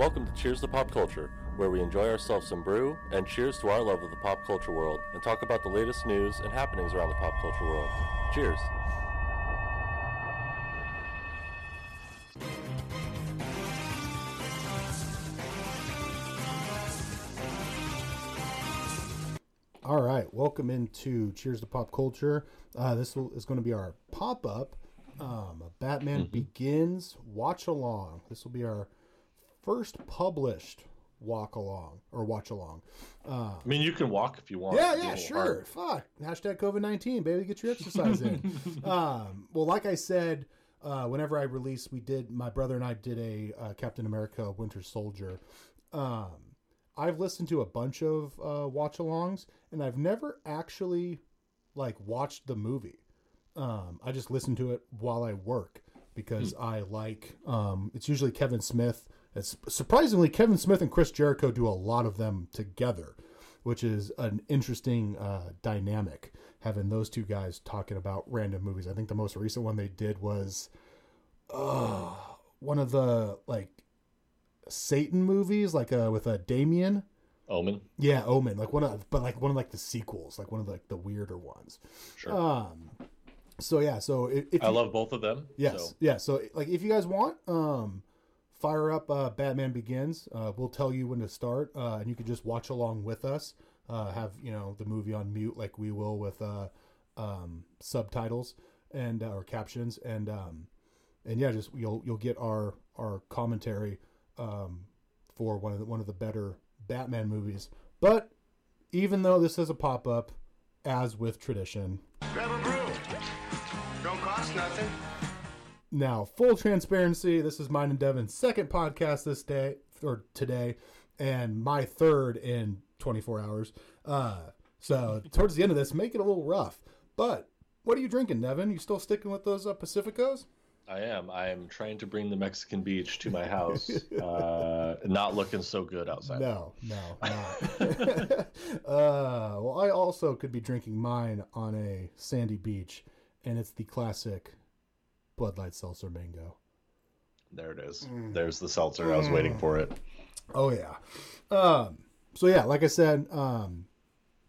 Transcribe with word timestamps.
Welcome 0.00 0.24
to 0.24 0.32
Cheers 0.32 0.62
to 0.62 0.66
Pop 0.66 0.90
Culture, 0.90 1.30
where 1.58 1.68
we 1.68 1.82
enjoy 1.82 2.08
ourselves 2.08 2.48
some 2.48 2.62
brew 2.62 2.96
and 3.12 3.26
cheers 3.26 3.58
to 3.58 3.68
our 3.68 3.82
love 3.82 4.02
of 4.02 4.08
the 4.08 4.16
pop 4.16 4.46
culture 4.46 4.72
world 4.72 4.98
and 5.12 5.22
talk 5.22 5.42
about 5.42 5.62
the 5.62 5.68
latest 5.68 6.06
news 6.06 6.40
and 6.40 6.50
happenings 6.50 6.94
around 6.94 7.10
the 7.10 7.16
pop 7.16 7.38
culture 7.42 7.66
world. 7.66 7.90
Cheers. 8.32 8.58
All 19.84 20.00
right, 20.00 20.32
welcome 20.32 20.70
into 20.70 21.30
Cheers 21.32 21.60
to 21.60 21.66
Pop 21.66 21.92
Culture. 21.92 22.46
Uh, 22.74 22.94
this 22.94 23.14
will, 23.14 23.30
is 23.32 23.44
going 23.44 23.60
to 23.60 23.62
be 23.62 23.74
our 23.74 23.92
pop 24.10 24.46
up. 24.46 24.76
Um, 25.20 25.62
Batman 25.78 26.24
Begins 26.32 27.18
watch 27.26 27.66
along. 27.66 28.22
This 28.30 28.44
will 28.44 28.52
be 28.52 28.64
our 28.64 28.88
first 29.62 29.96
published 30.06 30.84
walk 31.20 31.54
along 31.56 32.00
or 32.12 32.24
watch 32.24 32.50
along. 32.50 32.82
I 33.64 33.68
mean, 33.68 33.82
you 33.82 33.92
can 33.92 34.08
walk 34.08 34.38
if 34.38 34.50
you 34.50 34.58
want. 34.58 34.76
Yeah, 34.76 34.94
yeah, 34.96 35.14
sure. 35.14 35.36
hard. 35.36 35.68
Fuck. 35.68 36.06
Hashtag 36.22 36.56
COVID 36.56 36.80
19, 36.80 37.22
baby. 37.22 37.44
Get 37.44 37.62
your 37.62 37.72
exercise 37.72 38.22
in. 38.22 38.40
um, 38.84 39.48
well, 39.52 39.66
like 39.66 39.86
I 39.86 39.94
said, 39.94 40.46
uh, 40.82 41.04
whenever 41.04 41.38
I 41.38 41.42
released, 41.42 41.92
we 41.92 42.00
did, 42.00 42.30
my 42.30 42.48
brother 42.50 42.74
and 42.74 42.84
I 42.84 42.94
did 42.94 43.18
a 43.18 43.52
uh, 43.60 43.72
Captain 43.74 44.06
America 44.06 44.50
Winter 44.52 44.82
Soldier. 44.82 45.40
Um, 45.92 46.30
I've 46.96 47.18
listened 47.20 47.48
to 47.48 47.60
a 47.60 47.66
bunch 47.66 48.02
of 48.02 48.32
uh, 48.42 48.68
watch 48.68 48.98
alongs, 48.98 49.46
and 49.72 49.82
I've 49.82 49.96
never 49.98 50.40
actually 50.46 51.20
like 51.74 51.96
watched 52.00 52.46
the 52.46 52.56
movie. 52.56 53.00
Um, 53.56 54.00
I 54.04 54.12
just 54.12 54.30
listen 54.30 54.56
to 54.56 54.72
it 54.72 54.80
while 54.90 55.22
I 55.22 55.34
work 55.34 55.82
because 56.14 56.54
I 56.58 56.80
like. 56.80 57.36
Um, 57.46 57.90
it's 57.94 58.08
usually 58.08 58.32
Kevin 58.32 58.60
Smith. 58.60 59.06
It's 59.34 59.56
surprisingly 59.68 60.28
Kevin 60.28 60.58
Smith 60.58 60.82
and 60.82 60.90
Chris 60.90 61.10
Jericho 61.10 61.50
do 61.50 61.66
a 61.66 61.70
lot 61.70 62.04
of 62.06 62.16
them 62.16 62.48
together, 62.52 63.14
which 63.62 63.84
is 63.84 64.10
an 64.18 64.42
interesting 64.48 65.16
uh, 65.18 65.50
dynamic. 65.62 66.32
Having 66.60 66.90
those 66.90 67.08
two 67.08 67.22
guys 67.22 67.58
talking 67.60 67.96
about 67.96 68.24
random 68.26 68.62
movies. 68.62 68.86
I 68.86 68.92
think 68.92 69.08
the 69.08 69.14
most 69.14 69.34
recent 69.36 69.64
one 69.64 69.76
they 69.76 69.88
did 69.88 70.18
was 70.20 70.68
uh, 71.52 72.12
one 72.58 72.78
of 72.78 72.90
the 72.90 73.38
like 73.46 73.70
Satan 74.68 75.22
movies, 75.22 75.72
like 75.74 75.92
uh, 75.92 76.10
with 76.12 76.26
a 76.26 76.32
uh, 76.34 76.38
Damien. 76.46 77.02
Omen. 77.48 77.80
Yeah, 77.98 78.24
Omen, 78.26 78.56
like 78.58 78.72
one 78.72 78.84
of, 78.84 79.08
but 79.10 79.22
like 79.22 79.40
one 79.40 79.50
of 79.50 79.56
like 79.56 79.70
the 79.70 79.78
sequels, 79.78 80.38
like 80.38 80.52
one 80.52 80.60
of 80.60 80.66
the, 80.66 80.72
like 80.72 80.86
the 80.88 80.96
weirder 80.96 81.36
ones. 81.36 81.78
Sure. 82.16 82.32
Um, 82.32 82.90
so 83.58 83.80
yeah, 83.80 83.98
so 83.98 84.26
if, 84.26 84.44
if 84.52 84.62
I 84.62 84.68
you- 84.68 84.72
love 84.74 84.92
both 84.92 85.12
of 85.12 85.20
them. 85.20 85.46
yes, 85.56 85.80
so- 85.80 85.96
yeah, 85.98 86.16
so 86.18 86.40
like 86.54 86.68
if 86.68 86.82
you 86.82 86.88
guys 86.90 87.06
want, 87.06 87.36
um, 87.48 88.02
fire 88.60 88.92
up 88.92 89.10
uh, 89.10 89.30
Batman 89.30 89.72
Begins. 89.72 90.28
Uh, 90.34 90.52
we'll 90.56 90.68
tell 90.68 90.92
you 90.92 91.08
when 91.08 91.20
to 91.20 91.28
start, 91.28 91.70
uh, 91.74 91.96
and 91.96 92.08
you 92.08 92.14
can 92.14 92.26
just 92.26 92.44
watch 92.44 92.68
along 92.68 93.02
with 93.04 93.24
us. 93.24 93.54
Uh, 93.88 94.12
have 94.12 94.32
you 94.40 94.52
know 94.52 94.76
the 94.78 94.84
movie 94.84 95.12
on 95.12 95.32
mute 95.32 95.56
like 95.56 95.78
we 95.78 95.90
will 95.90 96.18
with 96.18 96.40
uh, 96.40 96.68
um, 97.16 97.64
subtitles 97.80 98.54
and 98.92 99.22
uh, 99.22 99.30
or 99.30 99.42
captions, 99.42 99.98
and 99.98 100.28
um, 100.28 100.66
and 101.24 101.40
yeah, 101.40 101.50
just 101.50 101.70
you'll 101.74 102.02
you'll 102.04 102.16
get 102.16 102.36
our 102.38 102.74
our 102.96 103.22
commentary 103.28 103.98
um, 104.38 104.80
for 105.34 105.58
one 105.58 105.72
of 105.72 105.78
the, 105.78 105.84
one 105.84 106.00
of 106.00 106.06
the 106.06 106.12
better 106.12 106.58
Batman 106.86 107.28
movies. 107.28 107.68
But 108.00 108.30
even 108.92 109.22
though 109.22 109.40
this 109.40 109.58
is 109.58 109.70
a 109.70 109.74
pop 109.74 110.06
up, 110.06 110.32
as 110.84 111.16
with 111.16 111.40
tradition, 111.40 112.00
Grab 112.32 112.50
a 112.50 112.62
brew. 112.62 112.72
Don't 114.02 114.20
cost 114.20 114.54
nothing. 114.54 115.09
Now, 115.92 116.24
full 116.24 116.56
transparency, 116.56 117.40
this 117.40 117.58
is 117.58 117.68
mine 117.68 117.90
and 117.90 117.98
Devin's 117.98 118.32
second 118.32 118.70
podcast 118.70 119.24
this 119.24 119.42
day 119.42 119.76
or 120.02 120.24
today, 120.34 120.76
and 121.18 121.60
my 121.60 121.84
third 121.84 122.36
in 122.36 122.78
24 123.00 123.40
hours. 123.40 123.72
Uh, 124.04 124.38
so 124.78 125.20
towards 125.32 125.56
the 125.56 125.64
end 125.64 125.72
of 125.72 125.76
this, 125.76 125.92
make 125.92 126.14
it 126.14 126.20
a 126.20 126.24
little 126.24 126.44
rough. 126.44 126.78
But 127.16 127.48
what 127.82 127.98
are 127.98 128.00
you 128.00 128.08
drinking, 128.08 128.40
Devin? 128.40 128.70
You 128.70 128.78
still 128.78 129.00
sticking 129.00 129.32
with 129.32 129.44
those 129.44 129.66
uh, 129.66 129.74
Pacificos? 129.74 130.44
I 130.86 131.00
am. 131.00 131.28
I 131.28 131.48
am 131.48 131.66
trying 131.66 131.98
to 131.98 132.06
bring 132.06 132.30
the 132.30 132.36
Mexican 132.36 132.82
beach 132.82 133.18
to 133.20 133.30
my 133.30 133.44
house. 133.44 133.90
uh, 134.22 134.96
not 135.04 135.34
looking 135.34 135.62
so 135.62 135.82
good 135.84 136.08
outside. 136.08 136.40
No, 136.40 136.72
no, 136.82 136.96
uh, 138.86 139.58
well, 139.60 139.80
I 139.80 139.90
also 139.90 140.34
could 140.34 140.52
be 140.52 140.60
drinking 140.60 140.96
mine 140.96 141.42
on 141.52 141.74
a 141.74 142.10
sandy 142.16 142.56
beach, 142.56 143.04
and 143.44 143.58
it's 143.58 143.70
the 143.70 143.84
classic 143.84 144.52
Bud 145.40 145.56
Light 145.56 145.74
Seltzer 145.74 146.10
Mango. 146.10 146.58
There 147.50 147.72
it 147.72 147.78
is. 147.78 148.06
There's 148.32 148.58
the 148.58 148.68
seltzer. 148.68 149.12
I 149.12 149.16
was 149.16 149.30
waiting 149.30 149.56
for 149.56 149.78
it. 149.78 149.90
Oh 150.54 150.70
yeah. 150.70 150.96
Um, 151.50 151.96
so 152.34 152.46
yeah, 152.46 152.64
like 152.64 152.82
I 152.84 152.88
said, 152.88 153.26
um, 153.30 153.86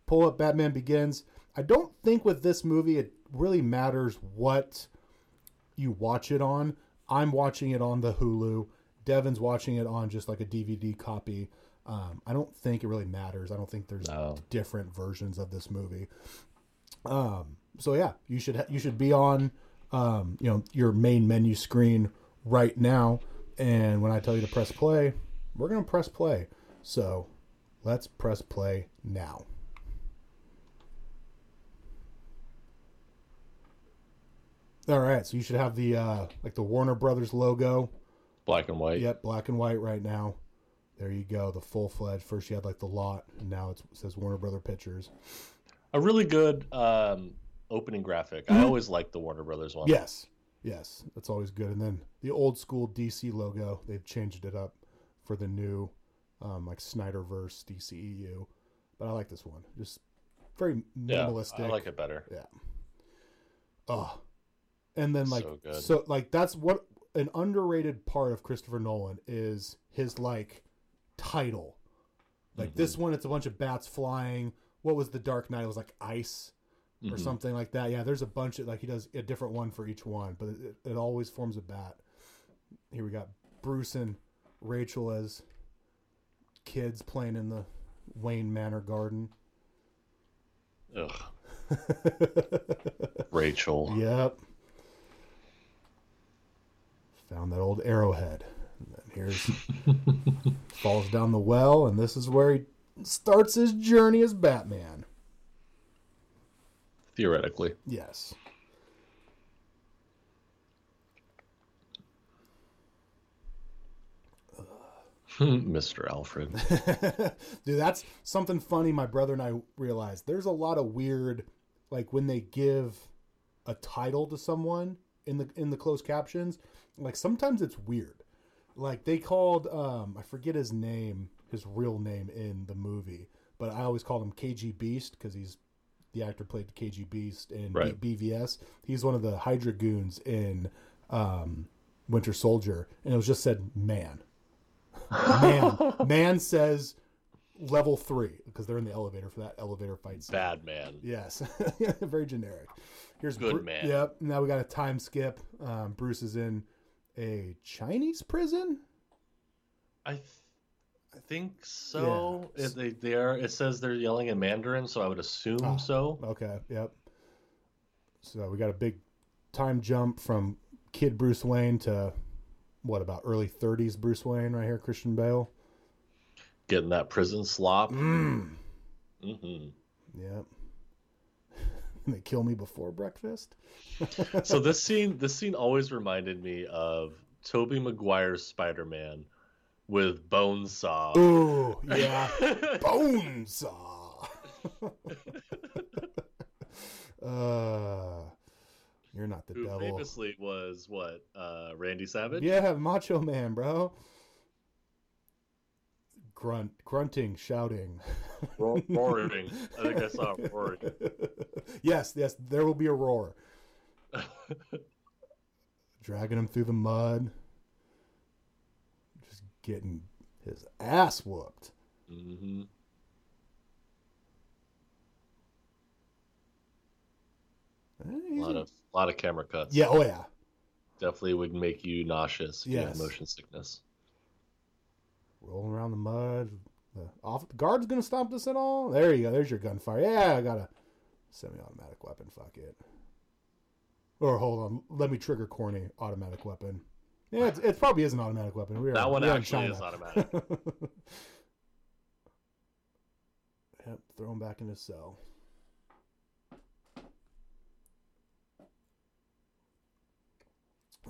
pull 0.05 0.27
up 0.27 0.37
Batman 0.37 0.71
Begins. 0.71 1.23
I 1.55 1.61
don't 1.61 1.91
think 2.03 2.25
with 2.25 2.43
this 2.43 2.65
movie 2.65 2.97
it 2.97 3.13
really 3.31 3.61
matters 3.61 4.19
what 4.35 4.85
you 5.77 5.91
watch 5.91 6.29
it 6.31 6.41
on. 6.41 6.75
I'm 7.09 7.31
watching 7.31 7.71
it 7.71 7.81
on 7.81 8.01
the 8.01 8.13
Hulu. 8.13 8.67
Devin's 9.05 9.39
watching 9.39 9.77
it 9.77 9.87
on 9.87 10.09
just 10.09 10.27
like 10.27 10.41
a 10.41 10.45
DVD 10.45 10.95
copy. 10.97 11.49
Um, 11.85 12.21
I 12.27 12.33
don't 12.33 12.53
think 12.57 12.83
it 12.83 12.87
really 12.87 13.05
matters. 13.05 13.49
I 13.51 13.55
don't 13.55 13.69
think 13.69 13.87
there's 13.87 14.07
No. 14.09 14.35
different 14.49 14.93
versions 14.93 15.37
of 15.39 15.49
this 15.51 15.71
movie. 15.71 16.07
Um, 17.05 17.55
so 17.79 17.93
yeah, 17.93 18.11
you 18.27 18.39
should 18.39 18.57
ha- 18.57 18.65
you 18.69 18.77
should 18.77 18.97
be 18.97 19.11
on 19.13 19.51
um, 19.91 20.37
you 20.39 20.49
know 20.49 20.63
your 20.73 20.91
main 20.91 21.27
menu 21.27 21.55
screen 21.55 22.09
right 22.45 22.77
now, 22.77 23.19
and 23.57 24.01
when 24.01 24.11
I 24.11 24.19
tell 24.19 24.35
you 24.35 24.41
to 24.41 24.47
press 24.47 24.71
play, 24.71 25.13
we're 25.55 25.69
gonna 25.69 25.83
press 25.83 26.07
play. 26.07 26.47
So 26.83 27.27
let's 27.83 28.07
press 28.07 28.41
play 28.41 28.87
now. 29.03 29.45
All 34.87 34.99
right, 34.99 35.25
so 35.25 35.37
you 35.37 35.43
should 35.43 35.57
have 35.57 35.75
the 35.75 35.95
uh, 35.95 36.25
like 36.43 36.55
the 36.55 36.63
Warner 36.63 36.95
Brothers 36.95 37.33
logo. 37.33 37.89
Black 38.45 38.67
and 38.69 38.79
white. 38.79 38.99
Yep, 38.99 39.21
black 39.21 39.47
and 39.47 39.57
white 39.57 39.79
right 39.79 40.03
now. 40.03 40.35
There 40.97 41.11
you 41.11 41.23
go, 41.23 41.51
the 41.51 41.61
full 41.61 41.89
fledged. 41.89 42.23
First 42.23 42.49
you 42.49 42.55
had 42.55 42.65
like 42.65 42.79
the 42.79 42.87
lot, 42.87 43.25
and 43.39 43.49
now 43.49 43.69
it's, 43.71 43.81
it 43.81 43.97
says 43.97 44.17
Warner 44.17 44.37
Brother 44.37 44.59
Pictures. 44.59 45.09
A 45.93 45.99
really 45.99 46.25
good 46.25 46.65
um, 46.71 47.33
opening 47.71 48.03
graphic. 48.03 48.45
I 48.51 48.63
always 48.63 48.89
like 48.89 49.11
the 49.11 49.19
Warner 49.19 49.43
Brothers 49.43 49.75
one. 49.75 49.87
Yes, 49.87 50.27
yes, 50.63 51.03
that's 51.15 51.29
always 51.29 51.49
good. 51.49 51.69
And 51.71 51.81
then 51.81 52.01
the 52.21 52.29
old 52.31 52.57
school 52.57 52.87
DC 52.89 53.33
logo, 53.33 53.81
they've 53.87 54.05
changed 54.05 54.45
it 54.45 54.55
up 54.55 54.75
for 55.23 55.35
the 55.35 55.47
new, 55.47 55.89
um, 56.41 56.67
like 56.67 56.79
Snyderverse 56.79 57.63
DCEU. 57.65 58.45
But 58.99 59.07
I 59.07 59.11
like 59.11 59.29
this 59.29 59.45
one, 59.45 59.63
just 59.77 59.99
very 60.57 60.83
minimalistic. 60.99 61.59
Yeah. 61.59 61.65
I 61.65 61.69
like 61.69 61.87
it 61.87 61.97
better. 61.97 62.25
Yeah. 62.31 62.45
Oh, 63.87 64.19
and 64.95 65.15
then 65.15 65.29
like 65.29 65.43
So 65.43 65.71
so 65.73 66.03
like 66.07 66.31
that's 66.31 66.55
what 66.55 66.85
an 67.15 67.29
underrated 67.35 68.05
part 68.05 68.31
of 68.31 68.43
Christopher 68.43 68.79
Nolan 68.79 69.17
is 69.27 69.77
his 69.89 70.19
like 70.19 70.63
title. 71.17 71.77
Like 72.57 72.69
Mm-hmm. 72.69 72.77
this 72.77 72.97
one, 72.97 73.13
it's 73.13 73.25
a 73.25 73.29
bunch 73.29 73.45
of 73.45 73.57
bats 73.57 73.87
flying. 73.87 74.53
What 74.81 74.95
was 74.95 75.09
the 75.09 75.19
Dark 75.19 75.49
Knight? 75.49 75.63
It 75.63 75.67
was 75.67 75.77
like 75.77 75.93
ice 76.01 76.51
or 77.03 77.07
Mm-hmm. 77.07 77.17
something 77.17 77.53
like 77.53 77.71
that. 77.71 77.89
Yeah, 77.91 78.03
there's 78.03 78.21
a 78.21 78.27
bunch 78.27 78.59
of 78.59 78.67
like 78.67 78.79
he 78.81 78.87
does 78.87 79.09
a 79.13 79.21
different 79.21 79.53
one 79.53 79.71
for 79.71 79.87
each 79.87 80.05
one, 80.05 80.35
but 80.37 80.49
it, 80.49 80.75
it 80.91 80.95
always 80.97 81.29
forms 81.29 81.57
a 81.57 81.61
bat. 81.61 81.95
Here 82.91 83.03
we 83.03 83.09
got 83.09 83.27
Bruce 83.61 83.95
and 83.95 84.15
Rachel 84.61 85.11
as 85.11 85.41
kids 86.65 87.01
playing 87.01 87.35
in 87.35 87.49
the 87.49 87.65
Wayne 88.15 88.53
Manor 88.53 88.81
garden. 88.81 89.29
Ugh. 90.95 91.23
Rachel. 93.31 93.93
Yep. 93.97 94.37
Found 97.33 97.51
that 97.51 97.59
old 97.59 97.81
arrowhead. 97.85 98.43
And 98.79 98.95
then 98.95 99.03
here's 99.13 99.49
falls 100.73 101.09
down 101.09 101.31
the 101.31 101.39
well, 101.39 101.87
and 101.87 101.97
this 101.97 102.17
is 102.17 102.29
where 102.29 102.53
he 102.53 102.61
starts 103.03 103.53
his 103.55 103.73
journey 103.73 104.21
as 104.21 104.33
Batman. 104.33 105.05
Theoretically. 107.15 107.73
Yes. 107.85 108.33
Mr. 115.39 116.09
Alfred. 116.09 116.51
Dude, 117.65 117.79
that's 117.79 118.03
something 118.23 118.59
funny 118.59 118.91
my 118.91 119.05
brother 119.05 119.33
and 119.33 119.41
I 119.41 119.53
realized. 119.77 120.27
There's 120.27 120.45
a 120.45 120.51
lot 120.51 120.77
of 120.77 120.87
weird 120.87 121.45
like 121.89 122.11
when 122.13 122.27
they 122.27 122.41
give 122.41 122.97
a 123.65 123.75
title 123.75 124.27
to 124.27 124.37
someone 124.37 124.97
in 125.25 125.37
the 125.37 125.49
in 125.55 125.69
the 125.69 125.77
closed 125.77 126.05
captions, 126.05 126.59
like 126.97 127.15
sometimes 127.15 127.61
it's 127.61 127.77
weird. 127.79 128.23
Like 128.75 129.03
they 129.05 129.17
called 129.17 129.67
um 129.67 130.15
I 130.19 130.21
forget 130.23 130.55
his 130.55 130.73
name, 130.73 131.29
his 131.49 131.65
real 131.65 131.97
name 131.97 132.29
in 132.35 132.65
the 132.67 132.75
movie, 132.75 133.27
but 133.57 133.71
I 133.71 133.83
always 133.83 134.03
called 134.03 134.23
him 134.23 134.31
KG 134.33 134.77
Beast 134.77 135.17
because 135.17 135.33
he's 135.33 135.57
the 136.13 136.23
actor 136.23 136.43
played 136.43 136.67
the 136.67 136.73
KG 136.73 137.09
Beast 137.09 137.51
in 137.51 137.71
Right. 137.73 137.99
B- 137.99 138.15
BVS. 138.17 138.57
He's 138.83 139.03
one 139.05 139.15
of 139.15 139.21
the 139.21 139.37
Hydra 139.37 139.71
goons 139.73 140.19
in 140.19 140.69
um, 141.09 141.67
Winter 142.09 142.33
Soldier, 142.33 142.87
and 143.05 143.13
it 143.13 143.17
was 143.17 143.27
just 143.27 143.43
said 143.43 143.71
man. 143.75 144.21
Man, 145.41 145.77
man 146.07 146.39
says 146.39 146.95
level 147.59 147.97
three 147.97 148.37
because 148.45 148.65
they're 148.65 148.77
in 148.77 148.85
the 148.85 148.93
elevator 148.93 149.29
for 149.29 149.41
that 149.41 149.55
elevator 149.59 149.95
fight. 149.97 150.23
Scene. 150.23 150.33
Bad 150.33 150.63
man. 150.63 150.95
Yes, 151.03 151.41
very 152.01 152.25
generic. 152.25 152.67
Here's 153.19 153.37
Good 153.37 153.55
Bru- 153.55 153.63
man. 153.63 153.87
Yep. 153.87 154.15
Now 154.21 154.41
we 154.41 154.47
got 154.47 154.59
a 154.59 154.63
time 154.63 154.99
skip. 154.99 155.39
Um, 155.63 155.93
Bruce 155.97 156.21
is 156.23 156.35
in 156.37 156.63
a 157.17 157.55
Chinese 157.63 158.21
prison. 158.21 158.79
I 160.05 160.19
I 161.15 161.19
think 161.27 161.53
so. 161.61 162.49
Yeah. 162.55 162.65
It, 162.65 162.75
they 162.75 162.89
they 162.91 163.13
are. 163.15 163.37
It 163.37 163.51
says 163.51 163.79
they're 163.81 163.93
yelling 163.93 164.27
in 164.27 164.39
Mandarin, 164.39 164.87
so 164.87 165.01
I 165.01 165.07
would 165.07 165.19
assume 165.19 165.59
Ah. 165.63 165.75
so. 165.77 166.19
Okay. 166.23 166.59
Yep. 166.69 166.91
So 168.21 168.49
we 168.49 168.57
got 168.57 168.69
a 168.69 168.73
big 168.73 168.95
time 169.51 169.81
jump 169.81 170.19
from 170.19 170.57
kid 170.91 171.17
Bruce 171.17 171.43
Wayne 171.43 171.79
to 171.79 172.13
what 172.83 173.01
about 173.01 173.21
early 173.25 173.47
30s 173.47 173.97
Bruce 173.97 174.25
Wayne 174.25 174.53
right 174.53 174.65
here, 174.65 174.77
Christian 174.77 175.15
Bale. 175.15 175.51
Getting 176.67 176.89
that 176.89 177.09
prison 177.09 177.43
slop. 177.43 177.91
Mm. 177.91 178.51
hmm 179.23 179.65
Yep. 180.15 180.45
they 182.07 182.19
kill 182.21 182.43
me 182.43 182.53
before 182.53 182.91
breakfast. 182.91 183.55
So 184.43 184.59
this 184.59 184.81
scene, 184.83 185.17
this 185.17 185.35
scene 185.35 185.55
always 185.55 185.91
reminded 185.91 186.41
me 186.43 186.65
of 186.67 187.13
Tobey 187.43 187.79
Maguire's 187.79 188.45
Spider-Man 188.45 189.25
with 189.91 190.27
bone 190.29 190.65
saw. 190.65 191.13
Ooh, 191.17 191.77
yeah. 191.83 192.29
Bonesaw. 192.81 194.25
uh, 197.25 198.21
you're 199.13 199.27
not 199.27 199.45
the 199.45 199.53
Who 199.53 199.65
devil. 199.65 199.79
famously 199.81 200.35
was 200.39 200.85
what? 200.87 201.25
Uh, 201.35 201.71
Randy 201.75 202.05
Savage. 202.05 202.41
Yeah, 202.41 202.73
Macho 202.73 203.19
Man, 203.19 203.53
bro. 203.53 203.91
Grunt, 206.33 206.71
grunting, 206.85 207.35
shouting. 207.35 207.99
Roaring. 208.57 209.51
I 209.77 209.83
think 209.83 210.01
I 210.01 210.07
saw 210.07 210.35
it 210.35 210.51
roaring. 210.51 210.79
yes, 211.83 212.13
yes, 212.15 212.35
there 212.49 212.65
will 212.65 212.73
be 212.73 212.87
a 212.87 212.93
roar. 212.93 213.35
Dragging 216.01 216.39
him 216.39 216.47
through 216.47 216.63
the 216.63 216.73
mud. 216.73 217.29
Getting 219.63 220.01
his 220.43 220.65
ass 220.79 221.25
whooped. 221.25 221.71
hmm 222.09 222.63
Eh, 228.03 228.09
A 228.39 228.41
lot 228.41 228.55
a- 228.55 228.59
of 228.59 228.71
lot 228.93 229.09
of 229.09 229.17
camera 229.17 229.45
cuts. 229.45 229.75
yeah, 229.75 229.87
oh 229.87 230.01
yeah. 230.01 230.23
definitely 230.99 231.33
would 231.33 231.53
make 231.53 231.83
you 231.85 232.03
nauseous. 232.03 232.65
If 232.65 232.71
you 232.71 232.77
have 232.79 232.97
motion 232.97 233.25
sickness. 233.25 233.81
Rolling 235.41 235.71
around 235.71 235.91
the 235.91 235.97
mud. 235.97 236.49
The 236.95 237.09
off 237.23 237.47
the 237.47 237.55
guard's 237.55 237.85
gonna 237.85 238.01
stop 238.03 238.29
this 238.29 238.47
at 238.47 238.55
all? 238.55 238.89
There 238.89 239.13
you 239.13 239.23
go. 239.23 239.31
There's 239.31 239.49
your 239.49 239.59
gunfire. 239.59 240.01
Yeah, 240.01 240.35
I 240.35 240.41
got 240.41 240.57
a 240.57 240.67
semi-automatic 241.29 242.03
weapon. 242.03 242.27
Fuck 242.29 242.57
it. 242.57 242.75
Or 244.19 244.37
hold 244.37 244.59
on, 244.59 244.83
let 244.89 245.09
me 245.09 245.17
trigger 245.17 245.47
corny 245.47 245.87
automatic 245.99 246.45
weapon. 246.45 246.81
Yeah, 247.31 247.47
it's, 247.47 247.59
it 247.59 247.79
probably 247.79 248.03
is 248.03 248.11
an 248.13 248.19
automatic 248.19 248.55
weapon. 248.55 248.81
We 248.81 248.89
are, 248.89 248.93
That 248.93 249.09
one 249.09 249.21
we 249.21 249.29
actually 249.29 249.67
is 249.67 249.79
automatic. 249.79 250.27
yep, 253.87 253.99
throw 254.17 254.33
him 254.33 254.39
back 254.39 254.59
in 254.59 254.67
his 254.67 254.81
cell. 254.81 255.17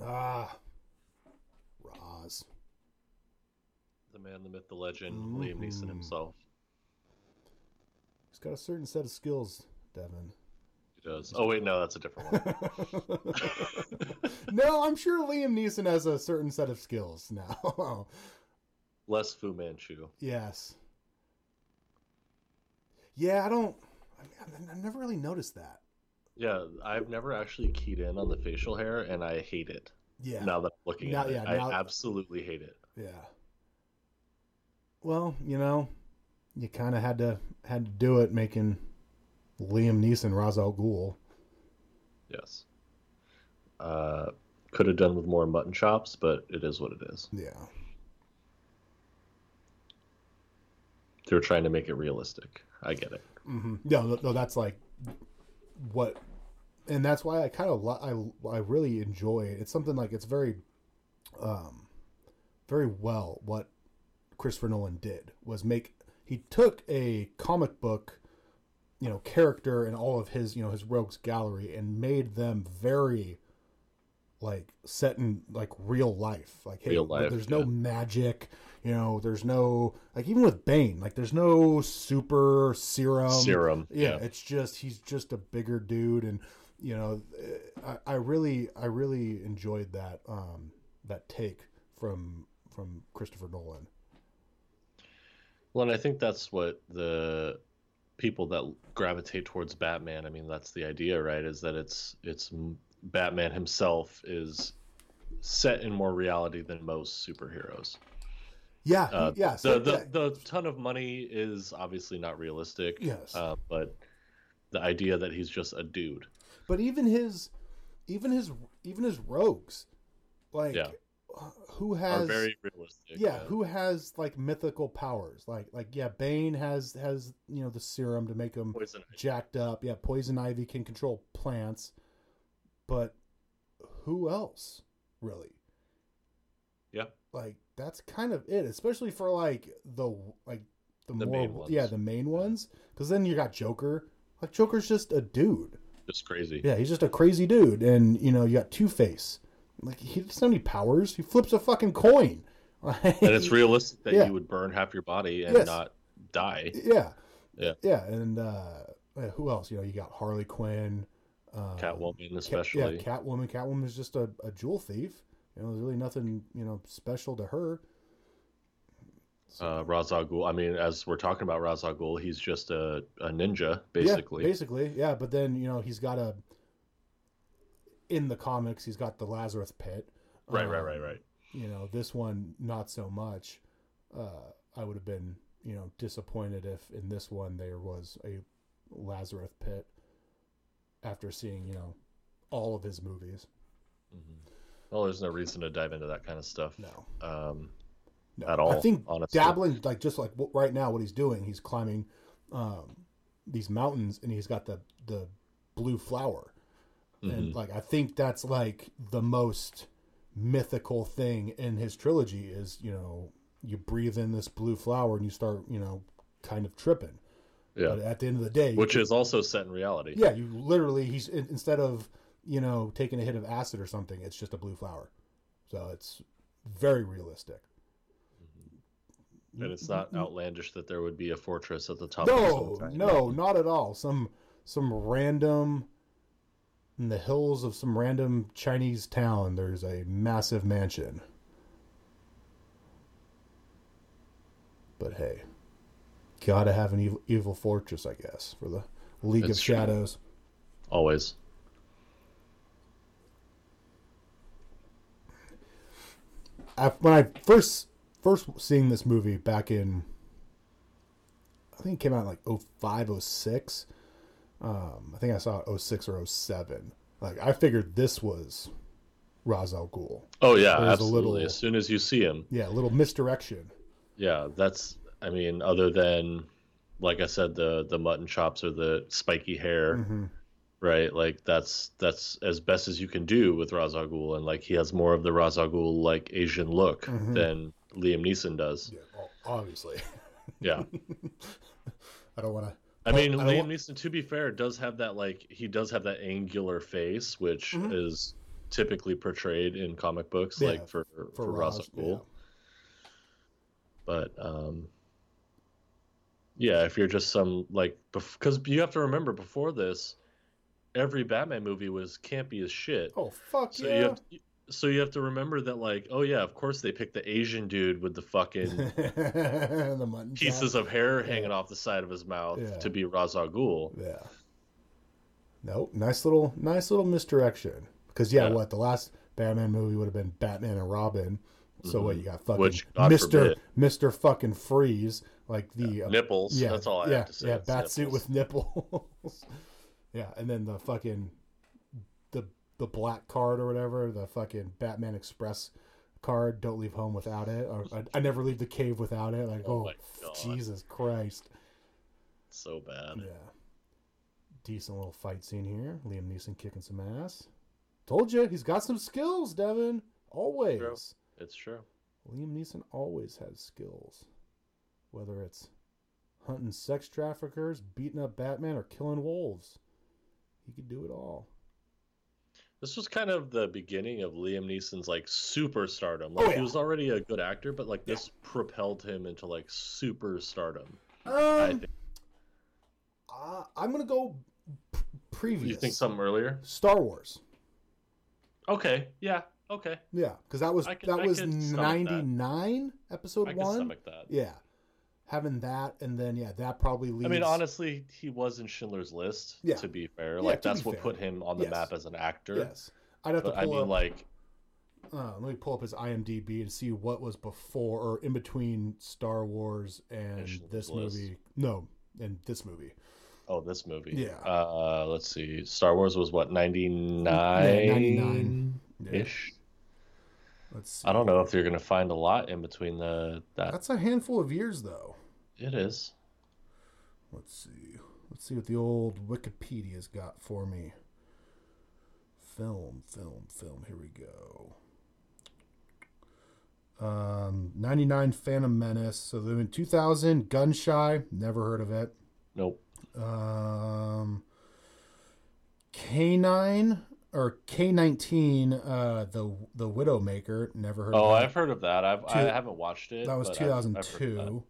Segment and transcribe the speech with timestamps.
[0.00, 0.56] Ah,
[1.82, 2.44] Ra's.
[4.12, 6.34] the man, the myth, the legend, Liam Neeson himself.
[8.30, 9.64] He's got a certain set of skills,
[9.94, 10.32] Devin.
[11.04, 11.32] Does.
[11.36, 13.34] Oh wait, no, that's a different one.
[14.52, 18.06] no, I'm sure Liam Neeson has a certain set of skills now.
[19.08, 20.08] Less Fu Manchu.
[20.20, 20.74] yes.
[23.16, 23.74] Yeah, I don't.
[24.20, 25.80] I mean, I've never really noticed that.
[26.36, 29.90] Yeah, I've never actually keyed in on the facial hair, and I hate it.
[30.22, 30.44] Yeah.
[30.44, 32.76] Now that I'm looking Now- at it, yeah, I absolutely hate it.
[32.96, 33.08] Yeah.
[35.02, 35.88] Well, you know,
[36.54, 38.78] you kind of had to had to do it, making
[39.70, 41.16] Liam Neeson Ra's al Ghul.
[42.28, 42.64] Yes.
[43.80, 44.26] Uh,
[44.70, 47.28] could have done with more mutton chops, but it is what it is.
[47.32, 47.50] Yeah.
[51.26, 52.62] They're trying to make it realistic.
[52.82, 53.22] I get it.
[53.48, 53.76] Mm-hmm.
[53.84, 54.78] No, no, no, that's like
[55.92, 56.16] what,
[56.88, 59.60] and that's why I kind of li- I I really enjoy it.
[59.60, 60.56] It's something like it's very,
[61.40, 61.86] um,
[62.68, 63.68] very well what
[64.38, 65.94] Christopher Nolan did was make
[66.24, 68.18] he took a comic book,
[69.02, 72.64] you know, character and all of his you know his rogues gallery and made them
[72.80, 73.40] very
[74.40, 76.64] like set in like real life.
[76.64, 78.48] Like hey Real life, there's no magic
[78.84, 83.32] you know there's no like even with bane like there's no super serum.
[83.32, 83.88] Serum.
[83.90, 86.38] yeah, it's just he's just a bigger dude and
[86.78, 87.22] you know
[87.84, 90.70] I, I really i really enjoyed that um
[91.06, 91.60] that take
[91.98, 93.88] from from christopher nolan.
[95.74, 97.58] Well, and I think that's what the
[98.22, 100.24] people that gravitate towards Batman.
[100.24, 101.44] I mean, that's the idea, right?
[101.44, 102.52] Is that it's it's
[103.02, 104.74] Batman himself is
[105.40, 107.96] set in more reality than most superheroes.
[108.84, 112.98] yeah Uh, yeah so, the, the the ton of money is obviously not realistic.
[113.00, 113.34] Yes.
[113.34, 113.96] Uh, but
[114.70, 116.24] the idea that he's just a dude.
[116.68, 117.50] but even his
[118.06, 118.52] even his
[118.84, 119.86] even his rogues
[120.52, 120.90] like Yeah.
[121.70, 123.16] Who has very realistic.
[123.16, 127.80] yeah who has like mythical powers like like yeah bane has has you know the
[127.80, 128.74] serum to make him
[129.16, 129.82] jacked up.
[129.82, 131.92] Yeah, poison ivy can control plants,
[132.86, 133.14] but
[134.04, 134.82] who else
[135.20, 135.54] really?
[136.92, 137.04] Yeah.
[137.32, 140.14] Like that's kind of it, especially for like the
[140.46, 140.62] like
[141.06, 142.68] the, The more yeah the main ones.
[142.94, 144.08] Because then you got Joker.
[144.40, 145.78] Like Joker's just a dude.
[146.06, 146.60] Just crazy.
[146.64, 149.38] Yeah, he's just a crazy dude, and you know you got Two Face.
[149.82, 151.16] Like he doesn't have any powers.
[151.16, 152.44] He flips a fucking coin.
[152.82, 154.26] And it's realistic that Yeah.
[154.26, 155.66] you would burn half your body and Yes.
[155.66, 155.92] not
[156.32, 156.72] die.
[156.74, 157.12] Yeah.
[157.56, 157.72] Yeah.
[157.82, 158.84] Yeah, and uh,
[159.34, 159.70] who else?
[159.70, 161.06] You know, you got Harley Quinn.
[161.54, 162.96] Um, Catwoman, Cat- especially.
[162.96, 163.48] yeah, Catwoman.
[163.50, 165.22] Catwoman is just a, a jewel thief.
[165.56, 167.80] You know, there's really nothing you know special to her.
[169.60, 170.48] uh, Ra's al Ghul.
[170.48, 174.44] I mean, as we're talking about Ra's al Ghul, he's just a, a ninja, basically.
[174.44, 175.14] Yeah, basically, yeah.
[175.14, 176.34] But then you know he's got a.
[178.12, 180.08] In the comics, he's got the Lazarus pit.
[180.48, 181.22] right, right, Um, right, right.
[181.52, 183.60] You know, this one not so much.
[184.16, 188.38] uh, I would have been you know disappointed if in this one there was a
[188.90, 189.86] Lazarus pit
[191.02, 191.94] after seeing you know
[192.50, 193.46] all of his movies.
[194.90, 196.78] Well, there's no reason to dive into that kind of stuff.
[196.78, 197.70] No, Um,
[198.36, 198.46] no.
[198.46, 199.38] At all, I think honestly.
[199.38, 202.04] dabbling like just like right now what he's doing, he's climbing
[202.52, 202.96] um,
[203.46, 205.26] these mountains and he's got the the
[205.74, 206.51] blue flower,
[207.22, 207.30] Mm-hmm.
[207.38, 209.86] and like I think that's like the most
[210.34, 213.30] mythical thing in his trilogy is you know
[213.62, 216.02] you breathe in this blue flower and you start you know
[216.42, 217.18] kind of tripping.
[217.76, 217.88] yeah.
[217.90, 220.14] But at the end of the day, Which is also set in reality.
[220.16, 222.08] yeah, you literally he's instead of
[222.44, 225.10] you know taking a hit of acid or something, it's just a blue flower.
[225.70, 226.20] So it's
[226.78, 227.60] very realistic.
[229.60, 232.26] And it's not outlandish that there would be a fortress at the top.
[232.26, 233.94] No, no, not at all.
[233.94, 234.30] Some
[234.64, 235.84] some random
[237.02, 239.56] in the hills of some random Chinese town.
[239.56, 241.20] There's a massive mansion.
[245.00, 245.42] But hey,
[246.46, 248.84] gotta have an evil, evil fortress, I guess, for the
[249.24, 249.74] League That's of true.
[249.74, 250.18] Shadows.
[250.90, 251.34] Always.
[256.78, 257.88] I, when I first
[258.22, 260.04] first seeing this movie back in,
[261.76, 263.86] I think it came out in like 05, 06.
[264.62, 266.92] Um, I think I saw it 06 or 07.
[267.20, 268.70] Like I figured this was
[269.44, 270.22] Ra's al Ghul.
[270.40, 271.30] Oh yeah, There's absolutely.
[271.32, 273.70] little- As soon as you see him, Yeah, a little misdirection.
[274.16, 274.96] yeah, that's.
[275.20, 276.44] I mean, other than,
[277.00, 280.30] like I said, the the mutton chops or the spiky hair, Mhm.
[280.80, 281.12] right?
[281.12, 284.62] Like that's that's as best as you can do with Ra's al Ghul, and like
[284.62, 287.34] he has more of the Ra's al Ghul like Asian look Mhm.
[287.34, 288.90] than Liam Neeson does.
[288.92, 289.00] Yeah,
[289.44, 289.98] obviously.
[290.60, 290.82] Yeah,
[292.36, 292.76] I don't want to.
[293.04, 296.04] I mean, I Liam Neeson, to be fair, does have that like he does have
[296.04, 297.92] that angular face, which Mhm.
[297.92, 298.34] is
[298.70, 302.18] typically portrayed in comic books, Yeah, like for for, for Ra's, yeah.
[304.06, 304.88] But um,
[306.56, 310.16] yeah, if you're just some like because you have to remember before this,
[310.94, 313.12] every Batman movie was campy as shit.
[313.16, 313.94] Oh fuck so yeah!
[313.96, 314.38] you have to,
[314.70, 317.68] so you have to remember that like oh yeah, of course they picked the Asian
[317.68, 322.24] dude with the fucking the mutton pieces of hair hanging off the side of his
[322.24, 322.78] mouth Yeah.
[322.78, 323.92] to be Ra's al Ghul.
[324.00, 324.18] Yeah.
[325.64, 325.90] Nope.
[325.94, 327.86] Nice little, nice little misdirection.
[328.08, 328.54] Because yeah, Yeah.
[328.54, 331.38] what the last Batman movie would have been Batman and Robin.
[331.84, 332.44] So what you got?
[332.44, 332.62] Fucking Mm-hmm.
[332.62, 333.54] Which, Mister.
[333.76, 336.54] Mister fucking Freeze, like the uh, Nipples.
[336.60, 337.48] yeah, that's all I yeah, have to say.
[337.48, 339.44] yeah, bat suit with nipples.
[340.12, 341.30] yeah, and then the fucking
[342.82, 345.70] the black card or whatever, the fucking Batman Express
[346.20, 346.60] card.
[346.60, 347.64] Don't leave home without it.
[347.70, 349.48] Or I, I never leave the cave without it.
[349.48, 349.88] Like Oh
[350.24, 350.32] oh.
[350.42, 351.48] Jesus Christ.
[352.50, 353.18] so bad.
[353.18, 353.50] Yeah.
[354.64, 356.00] Decent little fight scene here.
[356.04, 357.44] Liam Neeson kicking some ass.
[358.08, 360.02] Told you, he's got some skills, Devin.
[360.32, 360.80] Always.
[360.80, 360.96] True.
[361.38, 361.80] It's true.
[362.28, 364.24] Liam Neeson always has skills.
[365.12, 365.68] Whether it's
[366.48, 369.78] hunting sex traffickers, beating up Batman, or killing wolves.
[370.66, 371.46] He could do it all.
[372.82, 376.34] This was kind of the beginning of Liam Neeson's like superstardom.
[376.34, 379.68] Like Oh, he was already a good actor, but like this propelled him into like
[379.68, 380.88] superstardom.
[381.24, 381.90] I Um, think.
[383.32, 384.34] uh, I'm going to go
[384.92, 384.98] p-
[385.30, 385.68] previous.
[385.70, 386.58] You think something earlier?
[386.62, 387.38] Star Wars.
[388.68, 389.06] Okay.
[389.20, 389.42] Yeah.
[389.70, 389.96] Okay.
[390.12, 391.46] Yeah, because that was can- that I was that.
[391.46, 393.76] 99 episode I one.
[393.76, 394.26] stomach that.
[394.28, 394.50] Yeah,
[395.32, 397.24] having that and then yeah, that probably leads.
[397.24, 399.56] I mean, honestly, he was in Schindler's List.
[399.62, 399.76] Yeah.
[399.76, 401.02] To be fair, Yeah, like to that's what fair.
[401.02, 401.70] put him on the Yes.
[401.72, 402.58] map as an actor.
[402.58, 402.90] yes,
[403.24, 403.88] I'd have to But I pull mean, up.
[403.88, 404.24] like,
[405.12, 408.94] uh, let me pull up his IMDb and see what was before or in between
[408.98, 411.16] Star Wars and this List.
[411.16, 411.36] movie.
[411.56, 411.88] No,
[412.20, 412.92] and this movie.
[413.48, 414.12] oh, this movie.
[414.14, 414.36] Yeah.
[414.46, 415.64] Uh, let's see.
[415.64, 416.88] Star Wars was what ninety Yeah,
[417.94, 418.80] 99.
[419.00, 419.12] Yeah.
[419.20, 419.54] ish.
[420.74, 421.08] Let's see.
[421.08, 423.72] I don't know if you're gonna find a lot in between the that.
[423.72, 425.16] That's a handful of years though.
[425.62, 426.12] It is.
[427.32, 427.98] Let's see.
[428.30, 430.92] Let's see what the old Wikipedia's got for me.
[432.56, 433.84] Film, film, film.
[433.86, 434.74] Here we go.
[437.00, 439.16] Um, 99 Phantom Menace.
[439.16, 441.24] So then in 2000, Gunshy.
[441.32, 442.14] Never heard of it.
[442.54, 442.80] Nope.
[443.16, 444.42] Um,
[445.92, 447.00] K9
[447.32, 450.74] or K19, uh, the the Widowmaker.
[450.74, 451.28] Never heard Oh, of that.
[451.28, 452.04] Oh, I've heard of that.
[452.04, 453.26] I've I haven't watched it.
[453.26, 454.04] that was but I've- I've heard of that.
[454.18, 454.64] 2002.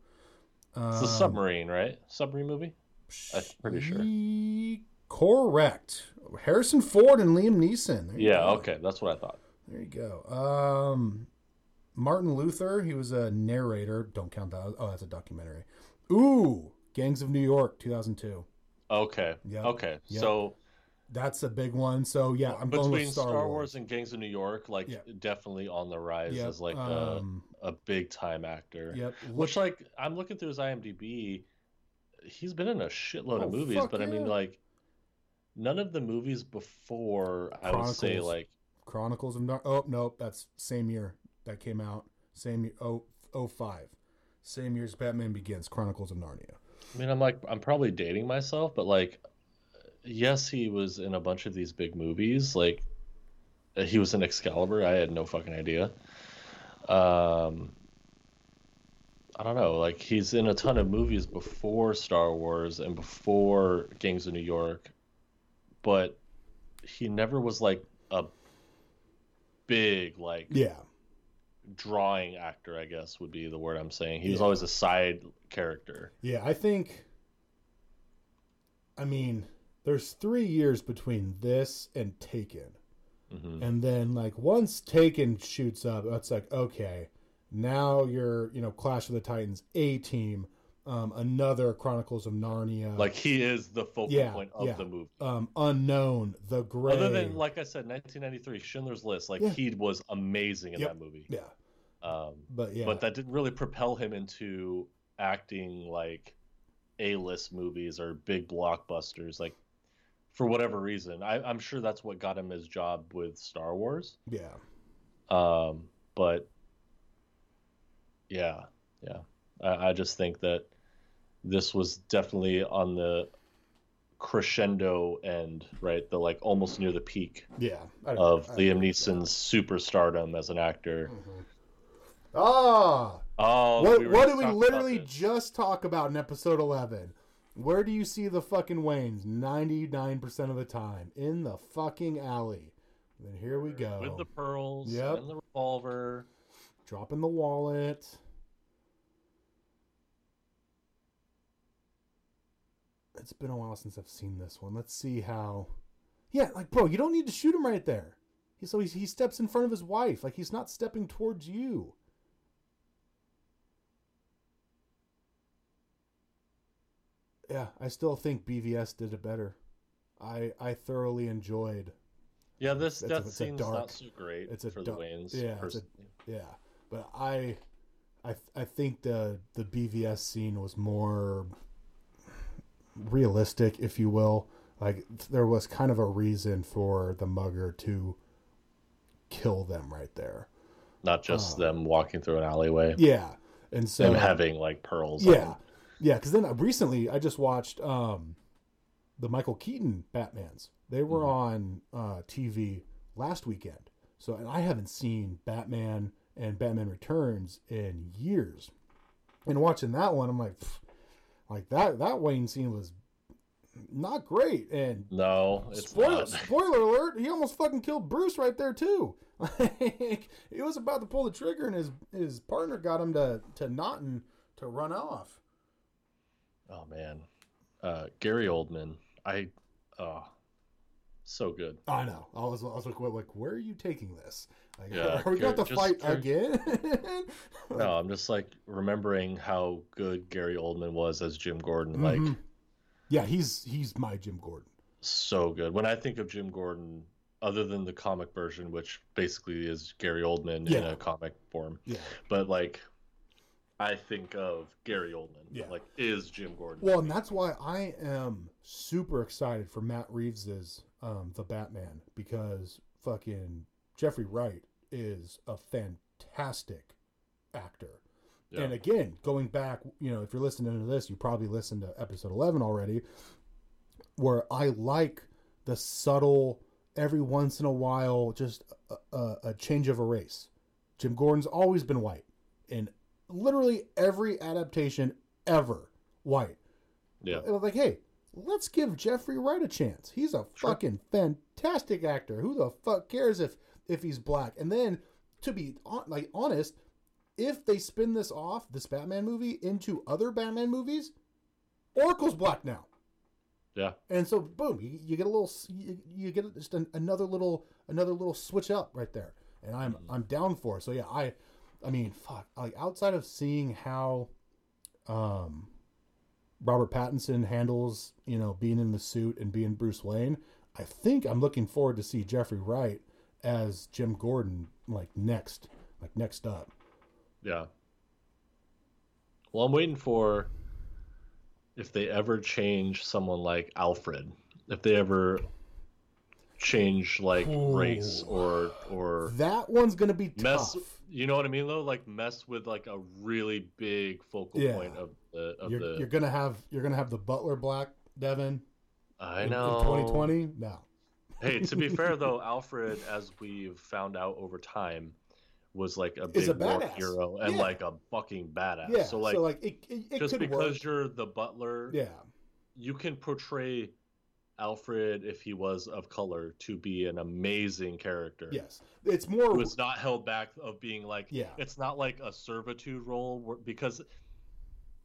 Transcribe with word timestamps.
It's 0.75 0.79
a 0.79 0.81
Um, 1.00 1.07
submarine, 1.07 1.69
right? 1.69 1.99
Submarine 2.07 2.47
movie. 2.47 2.73
I'm 3.35 3.43
pretty 3.61 3.81
sure. 3.81 3.99
Correct. 5.09 6.12
Harrison 6.45 6.81
Ford 6.81 7.21
and 7.21 7.37
Liam 7.37 7.57
Neeson. 7.57 8.14
Yeah. 8.17 8.35
go. 8.41 8.49
Okay, 8.59 8.79
that's 8.83 9.02
what 9.02 9.14
I 9.17 9.21
thought. 9.21 9.38
There 9.69 9.81
you 9.81 9.87
go. 9.87 10.25
Um, 10.25 11.26
Martin 11.95 12.33
Luther. 12.35 12.83
He 12.83 12.95
was 12.95 13.12
a 13.12 13.31
narrator. 13.31 14.09
Don't 14.14 14.31
count 14.33 14.50
that. 14.52 14.75
Oh, 14.79 14.88
that's 14.88 15.02
a 15.02 15.07
documentary. 15.07 15.64
Ooh, 16.11 16.73
Gangs 16.95 17.21
of 17.23 17.29
New 17.31 17.41
York, 17.41 17.79
2002. 17.79 18.45
Okay. 18.91 19.35
Yeah. 19.45 19.64
Okay. 19.64 19.99
Yep. 20.07 20.21
So 20.21 20.57
That's 21.11 21.43
a 21.43 21.50
big 21.50 21.75
one. 21.75 22.07
So 22.07 22.33
yeah, 22.33 22.52
I'm 22.55 22.71
going 22.71 22.91
Between 22.91 22.93
with 23.07 23.12
Star, 23.12 23.25
Star, 23.29 23.35
Wars. 23.47 23.50
Wars. 23.50 23.75
and 23.75 23.87
Gangs 23.87 24.14
of 24.14 24.19
New 24.21 24.26
York, 24.26 24.71
like 24.71 24.88
Yeah. 24.88 24.97
definitely 25.19 25.69
on 25.69 25.91
the 25.91 25.99
rise 25.99 26.33
Yep, 26.35 26.49
as 26.49 26.61
like 26.62 26.75
um, 26.76 27.45
a, 27.62 27.73
big 27.73 28.11
time 28.11 28.45
actor. 28.45 28.92
Yep. 28.97 29.14
Which 29.35 29.57
like 29.57 29.78
I'm 29.99 30.16
looking 30.16 30.37
through 30.37 30.49
his 30.49 30.59
IMDb, 30.59 31.42
he's 32.25 32.54
been 32.54 32.69
in 32.69 32.81
a 32.83 32.87
shitload 32.87 33.40
Oh, 33.40 33.47
of 33.47 33.52
movies, 33.52 33.83
but 33.90 34.02
I 34.02 34.07
mean 34.07 34.26
like 34.26 34.59
none 35.57 35.78
of 35.78 35.92
the 35.92 36.00
movies 36.00 36.42
before 36.42 37.52
I 37.62 37.71
would 37.73 37.95
say 37.95 38.21
like 38.21 38.49
Chronicles 38.85 39.37
of 39.37 39.42
Nar- 39.42 39.62
Oh 39.64 39.85
nope, 39.87 40.16
that's 40.19 40.47
same 40.57 40.90
year 40.90 41.14
that 41.45 41.61
came 41.61 41.81
out. 41.81 42.04
Same 42.35 42.64
year. 42.64 42.73
Oh, 42.81 43.04
oh 43.35 43.47
five. 43.49 43.88
Same 44.42 44.75
year 44.75 44.85
as 44.85 44.95
Batman 44.95 45.33
Begins. 45.33 45.69
Chronicles 45.69 46.11
of 46.11 46.16
Narnia. 46.16 46.54
I 46.95 46.99
mean 46.99 47.09
I'm 47.09 47.21
like 47.21 47.38
I'm 47.49 47.61
probably 47.61 47.90
dating 47.90 48.26
myself, 48.26 48.75
but 48.75 48.87
like 48.87 49.21
yes, 50.04 50.49
he 50.49 50.69
was 50.69 50.99
in 50.99 51.14
a 51.14 51.21
bunch 51.21 51.47
of 51.47 51.54
these 51.54 51.73
big 51.73 51.95
movies. 51.95 52.57
Like 52.57 52.83
he 53.76 53.99
was 53.99 54.14
in 54.14 54.23
Excalibur. 54.23 54.85
I 54.85 54.90
had 54.90 55.11
no 55.11 55.25
fucking 55.25 55.54
idea. 55.54 55.90
Um 56.89 57.73
I 59.37 59.45
don't 59.45 59.57
know, 59.57 59.79
like 59.79 60.01
he's 60.01 60.35
in 60.35 60.49
a 60.49 60.55
ton 60.55 60.77
of 60.77 60.91
movies 60.91 61.27
before 61.27 61.95
Star 61.95 62.35
Wars 62.35 62.81
and 62.81 62.95
before 62.95 63.89
Gangs 63.99 64.27
of 64.27 64.35
New 64.35 64.41
York, 64.41 64.91
but 65.83 66.19
he 66.87 67.09
never 67.09 67.41
was 67.41 67.61
like 67.61 67.83
a 68.11 68.25
big 69.67 70.19
like 70.19 70.49
Yeah. 70.51 70.77
drawing 71.77 72.37
actor, 72.37 72.79
I 72.79 72.85
guess 72.85 73.21
would 73.21 73.31
be 73.31 73.49
the 73.49 73.59
word 73.59 73.79
I'm 73.79 73.91
saying. 73.91 74.21
He 74.21 74.31
was 74.31 74.43
always 74.43 74.61
a 74.62 74.69
side 74.69 75.23
character. 75.49 76.12
Yeah, 76.21 76.43
I 76.45 76.53
think. 76.53 77.05
I 78.99 79.07
mean, 79.07 79.47
there's 79.85 80.12
three 80.12 80.45
years 80.45 80.83
between 80.83 81.37
this 81.41 81.89
and 81.95 82.19
Taken. 82.21 82.77
Hmm 83.33 83.62
And 83.62 83.83
then, 83.83 84.15
like, 84.15 84.37
once 84.39 84.81
Taken 84.81 85.39
shoots 85.39 85.85
up, 85.85 86.05
it's 86.07 86.31
like, 86.31 86.51
okay, 86.53 87.09
now 87.51 88.05
you're, 88.05 88.51
you 88.53 88.61
know, 88.61 88.71
Clash 88.71 89.09
of 89.09 89.15
the 89.15 89.21
Titans 89.21 89.62
A 89.75 89.99
team, 89.99 90.47
um, 90.87 91.12
another 91.17 91.73
Chronicles 91.75 92.27
of 92.27 92.33
Narnia, 92.33 92.99
Like 92.99 93.15
he 93.15 93.43
is 93.43 93.69
the 93.69 93.85
focal 93.85 94.11
Yeah, 94.11 94.31
point 94.33 94.51
of 94.55 94.67
yeah. 94.67 94.75
the 94.75 94.85
movie. 94.85 95.11
um, 95.21 95.49
Unknown, 95.57 96.35
The 96.49 96.62
great. 96.62 96.97
Other 96.99 97.09
than, 97.09 97.37
like 97.37 97.59
I 97.59 97.62
said, 97.62 97.87
1993, 97.87 98.59
Schindler's 98.59 99.05
List, 99.05 99.31
like 99.31 99.43
Yeah. 99.43 99.51
he 99.51 99.71
was 99.71 100.03
amazing 100.09 100.75
in 100.75 100.81
Yep. 100.81 100.91
that 100.91 100.99
movie. 100.99 101.27
yeah, 101.29 101.39
Um, 102.03 102.35
but 102.51 102.75
yeah, 102.75 102.87
But 102.87 103.01
that 103.01 103.15
didn't 103.15 103.33
really 103.33 103.51
propel 103.53 103.95
him 103.95 104.12
into 104.12 104.89
acting 105.19 105.87
like 105.87 106.35
A-list 106.99 107.53
movies 107.53 108.01
or 108.01 108.15
big 108.15 108.49
blockbusters. 108.49 109.39
Like 109.39 109.55
for 110.33 110.47
whatever 110.47 110.81
reason, 110.81 111.23
I, 111.23 111.43
I'm 111.43 111.59
sure 111.59 111.81
that's 111.81 112.03
what 112.03 112.19
got 112.19 112.39
him 112.39 112.51
his 112.51 112.67
job 112.67 113.12
with 113.12 113.37
Star 113.39 113.75
Wars. 113.77 114.17
yeah, 114.31 114.49
Um, 115.29 115.85
but 116.15 116.49
yeah, 118.29 118.62
yeah, 119.03 119.19
I, 119.62 119.89
I 119.89 119.93
just 119.93 120.17
think 120.17 120.41
that 120.41 120.65
this 121.45 121.75
was 121.75 121.97
definitely 121.97 122.65
on 122.65 122.95
the 122.95 123.29
crescendo 124.19 125.17
end, 125.25 125.67
right? 125.81 126.09
The 126.11 126.19
like 126.19 126.39
almost 126.43 126.79
near 126.81 126.93
the 126.93 127.01
peak 127.01 127.47
yeah. 127.59 127.81
I- 128.07 128.15
of 128.15 128.49
I 128.51 128.55
Liam 128.55 128.77
agree 128.77 128.89
with 128.89 129.05
that. 129.05 129.12
Neeson's 129.12 129.31
superstardom 129.31 130.39
as 130.39 130.49
an 130.51 130.59
actor. 130.59 131.11
Mhm. 131.12 131.45
Ah, 132.35 133.19
Oh, 133.39 133.83
what 133.83 133.99
we 133.99 134.07
what 134.07 134.27
did 134.27 134.37
we 134.39 134.47
literally 134.47 135.01
just 135.01 135.55
talk 135.55 135.85
about 135.85 136.11
in 136.11 136.17
episode 136.17 136.61
11? 136.61 137.12
Where 137.55 137.85
do 137.85 137.93
you 137.93 138.05
see 138.05 138.29
the 138.29 138.41
fucking 138.43 138.79
Waynes 138.83 139.25
99% 139.27 140.51
of 140.51 140.57
the 140.57 140.65
time? 140.65 141.13
In 141.17 141.43
the 141.43 141.59
fucking 141.75 142.19
alley. 142.19 142.73
And 143.19 143.29
then 143.29 143.41
here 143.41 143.61
we 143.61 143.71
go. 143.73 144.01
with 144.01 144.17
the 144.17 144.25
pearls 144.25 144.93
Yep. 144.93 145.19
and 145.19 145.31
the 145.31 145.37
revolver? 145.37 146.27
Dropping 146.87 147.21
the 147.21 147.29
wallet. 147.29 148.07
It's 153.19 153.33
been 153.33 153.51
a 153.51 153.57
while 153.57 153.77
since 153.77 153.99
I've 153.99 154.09
seen 154.09 154.38
this 154.38 154.61
one. 154.61 154.75
Let's 154.75 154.95
see 154.95 155.21
how. 155.21 155.69
Yeah, 156.33 156.49
like, 156.55 156.71
bro, 156.71 156.87
you 156.87 156.97
don't 156.97 157.12
need 157.12 157.27
to 157.27 157.33
shoot 157.33 157.55
him 157.55 157.65
right 157.67 157.85
there. 157.85 158.17
He, 158.59 158.67
so 158.67 158.79
he, 158.79 158.88
he 158.88 159.07
steps 159.07 159.38
in 159.38 159.47
front 159.49 159.67
of 159.67 159.71
his 159.71 159.83
wife. 159.83 160.25
Like, 160.25 160.35
he's 160.37 160.53
not 160.53 160.71
stepping 160.71 161.07
towards 161.07 161.47
you. 161.47 161.93
Yeah, 167.53 167.67
I 167.81 167.88
still 167.88 168.17
think 168.17 168.47
BVS 168.47 168.97
did 168.97 169.12
it 169.12 169.23
better. 169.23 169.57
I 170.21 170.53
I 170.61 170.75
thoroughly 170.75 171.29
enjoyed 171.29 171.93
Yeah, 172.59 172.75
this 172.75 173.03
It's 173.03 173.09
death 173.11 173.27
it's 173.27 173.37
scene's 173.37 173.61
dark- 173.61 173.75
not 173.75 173.91
so 173.91 174.07
great 174.17 174.49
it's 174.51 174.65
a 174.65 174.71
for 174.71 174.83
dark- 174.83 174.99
the 174.99 175.05
Waynes. 175.05 175.35
yeah, 175.35 175.57
a- 175.62 176.31
Yeah, 176.31 176.55
but 176.91 177.09
I, 177.15 177.57
I, 178.25 178.35
I 178.55 178.65
think 178.65 179.03
the 179.03 179.38
the 179.55 179.65
BVS 179.65 180.19
scene 180.21 180.61
was 180.61 180.77
more 180.77 181.47
realistic, 182.97 183.79
if 183.81 183.99
you 183.99 184.09
will. 184.11 184.47
Like 184.81 185.05
there 185.31 185.47
was 185.47 185.67
kind 185.67 185.91
of 185.91 185.99
a 185.99 186.05
reason 186.05 186.62
for 186.62 187.15
the 187.19 187.27
mugger 187.27 187.73
to 187.79 188.17
kill 189.31 189.65
them 189.65 189.93
right 189.93 190.15
there. 190.15 190.49
not 191.05 191.23
just 191.23 191.57
uh, 191.57 191.65
them 191.65 191.85
walking 191.85 192.21
through 192.21 192.38
an 192.38 192.45
alleyway 192.45 192.95
Yeah, 192.99 193.29
and 193.73 193.88
so 193.88 194.05
and 194.07 194.17
having 194.17 194.57
like 194.57 194.83
pearls. 194.83 195.25
yeah, 195.25 195.33
them. 195.33 195.55
Yeah. 196.03 196.15
Because 196.15 196.33
then 196.33 196.45
uh, 196.45 196.55
recently 196.55 197.09
I 197.09 197.19
just 197.19 197.38
watched 197.38 197.81
um, 197.81 198.37
the 199.19 199.29
Michael 199.29 199.55
Keaton 199.55 200.05
Batman's. 200.12 200.71
They 200.88 201.03
were 201.03 201.25
on 201.25 201.81
uh, 201.95 202.23
TV 202.29 202.83
last 203.17 203.47
weekend, 203.47 203.91
so 204.19 204.35
and 204.35 204.49
I 204.49 204.61
haven't 204.61 204.88
seen 204.88 205.38
Batman 205.45 206.12
and 206.37 206.59
Batman 206.59 206.91
Returns 206.91 207.61
in 207.69 208.12
years. 208.19 208.71
And 209.47 209.61
watching 209.61 209.93
that 209.93 210.15
one, 210.15 210.29
I'm 210.29 210.38
like, 210.38 210.55
like 211.49 211.69
that 211.71 211.99
that 211.99 212.21
Wayne 212.21 212.49
scene 212.49 212.73
was 212.73 212.93
not 213.91 214.27
great. 214.27 214.71
And 214.71 215.05
No, 215.11 215.67
it's 215.71 215.88
spoiler 215.91 216.19
not. 216.19 216.29
spoiler 216.45 216.81
alert, 216.81 217.21
he 217.21 217.29
almost 217.29 217.57
fucking 217.57 217.81
killed 217.81 218.09
Bruce 218.09 218.38
right 218.38 218.57
there 218.57 218.73
too. 218.75 219.15
Like 219.59 220.29
he 220.51 220.62
was 220.62 220.77
about 220.77 221.01
to 221.01 221.07
pull 221.07 221.25
the 221.25 221.33
trigger, 221.33 221.67
and 221.67 221.75
his 221.75 221.91
his 222.12 222.38
partner 222.38 222.79
got 222.79 223.01
him 223.01 223.12
to 223.15 223.41
to 223.57 223.69
not 223.69 224.01
and 224.01 224.23
to 224.57 224.67
run 224.69 224.93
off. 224.93 225.41
Oh 226.73 226.85
man, 226.91 227.21
uh, 227.83 228.07
Gary 228.21 228.47
Oldman. 228.47 228.95
I, 229.27 229.49
oh, 229.99 230.25
so 231.25 231.53
good. 231.53 231.79
I 231.87 232.05
know. 232.05 232.27
I 232.35 232.41
was, 232.41 232.63
I 232.65 232.67
was 232.67 232.87
like, 232.87 232.99
like, 232.99 233.35
where 233.37 233.53
are 233.53 233.59
you 233.59 233.75
taking 233.75 234.17
this? 234.25 234.49
Like, 234.81 234.89
Yeah, 234.95 235.21
are 235.25 235.33
we 235.33 235.39
going 235.39 235.55
to 235.55 235.65
Gary- 235.65 235.77
fight 235.77 236.01
Gary- 236.01 236.17
again? 236.55 237.25
No, 237.71 237.93
I'm 237.99 238.09
just 238.09 238.29
like 238.29 238.53
remembering 238.67 239.37
how 239.37 239.81
good 239.95 240.29
Gary 240.31 240.57
Oldman 240.57 240.93
was 240.93 241.23
as 241.23 241.37
Jim 241.39 241.59
Gordon. 241.59 242.03
Like 242.03 242.19
Mhm. 242.19 242.37
yeah, 243.09 243.25
he's 243.25 243.63
he's 243.65 243.97
my 243.99 244.17
Jim 244.17 244.39
Gordon. 244.43 244.69
so 245.01 245.51
good. 245.53 245.73
When 245.73 245.87
I 245.87 245.95
think 245.95 246.19
of 246.19 246.29
Jim 246.29 246.51
Gordon, 246.51 247.03
other 247.43 247.65
than 247.65 247.85
the 247.85 247.93
comic 247.93 248.33
version, 248.35 248.71
which 248.71 249.01
basically 249.15 249.67
is 249.67 249.95
Gary 249.99 250.23
Oldman 250.23 250.71
in 250.71 250.85
a 250.85 250.97
comic 250.97 251.35
form, 251.51 251.79
Yeah. 251.87 251.99
but 252.29 252.49
like 252.49 252.81
I 253.83 253.97
think 253.97 254.37
of 254.37 254.68
Gary 254.85 255.12
Oldman. 255.12 255.47
Yeah. 255.51 255.64
Like 255.68 255.83
is 255.99 256.31
Jim 256.31 256.55
Gordon. 256.57 256.87
Well, 256.87 257.01
and 257.01 257.11
that's 257.11 257.33
why 257.33 257.55
I 257.61 257.95
am 258.01 258.49
super 258.62 259.23
excited 259.23 259.68
for 259.68 259.81
Matt 259.81 260.07
Reeves's 260.09 260.83
um, 261.03 261.33
The 261.35 261.42
Batman 261.42 262.01
because 262.14 262.81
fucking 263.05 263.66
Jeffrey 263.97 264.25
Wright 264.25 264.62
is 264.92 265.40
a 265.49 265.57
fantastic 265.57 266.95
actor. 267.55 268.01
Yeah. 268.53 268.62
And 268.62 268.73
again, 268.73 269.14
going 269.25 269.49
back, 269.49 269.81
you 270.01 270.12
know, 270.12 270.23
if 270.23 270.33
you're 270.33 270.42
listening 270.42 270.79
to 270.79 270.87
this, 270.87 271.11
you 271.11 271.16
probably 271.16 271.49
listened 271.49 271.81
to 271.83 272.01
episode 272.01 272.31
11 272.31 272.62
already, 272.62 273.01
where 274.16 274.45
I 274.53 274.66
like 274.66 275.25
the 275.64 275.75
subtle, 275.75 276.61
every 276.95 277.21
once 277.21 277.59
in 277.59 277.66
a 277.66 277.73
while, 277.73 278.33
just 278.33 278.62
a, 278.90 279.16
a, 279.16 279.37
a 279.45 279.55
change 279.55 279.88
of 279.88 279.99
a 279.99 280.05
race. 280.05 280.49
Jim 280.99 281.16
Gordon's 281.16 281.47
always 281.47 281.83
been 281.83 282.01
white. 282.01 282.25
In 282.68 282.88
literally 283.33 283.83
every 283.97 284.40
adaptation 284.40 285.14
ever, 285.47 285.90
white. 286.23 286.57
yeah. 287.23 287.38
It 287.38 287.51
was 287.51 287.62
like, 287.62 287.75
hey, 287.75 287.99
let's 288.35 288.68
give 288.68 288.97
Jeffrey 288.97 289.38
Wright 289.38 289.62
a 289.62 289.68
chance. 289.68 290.12
He's 290.14 290.35
a 290.35 290.47
Sure. 290.55 290.71
fucking 290.71 291.01
fantastic 291.11 292.05
actor. 292.05 292.40
Who 292.40 292.55
the 292.55 292.71
fuck 292.85 293.09
cares 293.09 293.40
if 293.40 293.57
if 293.88 294.03
he's 294.03 294.18
black? 294.18 294.55
And 294.59 294.71
then, 294.71 294.99
to 295.42 295.53
be 295.53 295.75
hon- 295.85 296.05
like 296.07 296.31
honest, 296.33 296.75
if 297.37 297.64
they 297.64 297.79
spin 297.79 298.14
this 298.14 298.31
off, 298.31 298.71
this 298.73 298.87
Batman 298.87 299.25
movie, 299.25 299.59
into 299.62 300.03
other 300.07 300.31
Batman 300.31 300.71
movies, 300.71 301.12
Oracle's 301.95 302.35
black 302.35 302.64
now. 302.64 302.87
Yeah. 303.75 303.92
And 304.11 304.29
so, 304.29 304.38
boom, 304.40 304.79
you, 304.81 304.99
you 305.03 305.16
get 305.16 305.27
a 305.27 305.31
little, 305.31 305.51
you, 305.68 305.99
you 306.14 306.31
get 306.31 306.53
just 306.55 306.75
an, 306.75 306.87
another 306.92 307.25
little, 307.25 307.66
another 307.88 308.12
little 308.12 308.35
switch 308.35 308.71
up 308.71 308.90
right 308.92 309.12
there, 309.12 309.33
and 309.62 309.75
I'm, 309.75 309.95
mm-hmm. 309.95 310.11
I'm 310.11 310.23
down 310.23 310.57
for. 310.57 310.77
it. 310.79 310.83
So 310.83 310.92
yeah, 310.92 311.07
I, 311.07 311.33
I 311.85 311.90
mean, 311.90 312.11
fuck, 312.11 312.47
like 312.57 312.75
outside 312.79 313.14
of 313.14 313.25
seeing 313.25 313.75
how, 313.75 314.29
um, 315.07 315.68
Robert 316.64 316.90
Pattinson 316.92 317.45
handles, 317.47 318.12
you 318.25 318.38
know, 318.38 318.57
being 318.61 318.79
in 318.79 318.92
the 318.92 318.99
suit 318.99 319.38
and 319.38 319.51
being 319.51 319.75
Bruce 319.75 320.05
Wayne, 320.05 320.37
I 320.79 320.85
think 320.85 321.25
I'm 321.25 321.40
looking 321.40 321.66
forward 321.66 321.97
to 321.97 322.03
see 322.03 322.25
Jeffrey 322.25 322.59
Wright 322.59 323.01
as 323.42 323.87
Jim 323.87 324.14
Gordon 324.14 324.68
like 324.87 325.09
next, 325.16 325.68
like 326.01 326.16
next 326.16 326.47
up. 326.47 326.71
Yeah. 327.42 327.66
Well, 329.53 329.64
I'm 329.66 329.73
waiting 329.73 329.97
for 329.97 330.47
if 331.77 331.92
they 331.92 332.09
ever 332.09 332.38
change 332.38 333.05
someone 333.05 333.40
like 333.40 333.73
Alfred, 333.77 334.31
if 334.68 334.83
they 334.83 334.95
ever 334.95 335.40
change 336.59 337.18
like 337.21 337.49
Ooh. 337.49 337.77
race 337.77 338.23
or 338.29 338.71
or 338.88 339.33
That 339.37 339.68
one's 339.68 339.95
gonna 339.95 340.14
be 340.14 340.33
mess. 340.37 340.75
tough. 340.75 340.99
You 341.12 341.27
know 341.27 341.37
what 341.37 341.44
I 341.44 341.48
mean 341.48 341.66
though? 341.66 341.83
Like 341.83 342.09
mess 342.09 342.48
with 342.48 342.66
like 342.66 342.87
a 342.87 342.98
really 343.20 343.68
big 343.77 344.22
focal 344.25 344.61
Yeah. 344.61 344.72
point 344.75 344.96
of 344.96 345.11
the 345.33 345.57
of 345.61 345.70
You're, 345.70 345.81
the. 345.81 345.96
you're 345.98 346.09
gonna 346.09 346.31
have 346.31 346.57
you're 346.70 346.83
gonna 346.83 346.96
have 346.96 347.11
the 347.11 347.18
Butler 347.18 347.55
Black 347.57 347.88
Devin 348.18 348.62
I 349.20 349.42
in, 349.42 349.51
know. 349.51 349.79
in 349.79 349.85
2020. 349.85 350.53
No, 350.59 350.79
hey, 351.42 351.61
to 351.61 351.77
be 351.77 351.88
fair 351.90 352.16
though, 352.16 352.40
Alfred, 352.44 352.98
as 353.11 353.31
we've 353.40 353.79
found 353.79 354.16
out 354.16 354.37
over 354.38 354.59
time, 354.59 355.12
was 355.75 355.96
like 355.98 356.16
a 356.16 356.27
big 356.27 356.48
a 356.48 356.55
war 356.55 356.81
hero 356.96 357.37
and 357.37 357.55
Yeah. 357.57 357.61
like 357.61 357.83
a 357.83 357.92
fucking 358.11 358.48
badass. 358.48 358.88
yeah. 358.88 359.03
So 359.05 359.18
like, 359.18 359.62
it, 359.62 359.85
it, 359.90 360.05
it 360.12 360.18
just 360.18 360.38
because 360.38 360.75
work. 360.77 360.83
you're 360.83 361.09
the 361.09 361.27
butler, 361.27 361.90
Yeah, 361.92 362.09
you 362.75 362.94
can 362.94 363.16
portray 363.16 363.90
Alfred 364.66 365.25
if 365.25 365.42
he 365.42 365.55
was 365.55 365.88
of 365.88 366.09
color 366.09 366.55
to 366.61 366.77
be 366.77 367.07
an 367.07 367.18
amazing 367.18 367.98
character. 367.98 368.48
yes, 368.53 368.81
it's 369.05 369.29
more. 369.29 369.55
Who 369.55 369.61
is 369.61 369.77
not 369.77 369.98
held 369.98 370.25
back 370.25 370.51
of 370.62 370.81
being 370.81 371.03
like 371.05 371.27
Yeah. 371.31 371.51
it's 371.59 371.77
not 371.79 371.98
like 371.98 372.20
a 372.20 372.33
servitude 372.33 373.03
role 373.07 373.40
where, 373.40 373.57
because 373.57 374.01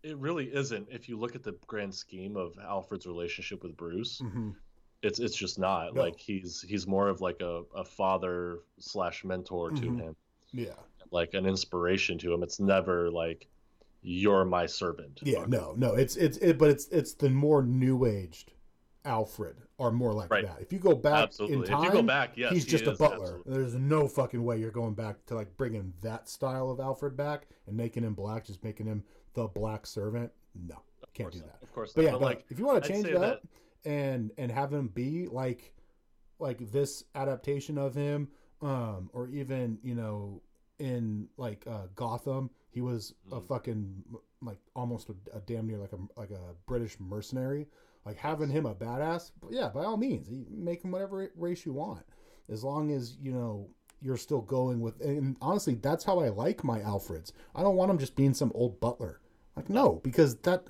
it 0.04 0.15
really 0.17 0.46
isn't 0.54 0.88
if 0.91 1.10
you 1.10 1.17
look 1.17 1.36
at 1.36 1.43
the 1.43 1.54
grand 1.65 1.93
scheme 1.93 2.38
of 2.38 2.58
Alfred's 2.63 3.08
relationship 3.08 3.63
with 3.63 3.76
Bruce 3.76 4.22
Mhm. 4.22 4.56
it's 5.02 5.20
it's 5.20 5.36
just 5.36 5.58
not 5.58 5.96
No. 5.96 6.02
like 6.04 6.20
he's 6.20 6.62
he's 6.62 6.86
more 6.86 7.10
of 7.10 7.20
like 7.20 7.41
a, 7.41 7.63
a 7.76 7.84
father 7.84 8.60
slash 8.78 9.26
mentor 9.26 9.72
to 9.72 9.82
Mhm. 9.82 10.00
him 10.00 10.15
Yeah, 10.54 10.76
like 11.12 11.34
an 11.34 11.46
inspiration 11.48 12.17
to 12.20 12.32
him 12.34 12.43
it's 12.43 12.60
never 12.60 13.10
like 13.10 13.48
you're 14.04 14.46
my 14.46 14.67
servant 14.67 15.20
yeah. 15.24 15.46
No, 15.48 15.74
no. 15.76 15.96
It's 15.96 16.15
it's 16.15 16.38
it, 16.38 16.58
but 16.60 16.70
it's 16.70 16.88
it's 16.89 17.13
the 17.15 17.30
more 17.32 17.63
new 17.63 18.06
aged 18.06 18.54
Alfred 19.08 19.56
are 19.80 19.89
more 19.91 20.13
like 20.13 20.30
Right. 20.30 20.46
that. 20.46 20.62
If 20.62 20.72
you 20.74 20.80
go 20.80 20.93
back 20.96 21.24
absolutely 21.24 21.58
in 21.58 21.63
time, 21.63 21.80
if 21.80 21.86
you 21.86 21.91
go 22.02 22.04
back 22.04 22.36
yes 22.36 22.52
he's 22.52 22.65
he 22.65 22.70
just 22.72 22.86
a 22.86 22.91
is, 22.91 22.98
butler. 23.00 23.26
absolutely. 23.38 23.54
There's 23.54 23.74
no 23.76 24.08
fucking 24.08 24.43
way 24.43 24.60
you're 24.60 24.70
going 24.72 24.93
back 24.93 25.26
to 25.28 25.36
like 25.36 25.56
bringing 25.58 25.93
that 26.02 26.28
style 26.30 26.70
of 26.70 26.80
Alfred 26.80 27.15
back 27.15 27.48
and 27.67 27.76
making 27.78 28.04
him 28.04 28.13
black, 28.13 28.46
just 28.46 28.63
making 28.63 28.86
him 28.86 29.04
the 29.34 29.48
black 29.48 29.88
servant. 29.88 30.32
No, 30.54 30.76
Of 31.04 31.13
can't 31.13 31.32
do 31.32 31.39
that. 31.39 31.60
of 31.63 31.72
course 31.74 31.93
But 31.93 32.02
not. 32.04 32.06
yeah, 32.08 32.12
but 32.13 32.22
like 32.22 32.46
if 32.50 32.60
you 32.60 32.65
want 32.65 32.84
to 32.84 32.89
change 32.89 33.06
that, 33.06 33.15
up 33.24 33.48
and 33.86 34.32
and 34.38 34.52
have 34.52 34.74
him 34.74 34.89
be 34.89 35.28
like 35.28 35.74
like 36.39 36.72
this 36.72 37.04
adaptation 37.15 37.78
of 37.78 37.96
him, 37.96 38.28
um, 38.62 39.10
or 39.13 39.28
even 39.30 39.80
you 39.84 39.96
know 39.96 40.41
in 40.80 41.28
like 41.38 41.63
uh, 41.65 41.88
Gotham, 41.96 42.50
he 42.70 42.82
was 42.82 43.13
a 43.32 43.39
Mhm. 43.39 43.48
fucking 43.48 44.04
like 44.41 44.60
almost 44.76 45.10
a, 45.10 45.15
a 45.36 45.39
damn 45.41 45.65
near 45.65 45.78
like 45.80 45.93
a 45.93 46.20
like 46.20 46.30
a 46.32 46.54
British 46.67 47.00
mercenary. 47.00 47.67
Like 48.08 48.15
having 48.15 48.50
him 48.50 48.65
a 48.65 48.74
badass, 48.74 49.32
yeah, 49.50 49.67
by 49.67 49.84
all 49.84 49.98
means, 49.98 50.30
make 50.50 50.82
him 50.82 50.91
whatever 50.91 51.30
race 51.36 51.65
you 51.65 51.74
want, 51.74 52.06
as 52.48 52.63
long 52.63 52.89
as 52.89 53.17
you 53.22 53.34
know 53.34 53.67
you're 54.02 54.15
still 54.15 54.39
going 54.39 54.80
with. 54.80 55.02
And 55.02 55.36
honestly, 55.41 55.76
that's 55.76 56.06
how 56.06 56.20
I 56.20 56.30
like 56.30 56.63
my 56.63 56.80
Alfreds. 56.80 57.34
I 57.54 57.63
don't 57.63 57.76
want 57.76 57.91
him 57.91 57.98
just 57.98 58.15
being 58.15 58.34
some 58.34 58.54
old 58.56 58.80
butler. 58.80 59.20
Like 59.58 59.70
no, 59.70 60.00
because 60.06 60.38
that 60.38 60.67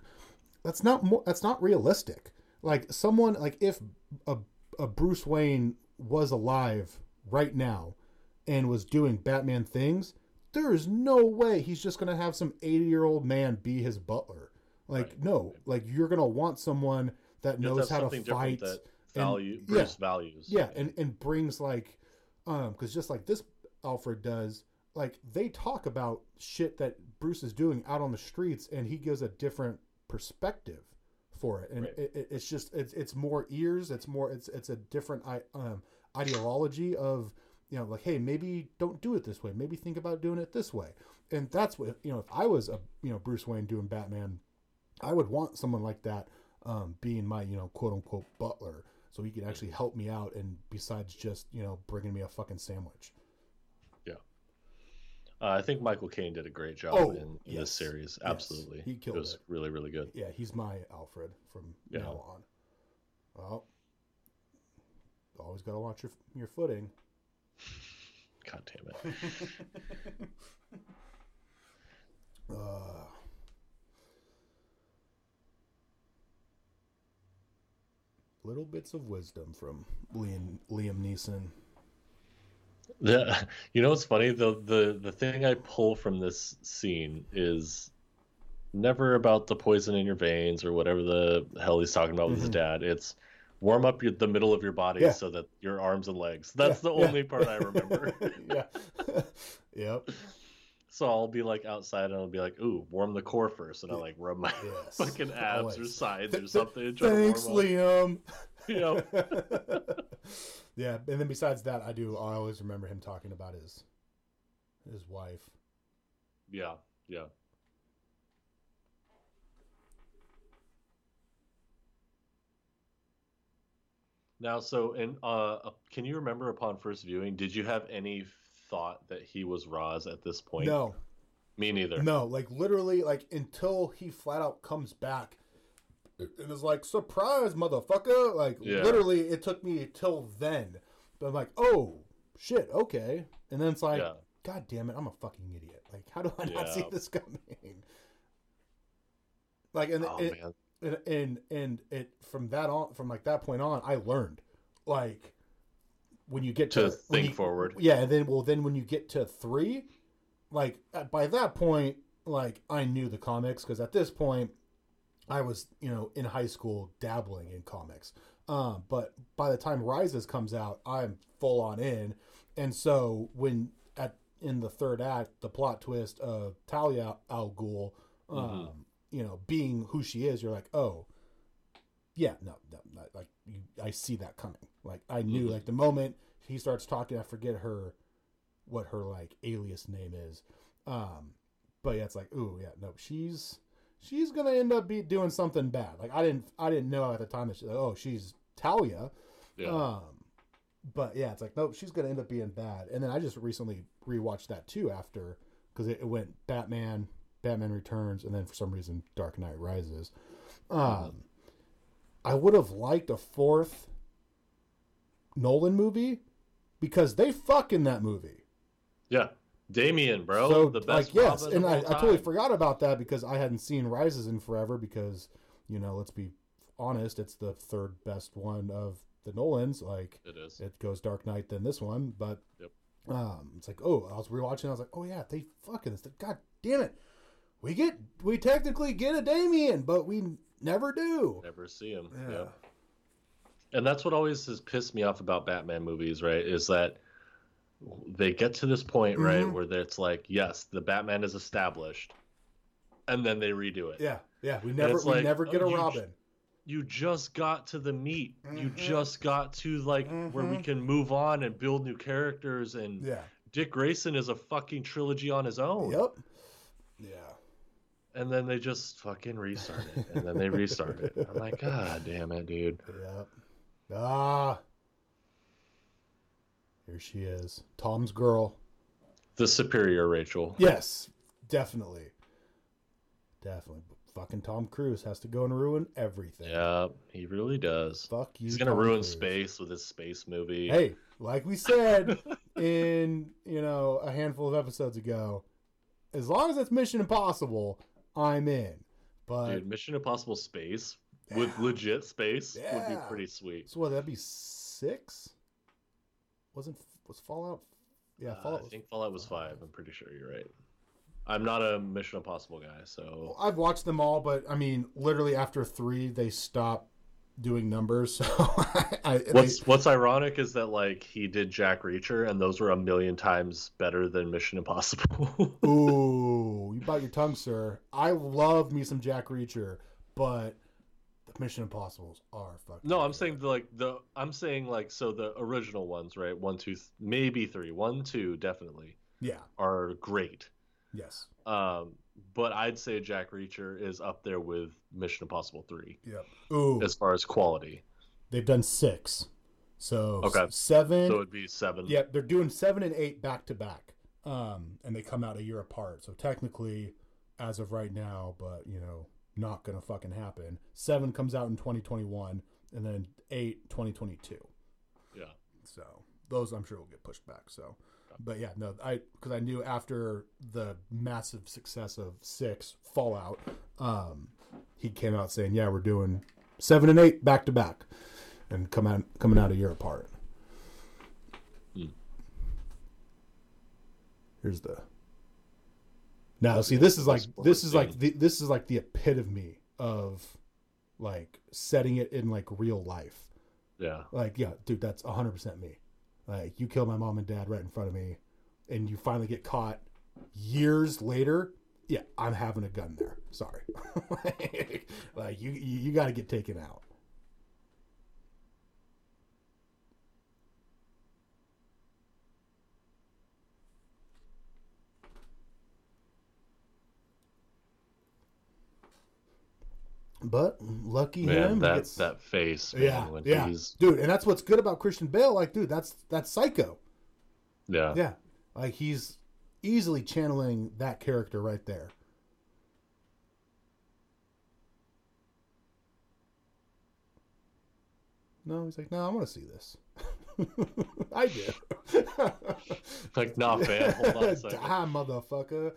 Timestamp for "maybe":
38.18-38.70, 39.56-39.76, 337.00-337.46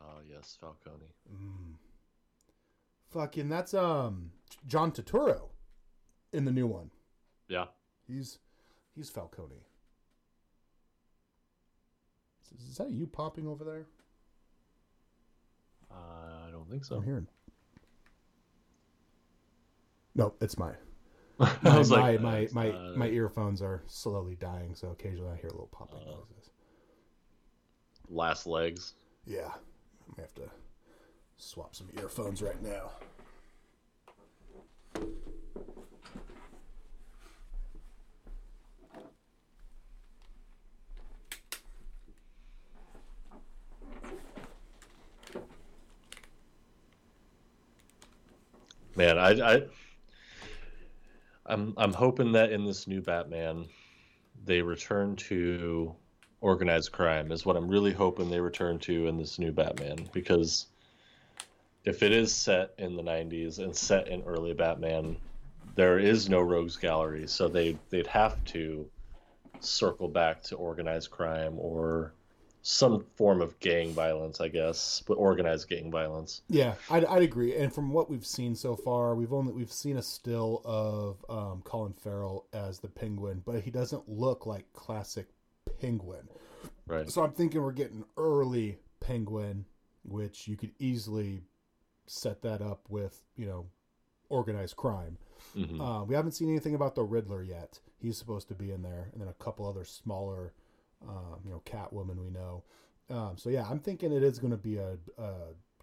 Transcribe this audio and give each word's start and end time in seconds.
Oh 0.00 0.20
yes, 0.42 0.56
Falcone. 0.60 1.14
Mm. 1.32 1.74
Fucking, 3.10 3.48
that's 3.48 3.74
um 3.74 4.32
John 4.66 4.92
Turturro 4.92 5.48
in 6.32 6.44
the 6.44 6.52
new 6.52 6.66
one. 6.66 6.90
Yeah. 7.48 7.66
He's 8.06 8.38
he's 8.94 9.10
Falcone. 9.10 9.64
Is, 12.60 12.70
is 12.70 12.76
that 12.78 12.90
you 12.90 13.06
popping 13.06 13.46
over 13.46 13.64
there? 13.64 13.86
Uh, 15.90 16.48
I 16.48 16.50
don't 16.50 16.68
think 16.70 16.84
so. 16.84 16.96
I'm 16.96 17.02
hearing. 17.02 17.26
No, 20.14 20.34
it's 20.40 20.58
my 20.58 20.72
I 21.40 21.50
my 21.62 21.78
was 21.78 21.90
my 21.90 21.96
like, 22.12 22.20
my, 22.20 22.40
that's 22.40 22.52
my, 22.54 22.68
not- 22.70 22.96
my 22.96 23.06
earphones 23.08 23.62
are 23.62 23.82
slowly 23.86 24.36
dying, 24.36 24.74
so 24.74 24.88
occasionally 24.90 25.30
I 25.32 25.36
hear 25.36 25.48
a 25.48 25.52
little 25.52 25.68
popping 25.72 26.00
Oh. 26.06 26.10
noises. 26.10 26.50
last 28.08 28.46
legs. 28.46 28.94
Yeah, 29.24 29.50
I 30.16 30.20
have 30.20 30.34
to 30.34 30.50
swap 31.36 31.74
some 31.74 31.88
earphones 31.98 32.42
right 32.42 32.62
now. 32.62 32.90
Man, 48.94 49.18
I, 49.18 49.54
I 49.54 49.62
I'm 51.46 51.74
I'm 51.76 51.92
hoping 51.92 52.32
that 52.32 52.52
in 52.52 52.64
this 52.64 52.86
new 52.86 53.00
Batman, 53.00 53.66
they 54.44 54.60
return 54.60 55.16
to 55.16 55.94
organized 56.42 56.92
crime. 56.92 57.32
Is 57.32 57.46
what 57.46 57.56
I'm 57.56 57.68
really 57.68 57.92
hoping 57.92 58.28
they 58.28 58.40
return 58.40 58.78
to 58.80 59.06
in 59.06 59.16
this 59.16 59.38
new 59.38 59.52
Batman 59.52 60.10
because 60.12 60.66
if 61.84 62.02
it 62.02 62.12
is 62.12 62.34
set 62.34 62.74
in 62.78 62.96
the 62.96 63.02
90s 63.02 63.58
and 63.58 63.74
set 63.74 64.08
in 64.08 64.22
early 64.22 64.52
Batman, 64.52 65.16
there 65.74 65.98
is 65.98 66.28
no 66.28 66.40
rogues 66.40 66.76
gallery, 66.76 67.26
so 67.26 67.48
they 67.48 67.78
they'd 67.88 68.06
have 68.06 68.44
to 68.44 68.86
circle 69.60 70.08
back 70.08 70.42
to 70.42 70.56
organized 70.56 71.10
crime 71.10 71.54
or 71.56 72.12
some 72.62 73.04
form 73.16 73.40
of 73.42 73.58
gang 73.58 73.92
violence, 73.92 74.40
I 74.40 74.48
guess, 74.48 75.02
but 75.06 75.14
organized 75.14 75.68
gang 75.68 75.90
violence. 75.90 76.42
Yeah, 76.48 76.74
I'd, 76.88 77.04
I'd 77.06 77.22
agree. 77.22 77.56
And 77.56 77.74
from 77.74 77.92
what 77.92 78.08
we've 78.08 78.26
seen 78.26 78.54
so 78.54 78.76
far, 78.76 79.16
we've 79.16 79.32
only 79.32 79.52
we've 79.52 79.72
seen 79.72 79.96
a 79.96 80.02
still 80.02 80.62
of 80.64 81.24
um, 81.28 81.62
Colin 81.64 81.92
Farrell 81.92 82.46
as 82.52 82.78
the 82.78 82.88
Penguin, 82.88 83.42
but 83.44 83.62
he 83.62 83.70
doesn't 83.70 84.08
look 84.08 84.46
like 84.46 84.72
classic 84.72 85.26
Penguin. 85.82 86.28
Right. 86.86 87.10
So 87.10 87.22
I'm 87.22 87.32
thinking 87.32 87.60
we're 87.62 87.72
getting 87.72 88.04
early 88.16 88.78
Penguin, 89.00 89.64
which 90.04 90.46
you 90.48 90.56
could 90.56 90.72
easily 90.78 91.42
set 92.06 92.42
that 92.42 92.60
up 92.62 92.88
with 92.88 93.22
you 93.36 93.46
know 93.46 93.66
organized 94.28 94.76
crime. 94.76 95.18
Mhm. 95.56 95.80
Uh, 95.80 96.04
we 96.04 96.14
haven't 96.14 96.32
seen 96.32 96.48
anything 96.48 96.74
about 96.74 96.94
the 96.94 97.02
Riddler 97.02 97.42
yet. 97.42 97.80
He's 97.98 98.16
supposed 98.16 98.48
to 98.48 98.54
be 98.54 98.70
in 98.70 98.82
there, 98.82 99.10
and 99.12 99.20
then 99.20 99.28
a 99.28 99.34
couple 99.34 99.66
other 99.66 99.84
smaller, 99.84 100.52
um, 101.06 101.40
you 101.44 101.50
know, 101.50 101.60
Catwoman 101.64 102.16
we 102.18 102.30
know. 102.30 102.62
Um, 103.10 103.36
so 103.36 103.50
yeah, 103.50 103.66
I'm 103.68 103.78
thinking 103.80 104.12
it 104.12 104.22
is 104.22 104.38
going 104.38 104.52
to 104.52 104.56
be 104.56 104.76
a, 104.76 104.96
a 105.18 105.34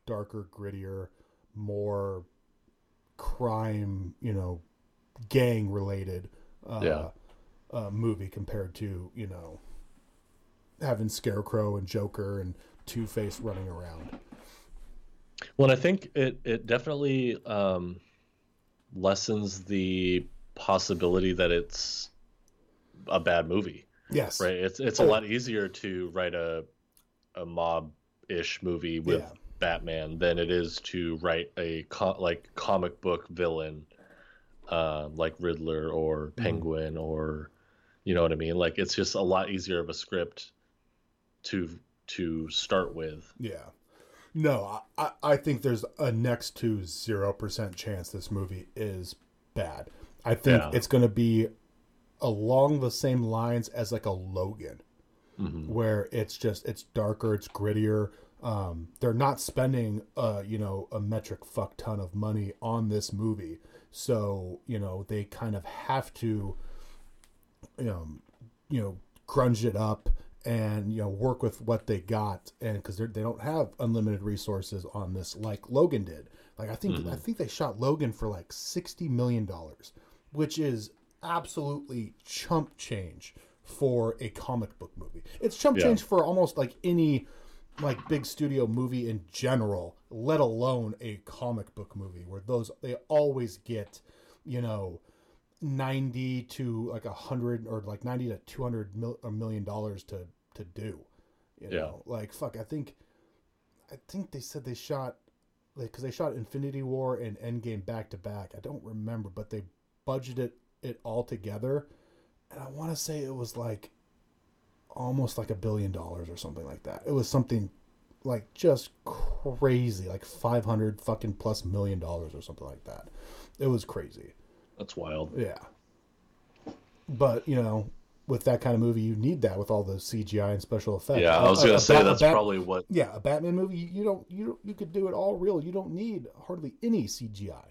darker, 0.05 0.47
grittier, 0.51 1.09
more 1.55 2.23
crime, 3.17 4.15
you 4.21 4.33
know, 4.33 4.61
gang 5.27 5.69
related 5.69 6.29
uh, 6.65 6.79
Yeah. 6.83 7.09
uh, 7.71 7.89
movie 7.91 8.29
compared 8.29 8.73
to 8.75 9.11
you 9.13 9.27
know 9.27 9.59
having 10.81 11.09
Scarecrow 11.09 11.77
and 11.77 11.87
Joker 11.87 12.39
and 12.41 12.55
Two 12.85 13.05
Face 13.07 13.39
running 13.39 13.67
around. 13.67 14.19
Well, 15.57 15.71
I 15.71 15.75
think 15.75 16.09
it 16.15 16.39
it 16.43 16.65
definitely 16.67 17.37
um, 17.45 17.99
lessens 18.93 19.63
the 19.63 20.25
possibility 20.55 21.33
that 21.33 21.51
it's 21.51 22.09
a 23.07 23.19
bad 23.19 23.47
movie, 23.47 23.85
Yes, 24.11 24.39
right? 24.41 24.53
It's 24.55 24.79
it's 24.79 24.99
a 24.99 25.03
lot 25.03 25.25
easier 25.25 25.67
to 25.67 26.09
write 26.09 26.33
a 26.33 26.65
a 27.35 27.45
mob 27.45 27.91
ish 28.27 28.61
movie 28.63 28.99
with 28.99 29.21
Yeah. 29.21 29.29
Batman 29.59 30.17
than 30.17 30.39
it 30.39 30.49
is 30.51 30.77
to 30.85 31.17
write 31.17 31.51
a 31.57 31.83
co- 31.89 32.15
like 32.19 32.49
comic 32.55 32.99
book 33.01 33.27
villain, 33.29 33.85
uh, 34.69 35.09
like 35.13 35.35
Riddler 35.39 35.89
or 35.89 36.31
Penguin 36.35 36.97
or 36.97 37.51
you 38.03 38.13
know 38.13 38.21
what 38.21 38.31
I 38.31 38.35
mean. 38.35 38.55
Like 38.55 38.77
it's 38.77 38.95
just 38.95 39.15
a 39.15 39.21
lot 39.21 39.49
easier 39.49 39.79
of 39.79 39.89
a 39.89 39.93
script 39.93 40.51
to 41.49 41.79
to 42.07 42.49
start 42.49 42.95
with. 42.95 43.31
Yeah. 43.39 43.65
No, 44.33 44.81
I, 44.97 45.11
I- 45.21 45.37
think 45.37 45.61
there's 45.61 45.85
a 45.99 46.11
next 46.11 46.55
to 46.57 46.77
0% 46.79 47.75
chance 47.75 48.09
this 48.09 48.31
movie 48.31 48.67
is 48.75 49.15
bad. 49.53 49.89
I 50.25 50.33
think 50.35 50.61
Yeah. 50.61 50.71
it's 50.73 50.87
going 50.87 51.01
to 51.03 51.07
be 51.09 51.47
along 52.21 52.79
the 52.79 52.91
same 52.91 53.23
lines 53.23 53.69
as 53.69 53.91
like 53.91 54.05
a 54.05 54.11
Logan, 54.11 54.81
Mhm. 55.39 55.67
where 55.67 56.09
it's 56.11 56.35
just, 56.37 56.65
it's 56.67 56.83
darker, 56.83 57.33
it's 57.33 57.47
grittier. 57.47 58.11
Um, 58.43 58.89
they're 58.99 59.13
not 59.13 59.39
spending, 59.39 60.01
uh, 60.17 60.43
you 60.45 60.57
know, 60.57 60.87
a 60.91 60.99
metric 60.99 61.45
fuck 61.45 61.77
ton 61.77 61.99
of 61.99 62.13
money 62.15 62.53
on 62.61 62.89
this 62.89 63.11
movie. 63.13 63.59
So, 63.91 64.61
you 64.67 64.79
know, 64.79 65.05
they 65.07 65.25
kind 65.25 65.55
of 65.55 65.63
have 65.65 66.13
to, 66.15 66.55
um, 67.79 68.21
you 68.69 68.81
know, 68.81 68.97
grunge 69.27 69.63
it 69.63 69.75
up 69.75 70.09
and 70.45 70.91
you 70.91 71.01
know 71.01 71.09
work 71.09 71.43
with 71.43 71.61
what 71.61 71.85
they 71.87 71.99
got 71.99 72.51
and 72.61 72.77
because 72.77 72.97
they 72.97 73.21
don't 73.21 73.41
have 73.41 73.69
unlimited 73.79 74.21
resources 74.21 74.85
on 74.93 75.13
this 75.13 75.35
like 75.35 75.69
logan 75.69 76.03
did. 76.03 76.29
Like 76.57 76.69
i 76.69 76.75
think 76.75 76.95
i 76.95 76.97
mm-hmm. 76.99 77.15
think 77.15 77.37
they 77.37 77.47
shot 77.47 77.79
logan 77.79 78.11
for 78.11 78.27
like 78.27 78.51
60 78.51 79.07
million 79.09 79.45
dollars 79.45 79.93
which 80.31 80.59
is 80.59 80.91
absolutely 81.23 82.13
chump 82.25 82.75
change 82.77 83.33
for 83.63 84.15
a 84.19 84.29
comic 84.29 84.77
book 84.79 84.91
movie. 84.97 85.23
It's 85.39 85.57
chump 85.57 85.77
Yeah. 85.77 85.83
change 85.85 86.03
for 86.03 86.23
almost 86.23 86.57
like 86.57 86.75
any 86.83 87.27
like 87.81 88.05
big 88.09 88.25
studio 88.25 88.67
movie 88.67 89.09
in 89.09 89.23
general 89.31 89.95
let 90.09 90.41
alone 90.41 90.95
a 90.99 91.15
comic 91.23 91.73
book 91.75 91.95
movie 91.95 92.25
where 92.27 92.41
those 92.45 92.69
they 92.81 92.95
always 93.07 93.57
get 93.57 94.01
you 94.43 94.61
know 94.61 94.99
90 95.61 96.43
to 96.43 96.89
like 96.91 97.05
a 97.05 97.13
hundred 97.13 97.67
or 97.67 97.81
like 97.85 98.05
90 98.05 98.29
to 98.29 98.37
200 98.37 98.95
mil, 98.95 99.19
a 99.23 99.31
million 99.31 99.63
dollars 99.63 100.03
to 100.03 100.25
to 100.55 100.63
do 100.63 100.99
you 101.59 101.67
Yeah. 101.69 101.79
know? 101.81 102.03
Like 102.05 102.31
fuck 102.33 102.55
i 102.57 102.63
think 102.63 102.95
i 103.91 103.95
think 104.07 104.31
they 104.31 104.39
said 104.39 104.63
they 104.63 104.73
shot 104.73 105.17
like 105.75 105.91
because 105.91 106.03
they 106.03 106.11
shot 106.11 106.33
infinity 106.33 106.81
war 106.83 107.17
and 107.17 107.37
endgame 107.39 107.85
back 107.85 108.09
to 108.11 108.17
back. 108.17 108.53
I 108.55 108.59
don't 108.61 108.83
remember 108.83 109.29
but 109.29 109.49
they 109.49 109.63
budgeted 110.07 110.51
it 110.81 110.99
all 111.03 111.23
together. 111.23 111.87
And 112.51 112.59
i 112.61 112.69
want 112.69 112.91
to 112.91 112.95
say 112.95 113.23
it 113.23 113.35
was 113.35 113.57
like 113.57 113.91
almost 114.89 115.37
like 115.37 115.49
a 115.51 115.55
billion 115.55 115.91
dollars 115.91 116.29
or 116.29 116.37
something 116.37 116.65
like 116.65 116.83
that. 116.83 117.03
It 117.05 117.11
was 117.11 117.27
something 117.29 117.69
like 118.23 118.53
just 118.53 118.91
crazy 119.05 120.07
like 120.09 120.25
500 120.25 120.99
fucking 121.01 121.33
plus 121.33 121.63
million 121.63 121.99
dollars 121.99 122.33
or 122.33 122.41
something 122.41 122.67
like 122.67 122.83
that. 122.85 123.09
It 123.59 123.67
was 123.67 123.83
crazy 123.85 124.33
That's 124.79 124.95
wild. 124.97 125.33
yeah. 125.37 125.57
But, 127.07 127.47
you 127.47 127.55
know, 127.55 127.89
with 128.27 128.43
that 128.45 128.61
kind 128.61 128.75
of 128.75 128.79
movie, 128.81 129.01
you 129.01 129.15
need 129.15 129.41
that 129.41 129.57
with 129.57 129.69
all 129.71 129.83
the 129.83 129.95
CGI 129.95 130.51
and 130.53 130.61
special 130.61 130.95
effects. 130.97 131.21
Yeah, 131.21 131.37
I 131.37 131.49
was 131.49 131.63
gonna 131.63 131.79
say 131.79 131.95
Bat- 131.95 132.05
that's 132.05 132.21
Bat- 132.21 132.31
probably 132.33 132.59
what 132.59 132.85
Yeah, 132.89 133.09
a 133.15 133.19
Batman 133.19 133.55
movie, 133.55 133.77
you 133.77 134.03
don't, 134.03 134.29
you 134.31 134.45
don't, 134.45 134.59
you 134.63 134.73
could 134.73 134.91
do 134.93 135.07
it 135.07 135.13
all 135.13 135.35
real. 135.35 135.63
You 135.63 135.71
don't 135.71 135.91
need 135.91 136.27
hardly 136.47 136.73
any 136.83 137.05
CGI. 137.05 137.65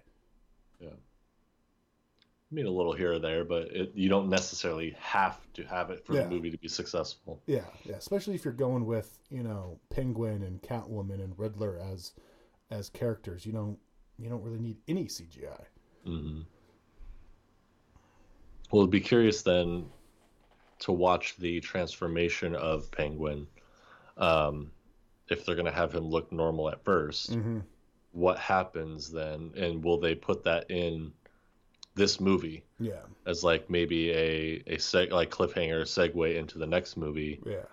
Yeah. 0.81 0.89
I 0.91 2.55
mean, 2.55 2.67
a 2.67 2.71
little 2.71 2.93
here 2.95 3.13
or 3.13 3.19
there, 3.21 3.45
but 3.45 3.69
it, 3.71 3.93
you 3.95 4.09
don't 4.09 4.29
necessarily 4.29 4.97
have 4.99 5.39
to 5.55 5.63
have 5.65 5.91
it 5.91 6.05
for 6.05 6.15
Yeah. 6.15 6.25
the 6.25 6.31
movie 6.31 6.51
to 6.51 6.59
be 6.59 6.67
successful. 6.69 7.41
Yeah, 7.47 7.65
yeah. 7.85 7.95
Especially 7.97 8.35
if 8.35 8.45
you're 8.45 8.55
going 8.55 8.87
with, 8.87 9.19
you 9.31 9.43
know, 9.45 9.79
Penguin 9.91 10.43
and 10.43 10.61
Catwoman 10.63 11.23
and 11.23 11.39
Riddler 11.39 11.79
as 11.93 12.13
as 12.71 12.89
characters. 12.91 13.47
You 13.47 13.53
don't 13.53 13.79
you 14.19 14.29
don't 14.29 14.43
really 14.43 14.59
need 14.59 14.79
any 14.89 15.05
CGI. 15.07 15.65
hmm 16.05 16.41
Well, 18.71 18.83
it'd 18.83 18.91
be 18.91 19.01
curious 19.01 19.43
then 19.43 19.87
to 20.81 20.93
watch 20.93 21.37
the 21.37 21.61
transformation 21.61 22.55
of 22.55 22.91
Penguin. 22.91 23.47
Um, 24.17 24.71
if 25.29 25.45
they're 25.45 25.55
going 25.55 25.67
to 25.67 25.73
have 25.73 25.93
him 25.95 26.05
look 26.05 26.31
normal 26.33 26.69
at 26.71 26.85
1st 26.85 27.31
Mm-hmm. 27.31 27.59
what 28.13 28.39
happens 28.39 29.11
then? 29.11 29.53
And 29.57 29.85
will 29.85 29.99
they 30.01 30.15
put 30.15 30.45
that 30.45 30.71
in 30.71 31.13
this 31.95 32.21
movie 32.21 32.65
Yeah, 32.81 33.03
as 33.27 33.45
like 33.45 33.69
maybe 33.69 34.11
a 34.13 34.63
a 34.67 34.77
seg- 34.77 35.11
like 35.13 35.31
cliffhanger 35.31 35.83
segue 35.83 36.37
into 36.37 36.59
the 36.59 36.67
next 36.67 36.97
movie? 36.97 37.41
yeah, 37.45 37.67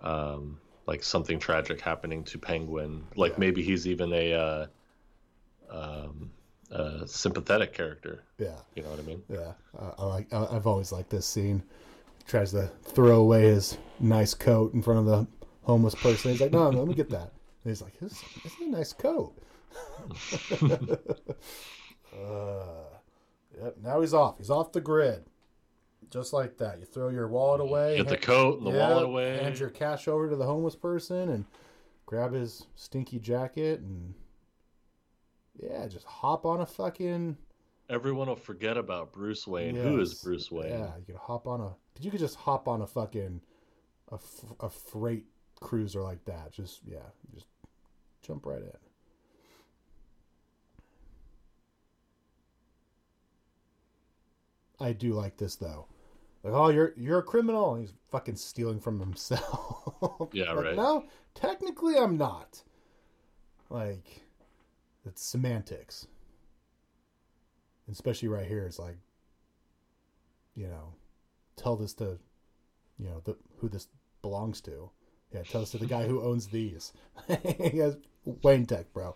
um, 0.00 0.60
like 0.86 1.02
something 1.02 1.38
tragic 1.40 1.80
happening 1.80 2.22
to 2.24 2.38
Penguin. 2.38 3.04
Like 3.16 3.32
Yeah. 3.32 3.38
maybe 3.38 3.62
he's 3.62 3.86
even 3.86 4.12
a, 4.12 4.32
uh, 4.34 4.66
um, 5.70 6.30
a 6.70 7.06
sympathetic 7.06 7.72
character. 7.72 8.22
yeah. 8.38 8.56
You 8.74 8.82
know 8.82 8.90
what 8.90 8.98
I 8.98 9.02
mean? 9.02 9.22
Yeah, 9.28 9.52
uh, 9.78 9.92
I 9.98 10.04
like. 10.04 10.32
I've 10.32 10.66
always 10.66 10.92
liked 10.92 11.10
this 11.10 11.26
scene. 11.26 11.62
Tries 12.26 12.50
to 12.52 12.70
throw 12.82 13.20
away 13.20 13.42
his 13.42 13.78
nice 14.00 14.34
coat 14.34 14.74
in 14.74 14.82
front 14.82 15.00
of 15.00 15.06
the 15.06 15.26
homeless 15.62 15.94
person. 15.94 16.32
He's 16.32 16.40
like, 16.40 16.52
"No, 16.52 16.70
no 16.70 16.78
let 16.80 16.88
me 16.88 16.94
get 16.94 17.10
that." 17.10 17.32
And 17.64 17.70
he's 17.70 17.82
like, 17.82 17.98
"This, 18.00 18.20
this 18.42 18.52
is 18.52 18.60
a 18.60 18.70
nice 18.70 18.92
coat." 18.92 19.34
uh, 22.16 22.64
yep. 23.62 23.76
Now 23.82 24.00
he's 24.00 24.14
off. 24.14 24.38
He's 24.38 24.50
off 24.50 24.72
the 24.72 24.80
grid, 24.80 25.24
just 26.10 26.32
like 26.32 26.56
that. 26.58 26.80
You 26.80 26.84
throw 26.84 27.10
your 27.10 27.28
wallet 27.28 27.60
away. 27.60 27.96
Get 27.96 28.06
the 28.06 28.14
hand- 28.14 28.22
coat 28.22 28.58
and 28.58 28.66
the 28.66 28.72
yeah, 28.72 28.88
wallet 28.88 29.04
away. 29.04 29.38
Hand 29.38 29.58
your 29.58 29.70
cash 29.70 30.08
over 30.08 30.28
to 30.28 30.36
the 30.36 30.46
homeless 30.46 30.74
person 30.74 31.28
and 31.28 31.44
grab 32.06 32.32
his 32.32 32.66
stinky 32.74 33.18
jacket 33.18 33.80
and 33.80 34.14
yeah, 35.62 35.86
just 35.88 36.06
hop 36.06 36.44
on 36.46 36.60
a 36.60 36.66
fucking 36.66 37.36
Everyone 37.88 38.26
will 38.28 38.34
forget 38.36 38.76
about 38.76 39.12
Bruce 39.12 39.46
Wayne. 39.46 39.76
Who 39.76 40.00
is 40.00 40.14
Bruce 40.14 40.50
Wayne? 40.50 40.70
Yeah, 40.70 40.90
you 40.98 41.04
could 41.06 41.16
hop 41.16 41.46
on 41.46 41.60
a. 41.60 41.74
You 42.00 42.10
could 42.10 42.18
just 42.20 42.34
hop 42.36 42.66
on 42.66 42.82
a 42.82 42.86
fucking 42.86 43.40
a, 44.10 44.14
f- 44.14 44.52
a 44.60 44.68
freight 44.68 45.24
cruiser 45.60 46.02
like 46.02 46.24
that. 46.24 46.50
Just 46.52 46.80
yeah, 46.84 46.98
just 47.32 47.46
jump 48.22 48.44
right 48.44 48.60
in. 48.62 48.72
I 54.78 54.92
do 54.92 55.12
like 55.12 55.36
this 55.36 55.56
though. 55.56 55.86
Like, 56.42 56.54
oh, 56.54 56.68
you're 56.68 56.92
you're 56.96 57.18
a 57.20 57.22
criminal. 57.22 57.74
And 57.74 57.82
he's 57.82 57.94
fucking 58.10 58.36
stealing 58.36 58.80
from 58.80 59.00
himself. 59.00 59.82
Yeah, 60.32 60.52
Like, 60.52 60.64
right. 60.64 60.76
No, 60.76 61.04
technically, 61.34 61.96
I'm 61.96 62.18
not. 62.18 62.62
Like, 63.70 64.25
it's 65.06 65.22
semantics. 65.22 66.06
Especially 67.90 68.28
right 68.28 68.46
here, 68.46 68.64
it's 68.64 68.78
like, 68.80 68.98
you 70.54 70.66
know, 70.66 70.94
tell 71.54 71.76
this 71.76 71.94
to, 71.94 72.18
you 72.98 73.06
know, 73.06 73.20
the 73.24 73.36
who 73.58 73.68
this 73.68 73.86
belongs 74.22 74.60
to. 74.62 74.90
Yeah, 75.32 75.42
tell 75.42 75.60
this 75.60 75.70
to 75.70 75.78
the 75.78 75.86
guy 75.86 76.06
who 76.06 76.22
owns 76.22 76.48
these. 76.48 76.92
he 77.28 77.78
has 77.78 77.96
Wayne 78.24 78.66
Tech, 78.66 78.92
bro. 78.92 79.14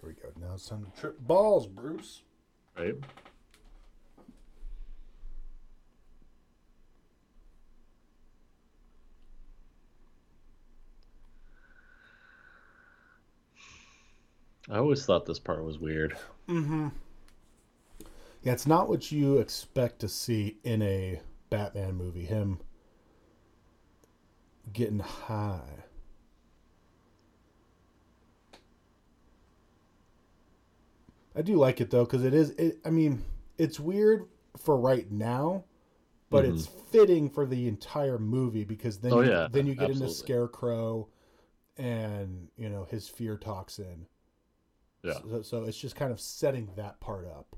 Here 0.00 0.08
we 0.08 0.12
go. 0.14 0.41
Now 0.52 0.56
it's 0.56 0.68
time 0.68 0.84
to 0.84 1.00
trip 1.00 1.18
balls, 1.18 1.66
Bruce. 1.66 2.24
Right. 2.78 2.94
I 14.68 14.76
always 14.76 15.06
thought 15.06 15.24
this 15.24 15.38
part 15.38 15.64
was 15.64 15.78
weird. 15.78 16.18
Mhm. 16.46 16.92
Yeah, 18.42 18.52
it's 18.52 18.66
not 18.66 18.90
what 18.90 19.10
you 19.10 19.38
expect 19.38 20.00
to 20.00 20.08
see 20.08 20.58
in 20.62 20.82
a 20.82 21.22
Batman 21.48 21.94
movie. 21.94 22.26
Him 22.26 22.60
getting 24.70 24.98
high. 24.98 25.84
I 31.34 31.42
do 31.42 31.56
like 31.56 31.80
it 31.80 31.90
though 31.90 32.04
because 32.04 32.24
it 32.24 32.34
is. 32.34 32.50
It, 32.50 32.78
I 32.84 32.90
mean, 32.90 33.24
it's 33.58 33.80
weird 33.80 34.26
for 34.56 34.76
right 34.76 35.10
now, 35.10 35.64
but 36.30 36.44
it's 36.44 36.66
fitting 36.66 37.30
for 37.30 37.46
the 37.46 37.68
entire 37.68 38.18
movie 38.18 38.64
because 38.64 38.98
then 38.98 39.12
Oh, 39.12 39.20
you, 39.20 39.30
yeah, 39.30 39.48
then 39.50 39.66
you 39.66 39.74
get 39.74 39.90
into 39.90 39.94
absolutely. 39.94 40.24
Scarecrow, 40.24 41.08
and 41.78 42.48
you 42.56 42.68
know 42.68 42.84
his 42.84 43.08
fear 43.08 43.36
toxin. 43.36 44.06
Yeah. 45.02 45.14
So, 45.14 45.42
so 45.42 45.64
it's 45.64 45.78
just 45.78 45.96
kind 45.96 46.12
of 46.12 46.20
setting 46.20 46.70
that 46.76 47.00
part 47.00 47.26
up. 47.26 47.56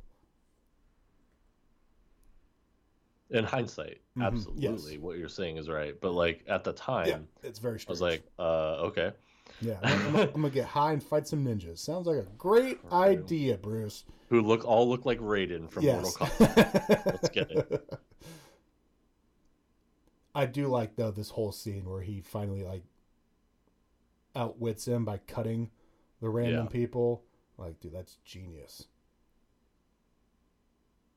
In 3.31 3.45
hindsight, 3.45 4.01
Mhm, 4.17 4.25
absolutely, 4.25 4.93
yes. 4.93 4.99
what 4.99 5.19
you're 5.19 5.29
saying 5.29 5.57
is 5.57 5.69
right. 5.69 6.01
But 6.01 6.13
like 6.13 6.45
at 6.47 6.63
the 6.63 6.73
time, 6.73 7.09
Yeah, 7.09 7.19
it's 7.43 7.59
very 7.59 7.81
Strange. 7.81 7.89
I 7.89 7.93
was 7.93 8.01
like, 8.01 8.23
uh, 8.39 8.77
okay. 8.87 9.13
Yeah, 9.61 9.79
I'm, 9.83 10.17
I'm 10.17 10.31
gonna- 10.33 10.51
get 10.51 10.65
high 10.67 10.93
and 10.93 11.03
fight 11.03 11.27
some 11.29 11.45
ninjas. 11.45 11.79
Sounds 11.79 12.07
like 12.07 12.19
a 12.19 12.27
great 12.39 12.79
idea, 12.93 13.57
Bruce. 13.57 14.05
Who 14.31 14.41
look 14.41 14.65
all 14.65 14.89
look 14.89 15.05
like 15.07 15.19
Raiden 15.21 15.71
from 15.71 15.85
yes. 15.85 16.03
Mortal 16.03 16.27
Kombat. 16.27 17.07
Let's 17.07 17.29
get 17.29 17.51
it. 17.51 17.99
I 20.35 20.47
do 20.47 20.67
like 20.67 20.97
though 20.97 21.11
this 21.13 21.31
whole 21.31 21.53
scene 21.53 21.89
where 21.89 22.01
he 22.03 22.21
finally 22.21 22.65
like 22.65 22.83
outwits 24.35 24.89
him 24.89 25.05
by 25.05 25.19
cutting 25.19 25.71
the 26.21 26.29
random 26.29 26.65
Yeah. 26.65 26.71
people. 26.73 27.23
Like, 27.57 27.79
dude, 27.81 27.93
that's 27.93 28.17
genius. 28.25 28.89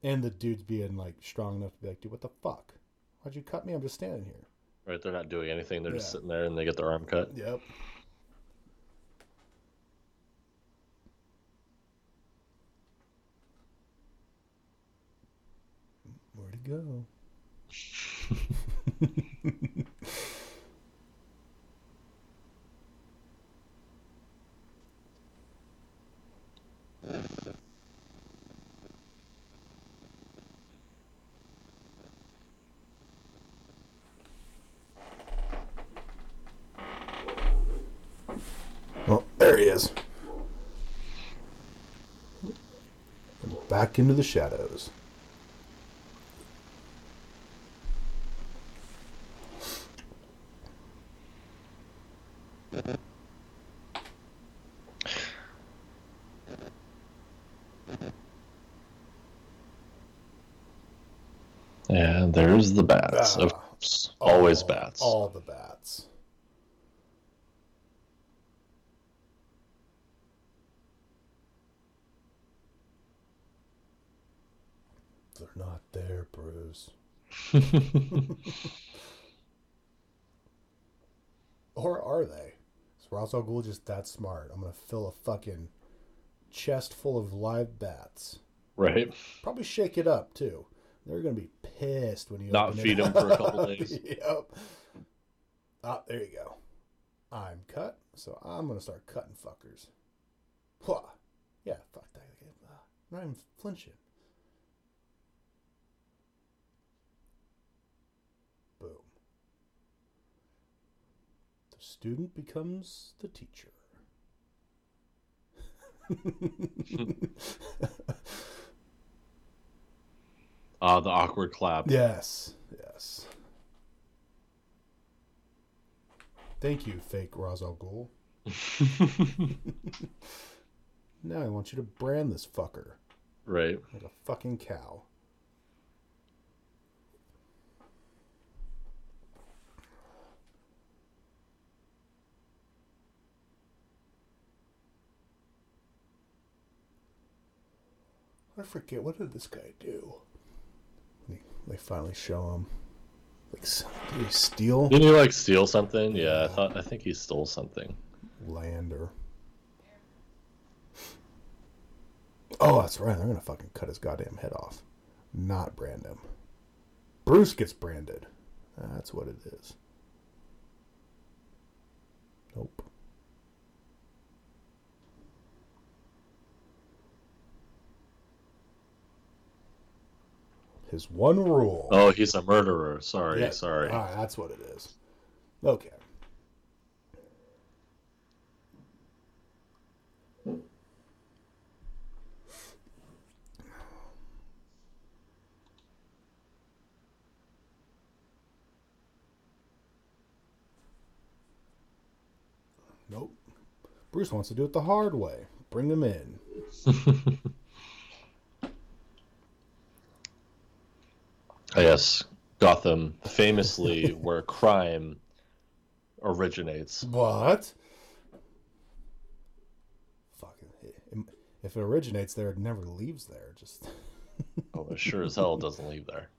And 0.04 0.24
the 0.24 0.30
dude's 0.30 0.62
being 0.62 0.96
like 0.96 1.16
strong 1.22 1.58
enough 1.58 1.74
to 1.74 1.82
be 1.82 1.88
like, 1.88 2.02
dude, 2.02 2.12
what 2.12 2.22
the 2.22 2.30
fuck? 2.44 2.74
Why'd 3.22 3.36
you 3.36 3.42
cut 3.42 3.66
me? 3.66 3.74
I'm 3.74 3.82
just 3.82 3.96
standing 3.96 4.26
here. 4.26 4.46
Right? 4.86 5.02
They're 5.02 5.12
not 5.12 5.30
doing 5.30 5.50
anything. 5.50 5.82
They're 5.82 5.94
just 5.94 6.12
sitting 6.12 6.28
there 6.28 6.44
and 6.46 6.56
they 6.56 6.64
get 6.66 6.78
their 6.78 6.92
arm 6.92 7.06
cut. 7.06 7.32
Yep. 7.36 7.60
Go? 16.68 17.06
Oh, 39.10 39.24
there 39.38 39.56
he 39.56 39.66
is. 39.66 39.92
Back 43.70 44.00
into 44.00 44.14
the 44.14 44.24
shadows. 44.24 44.90
And 61.90 62.34
there's 62.34 62.74
the 62.74 62.84
bats. 62.84 63.38
Of 63.38 63.54
course. 63.54 64.12
Always 64.20 64.62
All- 64.62 64.68
bats. 64.68 65.02
All 65.02 65.30
the 65.30 65.40
bats. 65.40 66.08
They're 75.40 75.50
not 75.56 75.82
there, 75.92 76.28
Bruce. 76.32 76.90
Or 81.76 82.02
are 82.02 82.26
they? 82.26 82.57
Is 83.08 83.12
Ra's 83.12 83.34
al 83.34 83.44
Ghul 83.44 83.64
just 83.64 83.86
that 83.86 84.08
smart? 84.08 84.52
I'm 84.54 84.60
gonna 84.62 84.74
fill 84.74 85.08
a 85.08 85.12
fucking 85.12 85.70
chest 86.52 86.94
full 86.94 87.18
of 87.18 87.34
live 87.34 87.80
bats. 87.80 88.40
right? 88.76 89.14
Probably 89.44 89.64
shake 89.64 89.98
it 89.98 90.08
up 90.08 90.34
too. 90.34 90.66
They're 91.06 91.22
gonna 91.22 91.36
be 91.36 91.50
pissed 91.80 92.30
when 92.30 92.42
you 92.42 92.52
Not 92.52 92.76
feed 92.78 92.98
them 92.98 93.14
for 93.14 93.32
a 93.32 93.38
couple 93.38 93.66
days. 93.68 93.98
yep. 94.04 94.52
Ah, 95.84 96.02
there 96.08 96.20
you 96.20 96.32
go. 96.36 96.56
I'm 97.32 97.62
cut, 97.68 97.98
so 98.16 98.38
I'm 98.44 98.68
gonna 98.68 98.82
start 98.82 99.06
cutting 99.06 99.36
fuckers. 99.36 99.88
Hwah. 100.86 101.06
Yeah, 101.64 101.78
fuck 101.94 102.12
that. 102.14 102.22
I'm 103.10 103.18
not 103.20 103.24
even 103.24 103.36
flinching. 103.58 103.94
Boom. 108.82 108.90
The 111.72 111.77
student 111.92 112.36
becomes 112.36 113.14
the 113.20 113.28
teacher. 113.28 113.72
Ah, 120.80 121.00
the 121.00 121.10
awkward 121.10 121.52
clap. 121.52 121.90
Yes, 121.90 122.54
yes. 122.72 123.26
Thank 126.62 126.86
you, 126.86 127.02
fake 127.10 127.32
Ra's 127.36 127.64
al 127.64 127.76
Ghul. 127.76 128.10
now 131.24 131.42
I 131.42 131.48
want 131.48 131.72
you 131.72 131.78
to 131.78 131.84
brand 131.84 132.32
this 132.32 132.46
fucker 132.46 132.92
right. 133.48 133.80
like 133.94 134.04
a 134.04 134.10
fucking 134.26 134.60
cow. 134.60 135.02
I 148.60 148.64
forget 148.64 149.04
what 149.04 149.18
did 149.18 149.34
this 149.34 149.48
guy 149.48 149.74
do? 149.80 150.16
They, 151.30 151.40
they 151.68 151.78
finally 151.78 152.14
show 152.14 152.54
him. 152.54 152.66
Like, 153.54 153.62
did 153.62 154.26
he 154.26 154.32
steal 154.32 154.90
Didn't 154.90 155.08
he 155.08 155.14
like 155.14 155.32
steal 155.32 155.68
something? 155.68 156.16
Yeah, 156.16 156.44
I 156.44 156.48
thought 156.48 156.76
I 156.76 156.82
think 156.82 157.02
he 157.04 157.14
stole 157.14 157.46
something. 157.46 157.96
land 158.46 158.92
or? 158.94 159.10
Oh, 162.60 162.82
that's 162.82 163.00
right. 163.00 163.18
They're 163.18 163.28
gonna 163.28 163.40
fucking 163.42 163.70
cut 163.74 163.90
his 163.90 164.00
goddamn 164.00 164.38
head 164.42 164.54
off, 164.54 164.82
not 165.34 165.76
brand 165.76 166.06
him. 166.06 166.18
Bruce 167.26 167.54
gets 167.54 167.74
branded. 167.74 168.26
That's 168.78 169.14
what 169.14 169.28
it 169.28 169.38
is. 169.46 169.74
Nope. 172.56 172.84
His 180.92 181.10
one 181.12 181.38
rule. 181.38 181.90
Oh, 181.92 182.12
he's 182.12 182.34
a 182.36 182.42
murderer. 182.42 183.02
Sorry, 183.02 183.42
Yeah, 183.42 183.50
sorry. 183.50 183.90
ah, 183.92 184.10
that's 184.16 184.38
what 184.38 184.52
it 184.52 184.60
is. 184.76 184.96
Okay. 185.64 185.90
Nope. 203.10 203.34
Bruce 204.12 204.32
wants 204.32 204.50
to 204.50 204.56
do 204.56 204.66
it 204.66 204.74
the 204.74 204.82
hard 204.82 205.14
way. 205.14 205.46
Bring 205.70 205.90
him 205.90 206.04
in. 206.04 206.40
I 211.76 211.84
guess 211.84 212.24
Gotham, 212.60 213.16
famously 213.26 214.10
where 214.22 214.42
crime 214.42 215.20
originates. 216.22 217.04
What? 217.04 217.74
Fucking. 220.38 221.26
If 221.64 221.76
it 221.76 221.82
originates 221.82 222.34
there, 222.34 222.50
it 222.50 222.58
never 222.58 222.82
leaves 222.86 223.26
there. 223.26 223.54
Just. 223.56 223.90
Oh, 224.74 224.88
it 224.92 225.00
sure 225.00 225.24
as 225.24 225.36
hell 225.36 225.58
doesn't 225.58 225.90
leave 225.90 226.06
there. 226.06 226.30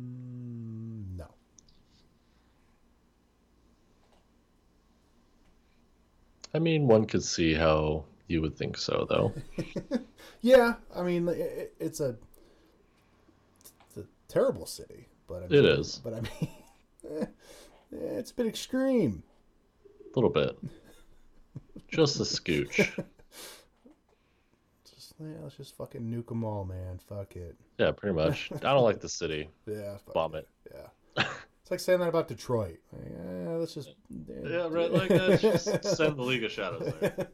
Mm, 0.00 1.16
no. 1.16 1.26
I 6.54 6.58
mean, 6.58 6.86
one 6.86 7.04
could 7.06 7.22
see 7.24 7.54
how 7.54 8.04
you 8.26 8.40
would 8.42 8.56
think 8.56 8.76
so, 8.78 9.06
though. 9.08 9.32
Yeah, 10.40 10.74
I 10.94 11.02
mean, 11.02 11.26
it, 11.28 11.36
it- 11.38 11.74
it's 11.80 11.98
a 12.00 12.14
it's 13.88 13.96
a 13.96 14.04
terrible 14.28 14.66
city, 14.66 15.08
but 15.26 15.42
I 15.42 15.48
mean, 15.48 15.58
It 15.58 15.64
is. 15.64 16.00
But 16.02 16.14
I 16.14 16.20
mean, 16.20 16.48
eh, 17.20 17.26
it's 17.90 18.30
a 18.30 18.34
bit 18.34 18.46
extreme. 18.46 19.24
A 19.84 20.18
little 20.18 20.30
bit. 20.30 20.56
Just 21.88 22.20
a 22.20 22.22
scooch. 22.22 22.88
Yeah, 25.20 25.34
let's 25.42 25.56
just 25.56 25.76
fucking 25.76 26.02
nuke 26.02 26.28
them 26.28 26.44
all, 26.44 26.64
man. 26.64 26.98
Fuck 27.08 27.36
it. 27.36 27.56
Yeah, 27.78 27.90
pretty 27.90 28.14
much. 28.14 28.50
I 28.54 28.58
don't 28.58 28.84
like 28.84 29.00
the 29.00 29.08
city. 29.08 29.48
Yeah, 29.66 29.96
fuck 29.98 30.14
Bomb 30.14 30.34
it. 30.36 30.48
Yeah. 30.72 31.24
It's 31.60 31.70
like 31.70 31.80
saying 31.80 31.98
that 32.00 32.08
about 32.08 32.28
Detroit. 32.28 32.78
Like, 32.94 33.12
eh, 33.12 33.50
let's 33.50 33.74
just. 33.74 33.94
Yeah, 34.08 34.68
right. 34.70 34.90
Like 34.90 35.10
that. 35.10 35.38
Just 35.38 35.84
send 35.96 36.16
the 36.16 36.22
League 36.22 36.42
of 36.42 36.50
Shadows 36.50 36.94
there. 36.98 37.28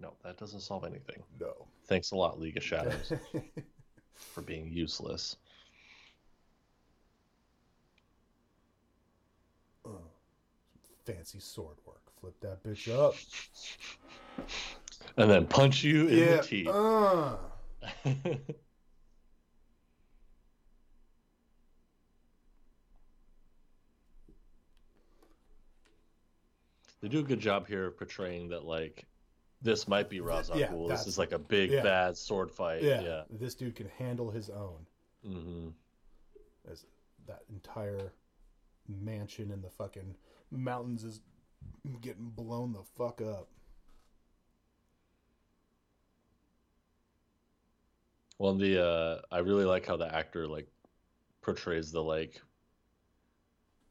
No, 0.00 0.14
that 0.24 0.38
doesn't 0.38 0.60
solve 0.60 0.84
anything. 0.84 1.22
no. 1.38 1.66
Thanks 1.86 2.12
a 2.12 2.16
lot, 2.16 2.40
League 2.40 2.56
of 2.56 2.62
Shadows, 2.62 3.12
for 4.14 4.40
being 4.40 4.70
useless. 4.72 5.36
Fancy 11.14 11.40
sword 11.40 11.76
work. 11.84 12.00
Flip 12.20 12.34
that 12.40 12.62
bitch 12.62 12.88
up. 12.92 13.14
And 15.16 15.30
then 15.30 15.46
punch 15.46 15.84
you 15.84 16.08
in 16.08 16.18
yeah. 16.18 16.36
the 16.36 16.42
teeth. 16.42 16.68
Uh. 16.68 17.36
they 27.02 27.08
do 27.08 27.18
a 27.18 27.22
good 27.22 27.40
job 27.40 27.66
here 27.66 27.86
of 27.86 27.98
portraying 27.98 28.48
that 28.50 28.64
like 28.64 29.04
this 29.60 29.86
might 29.86 30.08
be 30.08 30.20
Ra's 30.20 30.50
al 30.50 30.58
Yeah. 30.58 30.70
This 30.88 31.06
is 31.06 31.18
like 31.18 31.32
a 31.32 31.38
big 31.38 31.70
yeah. 31.70 31.82
bad 31.82 32.16
sword 32.16 32.50
fight. 32.50 32.82
Yeah. 32.82 33.00
Yeah. 33.02 33.22
This 33.30 33.54
dude 33.54 33.76
can 33.76 33.88
handle 33.98 34.30
his 34.30 34.48
own. 34.48 34.86
hmm 35.24 35.68
As 36.70 36.86
that 37.26 37.42
entire 37.52 38.12
mansion 38.88 39.50
in 39.50 39.60
the 39.60 39.70
fucking 39.70 40.14
mountains 40.58 41.04
is 41.04 41.20
getting 42.00 42.30
blown 42.30 42.72
the 42.72 42.82
fuck 42.96 43.20
up. 43.20 43.48
Well, 48.38 48.54
the 48.54 48.84
uh, 48.84 49.20
I 49.30 49.38
really 49.38 49.64
like 49.64 49.86
how 49.86 49.96
the 49.96 50.12
actor 50.12 50.46
like 50.46 50.68
portrays 51.42 51.92
the 51.92 52.02
like 52.02 52.40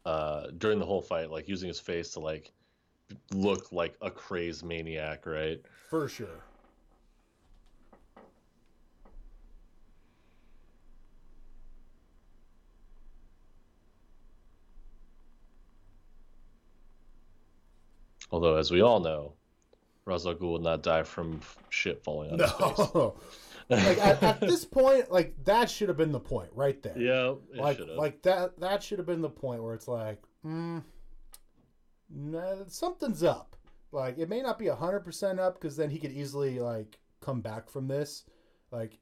uh 0.06 0.48
during 0.58 0.80
the 0.80 0.86
whole 0.86 1.02
fight, 1.02 1.30
like 1.30 1.48
using 1.48 1.68
his 1.68 1.80
face 1.80 2.12
to 2.12 2.20
like 2.20 2.52
look 3.34 3.72
like 3.72 3.96
a 4.02 4.12
crazed 4.12 4.64
maniac, 4.64 5.26
right? 5.26 5.62
For 5.90 6.08
sure. 6.08 6.44
Although, 18.32 18.56
as 18.56 18.72
we 18.72 18.82
all 18.82 19.00
know, 19.00 19.34
Ra's 20.06 20.26
al 20.26 20.36
Ghul 20.36 20.54
would 20.54 20.62
not 20.64 20.84
die 20.84 21.04
from 21.04 21.42
shit 21.70 22.04
falling 22.04 22.32
on 22.32 22.40
his 22.40 22.52
face. 22.52 22.78
No. 22.94 23.16
like 23.70 23.98
at, 24.00 24.24
at 24.24 24.40
this 24.42 24.66
point, 24.66 25.12
like 25.12 25.36
that 25.46 25.70
should 25.70 25.88
have 25.90 25.98
been 25.98 26.12
the 26.12 26.20
point 26.20 26.50
right 26.54 26.82
there. 26.82 26.98
Yeah, 26.98 27.36
like 27.56 27.78
should 27.78 27.90
have. 27.90 27.98
like 27.98 28.22
that 28.24 28.60
that 28.60 28.84
should 28.84 29.00
have 29.00 29.06
been 29.06 29.22
the 29.22 29.30
point 29.30 29.64
where 29.64 29.74
it's 29.74 29.88
like, 29.88 30.22
mm, 30.46 30.84
nah, 32.10 32.56
something's 32.68 33.24
up. 33.24 33.56
Like 33.92 34.18
it 34.18 34.30
may 34.30 34.42
not 34.42 34.58
be 34.58 34.68
hundred 34.68 35.02
percent 35.02 35.40
up 35.40 35.56
because 35.56 35.76
then 35.78 35.90
he 35.90 36.00
could 36.00 36.12
easily 36.12 36.60
like 36.60 37.00
come 37.22 37.42
back 37.42 37.70
from 37.70 37.88
this, 37.88 38.26
like 38.72 38.98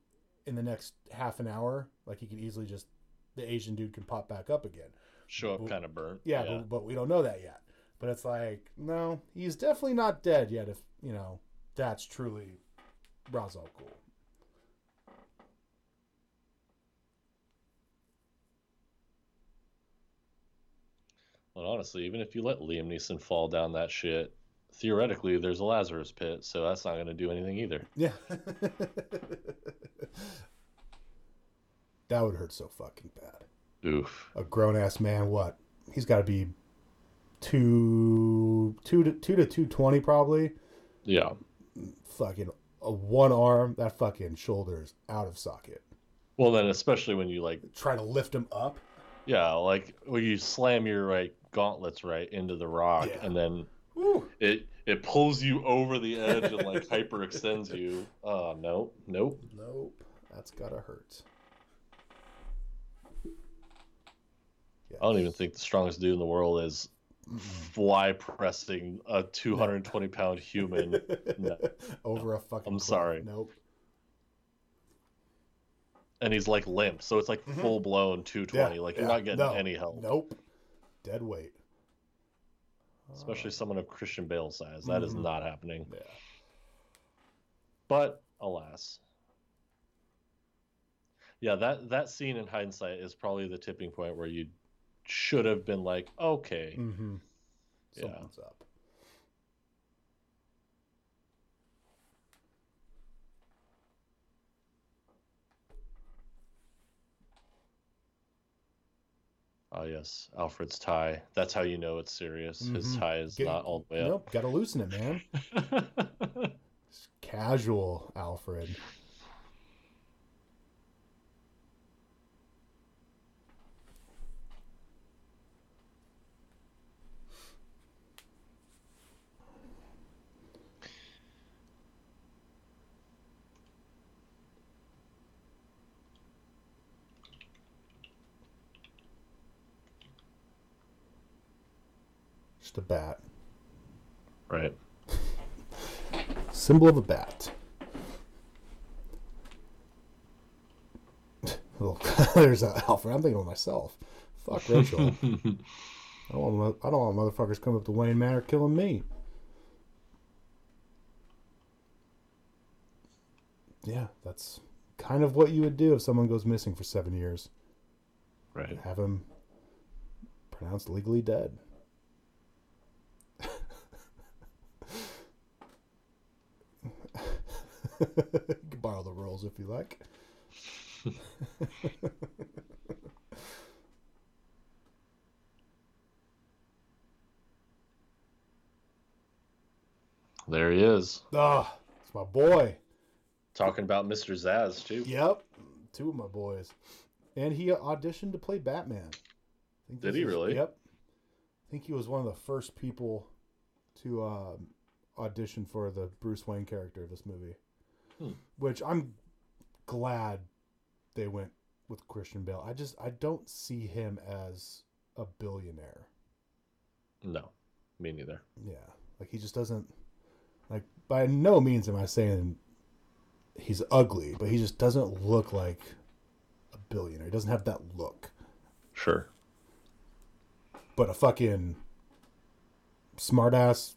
in 0.45 0.55
the 0.55 0.63
next 0.63 0.93
half 1.11 1.39
an 1.39 1.47
hour. 1.47 1.89
Like 2.05 2.19
he 2.19 2.27
could 2.27 2.39
easily 2.39 2.65
just 2.65 2.87
the 3.35 3.49
Asian 3.49 3.75
dude 3.75 3.93
can 3.93 4.03
pop 4.03 4.27
back 4.27 4.49
up 4.49 4.65
again. 4.65 4.89
Show 5.27 5.53
up 5.53 5.67
kind 5.69 5.85
of 5.85 5.93
burnt. 5.93 6.21
Yeah, 6.23 6.43
But, 6.43 6.69
but 6.69 6.83
we 6.83 6.95
don't 6.95 7.07
know 7.07 7.21
that 7.21 7.41
yet. 7.41 7.61
But 7.99 8.09
it's 8.09 8.25
like, 8.25 8.71
no, 8.77 9.21
he's 9.35 9.55
definitely 9.55 9.93
not 9.93 10.23
dead 10.23 10.51
yet. 10.51 10.69
If 10.69 10.81
you 11.01 11.11
know 11.11 11.39
that's 11.75 12.05
truly 12.05 12.59
Ra's 13.31 13.55
al 13.55 13.63
Ghul. 13.79 13.93
But 21.55 21.65
honestly, 21.65 22.05
even 22.05 22.21
if 22.21 22.35
you 22.35 22.41
let 22.41 22.59
Liam 22.59 22.87
Neeson 22.87 23.21
fall 23.21 23.49
down 23.49 23.73
that 23.73 23.91
shit, 23.91 24.33
theoretically, 24.73 25.37
there's 25.37 25.59
a 25.59 25.65
Lazarus 25.65 26.09
pit, 26.11 26.45
so 26.45 26.63
that's 26.63 26.85
not 26.85 26.93
going 26.93 27.07
to 27.07 27.13
do 27.13 27.31
anything 27.31 27.57
either. 27.57 27.85
Yeah. 27.97 28.11
that 32.07 32.21
would 32.21 32.35
hurt 32.35 32.53
so 32.53 32.69
fucking 32.69 33.09
bad. 33.19 33.89
Oof. 33.89 34.31
A 34.37 34.43
grown 34.45 34.77
ass 34.77 35.01
man, 35.01 35.27
what? 35.27 35.57
He's 35.93 36.05
got 36.05 36.19
to 36.19 36.23
be 36.23 36.47
two, 37.41 38.75
two 38.83 39.03
to 39.03 39.11
two 39.13 39.35
to 39.35 39.45
two 39.45 39.65
twenty 39.65 39.99
probably. 39.99 40.51
Yeah. 41.03 41.31
Fucking 42.17 42.49
a 42.81 42.91
one 42.91 43.31
arm, 43.31 43.75
that 43.77 43.97
fucking 43.97 44.35
shoulder 44.35 44.81
is 44.83 44.93
out 45.09 45.27
of 45.27 45.37
socket. 45.37 45.81
Well, 46.37 46.51
then, 46.51 46.67
especially 46.67 47.15
when 47.15 47.27
you 47.27 47.41
like, 47.41 47.61
Try 47.75 47.95
to 47.95 48.01
lift 48.01 48.33
him 48.33 48.47
up. 48.51 48.77
yeah, 49.25 49.51
like 49.53 49.93
when 50.05 50.23
you 50.23 50.37
slam 50.37 50.85
your 50.87 51.05
right 51.05 51.33
gauntlets 51.51 52.03
right 52.03 52.29
into 52.31 52.55
the 52.55 52.67
rock, 52.67 53.09
Yeah. 53.09 53.25
and 53.25 53.35
then 53.35 53.65
Woo. 53.95 54.27
it 54.39 54.67
it 54.85 55.03
pulls 55.03 55.43
you 55.43 55.63
over 55.65 55.99
the 55.99 56.19
edge 56.19 56.45
and 56.45 56.63
like 56.65 56.87
hyperextends 56.87 57.73
you. 57.75 58.05
Uh, 58.23 58.27
oh 58.27 58.57
no, 58.59 58.91
nope. 59.07 59.39
Nope, 59.57 59.93
that's 60.33 60.51
gotta 60.51 60.79
hurt. 60.79 61.21
I 63.25 65.03
don't 65.05 65.19
even 65.19 65.31
think 65.31 65.53
the 65.53 65.59
strongest 65.59 65.99
dude 65.99 66.13
in 66.13 66.19
the 66.19 66.25
world 66.25 66.63
is 66.63 66.89
fly 67.37 68.11
pressing 68.13 68.99
a 69.07 69.23
220 69.23 70.07
pound 70.07 70.39
human. 70.39 71.01
No. 71.37 71.57
over 72.05 72.33
a 72.35 72.39
fucking. 72.39 72.63
I'm 72.73 72.79
cliff. 72.79 72.87
sorry. 72.87 73.21
Nope. 73.25 73.53
And 76.21 76.33
he's 76.33 76.47
like 76.47 76.67
limp, 76.67 77.01
so 77.01 77.17
it's 77.17 77.29
like 77.29 77.43
full 77.45 77.79
blown 77.79 78.23
220. 78.23 78.75
Yeah, 78.75 78.81
like 78.81 78.97
you're 78.97 79.05
yeah, 79.05 79.11
not 79.13 79.23
getting 79.23 79.39
no, 79.39 79.53
any 79.53 79.73
help. 79.73 80.01
Nope. 80.01 80.37
Dead 81.03 81.21
weight. 81.21 81.53
Especially 83.13 83.51
someone 83.51 83.77
of 83.77 83.87
Christian 83.87 84.25
Bale 84.27 84.51
size. 84.51 84.83
That 84.85 85.01
is 85.01 85.15
Mhm. 85.15 85.23
not 85.23 85.43
happening. 85.43 85.85
Yeah. 85.91 85.99
But 87.87 88.21
alas. 88.41 88.99
Yeah, 91.41 91.55
that 91.55 91.89
that 91.89 92.09
scene 92.09 92.35
in 92.35 92.45
hindsight 92.47 92.99
is 92.99 93.15
probably 93.15 93.47
the 93.47 93.57
tipping 93.57 93.89
point 93.91 94.15
where 94.17 94.27
you 94.27 94.47
should 95.11 95.45
have 95.45 95.65
been 95.65 95.83
like, 95.83 96.07
okay, 96.19 96.75
mm-hmm. 96.77 97.15
yeah. 97.95 98.05
up. 98.05 98.63
Oh 109.71 109.83
yes, 109.83 110.29
Alfred's 110.37 110.79
tie. 110.79 111.21
That's 111.35 111.53
how 111.53 111.61
you 111.61 111.77
know 111.77 111.99
it's 111.99 112.11
serious. 112.11 112.63
Mm-hmm. 112.63 112.75
His 112.75 112.97
tie 112.97 113.19
is 113.19 113.35
Get, 113.35 113.45
not 113.45 113.65
all 113.65 113.85
the 113.87 113.95
way 113.95 114.01
up. 114.01 114.07
Nope, 114.07 114.29
gotta 114.31 114.47
loosen 114.47 114.81
it, 114.81 114.89
man. 114.89 115.21
casual, 117.21 118.11
Alfred. 118.15 118.75
A 142.79 142.81
bat. 142.81 143.19
right. 144.49 144.73
Symbol 146.51 146.89
of 146.89 146.97
a 146.97 147.01
bat. 147.01 147.51
Oh, 151.81 151.97
there's 152.35 152.61
uh, 152.61 152.81
Alfred. 152.89 153.15
I'm 153.15 153.21
thinking 153.21 153.39
of 153.39 153.45
myself. 153.45 153.97
Fuck 154.45 154.67
Rachel. 154.67 155.15
I 155.23 156.33
don't 156.33 156.57
want 156.57 156.75
I 156.83 156.89
don't 156.89 157.15
want 157.15 157.15
motherfuckers 157.15 157.61
coming 157.61 157.79
up 157.79 157.85
to 157.85 157.91
Wayne 157.91 158.17
Manor 158.17 158.41
killing 158.41 158.75
me. 158.75 159.03
Yeah, 163.85 164.07
that's 164.25 164.59
kind 164.97 165.23
of 165.23 165.35
what 165.35 165.51
you 165.51 165.61
would 165.61 165.77
do 165.77 165.93
if 165.93 166.01
someone 166.01 166.27
goes 166.27 166.45
missing 166.45 166.75
for 166.75 166.83
seven 166.83 167.15
years. 167.15 167.47
Right. 168.53 168.77
Have 168.83 168.99
him 168.99 169.23
pronounced 170.51 170.89
legally 170.89 171.21
dead. 171.21 171.57
You 177.99 178.05
can 178.69 178.79
borrow 178.81 179.03
the 179.03 179.11
rules 179.11 179.43
if 179.43 179.57
you 179.59 179.65
like. 179.65 179.99
There 190.47 190.71
he 190.71 190.83
is. 190.83 191.21
Ah, 191.33 191.75
it's 192.03 192.13
my 192.13 192.23
boy. 192.23 192.75
Talking 193.53 193.83
about 193.83 194.07
Mr. 194.07 194.33
Zsasz 194.33 194.85
too. 194.85 195.03
Yep, 195.05 195.43
two 195.93 196.09
of 196.09 196.15
my 196.15 196.27
boys, 196.27 196.71
and 197.35 197.53
he 197.53 197.67
auditioned 197.67 198.31
to 198.31 198.37
play 198.37 198.57
Batman. 198.57 199.09
I 199.11 199.87
think 199.89 200.01
Did 200.01 200.15
he 200.15 200.21
is- 200.21 200.27
really? 200.27 200.55
Yep. 200.55 200.75
I 200.75 201.71
think 201.71 201.83
he 201.85 201.93
was 201.93 202.07
one 202.07 202.19
of 202.21 202.25
the 202.25 202.33
first 202.41 202.75
people 202.75 203.27
to 204.01 204.23
um, 204.25 204.67
audition 205.19 205.65
for 205.65 205.91
the 205.91 206.09
Bruce 206.19 206.47
Wayne 206.47 206.65
character 206.65 207.03
of 207.03 207.11
this 207.11 207.25
movie, 207.27 207.55
Hmm. 208.19 208.31
which 208.57 208.81
I'm 208.85 209.13
glad 209.85 210.39
they 211.15 211.27
went 211.27 211.51
with 211.87 212.07
Christian 212.07 212.43
Bale. 212.43 212.63
I 212.67 212.73
just 212.73 212.95
I 213.01 213.09
don't 213.09 213.49
see 213.49 213.87
him 213.87 214.19
as 214.27 214.83
a 215.15 215.25
billionaire. 215.39 216.07
No, 217.23 217.49
me 217.99 218.11
neither. 218.11 218.41
Yeah, 218.63 218.75
like 219.19 219.29
he 219.29 219.37
just 219.37 219.55
doesn't 219.55 219.87
like. 220.69 220.83
By 221.07 221.25
no 221.27 221.59
means 221.59 221.89
am 221.89 221.95
I 221.95 222.05
saying 222.05 222.57
he's 223.57 223.81
ugly, 223.91 224.35
but 224.37 224.49
he 224.49 224.57
just 224.57 224.77
doesn't 224.77 225.23
look 225.23 225.53
like 225.53 225.81
a 226.73 226.77
billionaire. 226.93 227.25
He 227.25 227.31
doesn't 227.31 227.49
have 227.49 227.65
that 227.65 227.79
look. 227.97 228.31
Sure. 228.93 229.29
But 230.95 231.09
a 231.09 231.13
fucking 231.13 231.77
smartass, 233.17 233.95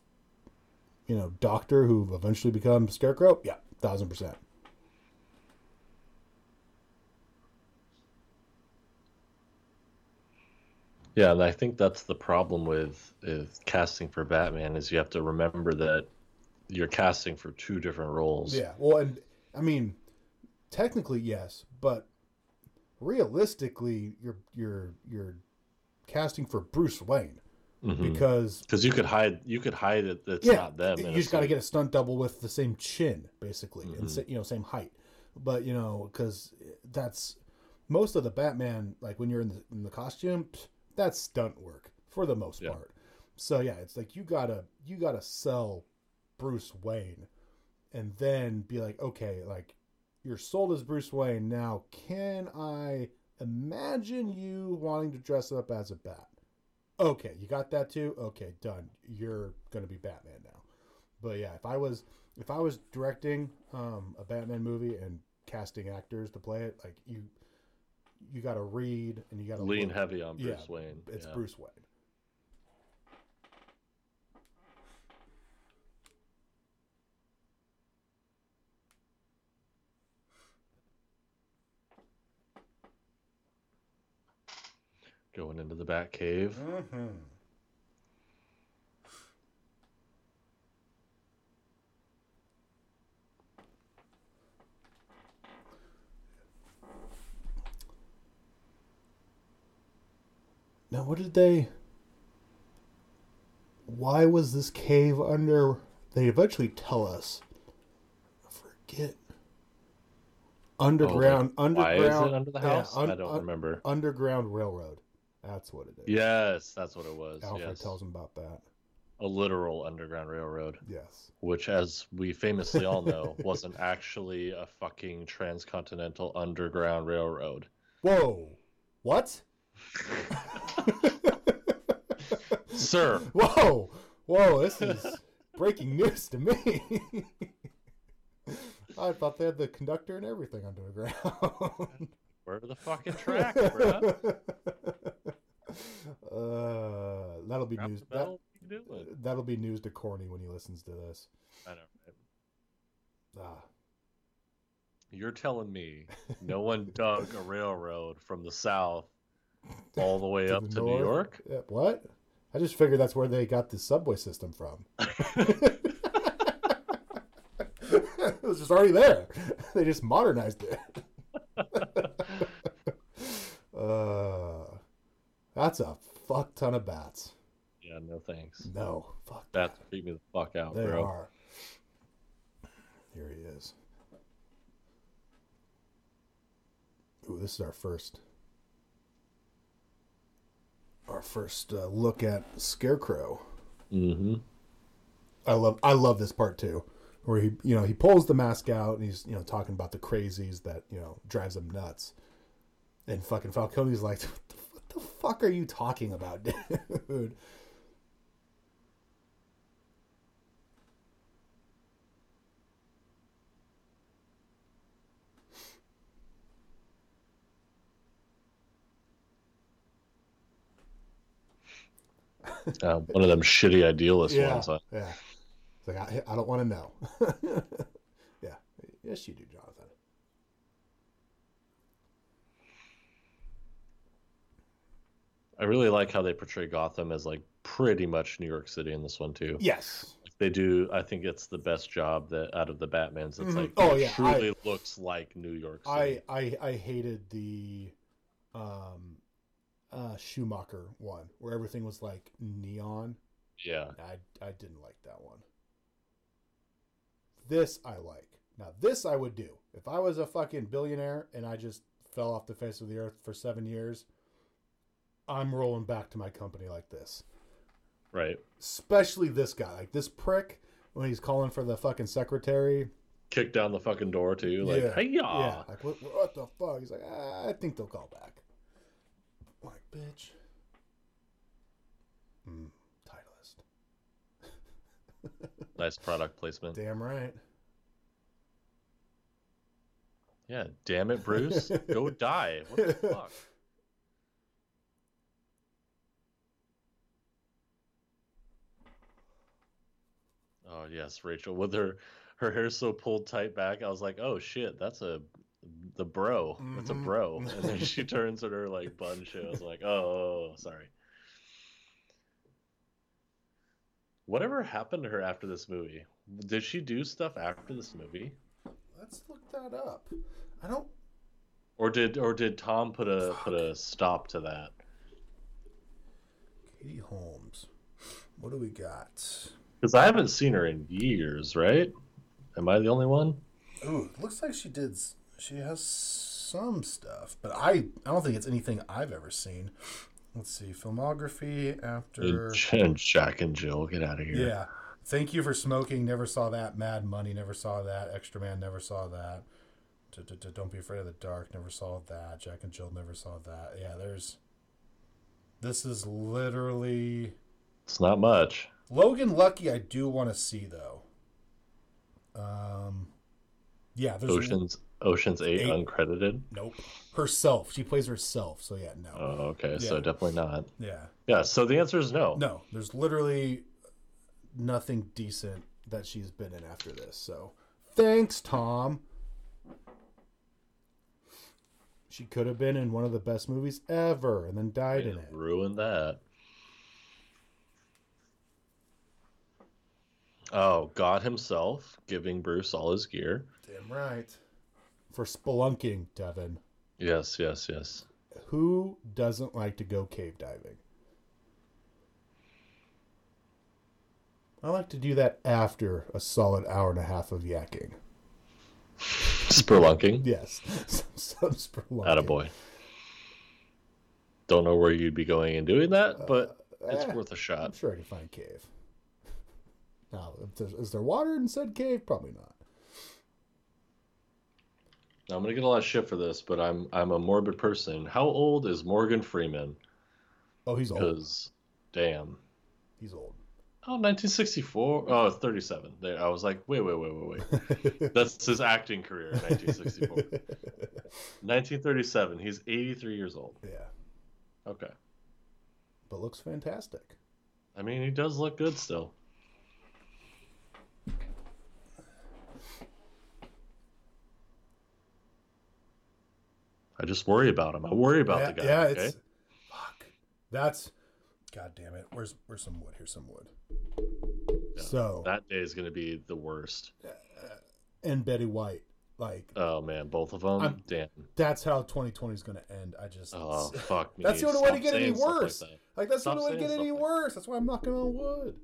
you 1.06 1.16
know, 1.16 1.32
doctor 1.40 1.86
who 1.86 2.14
eventually 2.14 2.52
becomes 2.52 2.94
Scarecrow. 2.94 3.40
Yeah, 3.44 3.56
thousand 3.82 4.08
percent. 4.08 4.36
Yeah, 11.14 11.32
and 11.32 11.42
I 11.42 11.52
think 11.52 11.76
that's 11.76 12.04
the 12.04 12.14
problem 12.14 12.64
with, 12.64 13.12
with 13.22 13.60
casting 13.66 14.08
for 14.08 14.24
Batman 14.24 14.76
is 14.76 14.90
you 14.90 14.96
have 14.96 15.10
to 15.10 15.20
remember 15.20 15.74
that 15.74 16.06
you're 16.68 16.86
casting 16.86 17.36
for 17.36 17.50
two 17.50 17.80
different 17.80 18.12
roles. 18.12 18.54
Yeah. 18.54 18.72
Well, 18.78 18.96
and 18.98 19.18
I 19.54 19.60
mean, 19.60 19.94
technically 20.70 21.20
yes, 21.20 21.66
but 21.82 22.08
realistically, 23.00 24.14
you're 24.22 24.38
you're 24.54 24.94
you're 25.06 25.36
casting 26.06 26.46
for 26.46 26.60
Bruce 26.60 27.02
Wayne 27.02 27.41
Mhm. 27.82 28.12
because 28.12 28.60
Because 28.62 28.84
you 28.84 28.92
could 28.92 29.04
hide, 29.04 29.40
you 29.44 29.60
could 29.60 29.74
hide 29.74 30.04
it. 30.04 30.24
That's 30.24 30.46
yeah, 30.46 30.54
not 30.54 30.76
them. 30.76 30.98
You 31.00 31.06
and 31.06 31.14
just 31.16 31.32
got 31.32 31.40
to 31.40 31.48
get 31.48 31.58
a 31.58 31.62
stunt 31.62 31.90
double 31.90 32.16
with 32.16 32.40
the 32.40 32.48
same 32.48 32.76
chin, 32.76 33.28
basically, 33.40 33.84
and 33.84 34.04
Mhm. 34.04 34.10
sa- 34.10 34.22
you 34.26 34.34
know, 34.36 34.42
same 34.42 34.62
height. 34.62 34.92
But 35.36 35.64
you 35.64 35.74
know, 35.74 36.08
because 36.12 36.54
that's 36.92 37.36
most 37.88 38.14
of 38.16 38.24
the 38.24 38.30
Batman. 38.30 38.94
Like 39.00 39.18
when 39.18 39.30
you're 39.30 39.40
in 39.40 39.48
the 39.48 39.62
in 39.72 39.82
the 39.82 39.90
costume, 39.90 40.48
that's 40.94 41.18
stunt 41.18 41.60
work 41.60 41.90
for 42.08 42.26
the 42.26 42.36
most 42.36 42.60
Yeah. 42.62 42.70
part. 42.70 42.90
So 43.36 43.60
yeah, 43.60 43.74
it's 43.76 43.96
like 43.96 44.14
you 44.14 44.22
gotta 44.22 44.64
you 44.86 44.96
gotta 44.96 45.22
sell 45.22 45.84
Bruce 46.38 46.72
Wayne, 46.82 47.26
and 47.92 48.14
then 48.16 48.60
be 48.62 48.80
like, 48.80 49.00
okay, 49.00 49.42
like 49.44 49.74
you're 50.22 50.38
sold 50.38 50.72
as 50.72 50.84
Bruce 50.84 51.12
Wayne. 51.12 51.48
Now, 51.48 51.84
can 51.90 52.48
I 52.54 53.08
imagine 53.40 54.28
you 54.28 54.74
wanting 54.80 55.10
to 55.12 55.18
dress 55.18 55.50
up 55.50 55.70
as 55.70 55.90
a 55.90 55.96
bat? 55.96 56.28
Okay, 57.00 57.32
you 57.40 57.46
got 57.46 57.70
that 57.70 57.90
too. 57.90 58.14
Okay, 58.18 58.54
done. 58.60 58.88
You're 59.06 59.54
gonna 59.70 59.86
be 59.86 59.96
Batman 59.96 60.40
now. 60.44 60.62
But 61.22 61.38
yeah, 61.38 61.54
if 61.54 61.64
I 61.64 61.76
was 61.76 62.04
if 62.36 62.50
I 62.50 62.58
was 62.58 62.78
directing 62.92 63.50
um, 63.72 64.14
a 64.18 64.24
Batman 64.24 64.62
movie 64.62 64.96
and 64.96 65.18
casting 65.46 65.88
actors 65.88 66.30
to 66.30 66.38
play 66.38 66.62
it, 66.62 66.78
like 66.84 66.96
you 67.06 67.24
you 68.32 68.40
got 68.40 68.54
to 68.54 68.62
read 68.62 69.22
and 69.30 69.40
you 69.40 69.48
got 69.48 69.56
to 69.56 69.64
lean 69.64 69.90
heavy 69.90 70.22
on 70.22 70.36
Bruce 70.36 70.60
Yeah, 70.68 70.74
Wayne. 70.74 71.02
It's 71.08 71.26
yeah. 71.26 71.34
Bruce 71.34 71.58
Wayne. 71.58 71.68
Going 85.34 85.58
into 85.58 85.74
the 85.74 85.84
Bat 85.84 86.12
Cave. 86.12 86.56
Mm-hmm. 86.60 87.06
Now, 100.90 101.04
what 101.04 101.18
did 101.18 101.34
they? 101.34 101.68
Why 103.86 104.26
was 104.26 104.52
this 104.52 104.70
cave 104.70 105.20
under? 105.20 105.76
They 106.14 106.26
eventually 106.26 106.68
tell 106.68 107.06
us. 107.06 107.40
I 108.46 108.50
forget. 108.50 109.14
Underground, 110.78 111.52
Oh, 111.56 111.62
Why 111.72 111.96
underground. 111.96 112.26
is 112.26 112.32
it 112.32 112.34
under 112.34 112.50
the 112.50 112.60
yeah, 112.60 112.68
house? 112.76 112.96
un- 112.96 113.10
I 113.10 113.14
don't 113.14 113.30
un- 113.30 113.40
remember. 113.40 113.80
Underground 113.84 114.52
railroad. 114.52 114.98
That's 115.44 115.72
what 115.72 115.88
it 115.88 115.94
is. 115.98 116.04
Yes, 116.08 116.72
that's 116.74 116.94
what 116.94 117.06
it 117.06 117.14
was. 117.14 117.42
Alfred 117.42 117.68
yes. 117.70 117.80
tells 117.80 118.00
him 118.00 118.08
about 118.08 118.34
that. 118.36 118.60
A 119.20 119.26
literal 119.26 119.84
underground 119.84 120.30
railroad, 120.30 120.78
Yes. 120.88 121.32
which, 121.40 121.68
as 121.68 122.06
we 122.12 122.32
famously 122.32 122.84
all 122.84 123.02
know, 123.02 123.36
wasn't 123.44 123.76
actually 123.78 124.50
a 124.50 124.66
fucking 124.80 125.26
transcontinental 125.26 126.32
underground 126.34 127.06
railroad. 127.06 127.66
Whoa. 128.02 128.48
What? 129.02 129.40
Sir, 132.72 133.18
Whoa. 133.32 133.90
Whoa, 134.26 134.62
this 134.62 134.80
is 134.80 135.04
breaking 135.56 135.96
news 135.96 136.28
to 136.28 136.38
me. 136.38 136.82
I 138.98 139.12
thought 139.12 139.38
they 139.38 139.46
had 139.46 139.58
the 139.58 139.68
conductor 139.68 140.16
and 140.16 140.26
everything 140.26 140.62
underground. 140.66 142.08
Where 142.44 142.60
the 142.60 142.76
fucking 142.76 143.14
tracks, 143.14 143.60
bro? 143.70 143.92
uh, 146.30 147.38
that'll 147.48 147.66
be 147.66 147.76
Drop 147.76 147.90
news. 147.90 148.00
That, 148.10 148.16
metal, 148.18 148.32
what 148.32 148.40
you 148.60 148.68
doing? 148.88 149.06
that'll 149.22 149.42
be 149.42 149.56
news 149.56 149.80
to 149.80 149.90
Corny 149.90 150.26
when 150.26 150.40
he 150.40 150.46
listens 150.46 150.82
to 150.84 150.90
this. 150.92 151.28
I 151.66 151.70
know. 151.74 151.80
right? 153.34 153.46
Ah, 153.46 153.62
You're 155.10 155.30
telling 155.30 155.72
me 155.72 156.06
no 156.40 156.60
one 156.60 156.90
dug 156.94 157.34
a 157.34 157.40
railroad 157.42 158.20
from 158.20 158.42
the 158.44 158.52
south 158.52 159.06
all 159.96 160.18
the 160.18 160.26
way 160.26 160.46
To 160.48 160.56
up 160.58 160.68
the 160.68 160.74
to 160.76 160.82
New? 160.82 160.98
York? 160.98 161.40
yeah, 161.48 161.58
what? 161.68 162.04
I 162.54 162.58
just 162.58 162.74
figured 162.74 163.00
that's 163.00 163.16
where 163.16 163.28
they 163.28 163.46
got 163.46 163.70
the 163.70 163.78
subway 163.78 164.16
system 164.16 164.52
from. 164.52 164.84
it 164.98 165.80
was 168.42 168.58
just 168.58 168.70
already 168.70 168.92
there. 168.92 169.26
They 169.74 169.84
just 169.84 170.02
modernized 170.02 170.62
it. 170.64 170.78
uh, 173.78 174.64
That's 175.54 175.80
a 175.80 175.96
fuck 176.28 176.54
ton 176.54 176.74
of 176.74 176.86
bats. 176.86 177.32
Yeah, 177.82 177.98
no 178.06 178.20
thanks. 178.26 178.66
No, 178.74 179.06
fuck. 179.26 179.50
Bats 179.52 179.78
freak 179.90 180.04
me 180.04 180.12
the 180.12 180.20
fuck 180.32 180.56
out, 180.56 180.74
They 180.74 180.84
bro. 180.84 181.04
are. 181.04 181.28
Here 183.14 183.30
he 183.36 183.42
is. 183.56 183.74
Ooh, 187.30 187.38
this 187.38 187.54
is 187.54 187.60
our 187.60 187.72
first. 187.72 188.20
Our 191.08 191.22
first 191.22 191.72
uh, 191.72 191.86
look 191.86 192.22
at 192.22 192.44
Scarecrow. 192.60 193.42
Mm-hmm. 193.92 194.34
I 195.46 195.52
love 195.54 195.78
I 195.82 195.92
love 195.92 196.18
this 196.18 196.32
part 196.32 196.56
too, 196.56 196.84
where 197.24 197.40
he 197.40 197.52
you 197.62 197.74
know 197.74 197.84
he 197.84 197.94
pulls 197.94 198.26
the 198.26 198.34
mask 198.34 198.68
out 198.68 198.98
and 198.98 199.06
he's 199.06 199.24
you 199.26 199.34
know 199.34 199.42
talking 199.42 199.74
about 199.74 199.92
the 199.92 199.98
crazies 199.98 200.62
that 200.64 200.82
you 200.90 200.98
know 200.98 201.18
drives 201.28 201.56
him 201.56 201.70
nuts, 201.70 202.14
and 203.06 203.24
fucking 203.24 203.52
Falcone's 203.52 204.02
like, 204.02 204.22
what 204.22 204.48
the, 204.48 204.56
what 204.72 204.88
the 204.88 205.00
fuck 205.00 205.44
are 205.44 205.50
you 205.50 205.64
talking 205.66 206.12
about, 206.12 206.42
dude? 207.08 207.32
Uh, 222.82 223.00
one 223.00 223.22
of 223.22 223.28
them 223.28 223.42
shitty 223.42 223.84
idealist 223.84 224.34
yeah, 224.34 224.52
ones. 224.52 224.66
Huh? 224.66 224.78
yeah. 224.92 225.12
It's 225.82 225.88
like 225.88 225.98
I, 225.98 226.22
I 226.28 226.36
don't 226.36 226.46
want 226.48 226.62
to 226.62 226.68
know. 226.68 226.92
yeah, 228.42 228.54
yes 229.02 229.26
you 229.26 229.34
do, 229.34 229.44
Jonathan. 229.50 229.86
I 235.58 235.64
really 235.64 235.88
like 235.88 236.12
how 236.12 236.20
they 236.20 236.34
portray 236.34 236.66
Gotham 236.66 237.10
as 237.10 237.24
like 237.24 237.40
pretty 237.62 238.04
much 238.06 238.38
New 238.38 238.46
York 238.46 238.68
City 238.68 238.92
in 238.92 239.02
this 239.02 239.18
one 239.18 239.32
too. 239.32 239.60
Yes, 239.60 240.16
They 240.38 240.50
do. 240.50 240.88
I 240.92 241.02
think 241.02 241.24
it's 241.24 241.46
the 241.48 241.58
best 241.58 241.90
job 241.90 242.30
that 242.30 242.54
out 242.56 242.70
of 242.70 242.78
the 242.80 242.86
Batman's. 242.88 243.40
It's 243.40 243.56
Mhm. 243.56 243.56
like 243.56 243.74
Oh, 243.76 243.94
it 243.94 243.96
yeah, 243.96 244.14
truly 244.16 244.54
looks 244.64 244.98
like 244.98 245.36
New 245.36 245.52
York 245.52 245.86
City. 245.86 246.18
I, 246.18 246.22
I 246.28 246.56
I 246.60 246.72
hated 246.72 247.28
the 247.30 247.92
um 248.54 249.18
uh 249.92 250.16
Schumacher 250.16 250.90
one 250.98 251.30
where 251.38 251.54
everything 251.54 251.84
was 251.84 252.02
like 252.02 252.32
neon. 252.40 253.16
yeah, 253.64 253.90
I 253.98 254.18
I 254.44 254.52
didn't 254.52 254.82
like 254.82 254.96
that 255.04 255.22
one. 255.22 255.38
This 257.48 257.78
I 257.84 257.96
like. 257.96 258.28
Now 258.58 258.68
this 258.80 259.04
I 259.04 259.16
would 259.16 259.34
do. 259.34 259.50
If 259.74 259.88
I 259.88 259.98
was 259.98 260.18
a 260.18 260.26
fucking 260.26 260.66
billionaire 260.66 261.28
and 261.34 261.46
I 261.46 261.56
just 261.56 261.82
fell 262.14 262.32
off 262.32 262.46
the 262.46 262.54
face 262.54 262.80
of 262.80 262.88
the 262.88 262.98
earth 262.98 263.18
for 263.22 263.32
7 263.32 263.64
years, 263.66 264.04
I'm 265.28 265.54
rolling 265.54 265.84
back 265.84 266.10
to 266.10 266.18
my 266.18 266.28
company 266.30 266.68
like 266.68 266.88
this. 266.90 267.22
right. 268.12 268.38
Especially 268.60 269.28
this 269.28 269.54
guy, 269.54 269.72
like 269.74 269.92
this 269.92 270.08
prick 270.08 270.60
when 270.92 271.08
he's 271.08 271.20
calling 271.20 271.50
for 271.50 271.64
the 271.64 271.76
fucking 271.76 272.06
secretary. 272.06 272.90
Kick 273.30 273.52
down 273.54 273.72
the 273.72 273.80
fucking 273.80 274.10
door 274.10 274.34
too. 274.34 274.64
Like, 274.64 274.82
yeah, 274.82 274.94
hey 274.94 275.08
yeah. 275.10 275.62
Like 275.66 275.82
what, 275.82 275.96
what 276.02 276.34
the 276.34 276.46
fuck? 276.58 276.80
He's 276.80 276.90
like, 276.90 277.02
ah, 277.10 277.48
I 277.48 277.52
think 277.54 277.76
they'll 277.76 277.86
call 277.86 278.10
back. 278.12 278.34
Like, 279.62 279.80
bitch. 279.90 280.30
Mm, 282.48 282.66
Titleist. 282.66 282.81
nice 285.78 285.96
product 285.98 286.36
placement. 286.36 286.74
Damn 286.74 287.02
right. 287.02 287.34
Yeah, 290.48 290.64
damn 290.84 291.10
it, 291.10 291.24
Bruce, 291.24 291.70
go 291.88 292.10
die. 292.10 292.62
What 292.68 292.86
the 292.86 292.94
fuck? 292.94 293.32
Oh 300.68 300.86
yes, 300.90 301.24
Rachel 301.24 301.54
with 301.54 301.72
her 301.74 301.96
her 302.36 302.50
hair 302.50 302.70
so 302.70 302.92
pulled 302.92 303.26
tight 303.26 303.54
back. 303.54 303.82
I 303.82 303.88
was 303.88 304.02
like, 304.02 304.18
oh 304.20 304.38
shit, 304.38 304.78
that's 304.78 305.02
a 305.02 305.20
the 305.96 306.04
bro. 306.04 306.58
That's 306.74 306.90
a 306.90 306.94
Mhm. 306.94 307.04
bro. 307.04 307.36
And 307.56 307.62
then 307.64 307.78
she 307.84 308.04
turns 308.04 308.42
at 308.42 308.50
her 308.50 308.68
like 308.68 308.96
bun 308.96 309.24
was 309.34 309.60
like, 309.60 309.82
oh, 309.82 310.52
sorry. 310.56 310.86
Whatever 314.32 314.62
happened 314.62 315.02
to 315.02 315.10
her 315.10 315.20
after 315.20 315.46
this 315.46 315.68
movie? 315.68 316.06
Did 316.46 316.62
she 316.62 316.80
do 316.80 317.04
stuff 317.04 317.36
after 317.36 317.74
this 317.74 317.94
movie? 317.94 318.32
Let's 318.98 319.20
look 319.28 319.40
that 319.52 319.76
up. 319.76 320.08
I 320.62 320.68
don't. 320.68 320.86
Or 321.76 321.90
did 321.90 322.16
or 322.16 322.32
did 322.32 322.56
Tom 322.56 322.92
put 322.92 323.08
a 323.08 323.36
put 323.40 323.52
a 323.52 323.74
stop 323.74 324.28
to 324.28 324.40
that? 324.40 324.70
Katie 326.78 326.96
Holmes. 326.96 327.66
What 328.40 328.52
do 328.52 328.56
we 328.56 328.70
got? 328.70 329.10
Because 329.78 329.92
I 329.92 330.06
haven't 330.06 330.28
seen 330.28 330.54
her 330.54 330.64
in 330.64 330.86
years, 330.88 331.54
right? 331.54 331.92
Am 332.56 332.70
I 332.70 332.78
the 332.78 332.88
only 332.88 333.04
one? 333.04 333.36
Ooh, 333.84 334.08
looks 334.18 334.40
like 334.40 334.54
she 334.54 334.70
did. 334.70 334.96
She 335.36 335.56
has 335.56 335.84
some 335.84 336.82
stuff, 336.84 337.36
but 337.42 337.52
I 337.54 337.70
I 337.70 337.82
don't 338.06 338.24
think 338.24 338.36
it's 338.36 338.46
anything 338.46 338.80
I've 338.88 339.12
ever 339.12 339.30
seen. 339.30 339.72
Let's 340.34 340.50
see, 340.50 340.72
filmography 340.72 341.82
after. 341.84 342.50
And 342.72 342.96
Jack 342.96 343.42
and 343.42 343.54
Jill, 343.54 343.86
get 343.86 344.02
out 344.02 344.18
of 344.18 344.26
here. 344.26 344.36
Yeah. 344.36 344.64
Thank 345.04 345.34
you 345.34 345.42
for 345.42 345.52
smoking. 345.52 346.04
Never 346.06 346.26
saw 346.26 346.48
that. 346.50 346.78
Mad 346.78 347.04
Money. 347.04 347.34
Never 347.34 347.52
saw 347.52 347.82
that. 347.82 348.10
Extra 348.14 348.40
Man. 348.40 348.60
Never 348.60 348.80
saw 348.80 349.08
that. 349.08 349.42
Don't 350.54 350.70
be 350.72 350.78
afraid 350.78 351.00
of 351.00 351.06
the 351.06 351.12
dark. 351.12 351.52
Never 351.52 351.70
saw 351.70 352.00
that. 352.06 352.40
Jack 352.40 352.60
and 352.62 352.72
Jill. 352.72 352.90
Never 352.94 353.14
saw 353.14 353.38
that. 353.44 353.74
Yeah. 353.78 353.94
There's. 353.98 354.38
This 355.60 355.84
is 355.84 356.06
literally 356.06 357.34
It's 357.84 358.00
not 358.00 358.18
much. 358.18 358.68
Logan 358.90 359.34
Lucky. 359.34 359.70
I 359.70 359.78
do 359.78 360.08
want 360.08 360.30
to 360.30 360.34
see 360.34 360.66
though. 360.66 361.02
Um. 362.34 363.08
Yeah. 363.94 364.16
There's 364.16 364.32
Ocean's 364.32 364.78
Ocean's 365.02 365.42
Eight, 365.42 365.62
Eight. 365.62 365.68
uncredited. 365.68 366.40
Nope. 366.50 366.74
Herself. 367.14 367.72
She 367.72 367.82
plays 367.82 368.06
herself. 368.06 368.62
So 368.62 368.76
yeah. 368.76 368.92
No. 369.02 369.10
Oh, 369.14 369.26
okay, 369.50 369.78
so 369.78 370.00
definitely 370.00 370.34
not. 370.34 370.64
yeah. 370.78 371.02
Yeah, 371.26 371.42
so 371.42 371.64
the 371.64 371.78
answer 371.78 371.98
is 371.98 372.12
no. 372.12 372.36
No. 372.36 372.62
There's 372.72 372.94
literally 372.94 373.62
nothing 374.56 375.06
decent 375.14 375.62
that 375.88 376.06
she's 376.06 376.30
been 376.30 376.52
in 376.54 376.64
after 376.70 376.90
this. 376.90 377.16
So 377.16 377.52
thanks, 377.94 378.40
Tom. 378.40 379.00
She 382.10 382.24
could 382.24 382.46
have 382.46 382.58
been 382.58 382.76
in 382.76 382.92
one 382.92 383.04
of 383.04 383.12
the 383.12 383.18
best 383.18 383.48
movies 383.48 383.80
ever 383.88 384.44
and 384.46 384.56
then 384.58 384.72
died 384.72 385.06
in 385.06 385.14
Yeah, 385.16 385.22
it. 385.22 385.28
Ruin 385.32 385.76
that. 385.76 386.18
Oh, 390.52 390.90
God 390.94 391.22
himself 391.22 391.98
giving 392.06 392.42
Bruce 392.42 392.74
all 392.74 392.92
his 392.92 393.06
gear. 393.06 393.46
Damn 393.66 393.90
right. 393.90 394.36
For 395.12 395.24
spelunking, 395.24 396.06
Devin. 396.14 396.58
Yes, 396.98 397.38
yes, 397.38 397.68
yes. 397.70 398.04
Who 398.46 398.96
doesn't 399.14 399.54
like 399.54 399.76
to 399.76 399.84
go 399.84 400.04
cave 400.06 400.38
diving? 400.38 400.76
I 404.62 404.70
like 404.70 404.88
to 404.90 404.96
do 404.96 405.14
that 405.16 405.40
after 405.44 406.06
a 406.14 406.20
solid 406.20 406.64
hour 406.66 406.90
and 406.90 406.98
a 406.98 407.02
half 407.02 407.32
of 407.32 407.42
yakking. 407.42 407.92
Spelunking. 408.98 410.22
Yes, 410.24 410.60
some, 410.86 411.06
some 411.16 411.50
spelunking. 411.50 412.06
Attaboy. 412.06 412.48
Don't 414.46 414.64
know 414.64 414.76
where 414.76 414.92
you'd 414.92 415.14
be 415.14 415.24
going 415.24 415.56
and 415.56 415.66
doing 415.66 415.90
that, 415.90 416.26
but 416.26 416.64
it's 416.88 417.04
eh. 417.04 417.14
worth 417.14 417.30
a 417.30 417.32
I'm 417.32 417.38
shot. 417.38 417.74
sure 417.74 417.92
I 417.92 417.96
can 417.96 418.04
find 418.04 418.24
a 418.24 418.28
cave. 418.28 418.66
Now, 420.12 420.34
is 420.78 420.92
there 420.92 421.00
water 421.00 421.34
in 421.36 421.48
said 421.48 421.74
cave? 421.74 422.04
Probably 422.04 422.32
not. 422.32 422.54
Now, 425.28 425.36
I'm 425.36 425.42
gonna 425.42 425.54
get 425.54 425.62
a 425.64 425.68
lot 425.68 425.78
of 425.78 425.84
shit 425.84 426.08
for 426.08 426.16
this, 426.16 426.42
but 426.42 426.58
I'm 426.60 426.88
I'm 426.92 427.10
a 427.12 427.18
morbid 427.18 427.56
person. 427.58 428.04
How 428.06 428.24
old 428.24 428.66
is 428.66 428.84
Morgan 428.84 429.22
Freeman? 429.22 429.76
Oh, 430.66 430.74
he's 430.76 430.90
old. 430.90 431.00
Because, 431.00 431.50
damn. 431.92 432.36
He's 433.00 433.12
old. 433.14 433.34
Oh, 433.88 433.94
1964. 433.98 435.06
Oh, 435.08 435.30
37. 435.30 435.92
There, 436.00 436.20
I 436.20 436.28
was 436.28 436.44
like, 436.44 436.60
wait, 436.68 436.82
wait, 436.82 436.94
wait, 436.96 437.12
wait, 437.14 437.42
wait. 438.00 438.14
That's 438.14 438.46
his 438.46 438.60
acting 438.60 439.02
career 439.02 439.30
in 439.30 439.38
1964. 439.40 440.16
1937. 441.40 442.38
He's 442.40 442.60
83 442.66 443.16
years 443.16 443.34
old. 443.36 443.58
yeah, 443.64 443.86
Okay. 444.68 444.86
but 446.10 446.20
looks 446.20 446.38
fantastic. 446.38 447.02
I 447.76 447.82
mean, 447.82 448.02
he 448.02 448.10
does 448.10 448.38
look 448.38 448.56
good 448.56 448.78
still. 448.78 449.12
I 457.02 457.06
just 457.06 457.26
worry 457.26 457.48
about 457.48 457.74
him. 457.74 457.84
I 457.84 457.92
worry 457.92 458.20
about 458.20 458.38
yeah, 458.40 458.46
the 458.46 458.52
guy. 458.52 458.64
yeah, 458.64 458.80
okay? 458.82 459.00
it's 459.06 459.16
fuck. 459.68 460.06
That's 460.52 460.92
god 461.54 461.72
damn 461.74 461.94
it. 461.94 462.06
Where's 462.12 462.36
where's 462.46 462.62
some 462.62 462.80
wood? 462.80 462.94
Here's 462.96 463.12
some 463.12 463.26
wood. 463.26 463.48
Yeah, 464.76 464.82
so 464.82 465.22
That 465.24 465.48
day 465.48 465.56
is 465.56 465.74
going 465.74 465.86
to 465.86 465.90
be 465.90 466.22
the 466.28 466.36
worst. 466.36 466.92
Uh, 467.04 467.08
and 468.04 468.24
Betty 468.24 468.46
White. 468.46 468.82
Like 469.18 469.50
Oh 469.56 469.80
man, 469.80 470.08
both 470.08 470.32
of 470.32 470.40
them. 470.40 470.60
I'm- 470.62 470.82
Damn. 470.86 471.08
that's 471.36 471.62
how 471.62 471.82
2020 471.82 472.34
is 472.34 472.42
going 472.42 472.58
to 472.58 472.72
end. 472.74 472.94
I 473.00 473.08
just 473.08 473.34
Oh 473.36 473.70
fuck 473.70 474.16
me. 474.18 474.24
That's 474.24 474.40
the 474.40 474.48
only 474.48 474.62
way 474.62 474.70
to 474.70 474.78
get 474.80 474.94
any 474.94 475.10
like 475.10 475.20
worse. 475.20 475.58
that. 475.60 475.78
Like 475.96 476.08
that's 476.08 476.22
Stop 476.22 476.36
the 476.36 476.40
only 476.42 476.56
way 476.56 476.62
to 476.62 476.68
get 476.68 476.78
any 476.78 476.90
like 476.92 477.00
worse. 477.00 477.34
That's 477.34 477.46
why 477.46 477.56
I'm 477.56 477.66
knocking 477.66 477.92
on 477.92 478.14
wood. 478.14 478.56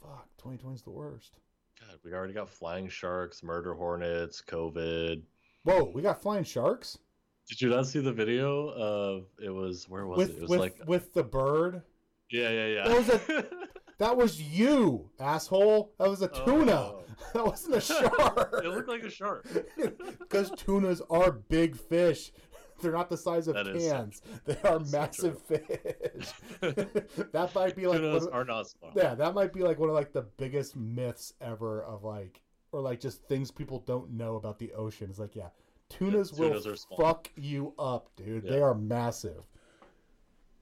Fuck, 0.00 0.28
2020 0.38 0.74
is 0.74 0.82
the 0.82 0.90
worst. 0.90 1.38
God, 1.80 1.98
we 2.04 2.12
already 2.12 2.34
got 2.34 2.48
flying 2.48 2.88
sharks, 2.88 3.42
murder 3.42 3.74
hornets, 3.74 4.42
COVID. 4.46 5.22
Whoa, 5.64 5.90
we 5.94 6.02
got 6.02 6.20
flying 6.22 6.44
sharks 6.44 6.98
Did 7.48 7.60
you 7.60 7.68
not 7.70 7.86
see 7.86 8.00
the 8.00 8.12
video 8.12 8.68
of 8.70 9.24
it 9.42 9.50
was 9.50 9.88
where 9.88 10.06
was 10.06 10.18
with 10.18 10.30
it? 10.30 10.36
It 10.36 10.40
was 10.42 10.50
with 10.50 10.60
like 10.60 10.76
with 10.86 11.12
the 11.14 11.22
bird. 11.24 11.82
yeah, 12.30 12.50
yeah, 12.50 12.66
yeah. 12.66 12.88
What 12.88 12.98
was 12.98 13.08
a, 13.08 13.46
That 13.98 14.16
was 14.16 14.42
you, 14.42 15.08
asshole. 15.20 15.92
That 16.00 16.08
was 16.10 16.20
a 16.22 16.28
tuna. 16.28 16.72
Oh. 16.72 17.00
That 17.32 17.46
wasn't 17.46 17.76
a 17.76 17.80
shark. 17.92 18.60
it 18.64 18.68
looked 18.68 18.88
like 18.88 19.04
a 19.04 19.08
shark. 19.10 19.46
Because 20.18 20.50
tunas 20.56 21.00
are 21.08 21.30
big 21.30 21.76
fish. 21.76 22.32
They're 22.82 22.90
not 22.92 23.08
the 23.08 23.16
size 23.16 23.46
of 23.46 23.54
That 23.54 23.66
cans. 23.66 24.20
They 24.44 24.56
are 24.64 24.80
That's 24.80 24.92
massive 24.92 25.40
fish. 25.42 26.32
that 26.60 27.50
might 27.54 27.76
be 27.76 27.86
like 27.86 28.00
one 28.00 28.10
Tunas 28.10 28.26
of- 28.26 28.34
are 28.34 28.44
not 28.44 28.68
small. 28.68 28.90
yeah, 28.96 29.14
that 29.14 29.32
might 29.32 29.52
be 29.52 29.60
like 29.62 29.78
one 29.78 29.88
of 29.88 29.94
like 29.94 30.12
the 30.12 30.22
biggest 30.22 30.74
myths 30.76 31.32
ever 31.40 31.82
of 31.84 32.02
like 32.02 32.42
or 32.74 32.80
like 32.80 32.98
just 33.00 33.22
things 33.28 33.50
people 33.50 33.78
don't 33.86 34.10
know 34.10 34.34
about 34.34 34.58
the 34.58 34.72
ocean. 34.72 35.06
It's 35.08 35.20
like, 35.20 35.36
yeah, 35.36 35.48
tunas, 35.88 36.32
tunas 36.32 36.66
will 36.66 36.96
fuck 36.96 37.30
you 37.36 37.72
up, 37.78 38.10
dude. 38.16 38.42
They 38.42 38.60
are 38.60 38.74
massive. 38.74 39.44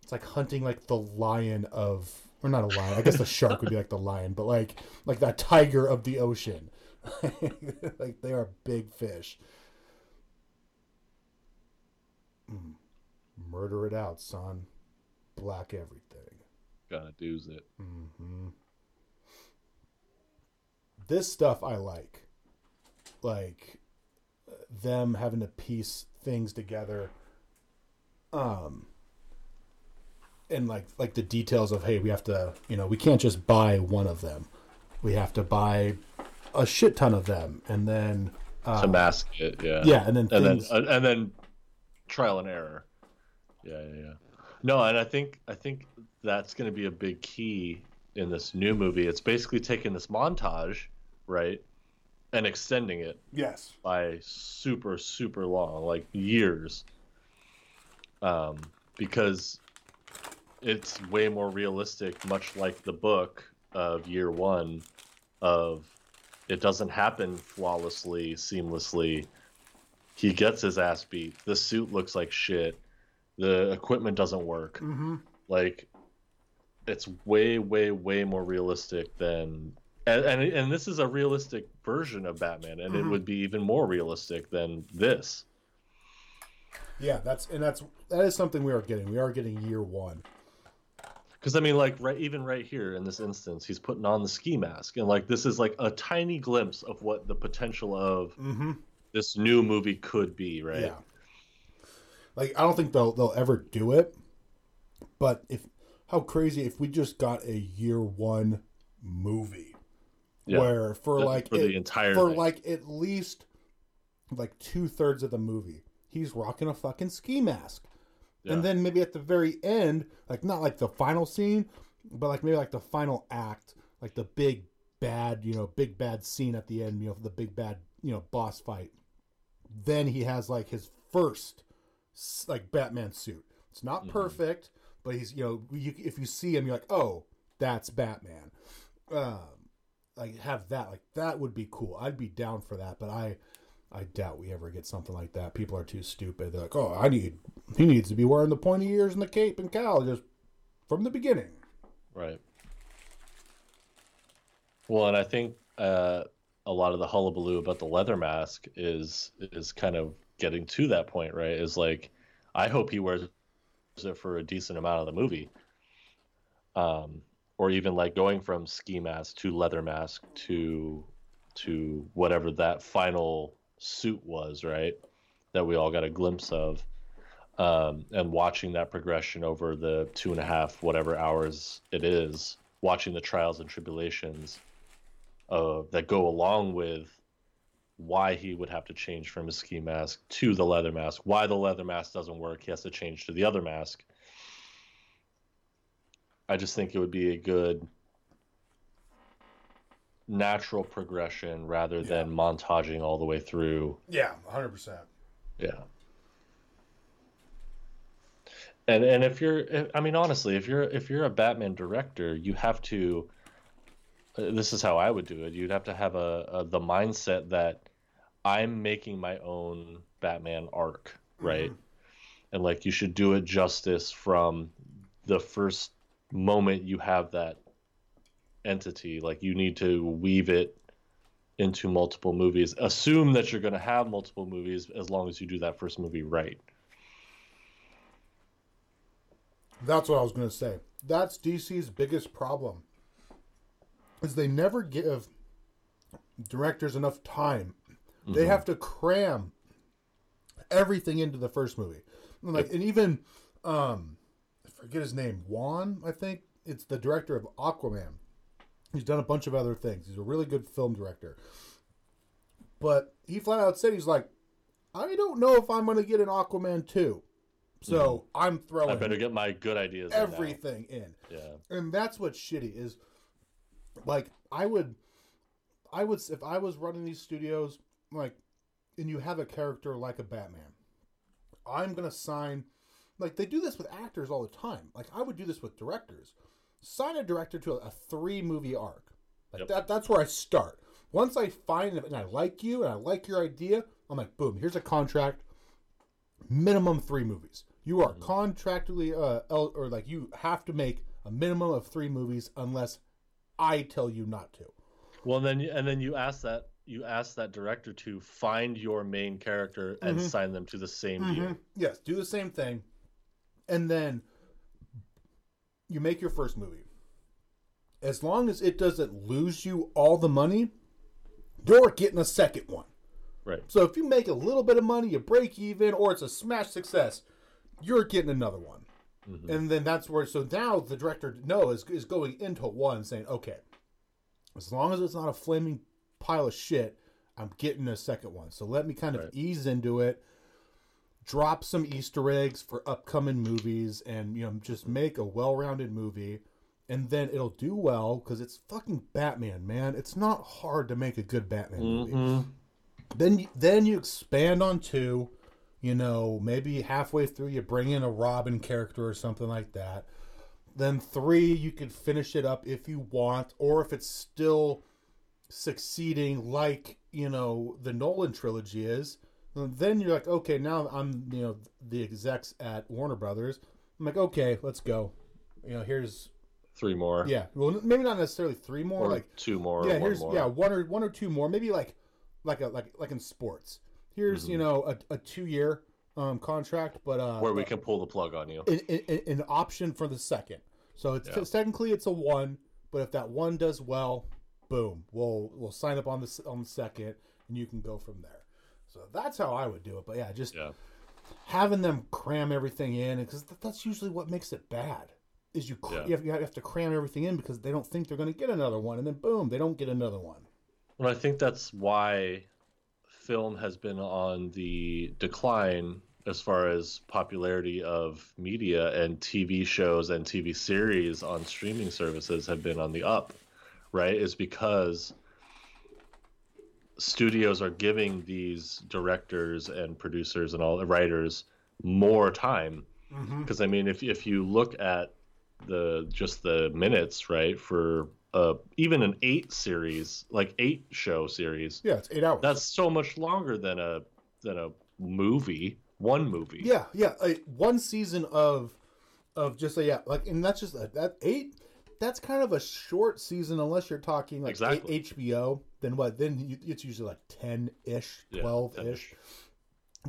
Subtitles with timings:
[0.02, 2.10] It's like hunting like the lion of
[2.42, 2.98] or not a lion.
[2.98, 6.04] I guess the shark would be like the lion, but like like that tiger of
[6.04, 6.70] the ocean.
[7.98, 9.38] like they are big fish.
[12.50, 12.74] Mm.
[13.50, 14.66] Murder it out, son.
[15.34, 16.36] Black everything.
[16.90, 17.64] Gotta do's it.
[17.78, 18.48] hmm
[21.09, 22.22] This stuff I like.
[23.22, 23.78] Like
[24.82, 27.11] them having to piece things together.
[28.32, 28.86] Um
[30.50, 33.46] and like like the details of hey, we have to, you know, we can't just
[33.46, 34.46] buy one of them.
[35.03, 35.96] We have to buy
[36.55, 38.30] a shit ton of them and then
[38.64, 39.82] uh, to mask it, yeah.
[39.84, 41.32] yeah, and then and things, then uh, and then
[42.09, 42.84] trial and error.
[43.64, 44.12] Yeah, yeah, yeah.
[44.62, 45.86] No, and I think I think
[46.22, 47.82] that's going to be a big key
[48.14, 49.06] in this new movie.
[49.06, 50.86] It's basically taking this montage,
[51.26, 51.60] right,
[52.32, 53.74] and extending it yes.
[53.82, 56.84] by super super long, like years.
[58.20, 58.58] Um,
[58.96, 59.58] because
[60.60, 63.44] it's way more realistic, much like the book
[63.74, 64.82] of Year One,
[65.40, 65.84] of
[66.48, 69.26] it doesn't happen flawlessly, seamlessly.
[70.14, 71.34] He gets his ass beat.
[71.44, 72.78] The suit looks like shit.
[73.38, 74.78] The equipment doesn't work.
[74.80, 75.20] Mhm.
[75.48, 75.88] Like,
[76.86, 79.72] it's way, way, way more realistic than.
[80.06, 83.10] And, and and this is a realistic version of Batman, and it Mhm.
[83.10, 85.44] would be even more realistic than this.
[86.98, 89.10] Yeah, that's and that's that is something we are getting.
[89.10, 90.22] We are getting year 1.
[91.34, 94.28] Because I mean, like, right, even right here in this instance, he's putting on the
[94.28, 98.34] ski mask, and like, this is like a tiny glimpse of what the potential of
[98.36, 98.78] Mhm.
[99.12, 100.82] this new movie could be, right?
[100.82, 100.98] Yeah.
[102.34, 104.16] Like I don't think they'll they'll ever do it.
[105.18, 105.64] But if
[106.12, 108.62] how crazy if we just got a year one
[109.02, 109.74] movie
[110.46, 110.58] Yeah.
[110.60, 112.38] where for like for it- the entire for thing.
[112.38, 113.46] like at least
[114.30, 117.84] like two thirds of the movie, he's rocking a fucking ski mask.
[118.44, 118.52] Yeah.
[118.54, 121.68] And then maybe at the very end, like not like the final scene,
[122.10, 124.66] but like maybe like the final act, like the big
[125.00, 128.10] bad, you know, big bad scene at the end, you know, the big bad, you
[128.10, 128.92] know, boss fight.
[129.84, 131.62] Then he has like his first
[132.46, 133.44] like Batman suit.
[133.70, 134.10] It's not Mhm.
[134.10, 134.70] perfect,
[135.05, 137.24] but he's you know, you, if you see him, you're like, oh,
[137.59, 138.50] that's Batman.
[139.11, 139.38] Um,
[140.16, 141.96] like have that, like that would be cool.
[142.00, 143.36] I'd be down for that, but I.
[143.94, 145.53] I doubt we ever get something like that.
[145.53, 146.53] People are too stupid.
[146.53, 147.36] They're like, "Oh, I need
[147.76, 150.22] he needs to be wearing the pointy ears and the cape and cowl just
[150.88, 151.50] from the beginning."
[152.14, 152.40] Right.
[154.88, 156.24] Well, and I think uh,
[156.64, 160.88] a lot of the hullabaloo about the leather mask is is kind of getting to
[160.88, 161.53] that point, right?
[161.53, 162.11] Is like,
[162.55, 163.28] I hope he wears
[163.99, 165.49] it for a decent amount of the movie,
[166.74, 167.20] um,
[167.59, 171.05] or even like going from ski mask to leather mask to
[171.55, 174.95] to whatever that final suit was, right?
[175.53, 176.82] That we all got a glimpse of
[177.59, 182.57] um, and watching that progression over the two and a half whatever hours it is,
[182.80, 184.59] watching the trials and tribulations
[185.51, 187.21] uh, that go along with
[187.97, 191.47] why he would have to change from his ski mask to the leather mask, why
[191.47, 194.05] the leather mask doesn't work, he has to change to the other mask.
[196.49, 197.86] I just think it would be a good
[200.28, 205.01] natural progression rather than montaging all the way through Yeah, hundred percent.
[205.59, 205.82] yeah.
[208.88, 209.64] And and if you're,
[209.95, 213.28] I mean, honestly, if you're if you're a Batman director, you have to.
[214.36, 215.52] This is how I would do it.
[215.52, 217.82] You'd have to have a, a the mindset that
[218.44, 221.46] I'm making my own Batman arc, mm-hmm.
[221.46, 221.72] right?
[222.52, 224.70] And like you should do it justice from
[225.26, 225.92] the first
[226.32, 227.58] moment you have that
[228.64, 229.20] entity.
[229.20, 230.76] Like you need to weave it
[231.58, 232.74] into multiple movies.
[232.78, 235.98] Assume that you're going to have multiple movies as long as you do that first
[235.98, 236.58] movie right.
[239.84, 240.78] That's what I was going to say.
[241.06, 242.82] That's DC's biggest problem.
[244.22, 245.28] Is they never give
[246.48, 247.74] directors enough time
[248.26, 249.52] They have to cram
[250.70, 252.02] everything into the first movie.
[252.42, 253.20] And like, and even
[253.64, 254.16] um,
[254.66, 258.14] I forget his name, Wan, I think it's the director of Aquaman.
[258.92, 260.06] He's done a bunch of other things.
[260.06, 261.36] He's a really good film director.
[262.78, 264.28] But he flat out said he's like,
[264.94, 267.22] I don't know if I'm going to get an Aquaman 2.
[267.80, 270.12] So I'm throwing I better get my good ideas.
[270.12, 271.14] in everything in.
[271.30, 271.38] Yeah.
[271.70, 272.96] And that's what's shitty is
[274.07, 274.95] like I would
[275.93, 277.78] I would if I was running these studios
[278.12, 278.34] like
[278.99, 280.72] and you have a character like a Batman,
[281.66, 282.64] I'm to sign
[283.18, 284.88] like they do this with actors all the time.
[284.95, 286.32] Like I would do this with directors.
[286.80, 289.12] Sign a director to a, a 3 movie arc.
[289.53, 289.68] Like Yep.
[289.68, 290.80] that that's where I start.
[291.12, 294.36] Once I find it and I like you and I like your idea, I'm like
[294.36, 295.43] boom, here's a contract
[296.49, 297.64] minimum 3 movies.
[297.84, 302.09] You are contractually uh el- or like you have to make a minimum of 3
[302.09, 302.99] movies unless
[303.62, 304.64] I tell you not to.
[305.24, 309.04] Well, then you, and then you ask that you ask that director to find your
[309.04, 310.26] main character and Mm-hmm.
[310.26, 311.56] sign them to the same deal.
[311.76, 312.82] Yes, do the same thing.
[313.68, 314.20] And then
[315.88, 316.82] you make your first movie.
[318.02, 320.72] As long as it doesn't lose you all the money,
[321.64, 322.86] you're getting a second one.
[323.44, 323.62] Right.
[323.68, 326.28] So if you make a little bit of money, you break even, or it's a
[326.28, 327.22] smash success,
[327.80, 328.81] you're getting another one.
[329.48, 333.26] And then that's where, so now the director, no, is, is going into one saying,
[333.26, 333.56] okay,
[334.56, 335.80] as long as it's not a flaming
[336.18, 336.98] pile of shit,
[337.36, 338.50] I'm getting a second one.
[338.50, 339.30] So let me kind of Right.
[339.34, 340.22] ease into it,
[341.24, 345.92] drop some Easter eggs for upcoming movies, and, you know, just make a well rounded
[345.92, 346.40] movie.
[346.88, 349.94] And then it'll do well because it's fucking Batman, man.
[349.94, 352.44] It's not hard to make a good Batman movie Mhm.
[353.16, 355.30] then you, then you expand on two
[355.82, 360.04] you know maybe halfway through you bring in a robin character or something like that
[360.74, 364.82] then three you could finish it up if you want or if it's still
[365.50, 369.18] succeeding like you know the nolan trilogy is
[369.54, 371.56] then you're like okay now i'm you know
[371.90, 373.60] the execs at warner brothers
[374.00, 375.12] i'm like okay let's go
[375.66, 376.30] you know here's
[376.74, 377.26] Three more.
[377.28, 379.86] yeah well maybe not necessarily three more Or like two more.
[379.86, 380.34] yeah here's more.
[380.34, 381.94] yeah one or one or two more maybe like
[382.44, 383.80] like a like like in sports
[384.14, 384.52] here's Mm-hmm.
[384.52, 385.82] you know a, a two year
[386.16, 388.62] um contract but uh Where we can pull the plug on you.
[389.26, 390.58] an, option for the second
[390.96, 391.42] so it's Yeah.
[391.44, 392.58] technically it's a one
[392.90, 394.26] but if that one does well
[394.68, 397.14] boom we'll we'll sign up on the on the second
[397.48, 398.42] and you can go from there
[398.88, 400.70] so that's how i would do it but yeah just Yeah.
[401.46, 405.12] having them cram everything in because that's usually what makes it bad
[405.54, 406.04] is you, cr- Yeah.
[406.06, 408.38] you, have, you have to cram everything in because they don't think they're going to
[408.38, 410.40] get another one and then boom they don't get another one
[410.98, 412.44] Well, I think that's why
[413.22, 420.10] film has been on the decline as far as popularity of media and TV shows
[420.10, 423.32] and TV series on streaming services have been on the up,
[423.92, 424.14] right?
[424.14, 425.12] Is because
[426.98, 431.44] studios are giving these directors and producers and all the writers
[431.82, 432.84] more time.
[433.12, 433.42] Mm-hmm.
[433.42, 435.12] Because I mean, if if you look at
[435.66, 441.80] the just the minutes, right, for uh, even an eight series, like eight show series,
[441.84, 444.00] yeah it's eight hours that's so much longer than a
[444.42, 444.68] than a
[444.98, 446.62] movie, one movie.
[446.64, 447.12] Yeah, yeah.
[447.20, 448.72] Like one season of
[449.36, 451.56] of just a, yeah, like and that's just a, that eight.
[452.00, 454.96] That's kind of a short season unless you're talking like Exactly.
[454.96, 455.60] a- HBO.
[455.80, 456.18] Then what?
[456.18, 459.14] Then you, it's usually like ten ish, twelve ish.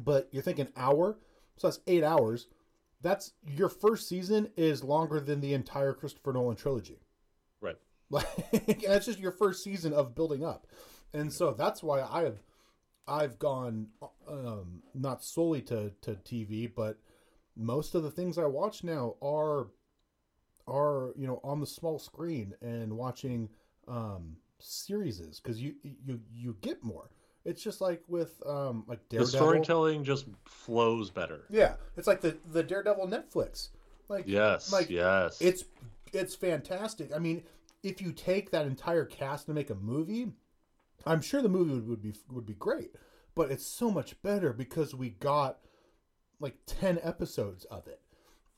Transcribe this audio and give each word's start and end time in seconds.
But 0.04 0.28
you're 0.32 0.42
thinking 0.42 0.70
hour, 0.76 1.20
so 1.58 1.68
that's 1.68 1.80
eight 1.86 2.04
hours. 2.04 2.48
That's 3.02 3.34
your 3.46 3.70
first 3.70 4.08
season 4.08 4.50
is 4.58 4.84
longer 4.84 5.20
than 5.20 5.40
the 5.42 5.54
entire 5.54 5.94
Christopher 5.94 6.34
Nolan 6.34 6.56
trilogy. 6.56 7.00
Like 8.14 8.82
that's 8.88 9.06
just 9.08 9.20
your 9.20 9.32
first 9.32 9.64
season 9.64 9.94
of 9.94 10.16
building 10.16 10.46
up, 10.46 10.68
and 11.14 11.32
so 11.32 11.52
that's 11.52 11.82
why 11.82 12.02
I 12.02 12.24
have 12.24 12.38
I've 13.08 13.40
gone 13.40 13.88
um, 14.28 14.84
not 14.94 15.24
solely 15.24 15.62
to 15.64 15.92
to 16.02 16.16
TV, 16.16 16.72
but 16.74 16.98
most 17.56 17.96
of 17.96 18.04
the 18.04 18.12
things 18.12 18.38
I 18.38 18.46
watch 18.46 18.84
now 18.84 19.16
are 19.22 19.68
are 20.68 21.14
you 21.18 21.28
know 21.28 21.40
on 21.44 21.60
the 21.60 21.66
small 21.68 22.00
screen 22.00 22.54
and 22.62 22.96
watching 22.98 23.50
um 23.88 24.38
series 24.60 25.20
because 25.42 25.62
you 25.62 25.76
you 25.84 26.20
you 26.34 26.56
get 26.62 26.84
more. 26.84 27.10
It's 27.46 27.62
just 27.62 27.82
like 27.82 28.02
with 28.08 28.42
um 28.46 28.86
like 28.88 29.00
Daredevil. 29.10 29.26
The 29.26 29.38
storytelling 29.38 30.04
just 30.04 30.28
flows 30.46 31.10
better. 31.10 31.44
Yeah, 31.50 31.74
it's 31.98 32.08
like 32.08 32.22
the 32.22 32.38
the 32.52 32.64
Daredevil 32.64 33.08
Netflix. 33.08 33.70
Like 34.08 34.24
Yes, 34.28 34.72
like 34.72 34.90
yes. 34.90 35.42
it's 35.42 35.66
it's 36.14 36.36
fantastic. 36.36 37.14
I 37.14 37.20
mean, 37.20 37.44
if 37.84 38.02
you 38.02 38.12
take 38.12 38.52
that 38.52 38.66
entire 38.66 39.06
cast 39.06 39.48
and 39.48 39.56
make 39.56 39.70
a 39.70 39.76
movie, 39.76 40.32
I'm 41.06 41.22
sure 41.22 41.42
the 41.42 41.50
movie 41.50 41.74
would, 41.74 41.88
would 41.88 42.02
be 42.02 42.14
would 42.32 42.46
be 42.46 42.54
great. 42.54 42.96
But 43.36 43.52
it's 43.52 43.66
so 43.66 43.92
much 43.92 44.22
better 44.22 44.54
because 44.54 44.96
we 44.96 45.10
got 45.12 45.60
like 46.40 46.58
ten 46.66 47.00
episodes 47.04 47.66
of 47.66 47.88
it, 47.88 48.02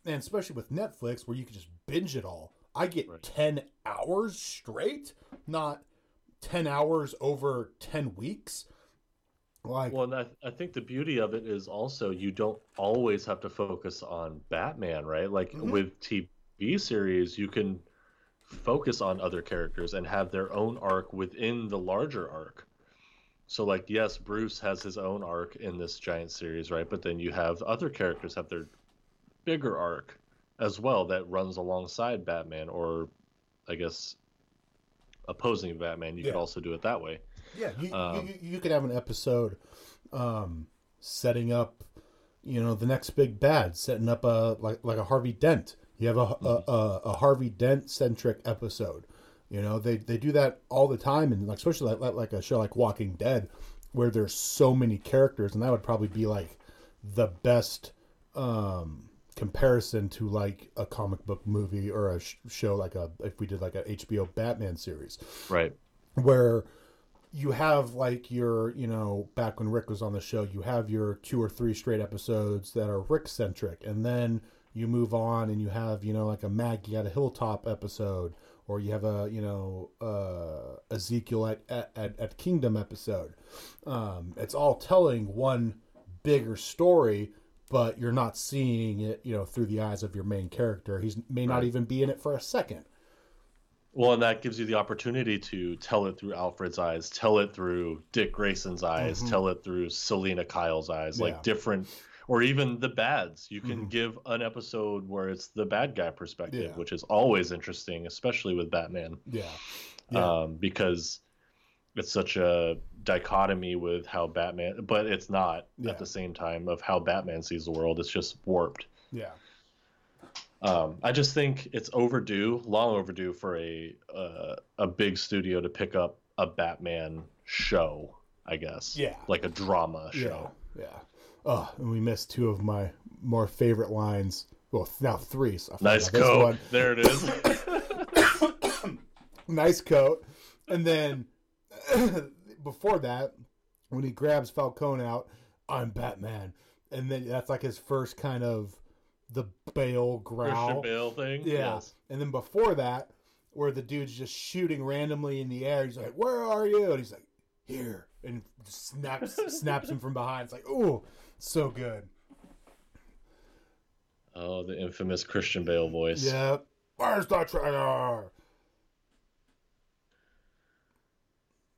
and 0.06 0.16
especially 0.16 0.56
with 0.56 0.72
Netflix, 0.72 1.22
where 1.28 1.38
you 1.38 1.46
can 1.46 1.54
just 1.56 1.70
binge 1.88 2.16
it 2.16 2.26
all. 2.26 2.54
I 2.76 2.88
get 2.88 3.08
Right. 3.08 3.22
ten 3.22 3.64
hours 3.86 4.40
straight, 4.40 5.14
not 5.48 5.84
ten 6.42 6.68
hours 6.68 7.16
over 7.22 7.72
ten 7.80 8.16
weeks. 8.16 8.66
Like 9.64 9.92
Well, 9.92 10.04
and 10.04 10.16
I, 10.16 10.26
I 10.48 10.52
think 10.52 10.74
the 10.74 10.82
beauty 10.82 11.20
of 11.20 11.34
it 11.34 11.48
is 11.48 11.68
also 11.68 12.12
you 12.12 12.32
don't 12.32 12.60
always 12.78 13.26
have 13.26 13.40
to 13.42 13.50
focus 13.50 14.04
on 14.04 14.42
Batman, 14.50 15.06
right? 15.06 15.32
Like 15.32 15.54
Mhm. 15.54 15.72
with 15.72 16.00
TV 16.00 16.78
series, 16.78 17.38
you 17.38 17.48
can 17.48 17.80
focus 18.56 19.02
on 19.02 19.22
other 19.22 19.42
characters 19.42 19.94
and 19.94 20.06
have 20.08 20.32
their 20.32 20.52
own 20.54 20.78
arc 20.78 21.14
within 21.14 21.68
the 21.68 21.78
larger 21.78 22.30
arc. 22.30 22.68
So, 23.48 23.64
like, 23.64 23.86
yes, 23.88 24.18
Bruce 24.18 24.60
has 24.60 24.82
his 24.82 24.98
own 24.98 25.24
arc 25.24 25.56
in 25.58 25.78
this 25.78 26.00
giant 26.00 26.32
series, 26.32 26.72
right? 26.72 26.90
But 26.90 27.04
then 27.04 27.20
you 27.20 27.32
have 27.32 27.62
other 27.62 27.90
characters 27.90 28.34
have 28.36 28.50
their 28.50 28.66
bigger 29.44 29.78
arc 29.78 30.18
as 30.60 30.80
well 30.80 31.06
that 31.06 31.30
runs 31.30 31.58
alongside 31.58 32.26
Batman, 32.26 32.70
or 32.70 33.08
I 33.68 33.76
guess 33.76 34.16
opposing 35.28 35.78
Batman. 35.78 36.18
You 36.18 36.24
could 36.24 36.36
also 36.36 36.60
do 36.60 36.74
it 36.74 36.82
that 36.82 37.00
way. 37.00 37.20
Yeah, 37.58 37.72
you, 37.80 37.94
Um, 37.94 38.28
you, 38.28 38.34
you 38.42 38.60
could 38.60 38.72
have 38.72 38.84
an 38.84 38.96
episode 38.96 39.58
um, 40.12 40.68
setting 41.00 41.54
up, 41.54 41.84
you 42.44 42.62
know, 42.62 42.74
the 42.74 42.86
next 42.86 43.12
big 43.12 43.40
bad, 43.40 43.78
setting 43.78 44.10
up 44.10 44.24
a 44.24 44.58
like 44.60 44.80
like 44.84 44.98
a 44.98 45.04
Harvey 45.04 45.34
Dent. 45.34 45.76
You 45.98 46.08
have 46.10 46.18
a 46.18 46.36
a, 46.44 46.64
a, 46.68 47.02
a 47.06 47.14
Harvey 47.14 47.50
Dent 47.50 47.90
centric 47.90 48.40
episode. 48.46 49.06
You 49.50 49.62
know, 49.62 49.80
they 49.80 49.98
they 49.98 50.18
do 50.18 50.32
that 50.34 50.60
all 50.70 50.88
the 50.88 50.98
time, 50.98 51.32
and 51.32 51.48
like 51.48 51.58
especially 51.58 51.92
like, 51.92 52.00
like 52.00 52.14
like 52.16 52.34
a 52.34 52.42
show 52.42 52.58
like 52.60 52.76
Walking 52.76 53.14
Dead, 53.14 53.50
where 53.92 54.10
there's 54.10 54.34
so 54.34 54.76
many 54.76 54.98
characters, 54.98 55.54
and 55.54 55.64
that 55.64 55.72
would 55.72 55.84
probably 55.84 56.08
be 56.08 56.26
like 56.26 56.58
the 57.04 57.28
best 57.44 57.92
um 58.34 59.10
comparison 59.36 60.08
to 60.10 60.28
like 60.30 60.72
a 60.78 60.86
comic 60.86 61.26
book 61.26 61.46
movie 61.46 61.92
or 61.92 62.10
a 62.16 62.20
sh- 62.20 62.36
show 62.48 62.76
like 62.76 62.96
a 62.96 63.12
if 63.24 63.40
we 63.40 63.46
did 63.46 63.62
like 63.62 63.76
a 63.76 63.84
HBO 63.84 64.34
Batman 64.34 64.78
series 64.78 65.18
Right. 65.50 65.74
where 66.16 66.64
you 67.34 67.52
have 67.52 67.94
like 67.94 68.32
your 68.32 68.72
you 68.76 68.88
know 68.88 69.28
back 69.36 69.60
when 69.60 69.70
rick 69.70 69.90
was 69.90 70.02
on 70.02 70.14
the 70.14 70.22
show 70.22 70.44
you 70.44 70.62
have 70.62 70.90
your 70.90 71.16
two 71.16 71.42
or 71.42 71.50
three 71.50 71.74
straight 71.74 72.00
episodes 72.00 72.72
that 72.72 72.90
are 72.90 73.02
rick 73.02 73.28
centric 73.28 73.84
and 73.86 74.06
then 74.06 74.40
you 74.76 74.88
move 74.88 75.14
on 75.14 75.50
and 75.50 75.60
you 75.62 75.70
have 75.70 76.04
you 76.04 76.14
know 76.14 76.28
like 76.28 76.44
a 76.44 76.50
maggie 76.50 76.96
at 76.96 77.06
a 77.06 77.10
hilltop 77.10 77.66
episode 77.68 78.34
or 78.68 78.80
you 78.80 78.92
have 78.92 79.04
a 79.06 79.28
you 79.32 79.42
know 79.42 79.90
uh 80.02 80.78
ezekiel 80.94 81.48
at 81.48 81.62
at, 81.70 81.92
at, 82.20 82.38
kingdom 82.38 82.76
episode 82.78 83.34
um 83.88 84.34
it's 84.38 84.54
all 84.54 84.76
telling 84.76 85.34
one 85.34 85.74
bigger 86.24 86.56
story 86.58 87.32
but 87.70 87.98
you're 87.98 88.12
not 88.12 88.38
seeing 88.38 89.00
it 89.00 89.22
you 89.24 89.34
know 89.36 89.46
through 89.46 89.66
the 89.66 89.80
eyes 89.82 90.04
of 90.04 90.14
your 90.14 90.24
main 90.26 90.50
character 90.50 91.00
he's 91.00 91.18
may 91.30 91.46
not 91.48 91.56
Right. 91.56 91.64
even 91.66 91.86
be 91.86 92.04
in 92.04 92.10
it 92.10 92.20
for 92.22 92.36
a 92.36 92.42
second 92.42 92.84
Well, 93.94 94.12
and 94.12 94.22
that 94.24 94.42
gives 94.42 94.60
you 94.60 94.66
the 94.66 94.74
opportunity 94.76 95.40
to 95.40 95.78
tell 95.78 96.06
it 96.08 96.18
through 96.20 96.34
Alfred's 96.34 96.78
eyes, 96.78 97.10
tell 97.10 97.40
it 97.40 97.54
through 97.54 98.04
Dick 98.12 98.34
Grayson's 98.34 98.84
eyes, 98.84 99.24
Mhm. 99.24 99.30
tell 99.30 99.48
it 99.48 99.64
through 99.64 99.90
Selina 99.90 100.44
Kyle's 100.44 100.90
eyes, 100.90 101.18
Yeah. 101.18 101.28
like 101.28 101.44
different, 101.44 101.88
or 102.28 102.42
even 102.42 102.80
the 102.80 102.90
bads. 102.90 103.48
You 103.52 103.62
can 103.62 103.86
Mhm. 103.86 103.90
give 103.90 104.20
an 104.26 104.42
episode 104.42 105.08
where 105.08 105.30
it's 105.30 105.48
the 105.48 105.66
bad 105.66 105.96
guy 105.96 106.10
perspective, 106.10 106.72
Yeah. 106.72 106.76
which 106.78 106.92
is 106.92 107.04
always 107.04 107.52
interesting, 107.52 108.08
especially 108.08 108.56
with 108.56 108.70
Batman, 108.72 109.18
yeah 109.32 109.44
yeah 110.12 110.24
um, 110.42 110.56
because 110.56 111.22
it's 111.96 112.12
such 112.12 112.36
a 112.38 112.78
dichotomy 113.04 113.76
with 113.76 114.06
how 114.06 114.28
Batman, 114.28 114.82
but 114.86 115.06
it's 115.08 115.30
not 115.30 115.68
Yeah. 115.78 115.92
at 115.92 115.98
the 115.98 116.06
same 116.06 116.34
time 116.34 116.68
of 116.68 116.82
how 116.82 117.00
Batman 117.00 117.42
sees 117.42 117.66
the 117.66 117.72
world. 117.72 118.00
It's 118.00 118.10
just 118.12 118.38
warped. 118.46 118.86
yeah 119.12 119.32
Um, 120.62 120.98
I 121.04 121.12
just 121.12 121.34
think 121.34 121.70
it's 121.74 121.90
overdue, 121.94 122.62
long 122.66 122.96
overdue 122.96 123.34
for 123.34 123.58
a 123.58 123.96
uh, 124.14 124.56
a 124.80 124.88
big 124.88 125.18
studio 125.18 125.62
to 125.62 125.70
pick 125.70 125.96
up 125.96 126.18
a 126.38 126.48
Batman 126.48 127.24
show. 127.44 128.16
I 128.48 128.58
guess. 128.58 128.96
Yeah. 128.98 129.16
Like 129.28 129.44
a 129.44 129.50
drama 129.50 130.10
show. 130.14 130.52
Yeah. 130.78 130.86
Oh, 131.46 131.72
and 131.78 131.90
we 131.90 132.00
missed 132.00 132.32
two 132.32 132.50
of 132.50 132.64
my 132.64 132.92
more 133.22 133.48
favorite 133.48 133.92
lines. 133.92 134.48
Well, 134.72 134.90
now 135.00 135.18
three. 135.18 135.58
So 135.58 135.78
Nice 135.82 136.10
coat. 136.10 136.58
There 136.72 136.94
it 136.94 137.00
is. 137.00 137.32
Nice 139.48 139.80
coat. 139.80 140.26
And 140.68 140.84
then 140.86 141.26
before 142.64 143.00
that, 143.00 143.34
when 143.90 144.04
he 144.04 144.12
grabs 144.12 144.50
Falcone 144.50 145.04
out, 145.04 145.28
I'm 145.70 145.92
Batman. 145.92 146.54
And 146.92 147.10
then 147.10 147.28
that's 147.28 147.50
like 147.50 147.62
his 147.62 147.78
first 147.78 148.18
kind 148.18 148.44
of 148.44 148.76
the 149.32 149.46
Bale 149.74 150.20
Christian 150.20 150.56
growl. 150.56 150.82
Bale 150.82 151.12
thing. 151.12 151.44
Yeah. 151.46 151.76
Yes. 151.76 151.96
And 152.10 152.20
then 152.20 152.32
before 152.32 152.76
that, 152.76 153.12
where 153.52 153.72
the 153.72 153.82
dude's 153.82 154.14
just 154.14 154.34
shooting 154.34 154.84
randomly 154.84 155.42
in 155.42 155.50
the 155.50 155.66
air, 155.66 155.86
he's 155.86 155.98
like, 155.98 156.14
"Where 156.16 156.44
are 156.44 156.68
you?" 156.68 156.90
And 156.90 157.00
he's 157.00 157.12
like, 157.12 157.26
"Here," 157.66 158.08
and 158.24 158.42
snaps 158.66 159.40
snaps 159.60 159.90
him 159.90 160.00
from 160.00 160.14
behind. 160.14 160.46
It's 160.46 160.54
like, 160.54 160.68
"Ooh, 160.68 161.04
so 161.38 161.70
good." 161.70 162.08
Oh, 164.36 164.64
the 164.64 164.78
infamous 164.80 165.24
Christian 165.24 165.64
Bale 165.64 165.90
voice. 165.90 166.24
Yeah. 166.24 166.58
Where's 166.98 167.26
the 167.28 167.44
trigger? 167.46 168.26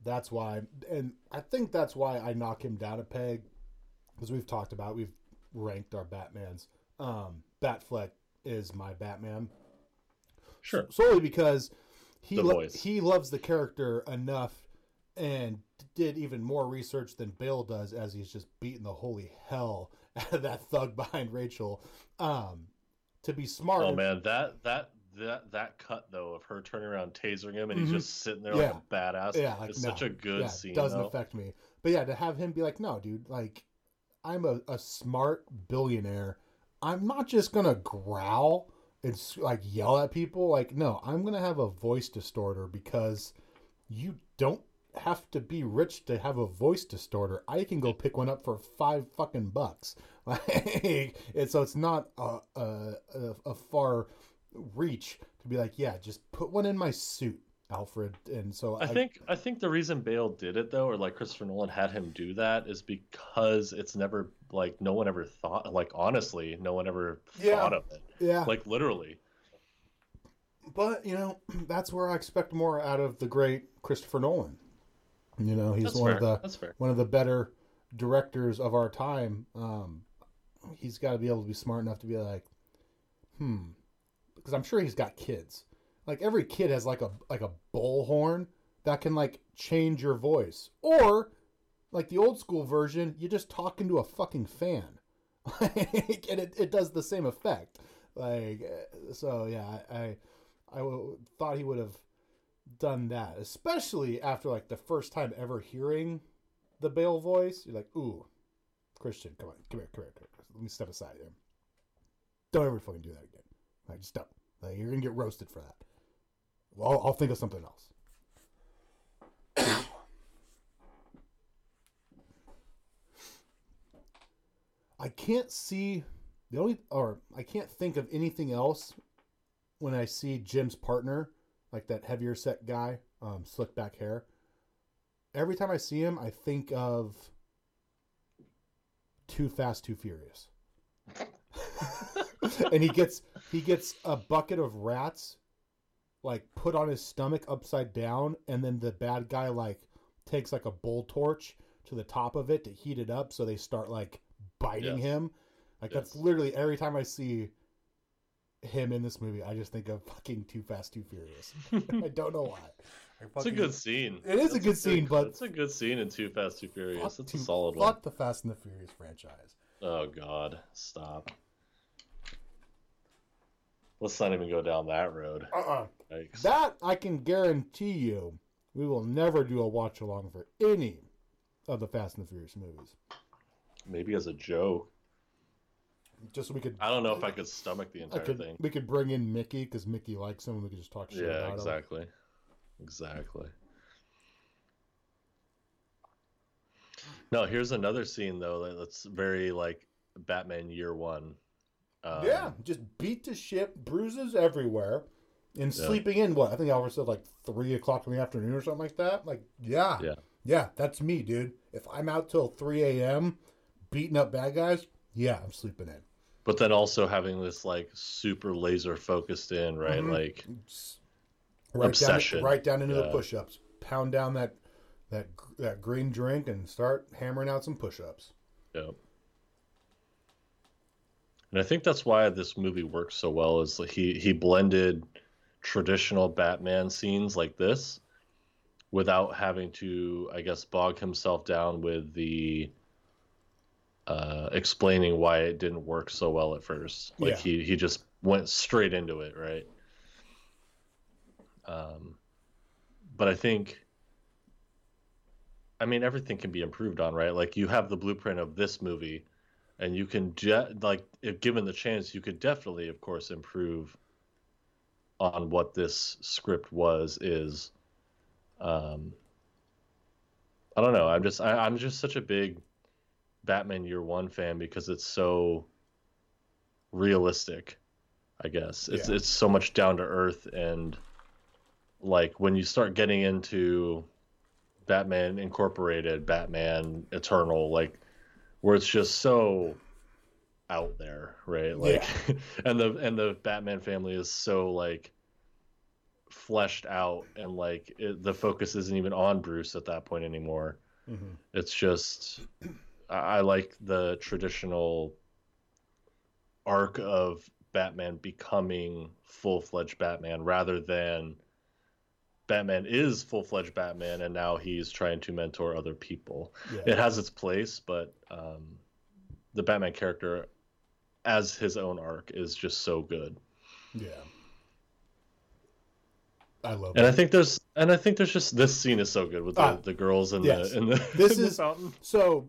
That's 0.03 0.31
why, 0.31 0.61
and 0.89 1.11
I 1.31 1.41
think 1.41 1.71
that's 1.71 1.95
why 1.95 2.17
I 2.17 2.33
knock 2.33 2.63
him 2.63 2.75
down 2.75 2.99
a 2.99 3.03
peg, 3.03 3.41
because 4.15 4.31
we've 4.31 4.47
talked 4.47 4.71
about, 4.71 4.95
we've 4.95 5.11
ranked 5.53 5.93
our 5.93 6.05
Batmans. 6.05 6.67
Um, 6.99 7.43
Batfleck 7.61 8.11
is 8.45 8.73
my 8.73 8.93
Batman 8.93 9.49
Sure. 10.61 10.87
solely 10.89 11.19
because 11.19 11.71
he 12.21 12.37
lo- 12.41 12.67
he 12.73 13.01
loves 13.01 13.29
the 13.29 13.39
character 13.39 13.99
enough 14.07 14.66
and 15.17 15.59
did 15.95 16.17
even 16.17 16.41
more 16.43 16.67
research 16.67 17.15
than 17.15 17.29
Bale 17.31 17.63
does 17.63 17.93
as 17.93 18.13
he's 18.13 18.31
just 18.31 18.47
beating 18.59 18.83
the 18.83 18.93
holy 18.93 19.31
hell 19.47 19.91
out 20.15 20.31
of 20.33 20.41
that 20.43 20.61
thug 20.69 20.95
behind 20.95 21.31
Rachel. 21.33 21.81
Um, 22.19 22.67
to 23.23 23.33
be 23.33 23.45
smart, 23.45 23.83
Oh 23.83 23.95
man, 23.95 24.21
that 24.23 24.63
that 24.63 24.91
that 25.17 25.51
that 25.51 25.77
cut 25.79 26.07
though 26.11 26.33
of 26.35 26.43
her 26.43 26.61
turning 26.61 26.87
around 26.87 27.13
tasering 27.13 27.53
him 27.55 27.71
and 27.71 27.79
Mhm. 27.79 27.83
he's 27.83 27.91
just 27.91 28.21
sitting 28.21 28.43
there 28.43 28.55
Yeah. 28.55 28.73
like 28.73 28.75
a 28.91 28.95
badass. 28.95 29.35
yeah, 29.35 29.55
like 29.55 29.71
it's 29.71 29.81
no, 29.83 29.89
such 29.89 30.03
a 30.03 30.09
good 30.09 30.41
yeah, 30.41 30.47
scene. 30.47 30.73
Doesn't 30.75 30.99
though. 30.99 31.07
affect 31.07 31.33
me, 31.33 31.53
but 31.81 31.91
yeah, 31.91 32.03
to 32.05 32.13
have 32.15 32.37
him 32.37 32.51
be 32.51 32.61
like, 32.61 32.79
no, 32.79 32.99
dude, 32.99 33.27
like 33.27 33.63
I'm 34.23 34.45
a, 34.45 34.59
a 34.67 34.77
smart 34.77 35.45
billionaire. 35.67 36.37
I'm 36.81 37.07
not 37.07 37.27
just 37.27 37.51
gonna 37.51 37.75
growl 37.75 38.69
and 39.03 39.19
like 39.37 39.61
yell 39.63 39.97
at 39.97 40.11
people. 40.11 40.49
Like, 40.49 40.75
no, 40.75 40.99
I'm 41.03 41.23
gonna 41.23 41.39
have 41.39 41.57
a 41.59 41.69
voice 41.69 42.09
distorter 42.09 42.67
because 42.67 43.33
you 43.89 44.15
don't 44.37 44.61
have 44.99 45.29
to 45.31 45.39
be 45.39 45.63
rich 45.63 46.05
to 46.05 46.17
have 46.17 46.37
a 46.37 46.45
voice 46.45 46.85
distorter. 46.85 47.43
I 47.47 47.63
can 47.63 47.79
go 47.79 47.93
pick 47.93 48.17
one 48.17 48.29
up 48.29 48.43
for 48.43 48.57
five 48.57 49.05
fucking 49.17 49.49
bucks. 49.49 49.95
Like, 50.27 51.15
and 51.35 51.49
so 51.49 51.61
it's 51.61 51.77
not 51.77 52.09
a, 52.17 52.39
a, 52.57 52.93
a, 53.45 53.55
far 53.55 54.07
reach 54.75 55.19
to 55.41 55.47
be 55.47 55.55
like, 55.55 55.79
yeah, 55.79 55.95
just 56.01 56.29
put 56.33 56.51
one 56.51 56.65
in 56.65 56.77
my 56.77 56.91
suit, 56.91 57.39
Alfred. 57.71 58.17
And 58.33 58.53
so 58.53 58.75
I 58.75 58.87
think 58.87 59.21
I 59.29 59.35
think 59.37 59.61
the 59.61 59.69
reason 59.69 60.01
Bale 60.01 60.27
did 60.27 60.57
it 60.57 60.69
though, 60.69 60.85
or 60.85 60.97
like 60.97 61.15
Christopher 61.15 61.45
Nolan 61.45 61.69
had 61.69 61.91
him 61.91 62.11
do 62.13 62.33
that, 62.33 62.67
is 62.67 62.81
because 62.81 63.71
it's 63.71 63.95
never 63.95 64.29
like 64.51 64.81
no 64.81 64.91
one 64.91 65.07
ever 65.07 65.23
thought. 65.23 65.73
Like 65.73 65.91
honestly, 65.95 66.57
no 66.59 66.73
one 66.73 66.89
ever 66.89 67.21
Yeah. 67.39 67.55
thought 67.61 67.71
of 67.73 67.85
it. 67.91 68.01
yeah, 68.19 68.43
Like 68.43 68.65
literally. 68.67 69.15
but 70.75 71.05
you 71.05 71.15
know, 71.15 71.39
that's 71.67 71.93
where 71.93 72.09
I 72.11 72.15
expect 72.15 72.51
more 72.51 72.81
out 72.81 72.99
of 72.99 73.17
the 73.19 73.27
great 73.27 73.63
Christopher 73.81 74.19
Nolan. 74.19 74.57
You 75.39 75.55
know, 75.55 75.73
he's 75.73 75.85
That's 75.85 75.95
one 75.95 76.11
fair. 76.11 76.15
of 76.15 76.21
the 76.21 76.37
That's 76.37 76.55
fair. 76.55 76.73
one 76.77 76.89
of 76.89 76.97
the 76.97 77.05
better 77.05 77.51
directors 77.95 78.59
of 78.59 78.73
our 78.73 78.89
time. 78.89 79.45
Um, 79.55 80.01
he's 80.75 80.97
got 80.97 81.11
to 81.13 81.17
be 81.17 81.27
able 81.27 81.41
to 81.43 81.47
be 81.47 81.53
smart 81.53 81.81
enough 81.81 81.99
to 81.99 82.07
be 82.07 82.17
like, 82.17 82.45
hmm, 83.37 83.57
because 84.35 84.53
I'm 84.53 84.63
sure 84.63 84.79
he's 84.79 84.95
got 84.95 85.15
kids. 85.15 85.65
Like 86.05 86.21
every 86.21 86.43
kid 86.45 86.71
has 86.71 86.85
like 86.85 87.01
a 87.01 87.11
like 87.29 87.41
a 87.41 87.51
bullhorn 87.73 88.47
that 88.83 89.01
can 89.01 89.13
like 89.13 89.39
change 89.55 90.01
your 90.01 90.15
voice, 90.15 90.69
or 90.81 91.31
like 91.91 92.09
the 92.09 92.17
old 92.17 92.39
school 92.39 92.63
version, 92.63 93.15
you 93.19 93.27
just 93.29 93.49
talk 93.49 93.79
into 93.81 93.97
a 93.99 94.03
fucking 94.03 94.45
fan, 94.45 94.99
and 95.59 96.39
it, 96.39 96.53
it 96.57 96.71
does 96.71 96.91
the 96.91 97.03
same 97.03 97.25
effect. 97.25 97.79
Like 98.15 98.61
uh, 98.63 99.13
so, 99.13 99.45
yeah, 99.45 99.65
I 99.91 99.95
I, 99.97 100.17
I 100.73 100.77
w- 100.77 101.17
thought 101.37 101.57
he 101.57 101.63
would 101.63 101.77
have 101.77 101.97
done 102.79 103.07
that, 103.09 103.37
especially 103.39 104.21
after 104.21 104.49
like 104.49 104.67
the 104.67 104.77
first 104.77 105.11
time 105.11 105.33
ever 105.37 105.59
hearing 105.59 106.21
the 106.79 106.89
Bale 106.89 107.19
voice. 107.19 107.63
You're 107.65 107.75
like, 107.75 107.89
ooh, 107.95 108.25
Christian, 108.99 109.35
come 109.39 109.49
on, 109.49 109.55
come 109.69 109.79
here, 109.79 109.89
come 109.93 110.03
here, 110.03 110.13
come 110.15 110.27
here. 110.31 110.45
Let 110.53 110.63
me 110.63 110.69
step 110.69 110.89
aside 110.89 111.15
here. 111.17 111.31
Don't 112.51 112.65
ever 112.65 112.79
fucking 112.79 113.01
do 113.01 113.09
that 113.09 113.23
again. 113.23 113.43
Like, 113.87 113.99
just 113.99 114.13
don't. 114.13 114.27
Like, 114.61 114.77
you're 114.77 114.89
gonna 114.89 115.01
get 115.01 115.13
roasted 115.13 115.49
for 115.49 115.59
that. 115.59 115.75
Well, 116.75 116.91
I'll, 116.91 117.01
I'll 117.07 117.13
think 117.13 117.31
of 117.31 117.37
something 117.37 117.63
else. 117.63 117.89
I 124.99 125.09
can't 125.09 125.51
see 125.51 126.03
the 126.51 126.59
only, 126.59 126.79
or 126.89 127.19
I 127.35 127.43
can't 127.43 127.69
think 127.69 127.97
of 127.97 128.07
anything 128.11 128.51
else 128.51 128.93
when 129.79 129.93
I 129.93 130.05
see 130.05 130.39
Jim's 130.39 130.75
partner, 130.75 131.29
like 131.71 131.87
that 131.87 132.03
heavier 132.03 132.35
set 132.35 132.65
guy, 132.65 132.99
um, 133.21 133.43
slick 133.45 133.75
back 133.75 133.97
hair. 133.97 134.25
Every 135.35 135.55
time 135.55 135.69
I 135.71 135.77
see 135.77 135.99
him, 135.99 136.17
I 136.17 136.29
think 136.29 136.71
of 136.75 137.15
Too 139.27 139.49
Fast, 139.49 139.83
Too 139.83 139.95
Furious. 139.95 140.47
and 142.71 142.81
he 142.83 142.89
gets 142.89 143.21
he 143.51 143.61
gets 143.61 143.95
a 144.05 144.15
bucket 144.15 144.59
of 144.59 144.75
rats 144.75 145.37
like 146.23 146.43
put 146.55 146.75
on 146.75 146.87
his 146.89 147.01
stomach 147.01 147.43
upside 147.47 147.93
down 147.93 148.35
and 148.47 148.63
then 148.63 148.79
the 148.79 148.91
bad 148.91 149.29
guy 149.29 149.47
like 149.47 149.81
takes 150.25 150.51
like 150.51 150.65
a 150.65 150.71
bull 150.71 151.03
torch 151.07 151.55
to 151.85 151.95
the 151.95 152.03
top 152.03 152.35
of 152.35 152.49
it 152.49 152.63
to 152.65 152.69
heat 152.69 152.99
it 152.99 153.09
up 153.09 153.31
so 153.31 153.45
they 153.45 153.55
start 153.55 153.89
like 153.89 154.19
biting 154.59 154.97
Yes. 154.97 155.05
him 155.05 155.31
like 155.81 155.91
that's 155.91 156.15
literally 156.15 156.53
every 156.55 156.75
time 156.77 156.95
i 156.95 157.03
see 157.03 157.49
him 158.67 158.91
in 158.91 159.01
this 159.01 159.19
movie, 159.21 159.43
I 159.43 159.53
just 159.53 159.71
think 159.71 159.89
of 159.89 160.03
fucking 160.03 160.45
Too 160.45 160.61
Fast, 160.63 160.93
Too 160.93 161.03
Furious. 161.09 161.53
I 161.73 162.09
don't 162.09 162.33
know 162.33 162.43
why. 162.43 162.59
I 163.21 163.25
It's 163.35 163.45
a 163.47 163.51
good 163.51 163.73
scene. 163.73 164.19
It 164.25 164.37
is 164.39 164.51
a 164.51 164.53
That's 164.53 164.65
good 164.65 164.77
scene, 164.77 165.05
but- 165.05 165.27
it's 165.27 165.41
a 165.41 165.49
good 165.49 165.71
scene 165.71 165.97
in 165.99 166.09
Too 166.09 166.29
Fast, 166.29 166.59
Too 166.59 166.67
Furious. 166.67 167.01
Fuck 167.01 167.19
It's 167.19 167.33
a 167.33 167.37
solid 167.39 167.75
fuck 167.75 167.81
one. 167.95 167.97
the 168.03 168.11
Fast 168.11 168.43
and 168.43 168.51
the 168.51 168.55
Furious 168.57 168.91
franchise. 168.91 169.55
Oh 169.81 170.07
God, 170.07 170.59
stop. 170.73 171.31
Let's 173.99 174.19
not 174.19 174.33
even 174.33 174.49
go 174.49 174.61
down 174.61 174.85
that 174.87 175.13
road. 175.13 175.47
Uh-uh. 175.55 175.85
Yikes. 176.11 176.41
That 176.43 176.75
I 176.83 176.95
can 176.95 177.17
guarantee 177.23 177.91
you, 177.91 178.37
we 178.75 178.85
will 178.85 179.03
never 179.03 179.43
do 179.43 179.61
a 179.61 179.67
watch 179.67 180.01
along 180.01 180.29
for 180.31 180.45
any 180.61 180.99
of 181.67 181.79
the 181.79 181.87
Fast 181.87 182.17
and 182.17 182.25
the 182.25 182.29
Furious 182.29 182.55
movies. 182.55 182.95
Maybe 183.87 184.13
as 184.13 184.27
a 184.27 184.33
joke. 184.33 184.91
Just 186.33 186.47
so 186.47 186.53
we 186.53 186.61
could. 186.61 186.75
I 186.79 186.89
don't 186.89 187.03
know 187.03 187.15
if 187.15 187.23
I 187.23 187.31
could 187.31 187.47
stomach 187.47 187.91
the 187.93 188.01
entire 188.03 188.21
could, 188.21 188.39
thing. 188.39 188.55
we 188.59 188.69
could 188.69 188.87
bring 188.87 189.11
in 189.11 189.31
Mickey 189.31 189.63
because 189.65 189.85
Mickey 189.85 190.15
likes 190.15 190.47
him. 190.47 190.55
and 190.55 190.63
We 190.63 190.69
could 190.69 190.79
just 190.79 190.91
talk 190.91 191.11
shit 191.11 191.21
Yeah, 191.21 191.29
about 191.37 191.49
him. 191.49 191.53
exactly. 191.55 192.05
Exactly. 192.81 193.47
No, 197.31 197.45
here's 197.45 197.71
another 197.71 198.05
scene 198.05 198.39
though 198.39 198.73
that's 198.75 199.03
very 199.03 199.51
like 199.51 199.85
Batman 200.17 200.69
Year 200.69 200.93
One. 200.95 201.35
Um, 202.03 202.25
yeah, 202.25 202.51
just 202.63 202.79
beat 202.97 203.23
to 203.25 203.35
shit, 203.35 203.83
bruises 203.85 204.33
everywhere, 204.35 205.03
and 205.59 205.75
Yeah. 205.75 205.85
sleeping 205.87 206.17
in. 206.19 206.35
What 206.35 206.51
I 206.51 206.55
think 206.55 206.69
Albert 206.69 206.91
said, 206.91 207.07
like 207.07 207.23
three 207.43 207.73
o'clock 207.73 208.07
in 208.07 208.13
the 208.13 208.19
afternoon 208.21 208.53
or 208.53 208.61
something 208.61 208.79
like 208.79 208.97
that. 208.97 209.25
Like, 209.25 209.41
yeah, 209.59 209.99
Yeah. 210.01 210.15
yeah, 210.45 210.69
that's 210.75 211.01
me, 211.01 211.21
dude. 211.21 211.53
If 211.73 211.87
I'm 211.91 212.07
out 212.09 212.29
till 212.29 212.47
three 212.47 212.81
a.m. 212.83 213.37
beating 213.91 214.17
up 214.17 214.31
bad 214.31 214.55
guys, 214.55 214.87
yeah, 215.17 215.39
I'm 215.43 215.51
sleeping 215.51 215.87
in. 215.87 216.01
But 216.45 216.57
then 216.57 216.71
also 216.71 217.07
having 217.07 217.41
this 217.43 217.65
like 217.65 217.89
super 217.93 218.55
laser 218.55 218.95
focused 218.95 219.51
in, 219.51 219.77
right? 219.77 220.01
Mhm. 220.01 220.11
Like 220.11 220.45
right 221.73 221.87
Obsession. 221.89 222.37
down, 222.39 222.45
right 222.45 222.63
down 222.63 222.81
into 222.81 222.95
the 222.95 223.05
Yeah. 223.05 223.11
push-ups. 223.11 223.59
Pound 223.81 224.11
down 224.13 224.33
that 224.35 224.55
that 225.09 225.27
that 225.57 225.81
green 225.81 226.11
drink 226.11 226.47
and 226.47 226.69
start 226.69 227.07
hammering 227.13 227.49
out 227.49 227.63
some 227.65 227.75
push-ups. 227.75 228.31
Yeah. 228.73 228.91
And 231.51 231.59
I 231.59 231.63
think 231.63 231.83
that's 231.83 232.05
why 232.05 232.29
this 232.29 232.57
movie 232.57 232.83
works 232.83 233.15
so 233.15 233.29
well 233.29 233.61
is 233.61 233.79
like 233.79 233.89
he 233.91 234.13
he 234.19 234.33
blended 234.33 235.05
traditional 235.61 236.29
Batman 236.29 236.89
scenes 236.89 237.35
like 237.35 237.57
this 237.57 237.99
without 238.91 239.35
having 239.35 239.71
to 239.73 240.29
I 240.33 240.41
guess 240.41 240.63
bog 240.65 240.99
himself 240.99 241.45
down 241.45 241.81
with 241.81 242.13
the 242.13 242.71
uh 244.07 244.49
explaining 244.53 245.17
why 245.17 245.39
it 245.39 245.59
didn't 245.59 245.85
work 245.85 246.09
so 246.09 246.29
well 246.29 246.55
at 246.55 246.63
first. 246.63 247.13
Like 247.19 247.33
Yeah. 247.33 247.37
he 247.37 247.63
he 247.63 247.75
just 247.75 248.03
went 248.23 248.49
straight 248.49 248.93
into 248.93 249.21
it, 249.21 249.37
right? 249.37 249.67
Um 251.67 252.15
but 253.17 253.27
I 253.27 253.35
think 253.35 253.79
I 255.79 255.85
mean, 255.85 256.03
everything 256.03 256.37
can 256.37 256.51
be 256.51 256.61
improved 256.61 256.99
on, 256.99 257.13
right? 257.13 257.33
Like 257.33 257.55
you 257.55 257.67
have 257.67 257.89
the 257.89 257.97
blueprint 257.97 258.39
of 258.39 258.55
this 258.55 258.81
movie, 258.81 259.25
and 259.79 259.95
you 259.95 260.05
can 260.05 260.31
de- 260.31 260.75
like, 260.81 261.03
if 261.21 261.39
given 261.39 261.65
the 261.65 261.73
chance, 261.73 262.15
you 262.15 262.21
could 262.21 262.39
definitely, 262.39 262.87
of 262.87 262.99
course, 262.99 263.29
improve 263.29 263.95
on 265.19 265.49
what 265.49 265.73
this 265.73 266.17
script 266.21 266.71
was. 266.71 267.17
Is, 267.21 267.71
um, 268.59 269.13
I 270.75 270.81
don't 270.81 270.93
know. 270.93 271.07
I'm 271.07 271.23
just, 271.23 271.41
I, 271.41 271.65
I'm 271.65 271.77
just 271.77 271.99
such 271.99 272.15
a 272.15 272.21
big 272.21 272.59
Batman 273.47 273.83
Year 273.83 274.03
One 274.03 274.29
fan 274.29 274.59
because 274.59 274.89
it's 274.89 275.05
so 275.05 275.65
realistic. 276.91 277.79
I 278.41 278.49
guess 278.49 278.87
it's 278.87 279.09
Yeah. 279.09 279.15
it's 279.15 279.27
so 279.27 279.49
much 279.49 279.73
down 279.73 279.97
to 279.97 280.03
earth 280.03 280.45
and 280.53 280.95
like 281.99 282.39
when 282.39 282.55
you 282.55 282.61
start 282.63 282.93
getting 282.93 283.21
into 283.21 284.05
Batman 284.85 285.39
Incorporated, 285.39 286.27
Batman 286.27 287.07
Eternal, 287.11 287.71
like 287.71 287.99
where 288.61 288.75
it's 288.75 288.87
just 288.87 289.15
so 289.15 289.75
out 290.69 290.97
there, 290.99 291.35
right? 291.47 291.75
Like 291.75 292.03
and 292.65 292.79
the 292.79 292.95
and 292.97 293.17
the 293.17 293.37
Batman 293.41 293.79
family 293.79 294.13
is 294.13 294.31
so 294.31 294.71
like 294.71 295.11
fleshed 296.29 296.85
out 296.85 297.25
and 297.35 297.51
like 297.51 297.93
it, 297.97 298.21
the 298.21 298.33
focus 298.33 298.75
isn't 298.75 298.95
even 298.95 299.13
on 299.13 299.41
Bruce 299.41 299.75
at 299.75 299.85
that 299.85 300.05
point 300.05 300.23
anymore. 300.23 300.77
Mm-hmm. 301.09 301.35
It's 301.53 301.73
just 301.73 302.41
I, 303.09 303.39
like 303.41 303.73
the 303.81 304.17
traditional 304.21 305.13
arc 306.65 306.99
of 306.99 307.49
Batman 307.73 308.17
becoming 308.17 309.11
full-fledged 309.23 309.97
Batman 309.97 310.43
rather 310.43 310.79
than 310.81 311.35
Batman 312.47 312.85
is 312.87 313.23
full-fledged 313.23 313.73
Batman 313.73 314.21
and 314.21 314.33
now 314.33 314.57
he's 314.57 314.89
trying 314.89 315.19
to 315.21 315.31
mentor 315.31 315.75
other 315.75 315.93
people. 315.93 316.53
Yeah. 316.73 316.81
It 316.87 316.97
has 316.97 317.17
its 317.17 317.29
place, 317.29 317.79
but 317.79 318.13
um, 318.31 318.63
the 319.53 319.63
Batman 319.63 319.93
character 319.93 320.47
as 321.25 321.55
his 321.55 321.77
own 321.77 321.99
arc 321.99 322.31
is 322.33 322.55
just 322.55 322.81
so 322.81 323.01
good. 323.01 323.39
yeah. 323.93 324.09
I 326.63 326.73
love 326.73 326.95
And 326.97 327.05
it. 327.05 327.09
I 327.09 327.11
think 327.11 327.31
there's 327.31 327.59
and 327.75 327.91
I 327.91 327.95
think 327.97 328.17
there's 328.17 328.33
just 328.33 328.55
this 328.57 328.75
scene 328.75 328.99
is 328.99 329.09
so 329.11 329.27
good 329.27 329.43
with 329.43 329.55
the, 329.55 329.61
Ah, 329.61 329.75
the 329.81 329.93
girls 329.93 330.33
and 330.33 330.43
yes. 330.43 330.71
the 330.71 330.77
in 330.79 330.89
the, 330.89 330.95
This 331.15 331.31
in 331.37 331.41
the 331.43 331.47
is- 331.49 331.57
fountain. 331.57 331.93
So, 332.01 332.47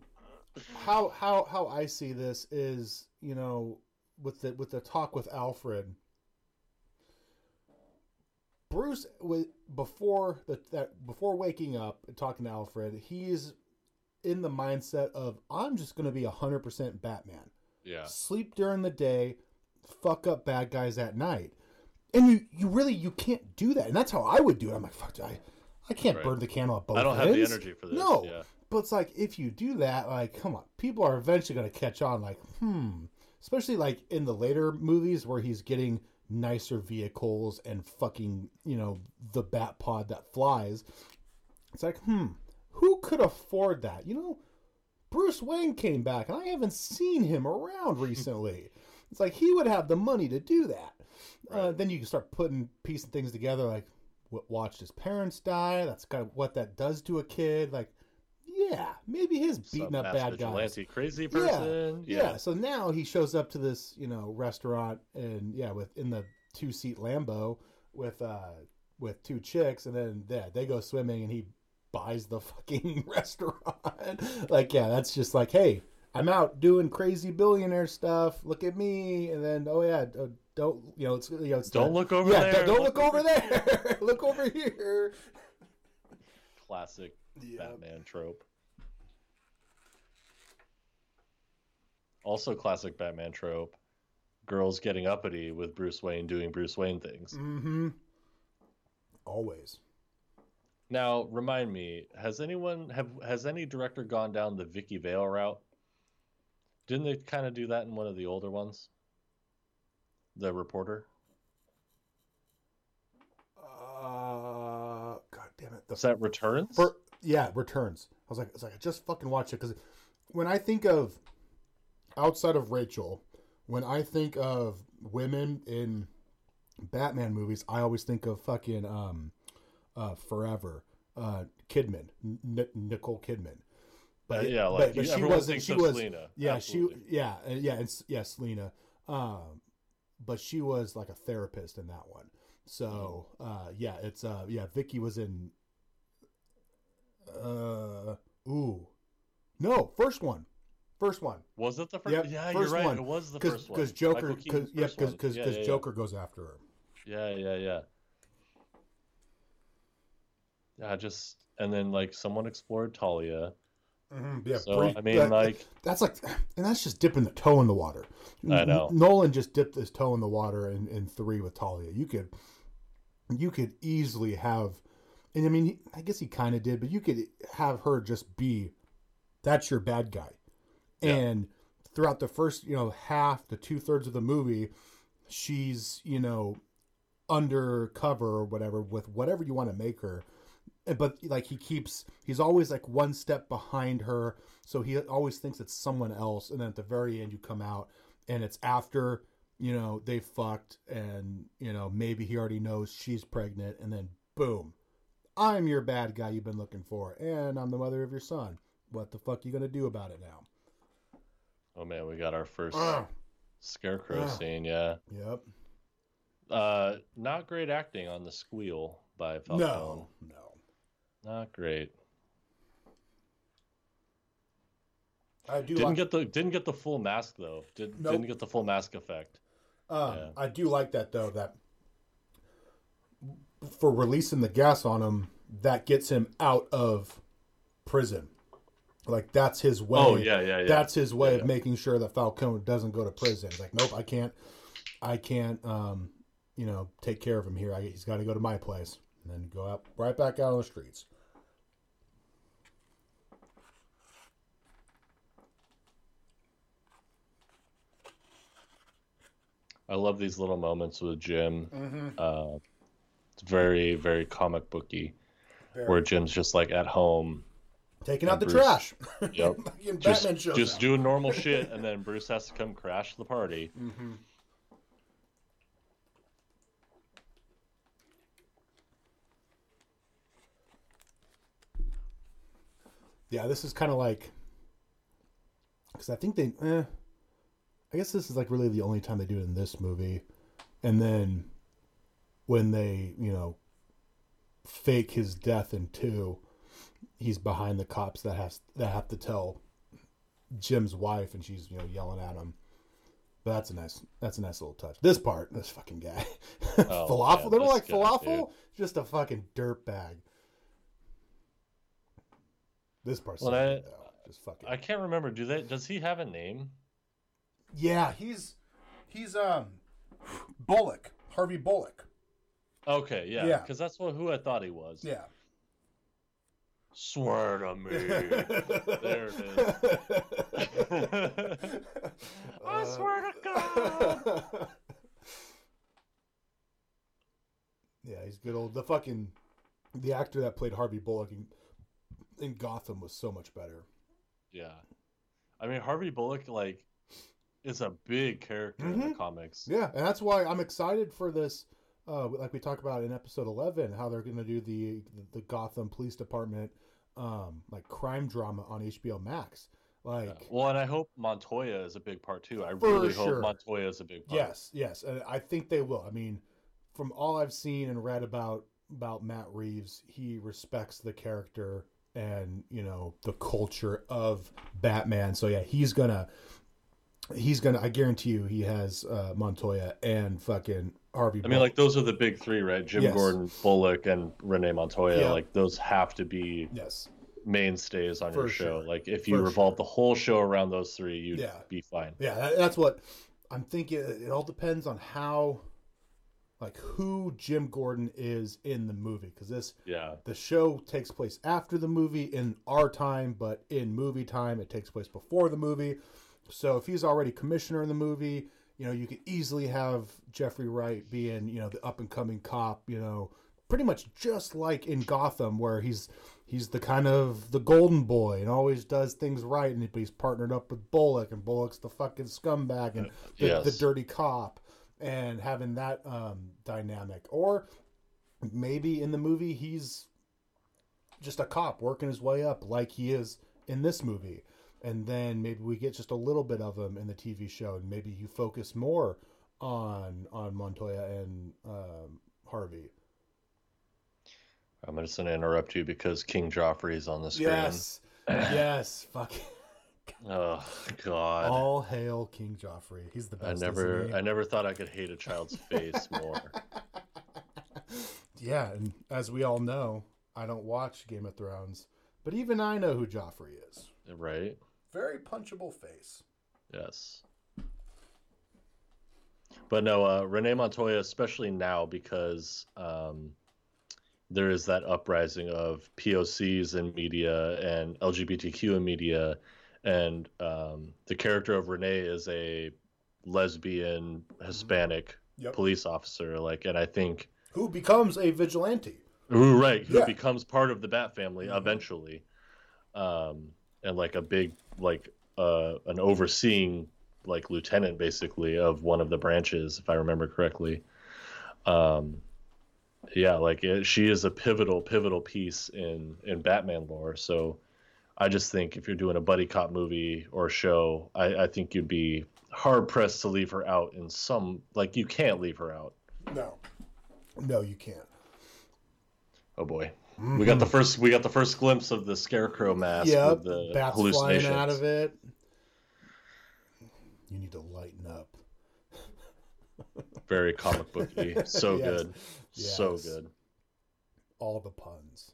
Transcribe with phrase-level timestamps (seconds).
[0.85, 3.79] how how how I see this is, you know,
[4.21, 5.95] with the with the talk with Alfred,
[8.69, 9.45] Bruce was
[9.75, 13.53] before the, that before waking up and talking to Alfred, he's
[14.23, 17.49] in the mindset of I'm just going to be hundred percent Batman.
[17.83, 18.05] Yeah.
[18.05, 19.37] Sleep during the day,
[20.03, 21.53] fuck up bad guys at night,
[22.13, 24.75] and you you really you can't do that, and that's how I would do it.
[24.75, 25.39] I'm like, fuck, I
[25.89, 26.25] I can't Right.
[26.25, 27.97] burn the candle at both I don't have the energy for this.
[27.97, 28.43] No, Yeah.
[28.69, 31.79] But it's like if you do that, like, come on, people are eventually going to
[31.79, 32.21] catch on.
[32.21, 33.05] Like, hmm,
[33.41, 39.01] especially like in the later movies where he's getting nicer vehicles and fucking, you know,
[39.33, 40.83] the bat pod that flies.
[41.73, 42.27] It's like, hmm,
[42.71, 44.05] who could afford that?
[44.05, 44.37] You know,
[45.09, 48.69] Bruce Wayne came back, and I haven't seen him around recently.
[49.11, 50.93] it's like he would have the money to do that.
[51.51, 53.85] Uh, then you can start putting piecing things together, like
[54.47, 55.85] watched his parents die.
[55.85, 57.73] That's kind of what that does to a kid.
[57.73, 57.91] Like,
[58.69, 60.77] yeah, maybe his beating Some up bad guys.
[60.87, 62.03] crazy Yeah, person.
[62.07, 62.37] Yeah.
[62.37, 66.23] So now he shows up to this, you know, restaurant and yeah, with in the
[66.53, 67.57] two seat Lambo
[67.93, 68.51] with uh
[68.99, 71.45] with two chicks, and then yeah, they go swimming, and he
[71.91, 74.21] buys the fucking restaurant.
[74.49, 75.81] like, yeah, that's just like, hey,
[76.13, 78.39] I'm out doing crazy billionaire stuff.
[78.43, 80.05] Look at me, and then oh yeah,
[80.55, 82.65] don't you know it's you know it's Don't look over yeah, there.
[82.65, 83.97] don't, don't look over there.
[84.01, 85.13] look over here.
[86.67, 87.57] Classic Yeah.
[87.59, 88.43] Batman trope.
[92.29, 93.75] Also, classic Batman trope.
[94.45, 97.33] Girls getting uppity with Bruce Wayne doing Bruce Wayne things.
[97.33, 97.87] Mm-hmm.
[99.25, 99.79] Always.
[100.91, 105.59] Now, remind me, has anyone have has any director gone down the Vicki Vale route?
[106.85, 108.89] Didn't they kind of do that in one of the older ones?
[110.35, 111.05] The reporter.
[113.57, 115.87] Uh, God damn it.
[115.87, 116.75] The Is that Returns?
[116.75, 118.07] For, yeah, returns.
[118.11, 119.73] I was like, I was like, I just fucking watch it because
[120.27, 121.17] when I think of
[122.19, 123.23] outside of Rachel,
[123.67, 126.07] when I think of women in
[126.91, 129.31] Batman movies, I always think of fucking um,
[129.95, 130.83] uh, Forever,
[131.17, 133.57] uh, Kidman, N- Nicole Kidman.
[134.31, 135.91] Uh, it- yeah, like you- everyone thinks She of was.
[135.91, 136.29] Selina.
[136.37, 137.01] Yeah, Absolutely.
[137.09, 137.15] she.
[137.15, 138.71] Yeah, uh, yeah, it's yeah, Selina.
[139.07, 139.61] Um,
[140.25, 142.29] but she was like a therapist in that one.
[142.65, 144.67] So uh, yeah, it's uh, yeah.
[144.73, 145.49] Vicki was in.
[147.43, 148.15] Uh,
[148.47, 148.87] ooh,
[149.59, 150.45] no, first one,
[150.99, 151.39] first one.
[151.57, 152.13] Was it the first?
[152.13, 152.85] Yep, yeah, first you're right.
[152.85, 152.97] one.
[152.97, 153.79] It was the first one.
[153.79, 155.63] Because Joker, because yeah, because Yeah, yeah, yeah.
[155.63, 156.57] Joker goes after her.
[157.05, 157.79] Yeah, yeah, yeah.
[160.77, 163.53] Yeah, just and then like someone explored Talia.
[164.13, 166.15] Mm-hmm, yeah, So I mean, that- like, that's like,
[166.57, 168.05] and that's just dipping the toe in the water.
[168.49, 168.89] I know.
[168.91, 171.91] Nolan just dipped his toe in the water in, in three with Talia.
[171.91, 172.29] You could,
[173.29, 174.79] you could easily have,
[175.35, 177.19] and I mean, I guess he kind of did, but you could
[177.53, 178.71] have her just be,
[179.43, 180.29] that's your bad guy,
[181.01, 181.47] And
[181.95, 184.69] throughout the first, you know, half the two thirds of the movie,
[185.27, 186.57] she's you know,
[187.29, 190.23] undercover or whatever with whatever you want to make her.
[190.97, 194.37] But like he keeps he's always like one step behind her.
[194.65, 196.49] So he always thinks it's someone else.
[196.49, 197.89] And then at the very end you come out
[198.27, 199.23] and it's after
[199.59, 203.77] you know they fucked and you know maybe he already knows she's pregnant.
[203.81, 204.73] And then boom
[205.37, 208.57] i'm your bad guy you've been looking for and i'm the mother of your son.
[208.91, 210.45] What the fuck you gonna do about it now
[211.79, 213.07] oh man, we got our first Ugh.
[213.59, 214.29] scarecrow Ugh.
[214.39, 214.65] scene.
[214.65, 215.39] Yeah, yep
[216.51, 219.59] uh, not great acting on the squeal by Falcone.
[219.69, 220.53] no no
[221.23, 221.91] Not great.
[225.47, 227.65] i do Didn't like, get the didn't get the full mask though.
[227.75, 228.13] Did Nope.
[228.13, 229.39] didn't get the full mask effect.
[229.89, 230.29] Um, Yeah.
[230.37, 231.29] I do like that though.
[231.31, 231.55] That
[233.79, 235.27] for releasing the gas on him,
[235.61, 237.19] that gets him out of
[237.85, 238.29] prison.
[239.09, 239.99] Like that's his way.
[239.99, 240.67] Oh yeah, yeah, yeah.
[240.67, 241.47] That's his way Yeah, of yeah.
[241.47, 243.49] making sure that Falcone doesn't go to prison.
[243.51, 244.33] He's like, nope, I can't.
[245.01, 245.63] I can't.
[245.65, 246.09] Um,
[246.55, 247.73] you know, take care of him here.
[247.73, 250.51] I, he's got to go to my place and then go out right back out
[250.51, 251.05] on the streets.
[259.87, 261.67] I love these little moments with Jim.
[261.73, 262.09] Mm-hmm.
[262.17, 262.57] Uh,
[263.33, 265.15] it's very very comic booky,
[265.87, 267.43] where Jim's just like at home,
[268.05, 268.63] Taking out the Bruce.
[268.63, 268.93] trash.
[269.33, 269.57] Yep.
[269.99, 270.79] Just just up.
[270.79, 273.71] doing normal shit, and then Bruce has to come crash the party.
[273.79, 274.13] Mm-hmm.
[283.29, 284.31] Yeah, this is kind of like
[285.91, 286.53] because I think they.
[286.61, 286.83] Eh,
[287.93, 290.21] I guess this is like really the only time they do it in this movie,
[290.83, 291.43] and then
[292.45, 293.55] when they you know
[294.65, 296.37] fake his death in two,
[297.19, 299.61] he's behind the cops that has that have to tell
[300.59, 302.53] Jim's wife, and she's you know yelling at him.
[303.43, 304.97] But that's a nice that's a nice little touch.
[305.01, 306.25] This part, this fucking guy,
[306.77, 307.43] falafel.
[307.43, 308.51] man, they don't like guy, falafel.
[308.75, 310.17] Just a fucking dirt bag.
[313.05, 313.81] This part, Well, I-
[314.27, 314.67] Just fucking.
[314.67, 315.31] I can't remember.
[315.31, 315.61] Do they?
[315.63, 316.69] Does he have a name?
[317.73, 318.55] Yeah, he's
[319.07, 319.67] he's um
[320.59, 322.07] Bullock, Harvey Bullock.
[322.87, 323.57] Okay, yeah, Yeah.
[323.59, 325.03] because that's what who I thought he was.
[325.03, 325.23] Yeah.
[327.01, 327.91] Swear to me.
[327.91, 328.51] there it
[329.23, 329.33] is.
[332.67, 334.67] I swear to God.
[338.03, 338.73] yeah, he's good old.
[338.73, 339.29] The fucking
[339.95, 341.45] the actor that played Harvey Bullock in,
[342.37, 343.85] in Gotham was so much better.
[344.51, 344.73] Yeah,
[345.57, 346.83] I mean Harvey Bullock like
[347.63, 349.69] is a big character in the comics.
[349.71, 351.63] Yeah, and that's why I'm excited for this.
[352.05, 355.01] Uh, like we talked about in episode 11, how they're going to do the
[355.31, 356.71] the Gotham Police Department
[357.19, 359.67] um, like crime drama on HBO Max.
[360.05, 360.47] Like, Yeah.
[360.49, 362.63] Well, and I hope Montoya is a big part too.
[362.63, 363.35] I really sure.
[363.35, 364.39] hope Montoya is a big part.
[364.39, 366.03] Yes, yes, and I think they will.
[366.07, 366.39] I mean,
[366.95, 371.85] from all I've seen and read about about Matt Reeves, he respects the character
[372.15, 375.35] and you know the culture of Batman.
[375.35, 376.29] So yeah, he's gonna
[377.35, 377.81] he's gonna.
[377.81, 381.41] I guarantee you, he has uh, Montoya and fucking Harvey.
[381.43, 382.85] I mean, like those are the big three, right?
[382.85, 383.13] Jim Yes.
[383.13, 385.19] Gordon, Bullock, and Renee Montoya.
[385.21, 385.31] Yeah.
[385.31, 387.09] Like those have to be yes,
[387.45, 388.63] mainstays on For your show.
[388.81, 388.83] sure.
[388.87, 391.51] Like if you For revolve the whole show around those three, you'd Yeah.
[391.67, 392.13] be fine.
[392.19, 392.99] yeah, that's what
[393.51, 393.99] I'm thinking.
[393.99, 395.61] It all depends on how,
[396.61, 400.15] like, who Jim Gordon is in the movie because this Yeah.
[400.25, 404.69] the show takes place after the movie in our time, but in movie time, it
[404.69, 405.95] takes place before the movie.
[406.49, 408.49] So if he's already commissioner in the movie,
[408.79, 412.39] you know, you could easily have Jeffrey Wright being, you know, the up and coming
[412.39, 413.29] cop, you know,
[413.67, 416.07] pretty much just like in Gotham, where he's
[416.45, 420.53] he's the kind of the golden boy and always does things right, and he's partnered
[420.53, 423.65] up with Bullock, and Bullock's the fucking scumbag and the, Yes.
[423.65, 424.61] the dirty cop,
[425.01, 427.25] and having that um, dynamic.
[427.29, 427.67] Or
[428.53, 430.05] maybe in the movie he's
[431.21, 434.43] just a cop working his way up, like he is in this movie.
[434.81, 437.75] And then maybe we get just a little bit of him in the TV show,
[437.75, 439.17] and maybe you focus more
[439.59, 442.91] on on Montoya and um, Harvey.
[444.87, 447.49] I'm just gonna interrupt you because King Joffrey is on the screen.
[447.49, 447.99] Yes,
[448.29, 449.33] yes, fuck.
[450.27, 450.65] Oh
[451.03, 451.51] God.
[451.51, 453.03] All hail King Joffrey.
[453.13, 453.61] He's the best.
[453.61, 456.41] I never, I never thought I could hate a child's face more.
[458.41, 460.03] Yeah, and as we all know,
[460.35, 461.87] I don't watch Game of Thrones,
[462.23, 463.91] but even I know who Joffrey is.
[464.07, 464.57] Right?
[464.93, 466.23] Very punchable face.
[466.73, 467.21] Yes.
[469.69, 473.31] But no, uh, Renee Montoya, especially now because um,
[474.31, 479.37] there is that uprising of POCs in media and LGBTQ in media,
[479.83, 482.71] and um, the character of Renee is a
[483.25, 485.53] lesbian Hispanic Yep.
[485.53, 486.37] police officer.
[486.37, 488.97] Like, and I think Who becomes a vigilante?
[489.33, 490.05] Ooh, right, who Yeah.
[490.05, 492.23] becomes part of the Bat family eventually,
[492.95, 493.49] um,
[493.83, 496.87] and like a big like uh, an overseeing
[497.25, 500.83] like lieutenant basically of one of the branches, if I remember correctly.
[501.65, 502.21] Um,
[503.15, 507.15] yeah, like it, she is a pivotal pivotal piece in in Batman lore.
[507.15, 507.57] So
[508.17, 511.73] I just think if you're doing a buddy cop movie or show, I, I think
[511.73, 515.71] you'd be hard pressed to leave her out in some like you can't leave her
[515.71, 515.93] out.
[516.33, 516.55] No.
[517.47, 517.97] No, you can't.
[519.57, 519.91] Oh boy.
[520.21, 523.43] We got the first we got the first glimpse of the scarecrow mask Yeah, with
[523.43, 525.13] the bats flying out of it.
[527.29, 528.27] You need to lighten up.
[530.27, 531.35] Very comic booky.
[531.45, 531.85] So Yes.
[531.85, 532.13] good.
[532.51, 533.29] So good.
[534.39, 535.31] All the puns.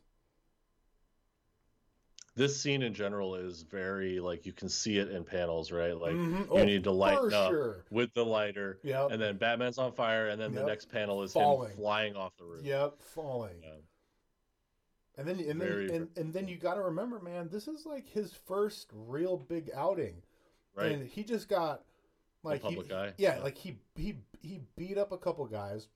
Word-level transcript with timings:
This 2.35 2.59
scene 2.61 2.83
in 2.83 2.93
general 2.93 3.35
is 3.35 3.61
very 3.63 4.19
like 4.19 4.45
you 4.45 4.51
can 4.51 4.67
see 4.67 4.97
it 4.97 5.09
in 5.09 5.23
panels, 5.23 5.71
right? 5.71 5.97
Like 5.97 6.13
Mhm. 6.15 6.39
you 6.41 6.47
Oh, 6.51 6.63
need 6.65 6.83
to 6.83 6.91
lighten 6.91 7.33
up 7.33 7.49
sure. 7.49 7.85
with 7.89 8.13
the 8.13 8.25
lighter. 8.25 8.79
Yep. 8.83 9.11
And 9.11 9.21
then 9.21 9.37
Batman's 9.37 9.77
on 9.77 9.93
fire 9.93 10.27
and 10.27 10.39
then 10.39 10.51
Yep. 10.53 10.61
the 10.61 10.67
next 10.67 10.85
panel 10.91 11.23
is 11.23 11.31
Falling. 11.31 11.71
him 11.71 11.77
flying 11.77 12.15
off 12.17 12.35
the 12.37 12.43
roof. 12.43 12.63
Yep, 12.65 13.01
falling. 13.01 13.61
Yeah. 13.63 13.75
And 15.17 15.27
then 15.27 15.39
and 15.39 15.59
Very- 15.59 15.87
then 15.87 15.95
and, 15.95 16.17
and 16.17 16.33
then 16.33 16.47
you 16.47 16.57
got 16.57 16.73
to 16.75 16.81
remember, 16.81 17.19
man, 17.19 17.49
this 17.51 17.67
is 17.67 17.85
like 17.85 18.07
his 18.07 18.33
first 18.33 18.89
real 18.93 19.37
big 19.37 19.69
outing. 19.75 20.21
Right. 20.75 20.91
And 20.91 21.07
he 21.07 21.23
just 21.23 21.47
got 21.47 21.83
like 22.43 22.61
he-. 22.63 22.81
Yeah, 22.89 23.11
Yeah. 23.17 23.39
like 23.39 23.57
he 23.57 23.77
he 23.95 24.17
he 24.41 24.61
beat 24.77 24.97
up 24.97 25.11
a 25.11 25.17
couple 25.17 25.45
guys, 25.45 25.87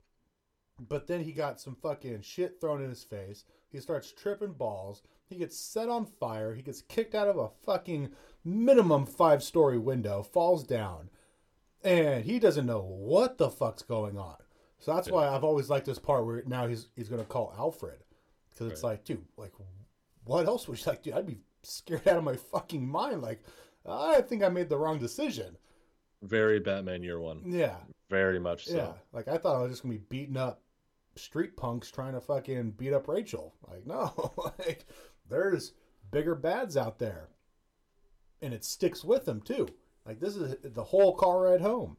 but 0.88 1.06
then 1.06 1.22
he 1.22 1.32
got 1.32 1.60
some 1.60 1.76
fucking 1.76 2.22
shit 2.22 2.60
thrown 2.60 2.82
in 2.82 2.88
his 2.88 3.04
face. 3.04 3.44
He 3.68 3.78
starts 3.78 4.10
tripping 4.12 4.52
balls. 4.52 5.02
He 5.28 5.36
gets 5.36 5.56
set 5.56 5.88
on 5.88 6.06
fire. 6.06 6.54
He 6.54 6.62
gets 6.62 6.82
kicked 6.82 7.14
out 7.14 7.28
of 7.28 7.36
a 7.36 7.50
fucking 7.64 8.08
minimum 8.44 9.06
five 9.06 9.42
story 9.44 9.78
window, 9.78 10.22
falls 10.24 10.64
down, 10.64 11.10
and 11.84 12.24
he 12.24 12.38
doesn't 12.40 12.66
know 12.66 12.80
what 12.80 13.38
the 13.38 13.50
fuck's 13.50 13.82
going 13.82 14.18
on. 14.18 14.36
So 14.78 14.94
that's 14.94 15.10
why 15.10 15.28
I've 15.28 15.44
always 15.44 15.68
liked 15.68 15.86
this 15.86 15.98
part 15.98 16.24
where 16.24 16.42
now 16.46 16.66
he's 16.66 16.88
he's 16.96 17.08
gonna 17.10 17.24
call 17.24 17.54
Alfred 17.56 17.98
because 18.50 18.72
it's 18.72 18.82
Right. 18.82 18.90
like, 18.90 19.04
dude, 19.04 19.24
like, 19.36 19.52
what 20.24 20.46
else 20.46 20.68
would 20.68 20.78
you 20.78 20.84
like, 20.86 21.02
dude? 21.02 21.14
I'd 21.14 21.26
be 21.26 21.38
scared 21.62 22.06
out 22.08 22.18
of 22.18 22.24
my 22.24 22.36
fucking 22.36 22.86
mind. 22.86 23.22
Like, 23.22 23.42
I 23.86 24.20
think 24.20 24.42
I 24.42 24.48
made 24.48 24.68
the 24.68 24.78
wrong 24.78 24.98
decision. 24.98 25.56
Very 26.22 26.60
Batman 26.60 27.02
year 27.02 27.18
one. 27.18 27.42
Yeah, 27.46 27.76
Very 28.10 28.38
much 28.38 28.66
so. 28.66 28.76
yeah. 28.76 28.92
Like 29.12 29.26
I 29.28 29.38
thought 29.38 29.56
I 29.56 29.62
was 29.62 29.70
just 29.72 29.82
gonna 29.82 29.94
be 29.94 30.04
beating 30.10 30.36
up 30.36 30.62
street 31.16 31.56
punks 31.56 31.90
trying 31.90 32.12
to 32.12 32.20
fucking 32.20 32.72
beat 32.72 32.92
up 32.92 33.08
Rachel. 33.08 33.54
Like, 33.66 33.86
no, 33.86 34.32
like 34.58 34.84
there's 35.28 35.72
bigger 36.10 36.34
bads 36.34 36.76
out 36.76 36.98
there, 36.98 37.28
and 38.42 38.52
it 38.52 38.64
sticks 38.64 39.02
with 39.02 39.24
them 39.24 39.40
too. 39.40 39.66
Like 40.04 40.20
this 40.20 40.36
is 40.36 40.56
the 40.62 40.84
whole 40.84 41.14
car 41.14 41.40
ride 41.42 41.60
home. 41.62 41.96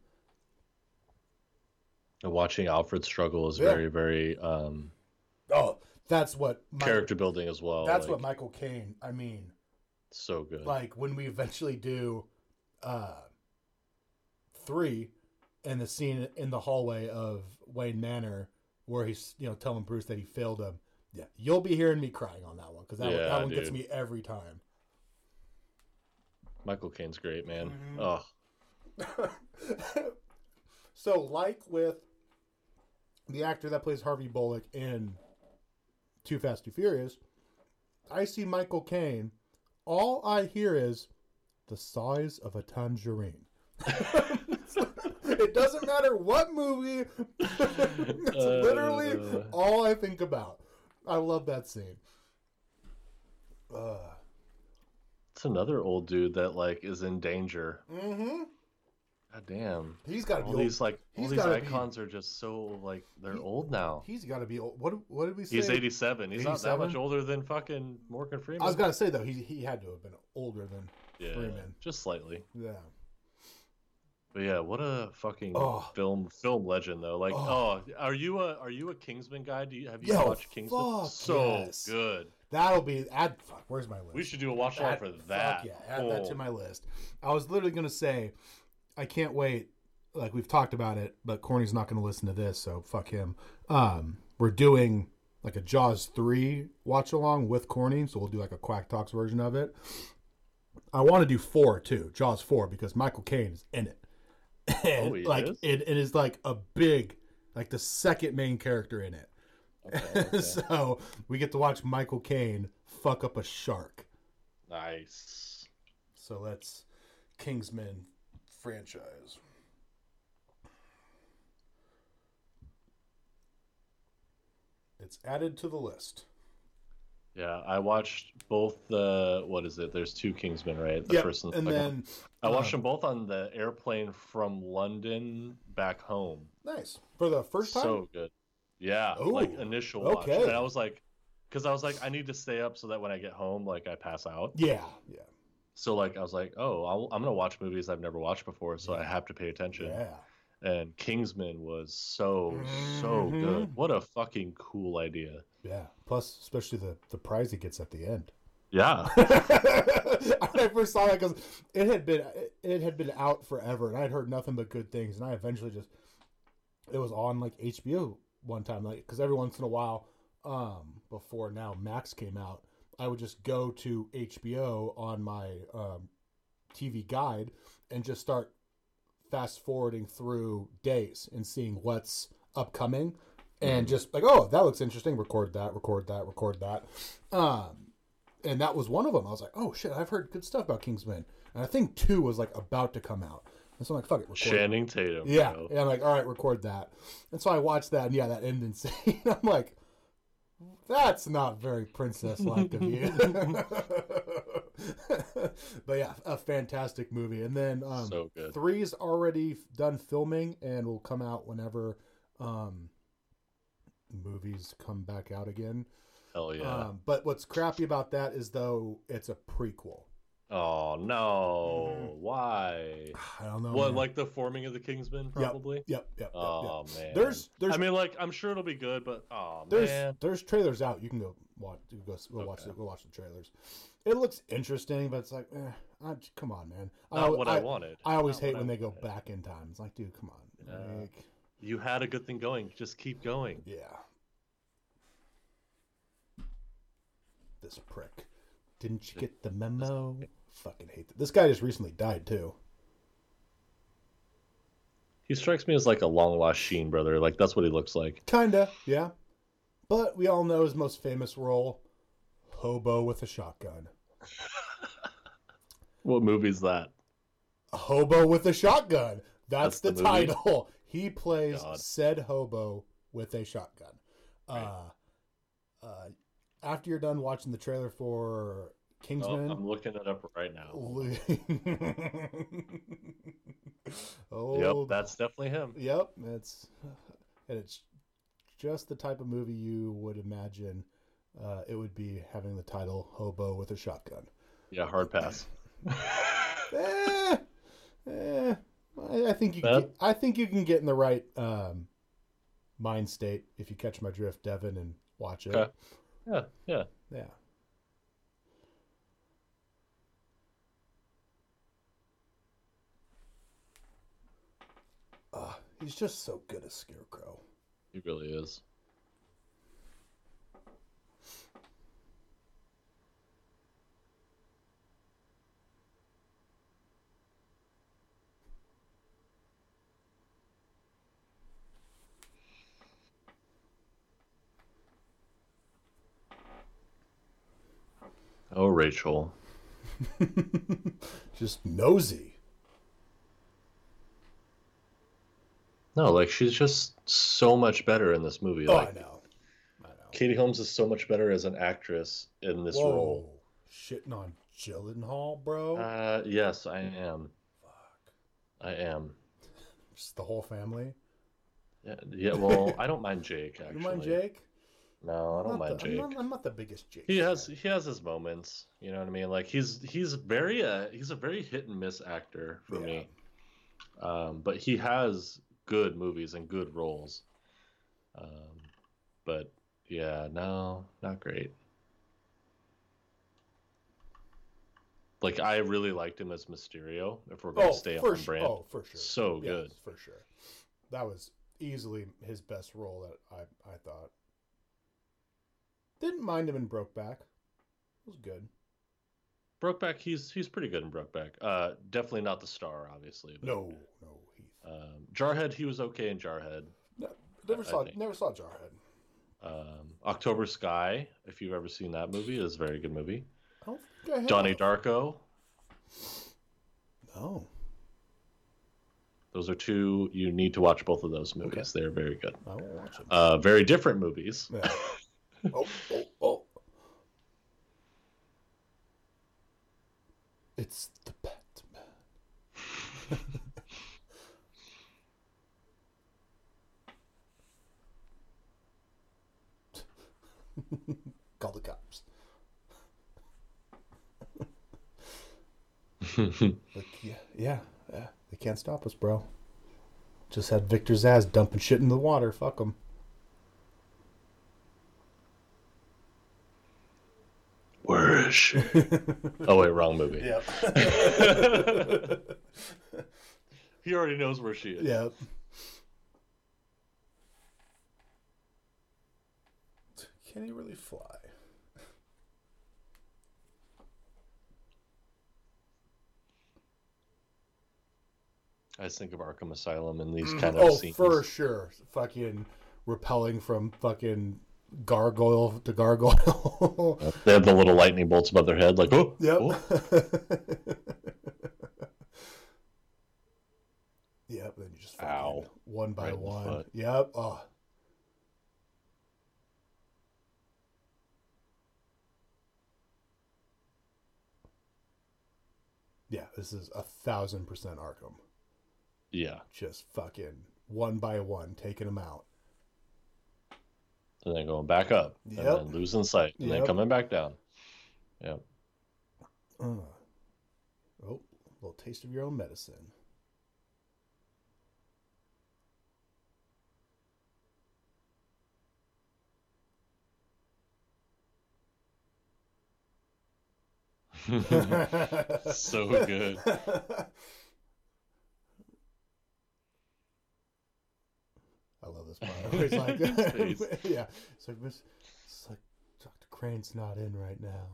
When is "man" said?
27.47-27.71, 223.87-223.95, 227.03-227.13, 229.89-230.17, 236.69-236.89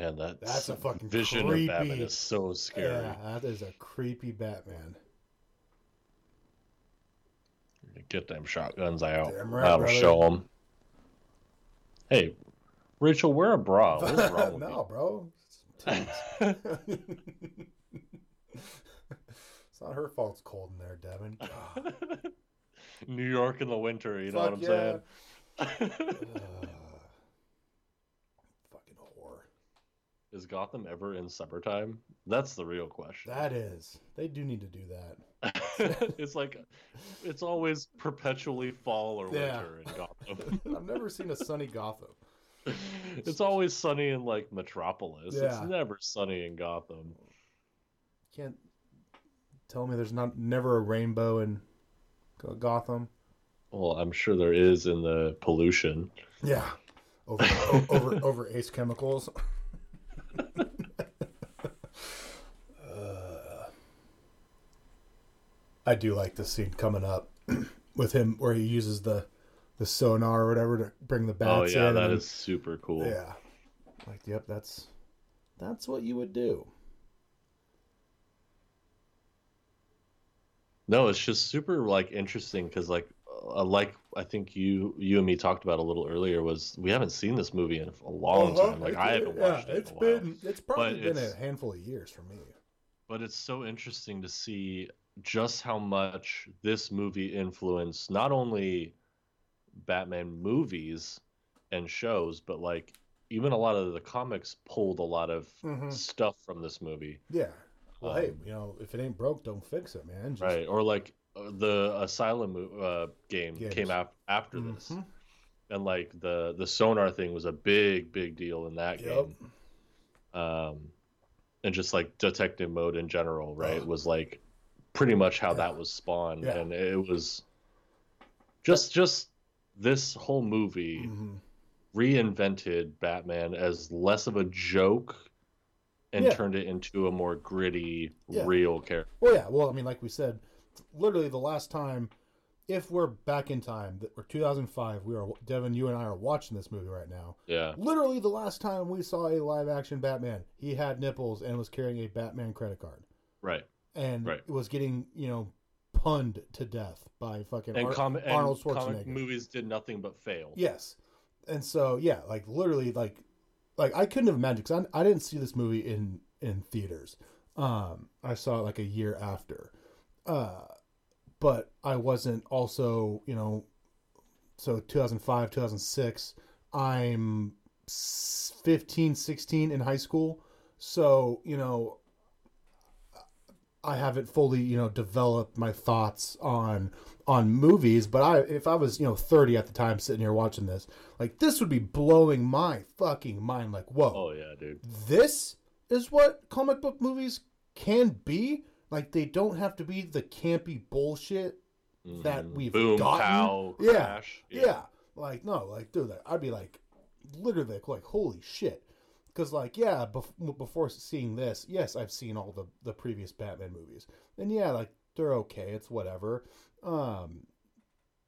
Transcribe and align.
Man, 0.00 0.16
that 0.16 0.40
That's 0.42 0.68
a 0.68 0.76
fucking 0.76 1.08
vision 1.08 1.46
creepy- 1.48 1.70
of 1.70 1.78
Batman 1.78 1.98
is 2.00 2.14
so 2.16 2.52
scary. 2.52 3.02
yeah, 3.02 3.14
that 3.24 3.44
is 3.44 3.62
a 3.62 3.72
creepy 3.78 4.32
Batman. 4.32 4.94
Get 8.10 8.28
them 8.28 8.44
shotguns 8.44 9.02
out. 9.02 9.32
Damn 9.32 9.52
right, 9.54 9.62
That'll 9.62 9.78
brother. 9.78 9.92
show 9.94 10.20
them. 10.20 10.44
Hey, 12.10 12.34
Rachel, 13.00 13.32
wear 13.32 13.54
a 13.54 13.58
bra. 13.58 13.98
What's 14.00 14.30
wrong 14.30 14.58
no, 14.60 14.84
bro. 14.88 15.32
it's 15.86 16.08
not 19.80 19.94
her 19.94 20.08
fault. 20.08 20.34
It's 20.34 20.42
cold 20.42 20.70
in 20.72 20.78
there, 20.78 20.98
Devin. 21.02 21.36
New 23.16 23.28
York 23.28 23.60
in 23.60 23.68
the 23.68 23.76
winter, 23.78 24.22
you 24.22 24.30
know 24.30 24.38
what 24.40 24.52
I'm 24.52 24.60
yeah. 24.60 24.68
saying? 24.68 25.00
Uh, 25.58 25.64
fucking 28.70 28.94
whore. 29.00 29.40
Is 30.36 30.44
Gotham 30.46 30.86
ever 30.90 31.14
in 31.14 31.30
summertime? 31.30 31.98
That's 32.26 32.54
the 32.54 32.64
real 32.64 32.86
question. 32.86 33.32
That 33.32 33.52
is. 33.54 33.98
They 34.16 34.28
do 34.28 34.44
need 34.44 34.60
to 34.60 34.66
do 34.66 34.80
that. 34.90 36.14
it's 36.18 36.34
like 36.34 36.62
it's 37.24 37.42
always 37.42 37.86
perpetually 37.98 38.70
fall 38.70 39.16
or 39.18 39.34
Yeah. 39.34 39.62
winter 39.62 39.80
in 39.80 39.94
Gotham. 39.96 40.60
I've 40.76 40.86
never 40.86 41.08
seen 41.08 41.30
a 41.30 41.36
sunny 41.36 41.66
Gotham. 41.66 42.08
it's 43.16 43.40
always 43.40 43.72
sunny 43.72 44.10
in 44.10 44.24
like 44.26 44.52
Metropolis. 44.52 45.34
It's 45.34 45.60
never 45.62 45.96
sunny 46.00 46.44
in 46.44 46.54
Gotham. 46.54 47.14
Can't 48.34 48.56
tell 49.68 49.86
me 49.86 49.96
there's 49.96 50.12
not 50.12 50.36
never 50.36 50.76
a 50.76 50.80
rainbow 50.80 51.38
in 51.38 51.60
Gotham. 52.58 53.08
Well, 53.70 53.92
I'm 53.92 54.12
sure 54.12 54.36
there 54.36 54.52
is 54.52 54.86
in 54.86 55.00
the 55.00 55.34
pollution. 55.40 56.10
Yeah. 56.42 56.68
Over 57.26 57.44
over 57.88 58.18
over 58.22 58.48
Ace 58.48 58.68
Chemicals. 58.68 59.30
Uh, 62.90 63.64
I 65.84 65.94
do 65.94 66.14
like 66.14 66.34
this 66.36 66.50
scene 66.52 66.72
coming 66.76 67.04
up 67.04 67.28
with 67.96 68.12
him 68.12 68.36
where 68.38 68.54
he 68.54 68.62
uses 68.62 69.02
the 69.02 69.26
the 69.78 69.86
sonar 69.86 70.42
or 70.42 70.48
whatever 70.48 70.78
to 70.78 70.92
bring 71.06 71.26
the 71.26 71.34
bats. 71.34 71.50
Oh 71.50 71.78
yeah, 71.78 71.88
in. 71.90 71.94
that 71.94 72.04
and- 72.10 72.14
is 72.14 72.26
super 72.28 72.76
cool. 72.78 73.06
yeah. 73.06 73.32
Like, 74.06 74.26
yep, 74.26 74.44
that's 74.46 74.86
that's 75.58 75.86
what 75.88 76.02
you 76.02 76.16
would 76.16 76.32
do. 76.32 76.66
No, 80.88 81.08
it's 81.08 81.18
just 81.18 81.48
super 81.48 81.78
like 81.86 82.12
interesting 82.12 82.66
because 82.68 82.88
like 82.88 83.08
like 83.54 83.94
I 84.16 84.24
think 84.24 84.56
you 84.56 84.94
you 84.98 85.18
and 85.18 85.26
me 85.26 85.36
talked 85.36 85.64
about 85.64 85.78
a 85.78 85.82
little 85.82 86.06
earlier 86.08 86.42
was 86.42 86.74
we 86.78 86.90
haven't 86.90 87.10
seen 87.10 87.34
this 87.34 87.52
movie 87.54 87.78
in 87.78 87.90
a 88.04 88.10
long 88.10 88.56
time. 88.56 88.80
Like 88.80 88.94
I 88.96 89.12
haven't 89.14 89.36
watched 89.36 89.68
it 89.68 89.76
It's 89.76 89.90
in 89.90 89.96
a 89.96 90.00
while. 90.00 90.18
been 90.20 90.36
it's 90.42 90.60
probably 90.60 90.94
But 90.94 91.02
been 91.02 91.16
it's- 91.16 91.32
a 91.32 91.36
handful 91.36 91.72
of 91.72 91.78
years 91.78 92.10
for 92.10 92.22
me. 92.22 92.36
But 93.08 93.22
it's 93.22 93.36
so 93.36 93.64
interesting 93.64 94.20
to 94.22 94.28
see 94.28 94.90
just 95.22 95.62
how 95.62 95.78
much 95.78 96.48
this 96.62 96.90
movie 96.90 97.26
influenced 97.34 98.10
not 98.10 98.32
only 98.32 98.94
Batman 99.86 100.30
movies 100.42 101.20
and 101.72 101.88
shows, 101.88 102.40
but 102.40 102.60
like 102.60 102.92
even 103.30 103.52
a 103.52 103.56
lot 103.56 103.76
of 103.76 103.92
the 103.92 104.00
comics 104.00 104.56
pulled 104.68 104.98
a 104.98 105.02
lot 105.02 105.30
of 105.30 105.48
Mhm. 105.62 105.92
stuff 105.92 106.38
from 106.44 106.62
this 106.62 106.80
movie. 106.80 107.18
Yeah. 107.30 107.50
Well, 108.00 108.14
hey, 108.14 108.30
Um, 108.30 108.40
you 108.44 108.52
know, 108.52 108.76
if 108.80 108.94
it 108.94 109.00
ain't 109.00 109.16
broke, 109.16 109.42
don't 109.42 109.64
fix 109.64 109.94
it, 109.94 110.04
man. 110.06 110.32
Just- 110.36 110.42
Right. 110.42 110.66
Or 110.66 110.82
like 110.82 111.10
uh, 111.10 111.12
the 111.52 111.98
Asylum 112.00 112.70
uh, 112.80 113.06
game 113.28 113.56
Games. 113.56 113.74
came 113.74 113.90
out 113.90 114.12
after 114.28 114.60
this. 114.60 114.90
Mhm. 114.90 115.04
And 115.70 115.84
like 115.84 116.18
the 116.20 116.54
the 116.56 116.66
sonar 116.66 117.10
thing 117.10 117.34
was 117.34 117.44
a 117.44 117.52
big 117.52 118.12
big 118.12 118.36
deal 118.36 118.66
in 118.66 118.76
that 118.76 119.00
Yep. 119.00 119.26
game. 119.26 119.52
Um 120.34 120.78
and 121.64 121.74
just 121.74 121.92
like 121.92 122.16
detective 122.18 122.70
mode 122.70 122.96
in 122.96 123.08
general, 123.08 123.54
right? 123.54 123.80
Ugh. 123.80 123.86
Was 123.88 124.06
like 124.06 124.40
pretty 124.92 125.14
much 125.14 125.40
how 125.40 125.48
Yeah. 125.50 125.54
that 125.54 125.76
was 125.76 125.90
spawned 125.92 126.44
Yeah. 126.44 126.58
and 126.58 126.72
it 126.72 126.96
was 127.08 127.42
just 128.62 128.92
just 128.92 129.28
this 129.76 130.14
whole 130.14 130.42
movie 130.42 131.00
Mhm. 131.06 131.38
reinvented 131.94 132.92
Batman 133.00 133.54
as 133.54 133.90
less 133.90 134.26
of 134.26 134.36
a 134.36 134.44
joke 134.44 135.16
and 136.12 136.24
Yeah. 136.26 136.30
turned 136.34 136.54
it 136.54 136.66
into 136.66 137.08
a 137.08 137.10
more 137.10 137.34
gritty 137.36 138.12
Yeah. 138.28 138.44
real 138.46 138.80
character. 138.80 139.12
Well, 139.20 139.34
yeah. 139.34 139.48
Well, 139.48 139.68
I 139.68 139.72
mean, 139.72 139.84
like 139.84 140.00
we 140.02 140.08
said, 140.08 140.38
literally 140.94 141.28
the 141.28 141.38
last 141.38 141.70
time 141.70 142.10
if 142.68 142.90
we're 142.90 143.06
back 143.06 143.52
in 143.52 143.60
time, 143.60 143.96
that 144.00 144.10
we're 144.16 144.24
2005, 144.24 145.04
we 145.04 145.14
are 145.14 145.28
Devin, 145.44 145.72
you 145.72 145.86
and 145.86 145.96
I 145.96 146.02
are 146.02 146.16
watching 146.16 146.56
this 146.56 146.72
movie 146.72 146.88
right 146.88 147.08
now. 147.08 147.36
Yeah. 147.46 147.74
Literally, 147.78 148.18
the 148.18 148.26
last 148.28 148.60
time 148.60 148.88
we 148.88 149.02
saw 149.02 149.28
a 149.28 149.38
live 149.38 149.68
action 149.68 150.00
Batman, 150.00 150.40
he 150.56 150.74
had 150.74 150.98
nipples 150.98 151.42
and 151.42 151.56
was 151.56 151.68
carrying 151.68 151.98
a 151.98 152.08
Batman 152.08 152.52
credit 152.52 152.80
card 152.80 153.04
Right. 153.40 153.64
and 153.94 154.26
Right. 154.26 154.48
was 154.48 154.66
getting 154.66 155.06
you 155.14 155.28
know 155.28 155.52
punned 155.92 156.42
to 156.54 156.64
death 156.64 157.06
by 157.20 157.44
fucking 157.44 157.76
And, 157.76 157.86
Ar- 157.86 157.92
com- 157.92 158.16
and 158.16 158.26
Arnold 158.32 158.60
comic 158.64 158.82
Schwarzenegger. 158.82 159.06
movies 159.06 159.46
did 159.46 159.66
nothing 159.68 160.00
but 160.00 160.16
fail. 160.16 160.50
Yes, 160.56 160.96
and 161.46 161.64
so 161.64 161.96
yeah, 161.98 162.22
like 162.28 162.48
literally, 162.48 162.90
like 162.92 163.16
like 163.76 163.94
I 163.94 164.06
couldn't 164.06 164.26
have 164.26 164.36
imagined 164.36 164.64
because 164.66 164.86
I, 164.92 165.00
I 165.00 165.04
didn't 165.04 165.22
see 165.22 165.38
this 165.38 165.54
movie 165.54 165.86
in 165.86 166.20
in 166.40 166.62
theaters. 166.62 167.16
Um, 167.56 168.08
I 168.24 168.34
saw 168.34 168.58
it 168.58 168.62
like 168.64 168.78
a 168.80 168.84
year 168.84 169.14
after, 169.20 169.70
uh, 170.26 170.66
but 171.40 171.70
I 171.84 171.96
wasn't 171.96 172.44
also 172.50 173.22
you 173.26 173.34
know, 173.34 173.64
so 174.56 174.80
2005 174.80 175.50
2006. 175.50 176.34
I'm 176.72 177.52
15 177.88 179.14
16 179.14 179.70
in 179.70 179.80
high 179.80 179.96
school, 179.96 180.42
so 180.78 181.40
you 181.44 181.56
know. 181.56 181.98
I 183.84 183.94
haven't 183.94 184.28
fully, 184.28 184.60
you 184.60 184.76
know, 184.76 184.88
developed 184.88 185.56
my 185.56 185.70
thoughts 185.70 186.36
on 186.40 186.90
on 187.26 187.50
movies, 187.52 188.08
but 188.08 188.20
I 188.20 188.38
if 188.38 188.66
I 188.66 188.74
was, 188.74 188.98
you 188.98 189.06
know, 189.06 189.14
30 189.14 189.56
at 189.56 189.66
the 189.66 189.72
time 189.72 189.98
sitting 189.98 190.20
here 190.20 190.32
watching 190.32 190.66
this, 190.66 190.86
like 191.18 191.38
this 191.38 191.60
would 191.60 191.68
be 191.68 191.78
blowing 191.78 192.44
my 192.44 192.82
fucking 192.98 193.40
mind 193.40 193.72
like, 193.72 193.90
whoa. 193.92 194.12
Oh 194.14 194.32
yeah, 194.32 194.54
dude. 194.58 194.80
This 195.06 195.56
is 195.88 196.10
what 196.10 196.42
comic 196.48 196.80
book 196.80 197.00
movies 197.00 197.40
can 197.74 198.20
be? 198.24 198.64
Like 198.90 199.12
they 199.12 199.24
don't 199.24 199.56
have 199.58 199.76
to 199.76 199.84
be 199.84 200.02
the 200.02 200.22
campy 200.22 200.82
bullshit 200.90 201.58
that 202.04 202.44
Mhm. 202.44 202.54
we've 202.54 202.72
boom 202.72 202.98
gotten. 202.98 203.20
pow 203.26 203.76
Yeah. 203.80 203.92
crash. 203.92 204.44
Yeah. 204.50 204.82
Like 205.16 205.44
no, 205.44 205.64
like 205.66 205.92
dude, 205.92 206.12
I'd 206.24 206.40
be 206.40 206.50
like 206.50 206.80
literally 207.38 207.74
like, 207.74 207.88
like 207.88 208.04
holy 208.04 208.40
shit. 208.40 208.82
Cuz 209.34 209.52
like 209.52 209.76
yeah, 209.76 210.06
bef- 210.12 210.56
before 210.58 210.88
seeing 210.88 211.36
this, 211.36 211.66
yes, 211.68 211.96
I've 211.96 212.12
seen 212.12 212.36
all 212.36 212.52
the 212.52 212.66
the 212.82 212.92
previous 212.92 213.32
Batman 213.32 213.72
movies. 213.72 214.06
And 214.38 214.52
yeah, 214.52 214.70
like 214.70 214.90
they're 215.16 215.34
okay, 215.34 215.72
it's 215.72 215.90
whatever. 215.90 216.44
Um 216.82 217.46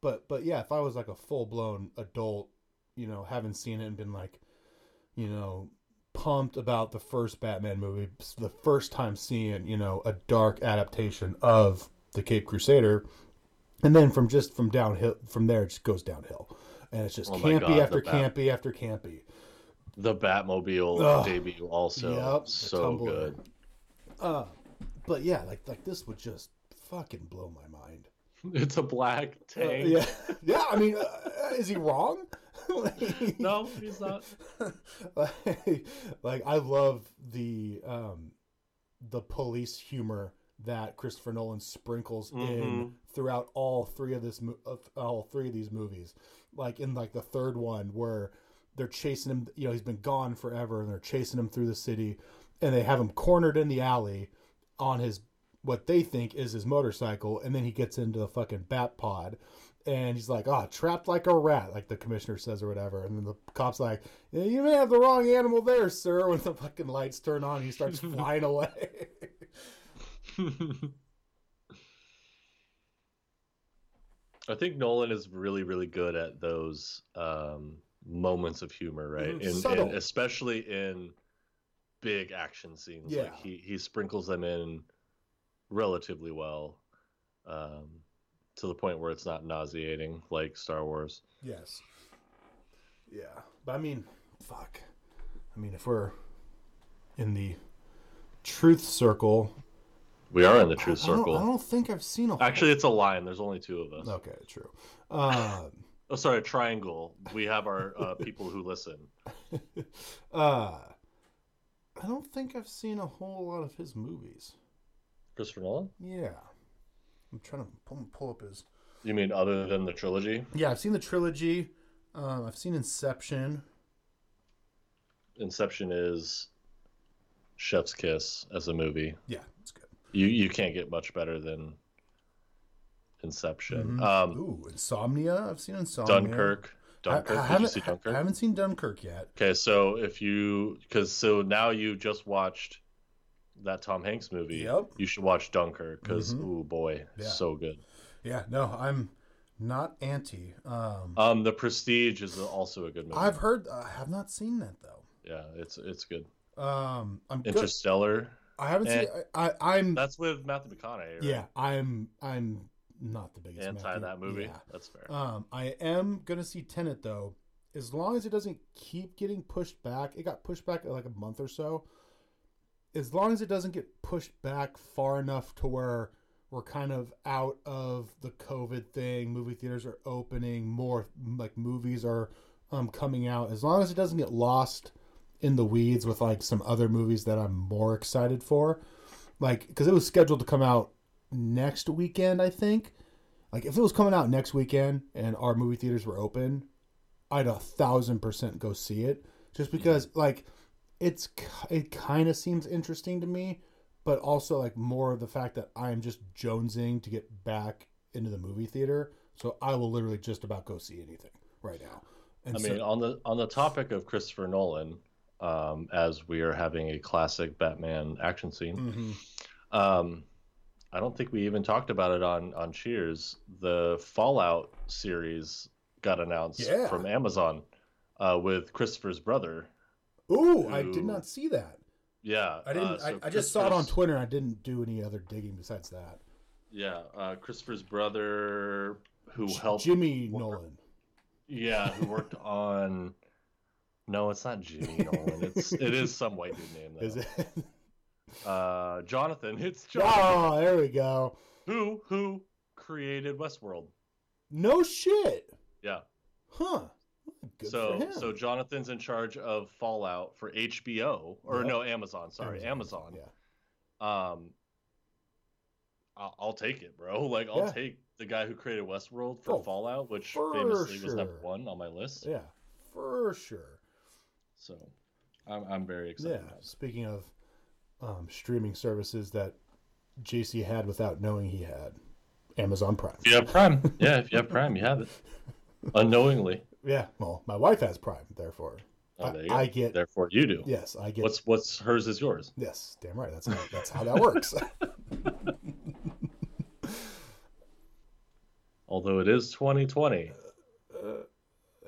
but 0.01 0.26
but 0.28 0.44
yeah, 0.44 0.60
if 0.60 0.72
I 0.72 0.80
was 0.80 0.97
like 0.97 1.09
a 1.09 1.14
full-blown 1.14 1.90
adult, 1.97 2.51
you 2.97 3.06
know, 3.06 3.22
haven't 3.24 3.55
seen 3.55 3.80
it 3.80 3.86
and 3.86 3.97
been 3.97 4.12
like, 4.12 4.40
you 5.14 5.28
know, 5.28 5.68
pumped 6.19 6.57
about 6.57 6.90
the 6.90 6.99
first 6.99 7.40
Batman 7.40 7.78
movie, 7.78 8.09
the 8.39 8.49
first 8.49 8.90
time 8.90 9.15
seeing, 9.15 9.69
you 9.69 9.77
know, 9.77 10.03
a 10.05 10.15
dark 10.27 10.61
adaptation 10.62 11.36
of 11.43 11.89
the 12.15 12.23
Cape 12.24 12.45
Crusader, 12.45 13.05
and 13.85 13.95
then 13.95 14.11
from 14.11 14.28
just 14.28 14.55
from 14.57 14.69
downhill 14.69 15.15
from 15.28 15.47
there 15.47 15.62
it 15.62 15.69
just 15.69 15.85
goes 15.85 16.03
downhill, 16.03 16.57
and 16.90 17.03
it's 17.03 17.15
just 17.15 17.31
Oh 17.31 17.36
campy 17.36 17.61
God, 17.61 17.78
after 17.81 18.01
the 18.01 18.11
Bat- 18.11 18.35
campy 18.35 18.53
after 18.53 18.73
campy. 18.73 19.20
The 19.97 20.15
Batmobile 20.15 21.01
Ugh. 21.01 21.24
debut 21.24 21.66
also 21.66 22.35
Yep, 22.35 22.49
so 22.49 22.97
good. 22.97 23.39
Uh, 24.20 24.45
but 25.07 25.23
yeah, 25.23 25.43
like 25.45 25.61
like 25.69 25.85
this 25.85 26.07
would 26.09 26.19
just 26.19 26.51
fucking 26.90 27.27
blow 27.31 27.53
my 27.55 27.69
mind. 27.78 28.09
It's 28.55 28.77
a 28.77 28.82
black 28.82 29.36
Uh, 29.57 29.61
tank. 29.61 29.89
yeah, 29.89 30.07
yeah. 30.43 30.65
I 30.70 30.77
mean, 30.77 30.97
uh, 30.97 31.55
is 31.57 31.66
he 31.69 31.77
wrong? 31.77 32.27
Like- 32.74 33.40
No, 33.40 33.66
he's 33.81 34.01
not. 34.01 34.24
like, 35.16 35.35
like 36.23 36.43
I 36.47 36.57
love 36.57 37.07
the 37.32 37.81
um 37.86 38.32
the 39.11 39.20
police 39.20 39.78
humor 39.78 40.32
that 40.65 40.97
Christopher 40.97 41.32
Nolan 41.32 41.61
sprinkles 41.61 42.32
in 42.32 42.39
Mhm. 42.39 42.93
throughout 43.15 43.49
all 43.55 43.85
three 43.85 44.15
of 44.15 44.23
this 44.23 44.40
of 44.66 44.81
all 44.97 45.23
three 45.23 45.49
of 45.49 45.55
these 45.55 45.70
movies. 45.70 46.15
Like 46.57 46.81
in 46.81 46.95
like 46.95 47.12
the 47.12 47.23
third 47.23 47.57
one 47.57 47.89
where 47.89 48.32
they're 48.77 48.89
chasing 48.89 49.31
him, 49.31 49.49
you 49.55 49.66
know, 49.66 49.73
he's 49.73 49.82
been 49.82 50.01
gone 50.01 50.35
forever 50.35 50.81
and 50.82 50.90
they're 50.90 50.99
chasing 50.99 51.39
him 51.39 51.49
through 51.49 51.66
the 51.66 51.74
city 51.74 52.19
and 52.61 52.74
they 52.74 52.82
have 52.82 53.01
him 53.01 53.11
cornered 53.11 53.57
in 53.57 53.69
the 53.69 53.81
alley 53.81 54.31
on 54.81 54.99
his 55.01 55.20
what 55.62 55.86
they 55.86 56.03
think 56.03 56.35
is 56.35 56.53
his 56.53 56.65
motorcycle 56.66 57.40
and 57.40 57.55
then 57.55 57.65
he 57.65 57.73
gets 57.73 57.99
into 57.99 58.19
the 58.19 58.28
fucking 58.28 58.65
bat 58.69 58.97
pod 58.97 59.36
and 59.89 60.16
he's 60.16 60.28
like, 60.28 60.47
"Oh, 60.47 60.66
trapped 60.70 61.09
like 61.09 61.27
a 61.27 61.35
rat," 61.36 61.73
like 61.73 61.89
the 61.89 61.97
commissioner 61.97 62.36
says 62.39 62.62
or 62.62 62.69
whatever. 62.69 63.05
And 63.05 63.16
then 63.16 63.24
the 63.24 63.35
cop's 63.55 63.81
like, 63.81 64.02
yeah, 64.32 64.44
"You 64.44 64.62
may 64.62 64.73
have 64.73 64.90
the 64.90 64.98
wrong 65.01 65.28
animal 65.28 65.62
there, 65.62 65.89
sir." 65.89 66.28
When 66.28 66.39
the 66.40 66.55
fucking 66.55 66.86
lights 66.86 67.20
turn 67.20 67.43
on, 67.43 67.62
he 67.62 67.70
starts 67.70 67.98
flying 68.15 68.44
away. 68.44 68.69
I 74.48 74.55
think 74.55 74.77
Nolan 74.77 75.10
is 75.10 75.28
really, 75.28 75.62
really 75.62 75.86
good 75.86 76.15
at 76.16 76.40
those 76.40 77.02
um, 77.16 77.74
moments 78.06 78.62
of 78.62 78.70
humor, 78.73 79.10
right? 79.10 79.35
Mhm, 79.39 79.43
In, 79.43 79.55
subtle. 79.55 79.94
especially 79.94 80.60
in 80.60 81.12
big 82.01 82.32
action 82.32 82.77
scenes. 82.77 83.12
Yeah. 83.12 83.24
Like 83.24 83.36
he 83.36 83.56
he 83.59 83.77
sprinkles 83.78 84.27
them 84.27 84.44
in 84.44 84.82
relatively 85.70 86.31
well, 86.31 86.78
um, 87.47 87.89
to 88.59 88.66
the 88.66 88.74
point 88.74 88.98
where 88.98 89.10
it's 89.10 89.24
not 89.26 89.44
nauseating 89.44 90.22
like 90.30 90.56
Star 90.56 90.85
Wars. 90.85 91.22
yes. 91.43 91.80
Yeah, 93.10 93.24
but 93.64 93.74
I 93.74 93.78
mean, 93.78 94.05
fuck. 94.43 94.80
I 95.56 95.60
mean, 95.60 95.72
if 95.72 95.86
we're 95.86 96.10
in 97.16 97.32
the 97.32 97.56
truth 98.44 98.80
circle, 98.82 99.55
We 100.30 100.44
are 100.44 100.60
in 100.60 100.68
the 100.68 100.76
truth 100.76 101.01
I- 101.01 101.05
I 101.05 101.06
don't- 101.06 101.18
circle. 101.18 101.36
I 101.39 101.40
don't, 101.47 101.62
think 101.62 101.89
I've 101.89 102.02
seen 102.02 102.28
a. 102.30 102.36
Actually, 102.43 102.72
it's 102.72 102.85
a 102.85 102.89
line. 102.89 103.24
There's 103.24 103.40
only 103.40 103.60
two 103.60 103.80
of 103.80 103.93
us. 103.94 104.09
okay, 104.09 104.36
true. 104.47 104.70
Um, 105.10 105.72
Oh, 106.10 106.16
sorry, 106.16 106.39
a 106.39 106.40
triangle. 106.43 107.14
We 107.35 107.44
have 107.44 107.66
our 107.66 107.93
uh, 107.98 108.14
people 108.14 108.48
who 108.48 108.62
listen. 108.62 108.97
uh, 110.32 110.78
I 112.02 112.06
don't 112.06 112.26
think 112.32 112.56
I've 112.56 112.66
seen 112.68 112.98
a 112.98 113.06
whole 113.06 113.47
lot 113.47 113.62
of 113.62 113.74
his 113.74 113.94
movies. 113.94 114.52
Christopher 115.36 115.60
Nolan. 115.60 115.90
Yeah, 116.01 116.30
I'm 117.32 117.40
trying 117.40 117.62
to 117.64 117.68
pull, 117.84 118.06
pull 118.12 118.30
up 118.30 118.42
his. 118.42 118.64
You 119.05 119.14
mean 119.14 119.32
other 119.32 119.66
than 119.66 119.84
the 119.84 119.92
trilogy? 119.92 120.44
Yeah, 120.55 120.70
I've 120.70 120.78
seen 120.78 120.92
the 120.92 120.98
trilogy. 120.98 121.70
Um, 122.14 122.46
I've 122.46 122.56
seen 122.56 122.74
Inception. 122.74 123.62
Inception 125.36 125.92
is 125.92 126.48
Chef's 127.56 127.94
Kiss 127.94 128.46
as 128.55 128.68
a 128.68 128.74
movie. 128.74 129.14
Yeah, 129.26 129.38
it's 129.60 129.70
good. 129.70 129.84
You 130.12 130.26
you 130.26 130.48
can't 130.48 130.74
get 130.74 130.90
much 130.90 131.14
better 131.14 131.38
than 131.38 131.74
Inception. 133.22 133.98
Mhm. 133.98 134.02
Um, 134.02 134.38
Ooh, 134.38 134.66
Insomnia. 134.70 135.48
I've 135.48 135.60
seen 135.60 135.76
Insomnia. 135.76 136.14
Dunkirk. 136.20 136.74
Dunkirk. 137.02 137.30
I, 137.30 137.34
Did 137.34 137.42
you 137.42 137.48
haven't, 137.48 137.68
see 137.68 137.80
Dunkirk? 137.80 138.14
I 138.14 138.16
haven't 138.16 138.34
seen 138.34 138.55
Dunkirk 138.55 139.05
yet. 139.05 139.28
Okay, 139.36 139.55
so 139.55 139.96
if 139.96 140.20
you 140.20 140.78
because 140.82 141.12
so 141.12 141.42
now 141.42 141.70
you 141.70 141.94
just 141.96 142.26
watched 142.26 142.78
that 143.64 143.82
Tom 143.82 144.05
Hanks 144.05 144.30
movie. 144.32 144.59
Yep. 144.59 144.93
You 144.97 145.06
should 145.06 145.24
watch 145.24 145.51
Dunkirk 145.51 146.02
because 146.02 146.35
Mhm. 146.35 146.40
ooh 146.44 146.64
boy, 146.64 147.05
Yeah. 147.16 147.26
so 147.28 147.55
good. 147.56 147.78
Yeah, 148.22 148.44
no, 148.48 148.64
I'm 148.78 149.10
not 149.59 149.97
anti. 150.01 150.55
Um, 150.64 151.14
Um, 151.16 151.43
The 151.43 151.52
Prestige 151.52 152.22
is 152.22 152.39
also 152.39 152.86
a 152.86 152.90
good 152.90 153.06
movie. 153.09 153.18
I've 153.18 153.36
heard. 153.39 153.66
I 153.68 153.89
have 153.89 154.09
not 154.09 154.30
seen 154.30 154.59
that 154.60 154.80
though. 154.82 155.02
Yeah, 155.24 155.44
it's 155.56 155.78
it's 155.78 156.05
good. 156.05 156.26
Um, 156.56 157.20
I'm 157.30 157.43
good. 157.43 157.55
Interstellar. 157.55 158.28
I 158.59 158.68
haven't 158.68 158.89
Eh. 158.89 159.01
seen. 159.06 159.09
I, 159.35 159.51
I, 159.60 159.78
I'm. 159.78 159.94
That's 159.94 160.18
with 160.18 160.44
Matthew 160.44 160.74
McConaughey. 160.76 161.14
Right? 161.14 161.22
Yeah, 161.22 161.47
I'm. 161.55 162.09
I'm 162.22 162.68
not 163.01 163.32
the 163.35 163.40
biggest 163.40 163.66
Anti 163.66 163.82
Matthew- 163.82 164.01
that 164.02 164.18
movie. 164.20 164.43
Yeah. 164.44 164.59
That's 164.72 164.89
fair. 164.89 165.10
Um, 165.12 165.44
I 165.52 165.66
am 165.80 166.22
gonna 166.24 166.43
see 166.44 166.62
Tenet 166.62 167.02
though, 167.02 167.36
as 167.76 167.94
long 167.94 168.16
as 168.16 168.26
it 168.26 168.30
doesn't 168.30 168.59
keep 168.74 169.16
getting 169.16 169.43
pushed 169.44 169.80
back. 169.85 170.16
It 170.16 170.24
got 170.24 170.43
pushed 170.43 170.66
back 170.66 170.85
like 170.85 171.05
a 171.05 171.10
month 171.10 171.39
or 171.39 171.47
so. 171.48 171.85
As 172.98 173.14
long 173.14 173.32
as 173.32 173.40
it 173.40 173.48
doesn't 173.48 173.72
get 173.72 174.02
pushed 174.02 174.40
back 174.42 174.76
far 174.76 175.20
enough 175.20 175.54
to 175.56 175.66
where 175.66 176.10
we're 176.50 176.62
kind 176.62 176.92
of 176.92 177.12
out 177.24 177.58
of 177.64 178.12
the 178.20 178.30
COVID 178.30 178.90
thing, 178.90 179.30
movie 179.30 179.54
theaters 179.54 179.86
are 179.86 179.98
opening, 180.04 180.66
more 180.66 181.08
like 181.36 181.56
movies 181.56 182.04
are 182.04 182.30
um, 182.72 182.88
coming 182.88 183.28
out. 183.28 183.50
As 183.52 183.62
long 183.62 183.82
as 183.82 183.90
it 183.90 183.96
doesn't 183.96 184.18
get 184.18 184.32
lost 184.32 184.92
in 185.40 185.56
the 185.56 185.64
weeds 185.64 186.04
with 186.06 186.20
like 186.20 186.42
some 186.42 186.62
other 186.66 186.88
movies 186.88 187.24
that 187.24 187.38
I'm 187.38 187.54
more 187.54 187.94
excited 187.94 188.42
for, 188.42 188.80
like 189.38 189.68
because 189.68 189.86
it 189.86 189.94
was 189.94 190.06
scheduled 190.06 190.40
to 190.40 190.46
come 190.46 190.62
out 190.62 190.90
next 191.30 191.88
weekend, 191.88 192.42
I 192.42 192.50
think. 192.50 192.92
Like 193.52 193.64
if 193.64 193.76
it 193.76 193.80
was 193.80 193.92
coming 193.92 194.14
out 194.14 194.28
next 194.28 194.52
weekend 194.52 195.02
and 195.14 195.36
our 195.36 195.54
movie 195.54 195.76
theaters 195.76 196.04
were 196.04 196.18
open, 196.18 196.64
I'd 197.30 197.46
a 197.46 197.54
thousand 197.54 198.20
percent 198.20 198.58
go 198.58 198.72
see 198.72 199.04
it. 199.04 199.24
Just 199.54 199.70
because 199.70 200.08
like 200.14 200.44
it's 201.00 201.28
it 201.70 201.90
kind 201.90 202.28
of 202.28 202.36
seems 202.36 202.66
interesting 202.66 203.20
to 203.20 203.26
me, 203.26 203.60
but 204.04 204.18
also 204.18 204.58
like 204.58 204.76
more 204.76 205.12
of 205.12 205.20
the 205.20 205.26
fact 205.26 205.54
that 205.56 205.70
I'm 205.76 206.00
just 206.00 206.20
jonesing 206.34 207.02
to 207.02 207.10
get 207.10 207.44
back 207.44 207.86
into 208.14 208.30
the 208.30 208.38
movie 208.38 208.66
theater. 208.66 209.12
So 209.36 209.56
I 209.62 209.74
will 209.74 209.90
literally 209.90 210.18
just 210.18 210.42
about 210.44 210.64
go 210.64 210.78
see 210.78 210.96
anything 211.00 211.30
right 211.62 211.80
now. 211.80 212.02
And 212.44 212.56
I 212.56 212.60
so- 212.60 212.68
mean, 212.68 212.80
on 212.80 213.00
the 213.00 213.20
on 213.24 213.36
the 213.36 213.46
topic 213.46 213.92
of 213.92 214.06
Christopher 214.06 214.48
Nolan, 214.48 214.98
um, 215.40 215.88
as 215.92 216.26
we 216.26 216.40
are 216.40 216.52
having 216.52 216.90
a 216.90 216.98
classic 216.98 217.56
Batman 217.58 218.16
action 218.22 218.50
scene, 218.50 218.76
Mhm. 218.76 219.76
um, 219.76 220.24
I 220.92 221.00
don't 221.00 221.16
think 221.16 221.32
we 221.32 221.44
even 221.44 221.62
talked 221.62 221.90
about 221.90 222.12
it 222.12 222.22
on 222.22 222.54
on 222.54 222.72
Cheers. 222.72 223.36
The 223.60 223.98
Fallout 224.00 224.72
series 224.88 225.68
got 226.02 226.18
announced 226.18 226.60
Yeah. 226.60 226.88
from 226.88 227.06
Amazon 227.06 227.62
uh, 228.18 228.40
with 228.42 228.72
Christopher's 228.72 229.20
brother. 229.20 229.68
Ooh, 230.30 230.68
I 230.68 230.82
did 230.82 231.05
not 231.05 231.26
see 231.26 231.48
that. 231.48 231.78
Yeah, 232.22 232.60
I 232.66 232.72
didn't. 232.72 232.88
uh, 232.88 232.98
so 232.98 233.18
I, 233.22 233.26
I 233.26 233.30
just 233.30 233.52
saw 233.52 233.66
it 233.66 233.72
on 233.72 233.86
Twitter. 233.86 234.16
I 234.18 234.24
didn't 234.26 234.62
do 234.62 234.82
any 234.82 235.02
other 235.02 235.24
digging 235.28 235.55
besides 235.56 235.88
that. 235.90 236.18
Yeah, 236.70 237.02
uh, 237.16 237.36
Christopher's 237.36 237.82
brother 237.82 238.98
who 239.32 239.46
helped. 239.55 239.84
Jimmy 239.84 240.28
work- 240.28 240.40
Nolan. 240.42 240.78
Yeah, 241.46 241.90
who 241.92 242.06
worked 242.06 242.34
on. 242.44 243.14
No, 244.06 244.30
it's 244.30 244.44
not 244.44 244.60
Jimmy 244.60 244.98
Nolan. 245.12 245.44
It's 245.44 245.72
it 245.72 245.94
is 245.94 246.14
some 246.14 246.36
white 246.36 246.55
dude 246.56 246.74
name 246.74 246.92
though. 246.98 247.06
Is 247.06 247.16
it? 247.16 247.26
Uh, 248.44 249.02
Jonathan. 249.02 249.56
It's 249.64 249.84
Jonathan. 249.84 250.22
oh, 250.24 250.60
there 250.60 250.76
we 250.76 250.88
go. 250.88 251.36
Who 251.66 252.00
who 252.09 252.42
created 252.76 253.38
Westworld? 253.38 253.86
No 254.50 254.82
shit. 254.82 255.50
Yeah. 255.82 256.00
Huh. 256.50 256.84
Good 257.59 257.70
so 257.70 258.09
so 258.12 258.32
Jonathan's 258.32 258.88
in 258.88 258.98
charge 258.98 259.36
of 259.36 259.70
Fallout 259.70 260.36
for 260.36 260.50
HBO 260.52 261.36
or 261.44 261.59
Yep. 261.59 261.66
no 261.66 261.82
Amazon. 261.82 262.30
Sorry, 262.30 262.62
Amazon. 262.62 263.14
Yeah. 263.16 263.22
Um, 264.00 264.50
I'll, 266.16 266.34
I'll 266.38 266.52
take 266.52 266.82
it, 266.82 266.96
bro. 266.96 267.26
Like 267.26 267.48
I'll 267.48 267.66
Yeah. 267.66 267.72
take 267.72 267.98
the 268.18 268.26
guy 268.26 268.46
who 268.46 268.55
created 268.55 268.84
Westworld 268.84 269.40
for 269.42 269.52
Oh, 269.55 269.60
Fallout, 269.62 270.10
which 270.10 270.32
for 270.32 270.52
famously 270.52 271.00
was 271.02 271.14
number 271.14 271.38
one 271.40 271.66
on 271.68 271.78
my 271.78 271.86
list. 271.88 272.26
Yeah. 272.26 272.40
For 272.92 273.34
sure. 273.34 273.78
So 274.56 274.74
I'm 275.46 275.64
I'm 275.68 275.86
very 275.86 276.10
excited. 276.10 276.40
Yeah. 276.44 276.52
Speaking 276.60 277.06
of 277.06 277.24
um, 278.00 278.28
streaming 278.30 278.74
services 278.74 279.30
that 279.32 279.55
JC 280.22 280.64
had 280.64 280.86
without 280.86 281.20
knowing 281.20 281.48
he 281.48 281.62
had, 281.62 281.92
Amazon 282.56 282.96
Prime. 282.96 283.14
If 283.24 283.26
you 283.30 283.34
have 283.36 283.46
Prime, 283.46 283.80
yeah, 283.98 284.18
if 284.18 284.32
you 284.32 284.38
have 284.38 284.48
Prime, 284.48 284.74
you 284.76 284.82
have 284.82 285.00
it 285.00 285.09
unknowingly. 285.94 286.62
Yeah. 286.84 287.06
Well, 287.18 287.42
my 287.46 287.56
wife 287.56 287.80
has 287.80 287.98
Prime, 287.98 288.24
therefore. 288.36 288.76
Oh, 289.18 289.26
I- 289.26 289.30
there 289.32 289.42
you 289.42 289.48
go. 289.48 289.55
I 289.56 289.66
get- 289.66 289.94
Therefore, 289.94 290.28
you 290.30 290.46
do. 290.46 290.62
Yes, 290.66 290.96
I 291.00 291.10
get. 291.10 291.22
What's 291.22 291.44
what's 291.46 291.78
hers 291.78 292.06
is 292.06 292.20
yours. 292.20 292.52
Yes, 292.56 292.96
damn 293.00 293.18
right. 293.18 293.32
That's 293.32 293.46
how, 293.46 293.59
that's 293.72 293.90
how 293.90 294.05
that 294.05 294.16
works. 294.16 294.55
Although 298.88 299.18
it 299.18 299.28
is 299.28 299.50
2020, 299.52 300.32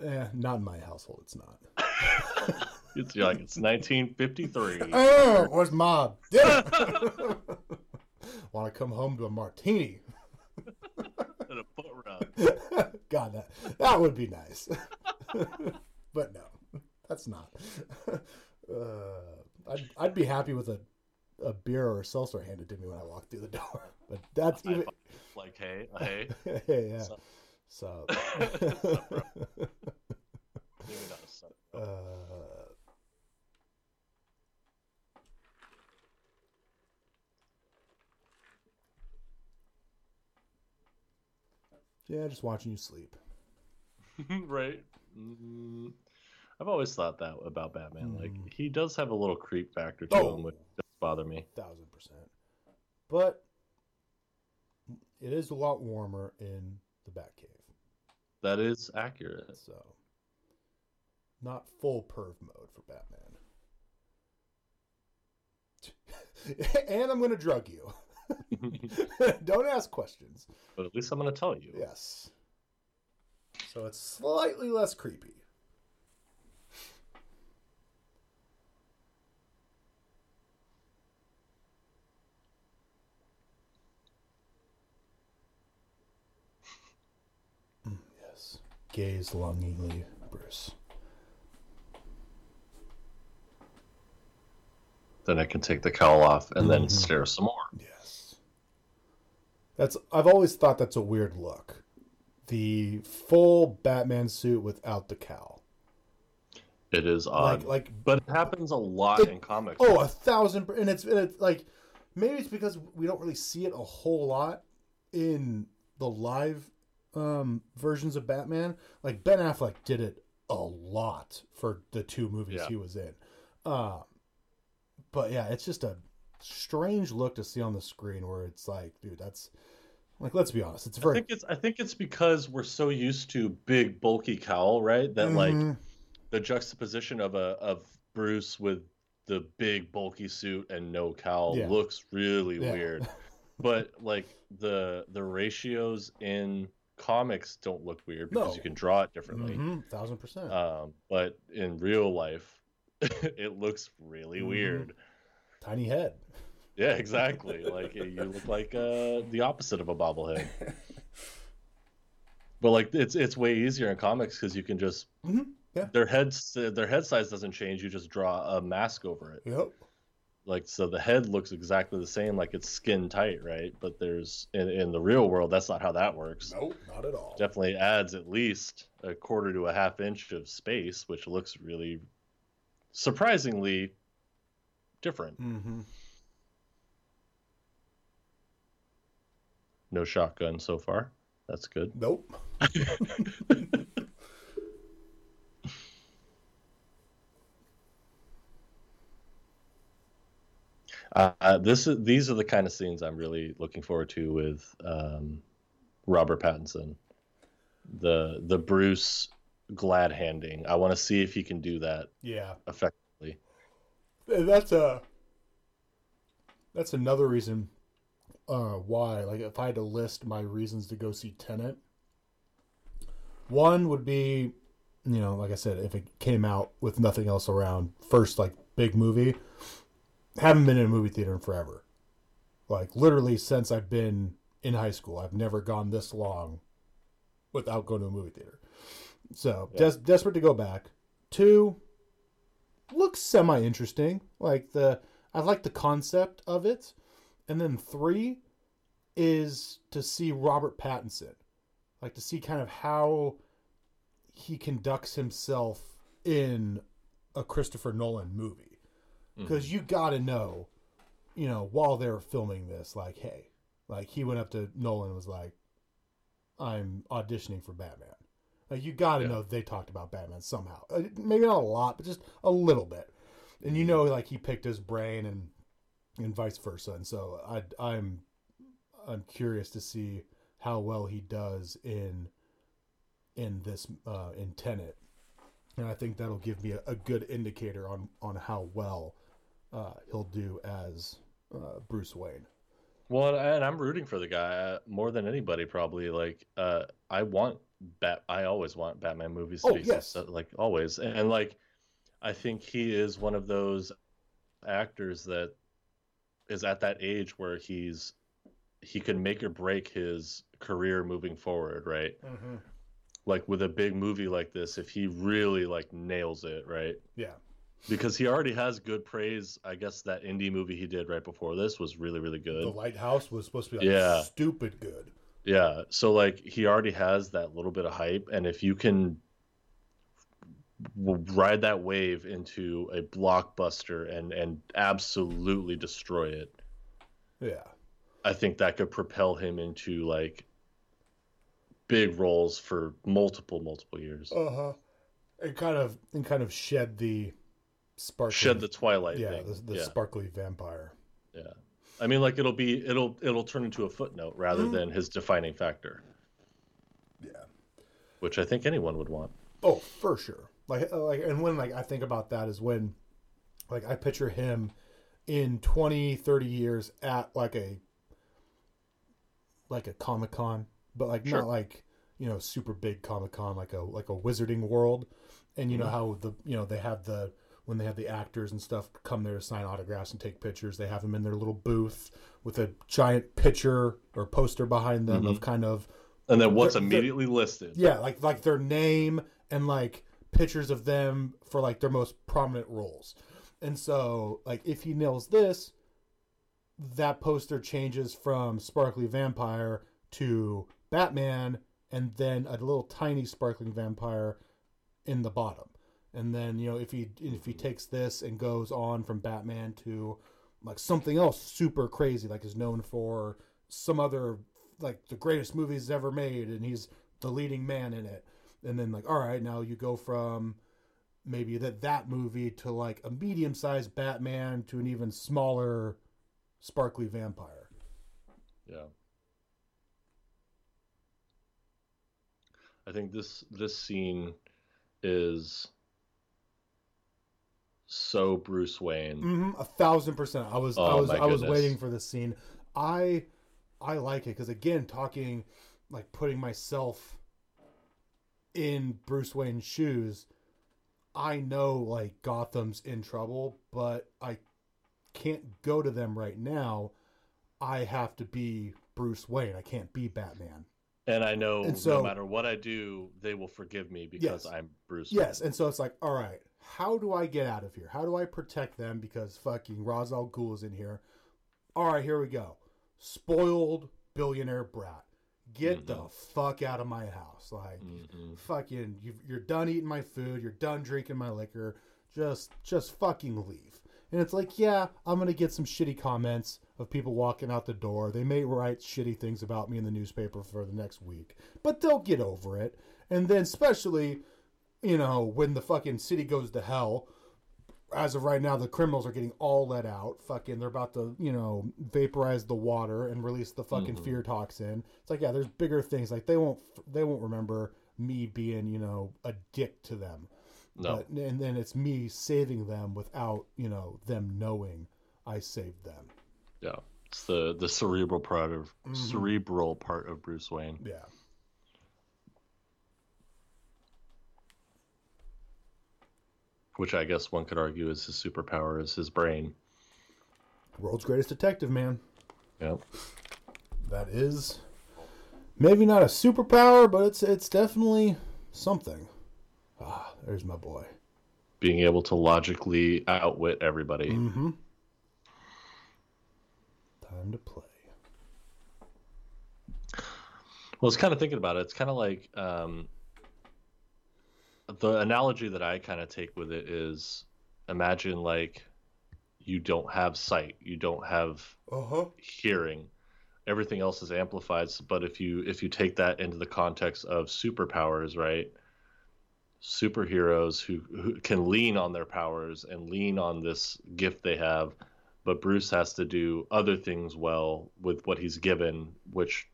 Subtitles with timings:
[0.04, 1.20] eh, not in my household.
[1.22, 1.58] It's not.
[2.96, 4.90] it's like it's 1953.
[4.92, 6.12] Oh, where's mom?
[6.30, 6.62] Yeah.
[8.52, 10.00] Want to come home to a martini?
[10.98, 12.26] and a foot rub.
[13.10, 14.68] God, that that would be nice.
[16.14, 17.52] but no, that's not.
[18.72, 20.78] Uh, I'd I'd be happy with a
[21.44, 23.82] a beer or a seltzer handed to me when I walk through the door.
[24.08, 24.84] But that's even
[25.34, 26.28] Like hey, hey,
[26.68, 27.02] hey, yeah.
[27.02, 27.18] So-
[27.68, 28.06] So
[28.38, 28.54] maybe
[31.08, 31.50] not a son.
[31.74, 31.78] uh,
[42.10, 43.14] yeah, just watching you sleep.
[44.46, 44.82] right?
[45.18, 45.92] Mm,
[46.60, 48.14] I've always thought that about Batman.
[48.18, 48.52] Like Mm.
[48.52, 50.34] he does have a little creep factor to Oh.
[50.36, 51.46] him, which does bother me.
[51.54, 52.30] thousand percent.
[53.08, 53.44] But
[55.20, 57.74] it is a lot warmer in the Batcave,
[58.42, 59.56] That is accurate.
[59.56, 59.94] so
[61.42, 63.36] not full perv mode for Batman.
[66.88, 67.92] and I'm going to drug you.
[69.44, 70.46] Don't ask questions.
[70.76, 71.72] but at least I'm gonna tell you.
[71.78, 72.30] Yes.
[73.72, 75.34] So it's slightly less creepy.
[87.88, 88.58] Mm, yes.
[88.92, 90.72] Gaze longingly, Bruce.
[95.24, 96.90] Then I can take the cowl off and then Mhm.
[96.90, 97.54] stare some more.
[97.78, 97.89] Yes.
[99.80, 101.84] That's I've always thought that's a weird look.
[102.48, 105.62] The full Batman suit without the cowl.
[106.92, 109.78] It is odd, Like like but it happens a lot It- in comics.
[109.80, 111.64] Oh, a thousand, and it's and it's like
[112.14, 114.64] maybe it's because we don't really see it a whole lot
[115.14, 115.64] in
[115.98, 116.70] the live
[117.14, 118.76] um, versions of Batman.
[119.02, 122.68] Like Ben Affleck did it a lot for the two movies Yeah.
[122.68, 123.14] he was in.
[123.64, 124.02] Um,
[125.10, 125.96] but yeah, it's just a
[126.40, 129.48] strange look to see on the screen where it's like, dude, that's
[130.20, 131.12] like, let's be honest, it's very.
[131.16, 135.12] I think it's I think it's because we're so used to big bulky cowl, right?
[135.14, 135.76] That like Mhm.
[136.30, 137.84] the juxtaposition of a of
[138.14, 138.82] Bruce with
[139.26, 141.68] the big bulky suit and no cowl Yeah.
[141.68, 142.72] looks really Yeah.
[142.72, 143.08] weird.
[143.62, 144.26] But like
[144.58, 146.66] the the ratios in
[146.96, 148.54] comics don't look weird because No.
[148.54, 149.54] you can draw it differently.
[149.54, 150.50] Mhm, thousand percent.
[150.50, 152.58] Um, but in real life,
[153.02, 154.46] it looks really Mhm.
[154.48, 154.94] weird.
[155.60, 156.14] Tiny head.
[156.80, 157.62] Yeah, exactly.
[157.62, 158.04] like you
[158.34, 160.46] look like uh, the opposite of a bobblehead.
[162.62, 165.88] But like it's it's way easier in comics because you can just Mhm, yeah.
[165.92, 167.82] their heads their head size doesn't change.
[167.82, 169.42] You just draw a mask over it.
[169.50, 169.72] Yep.
[170.44, 173.72] Like so, the head looks exactly the same, like it's skin tight, right?
[173.80, 176.52] But there's in in the real world, that's not how that works.
[176.52, 177.34] Nope, not at all.
[177.38, 181.98] Definitely adds at least a quarter to a half inch of space, which looks really
[182.92, 183.94] surprisingly
[185.00, 185.40] different.
[185.40, 185.80] Mm-hmm.
[189.92, 191.12] No shotgun so far.
[191.48, 191.92] That's good.
[191.94, 192.32] Nope.
[201.14, 204.74] Uh, this is these are the kind of scenes I'm really looking forward to with
[204.84, 205.42] um,
[206.06, 206.94] Robert Pattinson.
[208.00, 209.28] The the Bruce
[209.74, 210.66] glad handing.
[210.66, 212.54] I want to see if he can do that Yeah.
[212.68, 213.38] effectively.
[214.28, 215.02] That's a
[216.74, 217.68] that's another reason
[218.48, 221.76] uh, why, like if I had to list my reasons to go see Tenet,
[223.48, 224.52] one would be,
[225.04, 228.54] you know, like I said, if it came out with nothing else around, first like
[228.76, 229.34] big movie.
[230.38, 231.84] Haven't been in a movie theater in forever.
[232.68, 236.60] Like literally since I've been in high school, I've never gone this long
[237.52, 238.58] without going to a movie theater.
[239.34, 240.90] So des- desperate to go back.
[241.30, 241.76] Two
[242.92, 244.20] looks semi interesting.
[244.38, 245.00] Like the
[245.34, 246.92] I like the concept of it.
[247.50, 248.38] And then three
[249.16, 251.34] is to see Robert Pattinson.
[252.00, 253.34] Like to see kind of how
[254.32, 255.80] he conducts himself
[256.24, 256.80] in
[257.34, 258.78] a Christopher Nolan movie.
[259.36, 260.68] Because you got to know,
[261.34, 263.48] you know, while they were filming this, like, hey,
[263.88, 265.52] like he went up to Nolan and was like,
[266.58, 268.08] I'm auditioning for Batman.
[268.70, 269.30] Like you got to Yeah.
[269.30, 270.82] know they talked about Batman somehow.
[270.88, 273.12] Uh, Maybe not a lot, but just a little bit.
[273.64, 275.48] And you know, like he picked his brain and
[276.18, 276.92] and vice versa.
[276.92, 278.20] And so I I'm
[279.06, 280.24] I'm curious to see
[280.58, 282.28] how well he does in
[283.36, 284.96] in this uh, in Tenet,
[285.76, 289.14] and I think that'll give me a, a good indicator on on how well
[289.72, 291.16] uh, he'll do as
[291.54, 292.46] uh, Bruce Wayne.
[293.08, 296.10] Well, and I'm rooting for the guy uh, more than anybody probably.
[296.10, 297.58] Like, uh, I want
[298.00, 298.22] Bat.
[298.28, 299.62] I always want Batman movies.
[299.62, 300.08] To Oh, be yes.
[300.08, 301.56] success- like always, and, and like,
[302.22, 303.90] I think he is one of those
[304.68, 305.54] actors that
[306.50, 308.14] is at that age where he's
[308.82, 312.12] he can make or break his career moving forward, right?
[312.24, 312.56] Mm-hmm.
[313.26, 316.94] Like with a big movie like this, if he really like nails it, right?
[317.16, 317.34] Yeah,
[317.90, 319.58] Because he already has good praise.
[319.64, 322.64] I guess that indie movie he did right before this was really, really good.
[322.64, 324.22] the Lighthouse was supposed to be like Yeah.
[324.22, 325.10] stupid good.
[325.44, 329.18] Yeah, so like he already has that little bit of hype, and if you can
[330.96, 336.54] w- ride that wave into a blockbuster and and absolutely destroy it,
[337.40, 337.62] Yeah,
[338.24, 340.44] I think that could propel him into like
[341.88, 344.30] big roles for multiple multiple years.
[344.32, 344.72] uh huh.
[345.42, 347.32] And kind of and kind of shed the
[347.96, 349.46] sparkly Shed the twilight yeah thing.
[349.46, 350.92] the, the yeah, sparkly vampire.
[351.34, 351.52] yeah.
[352.02, 354.72] I mean, like it'll be it'll it'll turn into a footnote rather Mm-hmm.
[354.72, 356.02] than his defining factor,
[357.22, 357.44] Yeah.
[358.20, 359.30] which I think anyone would want.
[359.62, 360.50] Oh, for sure.
[360.68, 362.94] Like, uh, like, and when like I think about that is when,
[363.70, 364.72] like, I picture him
[365.26, 367.80] in 20, 30 years at like a,
[369.68, 370.66] like a Comic Con,
[370.96, 371.26] but like Sure.
[371.26, 371.84] not like
[372.18, 375.06] you know super big Comic Con, like a like a Wizarding World,
[375.56, 375.78] and you Mm-hmm.
[375.78, 377.32] know how the you know they have the
[377.64, 380.76] when they have the actors and stuff come there to sign autographs and take pictures,
[380.76, 382.10] they have them in their little booth
[382.42, 385.26] with a giant picture or poster behind them Mm-hmm.
[385.26, 385.86] of kind of
[386.28, 387.76] And then what's immediately listed?
[387.76, 389.20] yeah, like like their name
[389.50, 393.14] and like pictures of them for like their most prominent roles.
[393.62, 395.72] And so like if he nails this,
[396.96, 399.82] that poster changes from Sparkly Vampire
[400.12, 401.58] to Batman
[401.92, 404.38] and then a little tiny sparkling vampire
[405.06, 405.68] in the bottom.
[406.14, 409.74] And then, you know, if he if he takes this and goes on from Batman
[409.84, 410.18] to
[410.62, 414.38] like something else super crazy like is known for some other
[414.80, 416.88] like the greatest movies ever made and he's
[417.20, 418.24] the leading man in it
[418.64, 420.54] and then like all right now you go from
[421.26, 425.96] maybe that that movie to like a medium-sized batman to an even smaller
[426.60, 427.68] sparkly vampire
[428.68, 428.86] Yeah.
[432.86, 434.34] I think this this scene
[435.02, 435.68] is
[437.86, 439.18] so Bruce Wayne.
[439.20, 442.34] hmm a thousand percent i was i Oh, was i was waiting for this scene
[442.76, 443.24] i
[443.80, 445.44] i like it because again talking
[445.90, 447.16] like putting myself
[448.54, 450.26] in bruce wayne's shoes
[451.14, 454.36] i know like gotham's in trouble but i
[455.12, 456.90] can't go to them right now
[457.60, 460.64] i have to be bruce wayne i can't be batman
[461.06, 464.44] And I know And so- no matter what I do, they will forgive me because
[464.44, 464.46] Yes.
[464.46, 465.10] I'm Bruce.
[465.10, 467.88] Yes, and so it's like, all right, how do I get out of here?
[467.90, 471.00] How do I protect them because fucking Ra's al Ghul is in here?
[471.74, 472.56] All right, here we go.
[472.98, 475.04] Spoiled billionaire brat,
[475.54, 477.50] get the fuck out of my house!
[477.52, 478.38] Like, Mhm.
[478.38, 480.42] fucking, you, you're done eating my food.
[480.42, 481.76] You're done drinking my liquor.
[482.14, 483.80] Just, just fucking leave.
[484.12, 487.72] And it's like, yeah, I'm gonna get some shitty comments of people walking out the
[487.74, 488.10] door.
[488.10, 491.80] They may write shitty things about me in the newspaper for the next week, but
[491.80, 492.76] they'll get over it.
[493.08, 494.22] And then, especially,
[494.82, 497.06] you know, when the fucking city goes to hell,
[497.94, 500.22] as of right now, the criminals are getting all let out.
[500.26, 504.84] Fucking, they're about to, you know, vaporize the water and release the fucking fear toxin.
[505.00, 506.10] It's like, yeah, there's bigger things.
[506.10, 506.58] Like they won't,
[506.92, 510.28] they won't remember me being, you know, a dick to them.
[510.76, 510.96] No.
[510.96, 514.86] But, and then it's me saving them without, you know, them knowing
[515.26, 516.06] I saved them.
[516.60, 516.76] Yeah.
[517.06, 518.96] It's the the cerebral part of Mhm.
[518.96, 520.78] cerebral part of Bruce Wayne.
[520.84, 521.04] Yeah.
[526.80, 529.52] Which I guess one could argue is his superpower is his brain.
[530.78, 532.00] World's greatest detective, man.
[532.58, 532.80] Yep.
[533.90, 534.60] That is
[535.58, 538.16] maybe not a superpower, but it's it's definitely
[538.52, 539.06] something.
[539.78, 540.86] Ah, there's my boy.
[541.58, 544.12] Being able to logically outwit everybody.
[544.12, 544.50] Mm-hmm.
[547.02, 547.62] Time to play.
[549.92, 550.06] Well,
[550.80, 551.60] I was kind of thinking about it.
[551.60, 552.88] It's kind of like um,
[554.78, 557.24] the analogy that I kind of take with it is
[557.68, 558.66] imagine like
[559.38, 562.06] you don't have sight, you don't have Uh huh.
[562.16, 562.90] hearing,
[563.46, 564.68] everything else is amplified.
[564.88, 568.52] But if you if you take that into the context of superpowers, right?
[569.62, 574.74] Superheroes who, who can lean on their powers and lean on this gift they have,
[575.24, 579.50] but Bruce has to do other things well with what he's given, which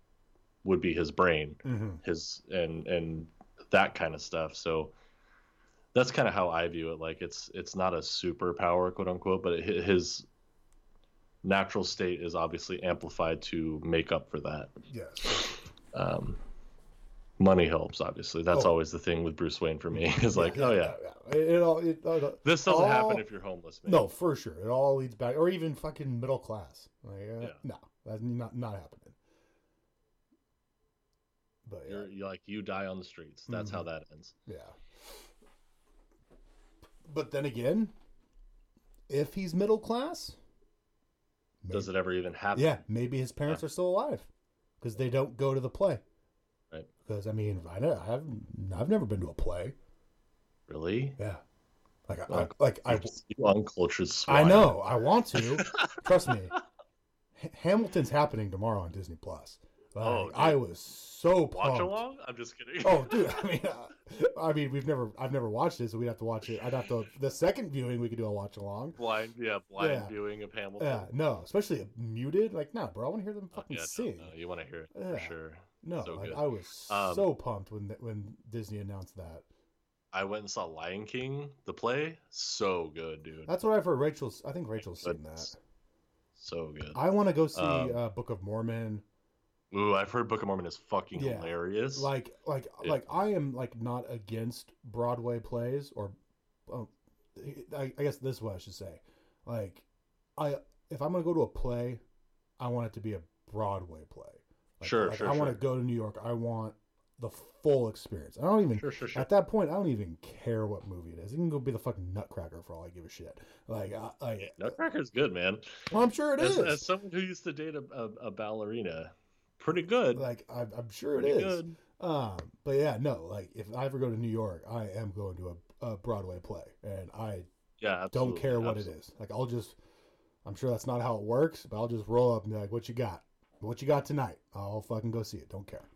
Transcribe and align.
would 0.64 0.80
be 0.80 0.94
his 0.94 1.10
brain 1.10 1.56
Mm-hmm. 1.64 1.96
his 2.04 2.42
and 2.50 2.86
and 2.86 3.26
that 3.70 3.94
kind 3.94 4.14
of 4.14 4.22
stuff 4.22 4.54
so 4.54 4.92
that's 5.96 6.10
kind 6.12 6.28
of 6.28 6.34
how 6.34 6.48
i 6.50 6.68
view 6.68 6.92
it 6.92 7.00
like 7.00 7.20
it's 7.22 7.50
it's 7.54 7.74
not 7.74 7.94
a 7.94 7.98
superpower 7.98 8.94
quote 8.94 9.08
unquote 9.08 9.42
but 9.42 9.54
it, 9.54 9.84
his 9.84 10.26
natural 11.42 11.82
state 11.84 12.20
is 12.20 12.34
obviously 12.34 12.82
amplified 12.82 13.40
to 13.40 13.80
make 13.84 14.12
up 14.12 14.30
for 14.30 14.38
that 14.40 14.68
Yes. 14.92 15.48
um 15.94 16.36
money 17.38 17.66
helps 17.66 18.00
obviously 18.00 18.42
that's 18.42 18.64
Oh. 18.64 18.70
always 18.70 18.90
the 18.92 18.98
thing 18.98 19.24
with 19.24 19.36
bruce 19.36 19.60
wayne 19.60 19.78
for 19.78 19.90
me 19.90 20.12
is 20.22 20.36
like 20.36 20.58
oh 20.58 20.72
yeah 20.72 20.94
It, 21.32 21.50
it 21.54 21.62
all. 21.62 21.78
It, 21.78 21.98
uh, 22.06 22.30
this 22.44 22.64
doesn't 22.64 22.82
all- 22.84 22.88
happen 22.88 23.18
if 23.18 23.30
you're 23.32 23.40
homeless 23.40 23.80
man. 23.82 23.90
No, 23.90 24.06
for 24.06 24.36
sure. 24.36 24.54
It 24.64 24.68
all 24.68 24.94
leads 24.94 25.16
back, 25.16 25.34
or 25.36 25.48
even 25.48 25.74
fucking 25.74 26.20
middle 26.20 26.38
class. 26.38 26.88
Like, 27.02 27.28
uh, 27.36 27.40
Yeah. 27.40 27.48
no, 27.64 27.78
that's 28.04 28.22
not 28.22 28.54
not 28.56 28.74
happening. 28.74 29.12
But 31.68 31.82
yeah, 31.88 31.94
you're, 31.96 32.08
you're 32.10 32.28
like 32.28 32.42
you 32.46 32.62
die 32.62 32.86
on 32.86 32.98
the 33.00 33.04
streets 33.04 33.44
that's 33.48 33.70
how 33.72 33.82
that 33.82 34.04
ends 34.12 34.34
yeah. 34.46 34.56
But 37.16 37.30
then 37.30 37.46
again, 37.46 37.88
if 39.08 39.32
he's 39.32 39.54
middle 39.54 39.78
class, 39.78 40.36
does 41.66 41.88
it 41.88 41.96
ever 41.96 42.12
even 42.12 42.34
happen 42.34 42.62
yeah, 42.62 42.76
maybe 42.88 43.16
his 43.16 43.32
parents 43.32 43.64
are 43.64 43.70
still 43.70 43.86
alive 43.86 44.26
because 44.78 44.96
they 44.96 45.08
don't 45.08 45.34
go 45.34 45.54
to 45.54 45.58
the 45.58 45.70
play. 45.70 45.98
Right. 46.70 46.86
Because 47.06 47.26
I 47.26 47.32
mean, 47.32 47.62
I 47.70 47.78
know 47.78 47.98
I've 48.06 48.78
I've 48.78 48.90
never 48.90 49.06
been 49.06 49.22
to 49.22 49.30
a 49.30 49.34
play. 49.34 49.72
really 50.68 51.14
Yeah. 51.18 51.36
Like 52.06 52.18
I, 52.30 52.34
I 52.34 52.48
like 52.58 52.80
I 52.84 53.00
uncultured 53.42 54.10
I 54.28 54.44
know. 54.44 54.82
I 54.82 54.96
want 54.96 55.24
to. 55.28 55.64
Trust 56.06 56.28
me. 56.28 56.42
H- 57.42 57.50
Hamilton's 57.62 58.10
happening 58.10 58.50
tomorrow 58.50 58.82
on 58.82 58.92
Disney 58.92 59.16
Plus. 59.16 59.58
Like, 59.96 60.06
Oh, 60.06 60.24
dude. 60.26 60.34
I 60.36 60.54
was 60.54 60.78
so 60.78 61.46
pumped. 61.46 61.54
watch 61.54 61.80
along 61.80 62.18
i'm 62.28 62.36
just 62.36 62.54
kidding 62.58 62.82
Oh, 62.84 63.04
dude. 63.10 63.32
I 63.42 63.46
mean, 63.46 63.60
uh, 63.64 64.40
I 64.40 64.52
mean, 64.52 64.70
we've 64.70 64.86
never, 64.86 65.10
I've 65.18 65.32
never 65.32 65.48
watched 65.48 65.80
it, 65.80 65.90
so 65.90 65.98
we'd 65.98 66.06
have 66.06 66.18
to 66.18 66.24
watch 66.24 66.48
it. 66.50 66.60
I'd 66.62 66.72
have 66.74 66.86
to. 66.88 67.04
The 67.20 67.30
second 67.30 67.70
viewing, 67.70 68.00
we 68.00 68.08
could 68.08 68.18
do 68.18 68.26
a 68.26 68.30
watch 68.30 68.56
along. 68.58 68.92
blind 68.92 69.32
yeah 69.36 69.58
blind 69.70 69.90
Yeah. 69.92 70.06
viewing 70.08 70.42
of 70.42 70.52
hamilton 70.52 70.86
Yeah, 70.86 71.04
no, 71.12 71.40
especially 71.44 71.88
muted. 71.96 72.52
Like, 72.54 72.72
nah, 72.74 72.86
bro, 72.88 73.06
I 73.06 73.10
want 73.10 73.22
to 73.22 73.24
hear 73.24 73.32
them 73.34 73.50
Oh, 73.52 73.56
fucking 73.56 73.76
yeah, 73.78 73.84
sing. 73.84 74.18
no, 74.18 74.24
you 74.36 74.46
want 74.46 74.60
to 74.60 74.66
hear 74.66 74.82
it 74.82 74.90
Yeah. 74.98 75.12
for 75.14 75.18
sure. 75.20 75.58
No, 75.84 76.04
so 76.04 76.14
like. 76.16 76.32
I 76.36 76.46
was 76.46 76.86
Um, 76.90 77.14
so 77.14 77.34
pumped 77.34 77.72
when 77.72 77.94
when 78.00 78.36
Disney 78.50 78.78
announced 78.78 79.16
that. 79.16 79.42
I 80.12 80.24
went 80.24 80.40
and 80.42 80.50
saw 80.50 80.64
Lion 80.64 81.04
King, 81.04 81.50
the 81.64 81.72
play. 81.74 82.18
So 82.30 82.90
good, 82.94 83.22
dude. 83.22 83.46
That's 83.46 83.62
what 83.64 83.72
I've 83.76 83.84
heard. 83.84 83.98
Rachel's, 83.98 84.42
I 84.44 84.52
think 84.52 84.68
Rachel's 84.68 85.02
seen 85.02 85.22
that. 85.24 85.54
So 86.34 86.72
good. 86.72 86.92
I 86.94 87.10
want 87.10 87.28
to 87.28 87.34
go 87.34 87.46
see 87.46 87.60
Um, 87.60 87.94
uh, 87.94 88.08
Book 88.10 88.30
of 88.30 88.42
Mormon. 88.42 89.02
Ooh, 89.74 89.94
I've 89.94 90.10
heard 90.10 90.28
Book 90.28 90.42
of 90.42 90.46
Mormon 90.46 90.66
is 90.66 90.76
fucking 90.76 91.20
Yeah. 91.20 91.38
hilarious. 91.38 91.98
like 91.98 92.30
like 92.46 92.66
Yeah. 92.84 92.90
like 92.92 93.04
i 93.10 93.26
am 93.32 93.52
like 93.54 93.80
not 93.80 94.04
against 94.08 94.72
broadway 94.84 95.40
plays 95.40 95.92
or 95.96 96.12
oh, 96.72 96.88
I, 97.76 97.92
I 97.98 98.02
guess 98.04 98.16
this 98.18 98.36
is 98.36 98.42
what 98.42 98.54
i 98.54 98.58
should 98.58 98.74
say 98.74 99.00
like 99.44 99.82
i 100.38 100.56
if 100.90 101.02
i'm 101.02 101.12
gonna 101.12 101.24
go 101.24 101.34
to 101.34 101.42
a 101.42 101.46
play 101.48 101.98
i 102.60 102.68
want 102.68 102.86
it 102.86 102.92
to 102.94 103.00
be 103.00 103.14
a 103.14 103.20
broadway 103.52 104.02
play 104.08 104.24
like, 104.80 104.88
Sure, 104.88 105.08
like, 105.08 105.18
sure, 105.18 105.28
i 105.28 105.32
want 105.36 105.50
to 105.50 105.54
go 105.54 105.76
to 105.76 105.82
new 105.84 105.94
york 105.94 106.18
i 106.24 106.32
want 106.32 106.74
the 107.18 107.30
full 107.62 107.88
experience 107.88 108.38
i 108.38 108.42
don't 108.44 108.62
even 108.62 108.78
sure, 108.78 108.90
sure, 108.90 109.08
sure. 109.08 109.20
at 109.20 109.28
that 109.30 109.48
point 109.48 109.68
i 109.70 109.74
don't 109.74 109.88
even 109.88 110.16
care 110.22 110.66
what 110.66 110.86
movie 110.86 111.10
it 111.12 111.18
is 111.18 111.32
it 111.32 111.36
can 111.36 111.48
go 111.48 111.58
be 111.58 111.72
the 111.72 111.78
fucking 111.78 112.12
nutcracker 112.12 112.62
for 112.62 112.74
all 112.74 112.84
i 112.84 112.88
give 112.90 113.04
a 113.04 113.08
shit 113.08 113.38
like 113.68 113.92
I, 113.92 114.10
I, 114.24 114.50
Nutcracker's 114.60 115.10
good, 115.10 115.32
man. 115.32 115.58
well, 115.90 116.02
i'm 116.02 116.10
sure 116.10 116.34
it 116.34 116.40
is 116.40 116.58
As, 116.58 116.66
as 116.74 116.86
someone 116.86 117.10
who 117.10 117.20
used 117.20 117.44
to 117.44 117.52
date 117.52 117.74
a, 117.74 117.82
a, 117.94 118.28
a 118.28 118.30
ballerina, 118.30 119.12
pretty 119.66 119.82
good. 119.82 120.16
like 120.18 120.44
I, 120.48 120.62
i'm 120.62 120.88
sure 120.90 121.18
it 121.18 121.24
pretty 121.24 121.28
is 121.28 121.42
good. 121.42 121.76
Um, 122.00 122.52
but 122.64 122.72
yeah, 122.72 122.98
no, 123.00 123.24
like 123.26 123.50
if 123.54 123.66
I 123.74 123.86
ever 123.86 123.98
go 123.98 124.10
to 124.10 124.16
New 124.20 124.28
York, 124.28 124.62
I 124.68 124.88
am 124.90 125.12
going 125.16 125.34
to 125.38 125.56
a, 125.82 125.86
a 125.92 125.96
Broadway 125.96 126.38
play, 126.40 126.64
and 126.84 127.10
I 127.12 127.44
Yeah, 127.80 128.02
don't 128.12 128.36
care 128.36 128.60
what 128.60 128.76
absolutely. 128.76 128.82
it 128.82 128.86
is. 128.88 129.12
Like 129.20 129.30
I'll 129.32 129.46
just, 129.46 129.76
I'm 130.46 130.54
sure 130.56 130.70
that's 130.70 130.86
not 130.86 131.02
how 131.02 131.16
it 131.16 131.22
works, 131.22 131.66
but 131.70 131.76
I'll 131.78 131.88
just 131.88 132.08
roll 132.08 132.34
up 132.34 132.44
and 132.44 132.52
be 132.52 132.58
like, 132.58 132.72
"What 132.72 132.88
you 132.88 132.94
got? 132.94 133.24
What 133.60 133.82
you 133.82 133.88
got 133.88 134.06
tonight?" 134.06 134.38
I'll 134.54 134.82
fucking 134.82 135.12
go 135.12 135.22
see 135.24 135.38
it. 135.38 135.48
Don't 135.50 135.66
care. 135.66 135.88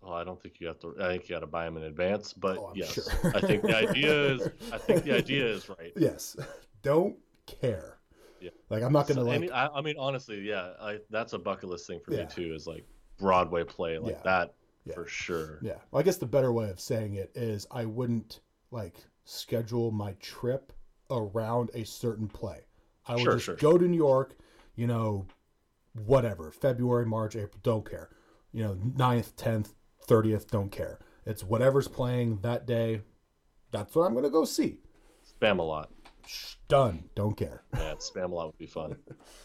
Well, 0.00 0.12
I 0.14 0.24
don't 0.24 0.40
think 0.40 0.60
you 0.60 0.66
have 0.68 0.78
to. 0.80 0.94
I 1.00 1.08
think 1.08 1.28
you 1.28 1.34
got 1.34 1.40
to 1.40 1.46
buy 1.46 1.64
them 1.64 1.76
in 1.76 1.82
advance. 1.84 2.32
But 2.32 2.58
Oh, 2.58 2.72
yes, 2.72 2.94
sure. 2.94 3.32
I 3.34 3.40
think 3.40 3.66
the 3.66 3.74
idea 3.74 4.12
is. 4.34 4.48
I 4.70 4.78
think 4.78 5.02
the 5.02 5.12
idea 5.12 5.46
is 5.46 5.68
right. 5.68 5.94
Yes, 5.96 6.36
don't 6.82 7.16
care. 7.46 7.95
Yeah. 8.46 8.50
Like 8.70 8.82
I'm 8.82 8.92
not 8.92 9.06
gonna 9.08 9.20
So, 9.20 9.26
like. 9.26 9.36
any- 9.36 9.50
I, 9.50 9.66
I 9.68 9.80
mean, 9.82 9.96
honestly, 9.98 10.40
yeah, 10.40 10.72
I, 10.80 10.98
that's 11.10 11.32
a 11.32 11.38
bucket 11.38 11.68
list 11.68 11.86
thing 11.86 12.00
for 12.04 12.12
Yeah. 12.12 12.22
me 12.22 12.28
too. 12.30 12.54
Is 12.54 12.66
like 12.66 12.84
Broadway 13.18 13.64
play 13.64 13.98
like 13.98 14.14
Yeah. 14.16 14.22
that 14.24 14.54
Yeah. 14.84 14.94
for 14.94 15.06
sure. 15.06 15.58
Yeah. 15.62 15.78
Well, 15.90 16.00
I 16.00 16.02
guess 16.02 16.16
the 16.18 16.26
better 16.26 16.52
way 16.52 16.70
of 16.70 16.78
saying 16.80 17.14
it 17.14 17.32
is 17.34 17.66
I 17.70 17.84
wouldn't 17.86 18.40
like 18.70 18.96
schedule 19.24 19.90
my 19.90 20.12
trip 20.20 20.72
around 21.10 21.70
a 21.74 21.84
certain 21.84 22.28
play. 22.28 22.66
I 23.06 23.14
would 23.14 23.22
Sure, 23.22 23.32
just 23.34 23.44
sure, 23.46 23.56
go 23.56 23.78
to 23.78 23.86
New 23.86 23.96
York, 23.96 24.36
you 24.74 24.86
know, 24.86 25.26
whatever, 26.04 26.50
February, 26.50 27.06
March, 27.06 27.36
April, 27.36 27.58
don't 27.62 27.88
care. 27.88 28.10
You 28.52 28.64
know, 28.64 28.74
9th, 28.74 29.34
10th, 29.36 29.74
30th, 30.06 30.48
don't 30.50 30.70
care. 30.70 30.98
It's 31.24 31.42
whatever's 31.42 31.88
playing 31.88 32.40
that 32.42 32.66
day. 32.66 33.02
That's 33.70 33.94
what 33.94 34.04
I'm 34.04 34.12
going 34.12 34.24
to 34.24 34.30
go 34.30 34.44
see. 34.44 34.78
Spam 35.40 35.58
a 35.58 35.62
lot. 35.62 35.90
Done. 36.68 37.04
Don't 37.14 37.36
care. 37.36 37.62
Yeah, 37.74 37.94
spam 37.94 38.30
a 38.32 38.34
lot 38.34 38.46
would 38.46 38.58
be 38.58 38.66
fun. 38.66 38.96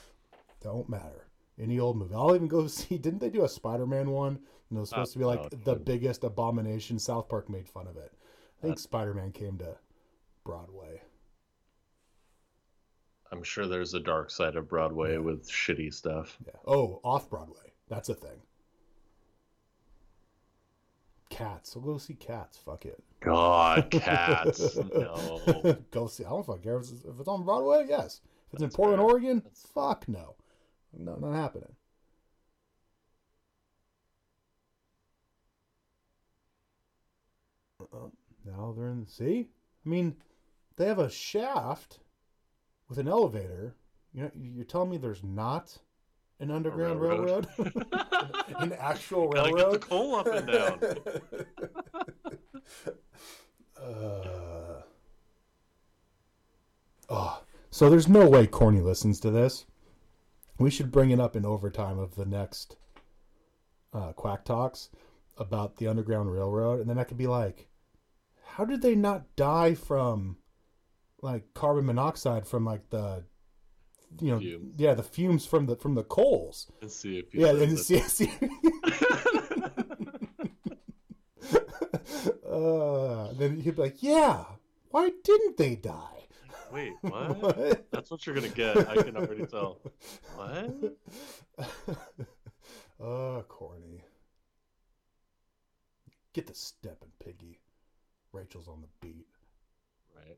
Don't 0.61 0.89
matter. 0.89 1.27
Any 1.59 1.79
old 1.79 1.97
movie. 1.97 2.15
I'll 2.15 2.35
even 2.35 2.47
go 2.47 2.67
see. 2.67 2.97
Didn't 2.97 3.19
they 3.19 3.29
do 3.29 3.43
a 3.43 3.49
Spider 3.49 3.85
Man 3.85 4.11
one? 4.11 4.39
And 4.69 4.77
it 4.77 4.79
was 4.79 4.89
supposed 4.89 5.13
to 5.13 5.19
be 5.19 5.25
uh, 5.25 5.27
like 5.27 5.51
no, 5.51 5.59
the 5.63 5.75
biggest 5.75 6.23
abomination. 6.23 6.97
South 6.97 7.27
Park 7.27 7.49
made 7.49 7.67
fun 7.67 7.87
of 7.87 7.97
it. 7.97 8.11
I 8.59 8.65
think 8.65 8.79
Spider 8.79 9.13
Man 9.13 9.31
came 9.31 9.57
to 9.57 9.75
Broadway. 10.43 11.01
I'm 13.31 13.43
sure 13.43 13.65
there's 13.65 13.93
a 13.93 13.99
dark 13.99 14.29
side 14.29 14.55
of 14.55 14.67
Broadway 14.67 15.17
with 15.17 15.49
shitty 15.49 15.93
stuff. 15.93 16.37
Yeah. 16.45 16.53
Oh, 16.67 16.99
off 17.03 17.29
Broadway. 17.29 17.73
That's 17.87 18.09
a 18.09 18.13
thing. 18.13 18.41
Cats. 21.29 21.75
We'll 21.75 21.93
go 21.93 21.97
see 21.97 22.13
Cats. 22.13 22.57
Fuck 22.57 22.85
it. 22.85 23.01
God, 23.21 23.89
cats. 23.91 24.75
no. 24.77 25.77
go 25.91 26.07
see. 26.07 26.25
I 26.25 26.29
don't 26.29 26.45
fucking 26.45 26.63
care 26.63 26.77
if 26.77 26.81
it's, 26.83 26.91
if 26.91 27.19
it's 27.19 27.27
on 27.27 27.43
Broadway. 27.45 27.85
Yes. 27.87 28.21
If 28.47 28.55
it's 28.55 28.63
in 28.63 28.69
Portland. 28.69 29.01
Oregon. 29.01 29.43
Fuck 29.73 30.07
no. 30.09 30.35
No, 30.97 31.15
not 31.15 31.33
happening. 31.33 31.73
Uh, 37.81 38.07
now 38.45 38.73
they're 38.75 38.87
in. 38.87 39.03
the 39.05 39.09
sea. 39.09 39.47
I 39.85 39.89
mean, 39.89 40.15
they 40.77 40.85
have 40.87 40.99
a 40.99 41.09
shaft 41.09 41.99
with 42.89 42.97
an 42.97 43.07
elevator. 43.07 43.75
You 44.13 44.23
know, 44.23 44.31
you're 44.35 44.65
telling 44.65 44.89
me 44.89 44.97
there's 44.97 45.23
not 45.23 45.77
an 46.39 46.51
underground 46.51 46.99
railroad. 47.01 47.47
railroad, 47.57 47.85
an 48.59 48.73
actual 48.73 49.29
Gotta 49.29 49.49
get 49.51 49.57
the 49.57 49.63
railroad. 49.63 49.81
coal 49.81 50.15
up 50.15 50.27
and 50.27 50.47
down. 50.47 50.79
uh, 53.81 54.81
oh, 57.09 57.43
so 57.69 57.89
there's 57.89 58.07
no 58.07 58.27
way 58.27 58.47
Corny 58.47 58.81
listens 58.81 59.19
to 59.21 59.31
this. 59.31 59.65
We 60.59 60.69
should 60.69 60.91
bring 60.91 61.11
it 61.11 61.19
up 61.19 61.35
in 61.35 61.45
overtime 61.45 61.97
of 61.97 62.15
the 62.15 62.25
next 62.25 62.75
uh, 63.93 64.13
Quack 64.13 64.45
Talks 64.45 64.89
about 65.37 65.77
the 65.77 65.87
Underground 65.87 66.31
Railroad, 66.31 66.79
and 66.79 66.89
then 66.89 66.99
I 66.99 67.03
could 67.03 67.17
be 67.17 67.27
like, 67.27 67.67
how 68.43 68.65
did 68.65 68.81
they 68.81 68.95
not 68.95 69.35
die 69.35 69.73
from 69.73 70.37
like 71.21 71.53
carbon 71.53 71.85
monoxide 71.85 72.47
from 72.47 72.65
like 72.65 72.89
the 72.89 73.23
you 74.19 74.31
know 74.31 74.39
Fumes. 74.39 74.73
yeah 74.77 74.93
the 74.93 75.03
fumes 75.03 75.45
from 75.45 75.67
the 75.67 75.75
from 75.75 75.95
the 75.95 76.03
coals 76.03 76.69
Let's 76.81 76.95
see 76.95 77.19
if 77.19 77.33
yeah 77.33 77.49
and 77.49 77.61
it. 77.61 77.77
see, 77.77 77.99
see 77.99 78.31
uh, 82.51 83.33
then 83.33 83.59
he'd 83.59 83.75
be 83.75 83.81
like 83.81 84.03
yeah 84.03 84.43
why 84.89 85.09
didn't 85.23 85.57
they 85.57 85.75
die 85.75 86.07
Wait, 86.71 86.93
what? 87.01 87.37
What? 87.37 87.91
That's 87.91 88.09
what 88.09 88.25
you're 88.25 88.33
gonna 88.33 88.47
get. 88.47 88.87
I 88.87 89.03
can 89.03 89.17
already 89.17 89.45
tell. 89.45 89.79
What? 90.35 90.95
oh 93.01 93.43
corny 93.49 94.03
get 96.33 96.47
the 96.47 96.53
stepping 96.53 97.11
piggy 97.19 97.59
rachel's 98.31 98.67
on 98.67 98.81
the 98.81 98.87
beat 99.01 99.27
Right. 100.15 100.37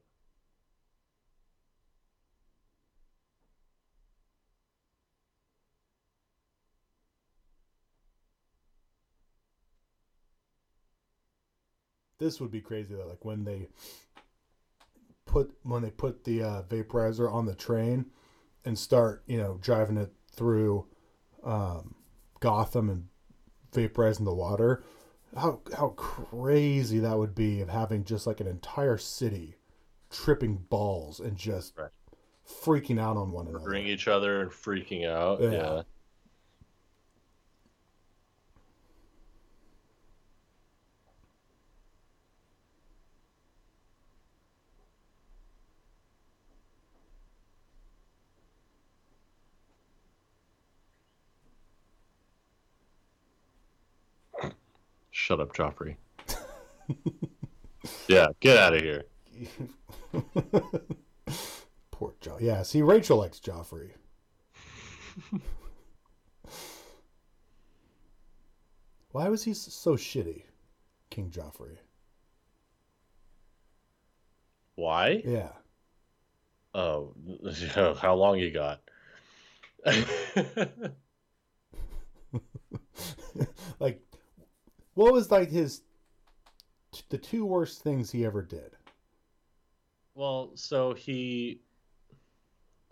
This 12.23 12.39
would 12.39 12.51
be 12.51 12.61
crazy 12.61 12.95
though 12.95 13.07
like 13.07 13.25
when 13.25 13.43
they 13.43 13.67
put 15.25 15.51
when 15.63 15.81
they 15.81 15.89
put 15.89 16.23
the 16.23 16.41
uh, 16.41 16.61
vaporizer 16.63 17.31
on 17.31 17.45
the 17.45 17.55
train 17.55 18.05
and 18.65 18.77
start 18.77 19.23
you 19.27 19.37
know 19.37 19.57
driving 19.61 19.97
it 19.97 20.11
through 20.31 20.85
um, 21.43 21.95
gotham 22.39 22.89
and 22.89 23.07
vaporizing 23.73 24.25
the 24.25 24.33
water 24.33 24.83
how 25.35 25.59
how 25.77 25.89
crazy 25.89 26.99
that 26.99 27.17
would 27.17 27.35
be 27.35 27.59
of 27.61 27.69
having 27.69 28.03
just 28.03 28.25
like 28.27 28.39
an 28.39 28.47
entire 28.47 28.97
city 28.97 29.55
tripping 30.11 30.55
balls 30.69 31.19
and 31.19 31.35
just 31.37 31.77
Right. 31.77 31.89
freaking 32.47 32.99
out 32.99 33.17
on 33.17 33.31
one 33.31 33.47
another 33.47 33.63
Murdering 33.65 33.87
each 33.87 34.07
other 34.07 34.41
and 34.41 34.51
freaking 34.51 35.07
out. 35.09 35.41
Yeah. 35.41 35.51
Yeah. 35.51 35.81
Shut 55.23 55.39
up, 55.39 55.55
Joffrey. 55.55 55.95
yeah, 58.09 58.27
get 58.41 58.57
out 58.57 58.73
of 58.73 58.81
here. 58.81 59.05
poor 61.91 62.13
joe 62.19 62.37
yeah 62.41 62.61
see 62.61 62.81
rachel 62.83 63.17
likes 63.17 63.39
joffrey 63.39 63.91
why 69.11 69.29
was 69.29 69.43
he 69.43 69.53
so 69.53 69.95
shitty 69.95 70.43
king 71.09 71.31
joffrey 71.31 71.77
Why? 74.75 75.23
yeah 75.25 75.53
Oh, 76.75 77.15
oh 77.77 77.93
how 77.95 78.13
long 78.15 78.37
you 78.39 78.51
got? 78.51 78.81
like 83.79 84.01
what 84.93 85.13
was 85.13 85.31
like 85.31 85.49
his 85.49 85.81
the 87.09 87.17
two 87.17 87.45
worst 87.45 87.81
things 87.81 88.11
he 88.11 88.25
ever 88.25 88.41
did 88.41 88.75
well, 90.15 90.51
so 90.55 90.93
he. 90.93 91.61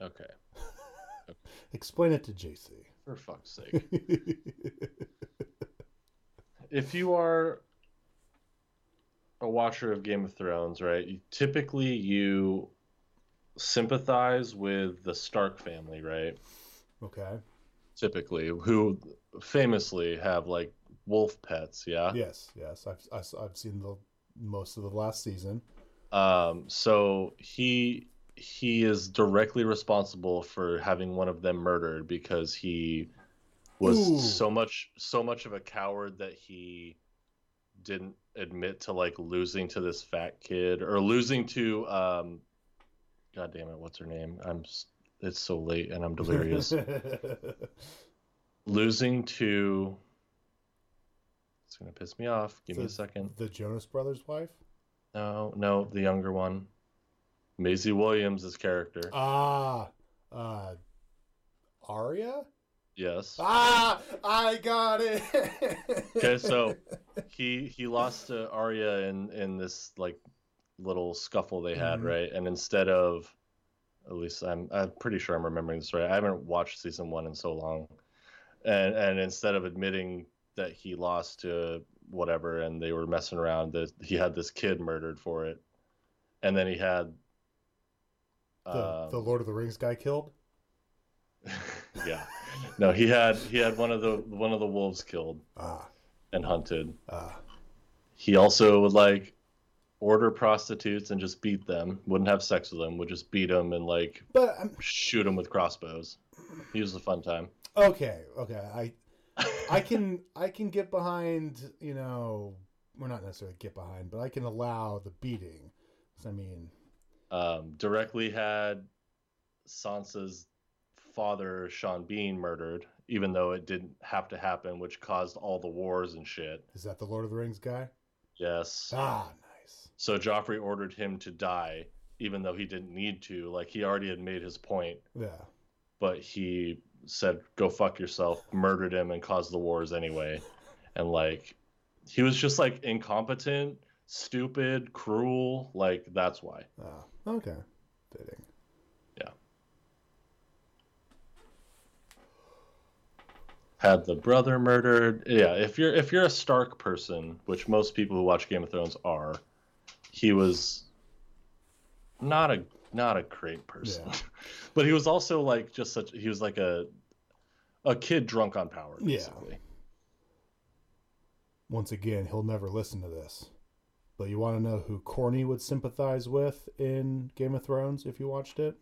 Okay, 0.01 0.23
explain 1.73 2.11
it 2.11 2.23
to 2.23 2.31
jc 2.31 2.69
for 3.05 3.15
fuck's 3.15 3.51
sake. 3.51 3.83
if 6.71 6.93
you 6.95 7.13
are 7.13 7.61
a 9.41 9.49
watcher 9.49 9.91
of 9.91 10.01
Game 10.01 10.25
of 10.25 10.33
Thrones, 10.33 10.81
right, 10.81 11.05
you, 11.07 11.19
typically 11.29 11.93
you 11.93 12.69
sympathize 13.57 14.55
with 14.55 15.03
the 15.03 15.13
Stark 15.13 15.59
family, 15.59 16.01
right? 16.01 16.37
okay 17.03 17.37
Typically, 17.95 18.47
who 18.47 18.97
famously 19.41 20.17
have 20.17 20.47
like 20.47 20.73
wolf 21.11 21.41
pets, 21.41 21.83
yeah? 21.85 22.11
yes 22.15 22.49
yes 22.55 22.87
I've, 22.87 23.05
I've 23.11 23.27
i've 23.43 23.57
seen 23.57 23.79
the 23.79 23.95
most 24.39 24.77
of 24.77 24.83
the 24.83 24.89
last 24.89 25.23
season 25.23 25.61
Um, 26.11 26.63
so 26.67 27.33
he 27.37 28.07
he 28.35 28.83
is 28.83 29.07
directly 29.07 29.63
responsible 29.63 30.41
for 30.41 30.79
having 30.79 31.15
one 31.15 31.27
of 31.27 31.41
them 31.41 31.57
murdered 31.57 32.07
because 32.07 32.55
he 32.55 33.09
was 33.79 33.97
Ooh. 33.97 34.19
so 34.19 34.49
much 34.49 34.91
so 34.97 35.21
much 35.21 35.45
of 35.45 35.53
a 35.53 35.59
coward 35.59 36.17
that 36.19 36.33
he 36.33 36.95
didn't 37.83 38.15
admit 38.35 38.79
to 38.81 38.93
like 38.93 39.17
losing 39.19 39.67
to 39.67 39.81
this 39.81 40.01
fat 40.01 40.39
kid 40.39 40.81
or 40.81 40.99
losing 41.01 41.45
to 41.45 41.87
um 41.87 42.39
god 43.35 43.53
damn 43.53 43.67
it 43.69 43.77
what's 43.77 43.97
her 43.97 44.05
name 44.05 44.39
i'm 44.45 44.63
it's 45.19 45.39
so 45.39 45.59
late 45.59 45.91
and 45.91 46.03
i'm 46.03 46.15
delirious 46.21 46.73
losing 48.65 49.23
to 49.23 49.97
it's 51.71 51.77
gonna 51.77 51.89
piss 51.93 52.19
me 52.19 52.27
off 52.27 52.61
give 52.67 52.75
me 52.77 52.83
a 52.83 52.89
second 52.89 53.29
the 53.37 53.47
jonas 53.47 53.85
brothers 53.85 54.27
wife 54.27 54.49
no 55.15 55.53
no 55.55 55.87
the 55.93 56.01
younger 56.01 56.33
one 56.33 56.67
Maisie 57.57 57.93
Williams' 57.93 58.57
character. 58.57 58.99
ah 59.13 59.87
uh 60.33 60.73
Arya 61.87 62.43
yes. 62.97 63.37
ah 63.39 64.01
i 64.21 64.57
got 64.57 64.99
it 64.99 65.23
Okay, 66.17 66.37
so 66.37 66.75
he 67.29 67.67
he 67.67 67.87
lost 67.87 68.27
to 68.27 68.49
Arya 68.51 69.07
in 69.07 69.31
in 69.31 69.55
this 69.57 69.93
like 69.97 70.19
little 70.77 71.13
scuffle 71.13 71.61
they 71.61 71.75
had, 71.75 71.99
Mhm. 71.99 72.03
right? 72.03 72.31
And 72.33 72.47
instead 72.47 72.89
of 72.89 73.33
at 74.07 74.13
least 74.13 74.43
I'm 74.43 74.67
I'm 74.73 74.91
pretty 74.99 75.19
sure 75.19 75.37
I'm 75.37 75.45
remembering 75.45 75.79
this 75.79 75.93
right. 75.93 76.09
I 76.09 76.13
haven't 76.13 76.43
watched 76.43 76.79
season 76.79 77.09
1 77.09 77.27
in 77.27 77.33
so 77.35 77.53
long. 77.53 77.87
And 78.65 78.93
and 78.95 79.19
instead 79.19 79.55
of 79.55 79.63
admitting 79.65 80.25
that 80.55 80.71
he 80.73 80.95
lost 80.95 81.41
to 81.41 81.81
whatever 82.09 82.61
and 82.61 82.81
they 82.81 82.91
were 82.91 83.07
messing 83.07 83.37
around 83.37 83.71
that 83.73 83.91
he 84.01 84.15
had 84.15 84.35
this 84.35 84.51
kid 84.51 84.79
murdered 84.79 85.19
for 85.19 85.45
it. 85.45 85.61
And 86.43 86.55
then 86.55 86.67
he 86.67 86.77
had 86.77 87.13
the, 88.65 89.07
the 89.11 89.17
um, 89.17 89.25
lord 89.25 89.41
of 89.41 89.47
the 89.47 89.53
rings 89.53 89.77
guy 89.77 89.95
killed 89.95 90.31
yeah. 92.05 92.25
No, 92.77 92.91
he 92.91 93.07
had 93.07 93.35
he 93.35 93.57
had 93.57 93.75
one 93.77 93.91
of 93.91 94.01
the 94.01 94.17
one 94.27 94.53
of 94.53 94.59
the 94.59 94.67
wolves 94.67 95.01
killed 95.03 95.39
ah 95.57 95.87
and 96.33 96.45
hunted. 96.45 96.93
ah 97.09 97.39
He 98.15 98.35
also 98.35 98.81
would 98.81 98.91
like 98.93 99.33
order 99.99 100.29
prostitutes 100.31 101.09
and 101.11 101.19
just 101.19 101.41
beat 101.41 101.65
them. 101.65 101.99
Wouldn't 102.05 102.29
have 102.29 102.43
sex 102.43 102.71
with 102.71 102.81
them. 102.81 102.97
Would 102.97 103.09
just 103.09 103.31
beat 103.31 103.49
them 103.49 103.73
and 103.73 103.85
like 103.85 104.23
but 104.33 104.55
um, 104.59 104.75
shoot 104.79 105.23
them 105.23 105.35
with 105.35 105.49
crossbows. 105.49 106.17
He 106.73 106.81
was 106.81 106.93
a 106.95 106.99
fun 106.99 107.21
time. 107.21 107.47
okay 107.77 108.21
okay 108.37 108.61
i 108.75 108.91
I 109.69 109.81
can 109.81 110.21
I 110.35 110.49
can 110.49 110.69
get 110.69 110.91
behind, 110.91 111.71
you 111.79 111.93
know, 111.93 112.55
well 112.97 113.09
not 113.09 113.23
necessarily 113.23 113.55
get 113.59 113.73
behind, 113.73 114.09
but 114.11 114.19
I 114.19 114.29
can 114.29 114.43
allow 114.43 114.99
the 114.99 115.11
beating. 115.21 115.71
'Cause, 116.17 116.25
I 116.27 116.31
mean, 116.31 116.69
um, 117.31 117.73
directly 117.77 118.29
had 118.29 118.87
Sansa's 119.67 120.47
father 121.13 121.69
Sean 121.69 122.03
Bean 122.03 122.37
murdered, 122.37 122.85
even 123.07 123.33
though 123.33 123.51
it 123.51 123.65
didn't 123.65 123.95
have 124.01 124.27
to 124.29 124.37
happen, 124.37 124.79
which 124.79 124.99
caused 125.01 125.37
all 125.37 125.59
the 125.59 125.67
wars 125.67 126.13
and 126.13 126.27
shit. 126.27 126.63
is 126.73 126.83
that 126.83 126.99
the 126.99 127.05
Lord 127.05 127.23
of 127.25 127.31
the 127.31 127.37
Rings 127.37 127.59
guy? 127.59 127.89
Yes. 128.37 128.93
Ah, 128.95 129.31
nice. 129.59 129.89
So 129.97 130.17
Joffrey 130.17 130.61
ordered 130.61 130.93
him 130.93 131.17
to 131.19 131.31
die, 131.31 131.87
even 132.19 132.41
though 132.41 132.53
he 132.55 132.65
didn't 132.65 132.93
need 132.93 133.21
to. 133.23 133.49
Like 133.51 133.69
he 133.69 133.83
already 133.83 134.09
had 134.09 134.19
made 134.19 134.41
his 134.41 134.57
point. 134.57 134.99
Yeah. 135.15 135.45
but 135.99 136.17
he 136.19 136.81
said 137.05 137.39
go 137.55 137.69
fuck 137.69 137.99
yourself 137.99 138.45
murdered 138.53 138.93
him 138.93 139.11
and 139.11 139.21
caused 139.21 139.51
the 139.51 139.57
wars 139.57 139.93
anyway 139.93 140.39
and 140.95 141.11
like 141.11 141.55
he 142.07 142.21
was 142.21 142.35
just 142.35 142.59
like 142.59 142.83
incompetent 142.83 143.77
stupid 144.07 144.91
cruel 144.93 145.71
like 145.73 146.05
that's 146.13 146.43
why 146.43 146.63
Ah, 146.83 147.03
okay. 147.27 147.55
Fitting. 148.11 148.41
Yeah. 149.17 149.29
Had 153.77 154.05
the 154.05 154.15
brother 154.15 154.59
murdered 154.59 155.23
yeah 155.27 155.53
if 155.53 155.79
you're 155.79 155.93
if 155.93 156.11
you're 156.11 156.25
a 156.25 156.29
stark 156.29 156.77
person 156.77 157.39
which 157.45 157.67
most 157.67 157.95
people 157.95 158.17
who 158.17 158.23
watch 158.23 158.49
game 158.49 158.63
of 158.63 158.69
thrones 158.69 158.97
are 159.05 159.35
he 160.11 160.33
was 160.33 160.83
not 162.19 162.51
a 162.51 162.63
not 162.93 163.17
a 163.17 163.23
great 163.23 163.65
person 163.67 164.03
Yeah. 164.07 164.13
but 164.73 164.85
he 164.85 164.91
was 164.93 165.07
also 165.07 165.41
like 165.41 165.71
just 165.71 165.93
such 165.93 166.11
he 166.11 166.27
was 166.27 166.41
like 166.41 166.57
a 166.57 166.87
a 167.85 167.95
kid 167.95 168.27
drunk 168.27 168.55
on 168.55 168.69
power, 168.69 168.97
Yeah. 168.99 169.17
basically. 169.17 169.57
Once 171.69 171.91
again, 171.91 172.25
he'll 172.27 172.43
never 172.43 172.69
listen 172.69 173.01
to 173.01 173.07
this. 173.07 173.49
But 174.17 174.29
you 174.29 174.37
want 174.37 174.57
to 174.57 174.61
know 174.63 174.83
who 174.85 174.99
Corny 174.99 175.45
would 175.45 175.61
sympathize 175.61 176.29
with 176.29 176.69
in 176.77 177.31
Game 177.35 177.55
of 177.55 177.63
Thrones 177.65 178.05
if 178.05 178.19
you 178.19 178.27
watched 178.27 178.59
it? 178.59 178.75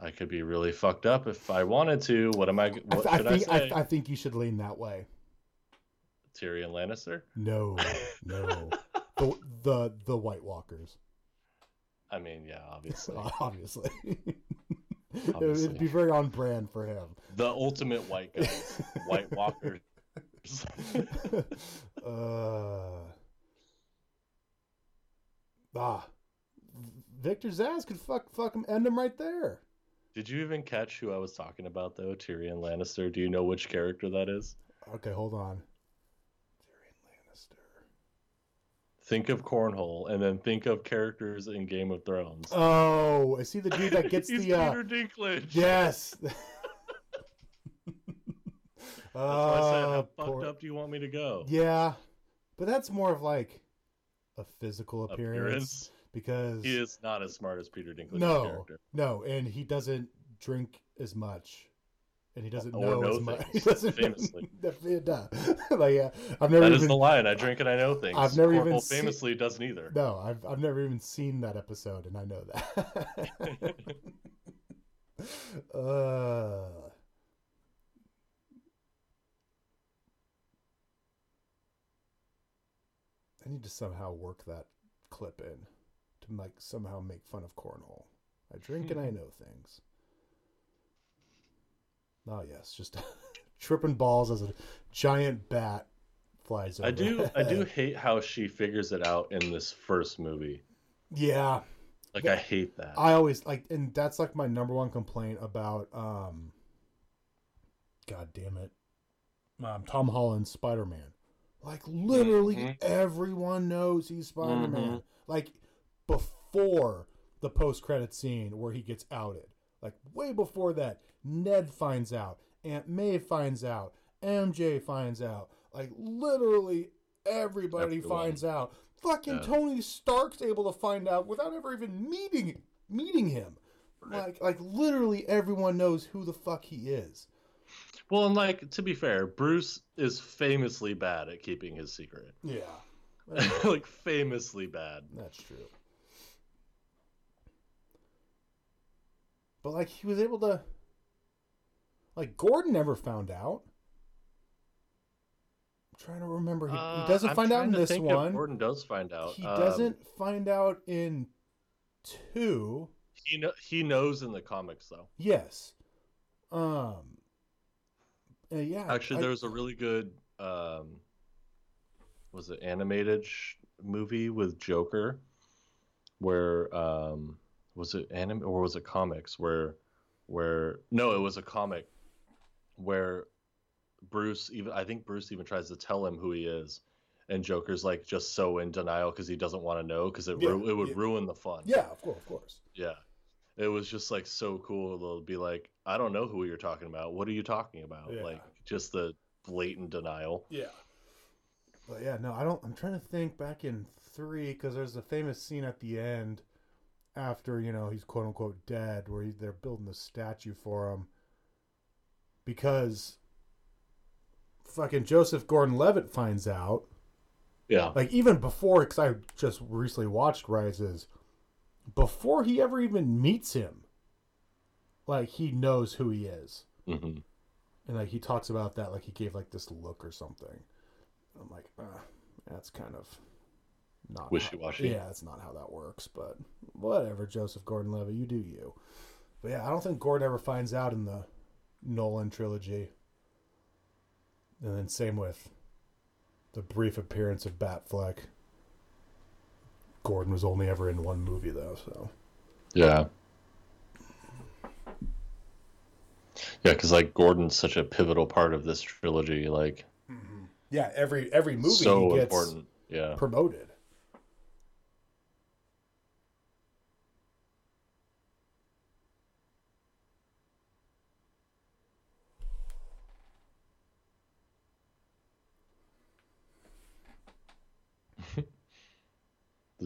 I 0.00 0.10
could 0.12 0.28
be 0.28 0.42
really 0.42 0.70
fucked 0.70 1.06
up 1.06 1.26
if 1.26 1.50
I 1.50 1.64
wanted 1.64 2.00
to. 2.02 2.30
What 2.36 2.48
am 2.48 2.60
I? 2.60 2.66
I, 2.66 2.70
What 2.84 3.02
th- 3.02 3.06
I 3.06 3.16
should 3.16 3.26
I, 3.26 3.30
think 3.30 3.42
say? 3.44 3.70
I, 3.70 3.80
I 3.80 3.82
think 3.82 4.08
you 4.08 4.14
should 4.16 4.34
lean 4.36 4.58
that 4.58 4.78
way. 4.78 5.06
Tyrion 6.40 6.70
Lannister. 6.70 7.22
No, 7.34 7.76
no, 8.24 8.70
the 9.18 9.38
the 9.62 9.92
the 10.06 10.16
White 10.16 10.42
Walkers, 10.42 10.96
I 12.10 12.18
mean, 12.18 12.44
yeah, 12.46 12.60
obviously, 12.70 13.16
obviously. 13.40 13.90
Obviously. 15.34 15.64
It'd 15.64 15.78
be 15.78 15.86
very 15.86 16.10
on 16.10 16.28
brand 16.28 16.70
for 16.70 16.86
him. 16.86 17.06
the 17.34 17.46
ultimate 17.46 18.02
white 18.10 18.30
guys, 18.36 18.80
White 19.06 19.32
Walkers. 19.32 19.80
uh, 22.06 23.00
ah, 25.74 26.06
Victor 27.20 27.48
Zsasz 27.48 27.86
could 27.86 27.98
fuck 27.98 28.30
fuck 28.30 28.54
him, 28.54 28.66
end 28.68 28.86
him 28.86 28.98
right 28.98 29.16
there. 29.16 29.60
Did 30.14 30.28
you 30.28 30.42
even 30.42 30.62
catch 30.62 31.00
who 31.00 31.10
I 31.10 31.16
was 31.16 31.32
talking 31.32 31.66
about 31.66 31.96
though? 31.96 32.14
Tyrion 32.14 32.60
Lannister. 32.60 33.12
Do 33.12 33.20
you 33.20 33.30
know 33.30 33.44
which 33.44 33.68
character 33.68 34.10
that 34.10 34.28
is? 34.28 34.56
Okay, 34.94 35.12
hold 35.12 35.32
on. 35.32 35.62
Tyrion 36.60 36.98
Lannister. 37.08 37.56
Think 39.08 39.28
of 39.30 39.42
Cornhole, 39.42 40.10
and 40.10 40.22
then 40.22 40.36
think 40.38 40.66
of 40.66 40.84
characters 40.84 41.48
in 41.48 41.64
Game 41.66 41.90
of 41.90 42.04
Thrones. 42.04 42.46
Oh, 42.52 43.38
I 43.38 43.42
see 43.42 43.58
the 43.60 43.70
dude 43.70 43.92
that 43.94 44.10
gets 44.10 44.28
the. 44.28 44.52
Uh, 44.52 44.70
Peter 44.70 44.84
Dinklage. 44.84 45.46
yes. 45.54 46.14
That's 46.26 46.34
why 49.14 49.22
I 49.22 49.60
said, 49.60 49.84
Uh, 49.84 49.88
how 49.92 50.08
fucked 50.16 50.28
poor- 50.28 50.44
up 50.46 50.60
do 50.60 50.66
you 50.66 50.74
want 50.74 50.90
me 50.90 50.98
to 50.98 51.08
go? 51.08 51.44
Yeah, 51.48 51.94
but 52.58 52.66
that's 52.68 52.90
more 52.90 53.10
of 53.10 53.22
like 53.22 53.60
a 54.36 54.44
physical 54.60 55.04
appearance, 55.04 55.46
Appearance. 55.46 55.90
because 56.12 56.62
He 56.64 56.76
is 56.76 56.98
not 57.02 57.22
as 57.22 57.34
smart 57.34 57.58
as 57.58 57.68
Peter 57.68 57.94
Dinklage's 57.94 58.20
no, 58.20 58.42
character. 58.44 58.78
no, 58.92 59.22
and 59.24 59.48
he 59.48 59.64
doesn't 59.64 60.08
drink 60.40 60.80
as 61.00 61.16
much, 61.16 61.67
and 62.36 62.44
he 62.44 62.50
doesn't 62.50 62.72
know 62.72 63.00
know 63.00 63.08
as 63.16 63.20
much. 63.20 63.44
He 63.52 63.60
doesn't 63.60 63.92
famously. 63.92 64.48
Duh. 65.04 65.22
like 65.70 65.94
yeah, 65.94 66.10
I've 66.40 66.50
never 66.50 66.60
That 66.64 66.72
even 66.72 66.82
is 66.82 66.86
the 66.86 66.96
line. 66.96 67.26
I 67.26 67.34
drink 67.34 67.60
and 67.60 67.68
I 67.68 67.76
know 67.76 67.94
things. 67.94 68.16
I've 68.16 68.36
never 68.36 68.54
even 68.54 68.72
Cornhole 68.74 68.80
seen- 68.82 69.00
famously 69.00 69.34
doesn't 69.34 69.62
either. 69.62 69.90
no, 69.94 70.18
I've 70.22 70.44
I've 70.44 70.60
never 70.60 70.84
even 70.84 71.00
seen 71.00 71.40
that 71.40 71.56
episode, 71.56 72.06
and 72.06 72.16
I 72.16 72.24
know 72.24 72.42
that. 72.52 73.74
uh, 75.74 76.90
I 83.44 83.48
need 83.48 83.62
to 83.64 83.70
somehow 83.70 84.12
work 84.12 84.44
that 84.44 84.66
clip 85.10 85.40
in 85.40 85.66
to 86.26 86.40
like 86.42 86.52
somehow 86.58 87.00
make 87.00 87.24
fun 87.24 87.44
of 87.44 87.54
cornhole. 87.56 88.04
I 88.54 88.58
drink 88.58 88.90
and 88.90 89.00
I 89.00 89.10
know 89.10 89.28
things. 89.30 89.80
Oh 92.30 92.42
yes, 92.48 92.72
just 92.74 92.96
tripping 93.60 93.94
balls 93.94 94.30
as 94.30 94.42
a 94.42 94.52
giant 94.92 95.48
bat 95.48 95.86
flies 96.44 96.78
over. 96.80 96.88
I 96.88 96.90
do. 96.90 97.30
I 97.34 97.42
do 97.42 97.64
hate 97.74 97.96
how 97.96 98.20
she 98.20 98.48
figures 98.48 98.92
it 98.92 99.06
out 99.06 99.30
in 99.32 99.50
this 99.52 99.70
first 99.72 100.18
movie. 100.18 100.62
Yeah, 101.10 101.60
Like 102.14 102.26
I 102.26 102.36
hate 102.36 102.76
that. 102.76 102.94
I 102.98 103.14
always 103.14 103.44
like, 103.46 103.64
and 103.70 103.94
that's 103.94 104.18
like 104.18 104.34
my 104.36 104.46
number 104.46 104.74
one 104.74 104.90
complaint 104.90 105.38
about. 105.40 105.88
um 105.92 106.52
God 108.06 108.28
damn 108.32 108.56
it, 108.56 108.70
um, 109.62 109.84
Tom 109.86 110.08
Holland's 110.08 110.50
Spider 110.50 110.86
Man. 110.86 111.12
Like 111.62 111.82
literally 111.86 112.56
Mhm. 112.56 112.82
everyone 112.82 113.68
knows 113.68 114.08
he's 114.08 114.28
Spider 114.28 114.68
Man. 114.68 114.90
Mhm. 114.90 115.02
Like 115.26 115.52
before 116.06 117.06
the 117.40 117.50
post 117.50 117.82
credit 117.82 118.14
scene 118.14 118.58
where 118.58 118.72
he 118.72 118.80
gets 118.82 119.04
outed. 119.10 119.46
Like 119.82 119.94
way 120.14 120.32
before 120.32 120.72
that, 120.74 121.00
Ned 121.24 121.70
finds 121.70 122.12
out, 122.12 122.38
Aunt 122.64 122.88
May 122.88 123.18
finds 123.18 123.64
out, 123.64 123.92
MJ 124.22 124.82
finds 124.82 125.22
out. 125.22 125.50
Like 125.72 125.90
literally 125.96 126.90
everybody 127.26 127.96
Everyone. 127.96 128.08
finds 128.08 128.44
out. 128.44 128.74
Fucking 129.02 129.34
Yeah. 129.36 129.42
Tony 129.42 129.80
Stark's 129.80 130.42
able 130.42 130.72
to 130.72 130.78
find 130.78 131.08
out 131.08 131.26
without 131.26 131.54
ever 131.54 131.72
even 131.72 132.08
meeting 132.08 132.62
meeting 132.88 133.28
him. 133.28 133.56
Right. 134.00 134.26
Like 134.26 134.42
like 134.42 134.56
literally 134.60 135.28
everyone 135.28 135.76
knows 135.76 136.04
who 136.04 136.24
the 136.24 136.32
fuck 136.32 136.64
he 136.64 136.90
is. 136.90 137.26
Well, 138.10 138.26
and 138.26 138.34
like 138.34 138.70
to 138.70 138.82
be 138.82 138.94
fair, 138.94 139.26
Bruce 139.26 139.80
is 139.96 140.18
famously 140.18 140.94
bad 140.94 141.28
at 141.28 141.42
keeping 141.42 141.76
his 141.76 141.92
secret. 141.92 142.32
Yeah. 142.42 142.60
like 143.64 143.86
famously 143.86 144.66
bad. 144.66 145.02
That's 145.14 145.36
true. 145.36 145.68
But 149.62 149.72
like 149.72 149.88
he 149.88 150.06
was 150.06 150.18
able 150.18 150.38
to 150.40 150.62
like 152.16 152.36
Gordon 152.36 152.72
never 152.72 152.94
found 152.96 153.30
out. 153.30 153.62
I'm 155.92 155.98
trying 156.06 156.20
to 156.20 156.26
remember. 156.26 156.68
He, 156.68 156.76
Uh, 156.76 157.02
he 157.02 157.08
doesn't 157.08 157.30
I'm 157.30 157.36
find 157.36 157.52
out 157.52 157.64
in 157.66 157.72
to 157.72 157.78
this 157.78 157.98
one. 157.98 158.32
Gordon 158.32 158.56
does 158.58 158.84
find 158.84 159.12
out. 159.12 159.30
He 159.34 159.44
Um, 159.46 159.58
doesn't 159.58 160.06
find 160.16 160.48
out 160.48 160.80
in 160.86 161.26
two. 162.04 162.88
He 163.24 163.38
kno- 163.38 163.52
he 163.60 163.82
knows 163.82 164.22
in 164.22 164.32
the 164.32 164.40
comics 164.40 164.88
though. 164.88 165.08
Yes. 165.16 165.74
Um. 166.52 167.18
uh, 168.52 168.56
yeah. 168.56 168.86
Actually, 168.92 169.18
I- 169.18 169.20
there 169.22 169.30
was 169.30 169.42
a 169.42 169.48
really 169.48 169.74
good 169.74 170.12
um, 170.38 171.00
was 172.32 172.48
it 172.48 172.60
animated 172.62 173.26
sh- 173.26 173.54
movie 173.82 174.30
with 174.30 174.58
Joker, 174.60 175.20
where 176.20 176.72
um, 176.74 177.38
was 177.78 177.94
it 177.94 178.08
anime 178.10 178.42
or 178.44 178.60
was 178.60 178.76
it 178.76 178.84
comics 178.84 179.38
where 179.38 179.76
where 180.26 180.80
no, 180.90 181.12
it 181.12 181.20
was 181.20 181.36
a 181.36 181.42
comic 181.42 181.86
where 182.76 183.24
Bruce 184.10 184.50
even 184.52 184.72
I 184.72 184.84
think 184.84 185.06
Bruce 185.06 185.32
even 185.32 185.46
tries 185.46 185.68
to 185.68 185.76
tell 185.76 186.04
him 186.04 186.16
who 186.16 186.32
he 186.32 186.46
is, 186.46 186.80
and 187.28 187.42
Joker's 187.42 187.84
like 187.84 188.04
just 188.04 188.34
so 188.34 188.58
in 188.58 188.70
denial 188.70 189.10
because 189.10 189.28
he 189.28 189.36
doesn't 189.36 189.62
want 189.62 189.80
to 189.80 189.86
know 189.86 190.10
because 190.10 190.28
it 190.28 190.36
ru- 190.38 190.68
it 190.68 190.74
would 190.74 190.88
yeah. 190.88 190.94
ruin 190.96 191.24
the 191.24 191.34
fun. 191.34 191.62
Yeah, 191.64 191.86
of 191.90 192.02
course, 192.02 192.18
of 192.18 192.26
course. 192.26 192.60
Yeah. 192.74 192.94
It 193.56 193.66
was 193.66 193.88
just 193.88 194.12
like 194.12 194.26
so 194.26 194.58
cool. 194.58 194.98
They'll 194.98 195.20
be 195.20 195.36
like, 195.36 195.68
I 195.84 195.98
don't 195.98 196.12
know 196.12 196.28
who 196.28 196.44
you're 196.44 196.56
talking 196.56 196.86
about. 196.86 197.14
What 197.14 197.26
are 197.26 197.32
you 197.32 197.42
talking 197.42 197.82
about? 197.82 198.12
Yeah. 198.12 198.22
Like 198.22 198.40
just 198.64 198.92
the 198.92 199.14
blatant 199.48 199.90
denial. 199.90 200.44
Yeah. 200.48 200.66
But 201.88 202.02
yeah, 202.02 202.18
no, 202.20 202.32
I 202.34 202.44
don't. 202.44 202.60
I'm 202.62 202.74
trying 202.74 202.92
to 202.92 203.04
think 203.06 203.36
back 203.36 203.64
in 203.64 203.86
three 204.12 204.52
because 204.52 204.74
there's 204.74 204.96
a 204.96 205.02
famous 205.02 205.42
scene 205.42 205.64
at 205.64 205.80
the 205.80 205.98
end 205.98 206.42
after 207.16 207.60
you 207.60 207.72
know 207.72 207.90
he's 207.90 208.04
quote 208.04 208.26
unquote 208.26 208.64
dead, 208.66 209.08
where 209.08 209.22
he, 209.24 209.30
they're 209.30 209.52
building 209.52 209.86
the 209.86 209.94
statue 209.94 210.54
for 210.54 210.92
him 210.92 211.06
because 212.44 213.18
fucking 214.64 215.04
Joseph 215.04 215.46
Gordon-Levitt 215.46 216.10
finds 216.10 216.46
out, 216.46 216.84
Yeah. 217.68 217.92
like 217.94 218.10
even 218.10 218.38
before, 218.38 218.80
because 218.80 218.98
I 218.98 219.14
just 219.36 219.60
recently 219.68 220.06
watched 220.06 220.48
Rises, 220.48 221.06
before 221.94 222.44
he 222.44 222.60
ever 222.60 222.80
even 222.80 223.20
meets 223.20 223.52
him, 223.54 223.82
like 225.06 225.28
he 225.30 225.50
knows 225.50 225.94
who 225.94 226.10
he 226.10 226.26
is. 226.26 226.64
hmm 226.86 227.18
And 227.86 227.96
like 227.96 228.08
he 228.08 228.18
talks 228.18 228.50
about 228.50 228.76
that, 228.76 228.92
like 228.92 229.04
he 229.04 229.12
gave 229.12 229.34
like 229.34 229.50
this 229.50 229.70
look 229.70 230.04
or 230.04 230.10
something. 230.10 230.60
I'm 231.40 231.50
like, 231.50 231.64
uh, 231.78 232.00
that's 232.50 232.70
kind 232.70 232.94
of 232.94 233.06
not 234.08 234.30
Wishy-washy. 234.32 234.88
Yeah, 234.88 235.04
that's 235.04 235.22
not 235.22 235.40
how 235.42 235.52
that 235.52 235.70
works. 235.70 236.08
But 236.08 236.36
whatever, 236.72 237.26
Joseph 237.26 237.64
Gordon-Levitt, 237.64 238.14
you 238.14 238.26
do 238.26 238.36
you. 238.36 238.74
But 239.42 239.52
yeah, 239.52 239.66
I 239.66 239.70
don't 239.70 239.82
think 239.82 239.98
Gordon 239.98 240.26
ever 240.26 240.38
finds 240.38 240.74
out 240.74 240.92
in 240.92 241.04
the 241.04 241.24
Nolan 241.82 242.30
trilogy. 242.30 242.88
And 244.62 244.76
then 244.76 244.88
same 244.88 245.16
with 245.16 245.48
the 246.52 246.62
brief 246.62 246.98
appearance 246.98 247.46
of 247.46 247.58
Batfleck. 247.58 248.16
Gordon 250.02 250.32
was 250.32 250.44
only 250.44 250.68
ever 250.68 250.88
in 250.88 251.02
one 251.02 251.20
movie 251.20 251.50
though, 251.50 251.76
so 251.84 252.10
Yeah. 252.74 253.06
Yeah, 256.62 256.72
because 256.72 256.92
like 256.92 257.14
Gordon's 257.14 257.56
such 257.56 257.76
a 257.76 257.84
pivotal 257.84 258.26
part 258.26 258.54
of 258.54 258.64
this 258.64 258.80
trilogy. 258.80 259.48
Like 259.48 259.84
mm-hmm. 260.10 260.44
yeah, 260.70 260.90
every 260.94 261.32
every 261.32 261.56
movie 261.56 261.70
so 261.70 262.10
he 262.10 262.16
gets 262.16 262.22
important. 262.24 262.66
Yeah. 262.88 263.14
promoted. 263.16 263.67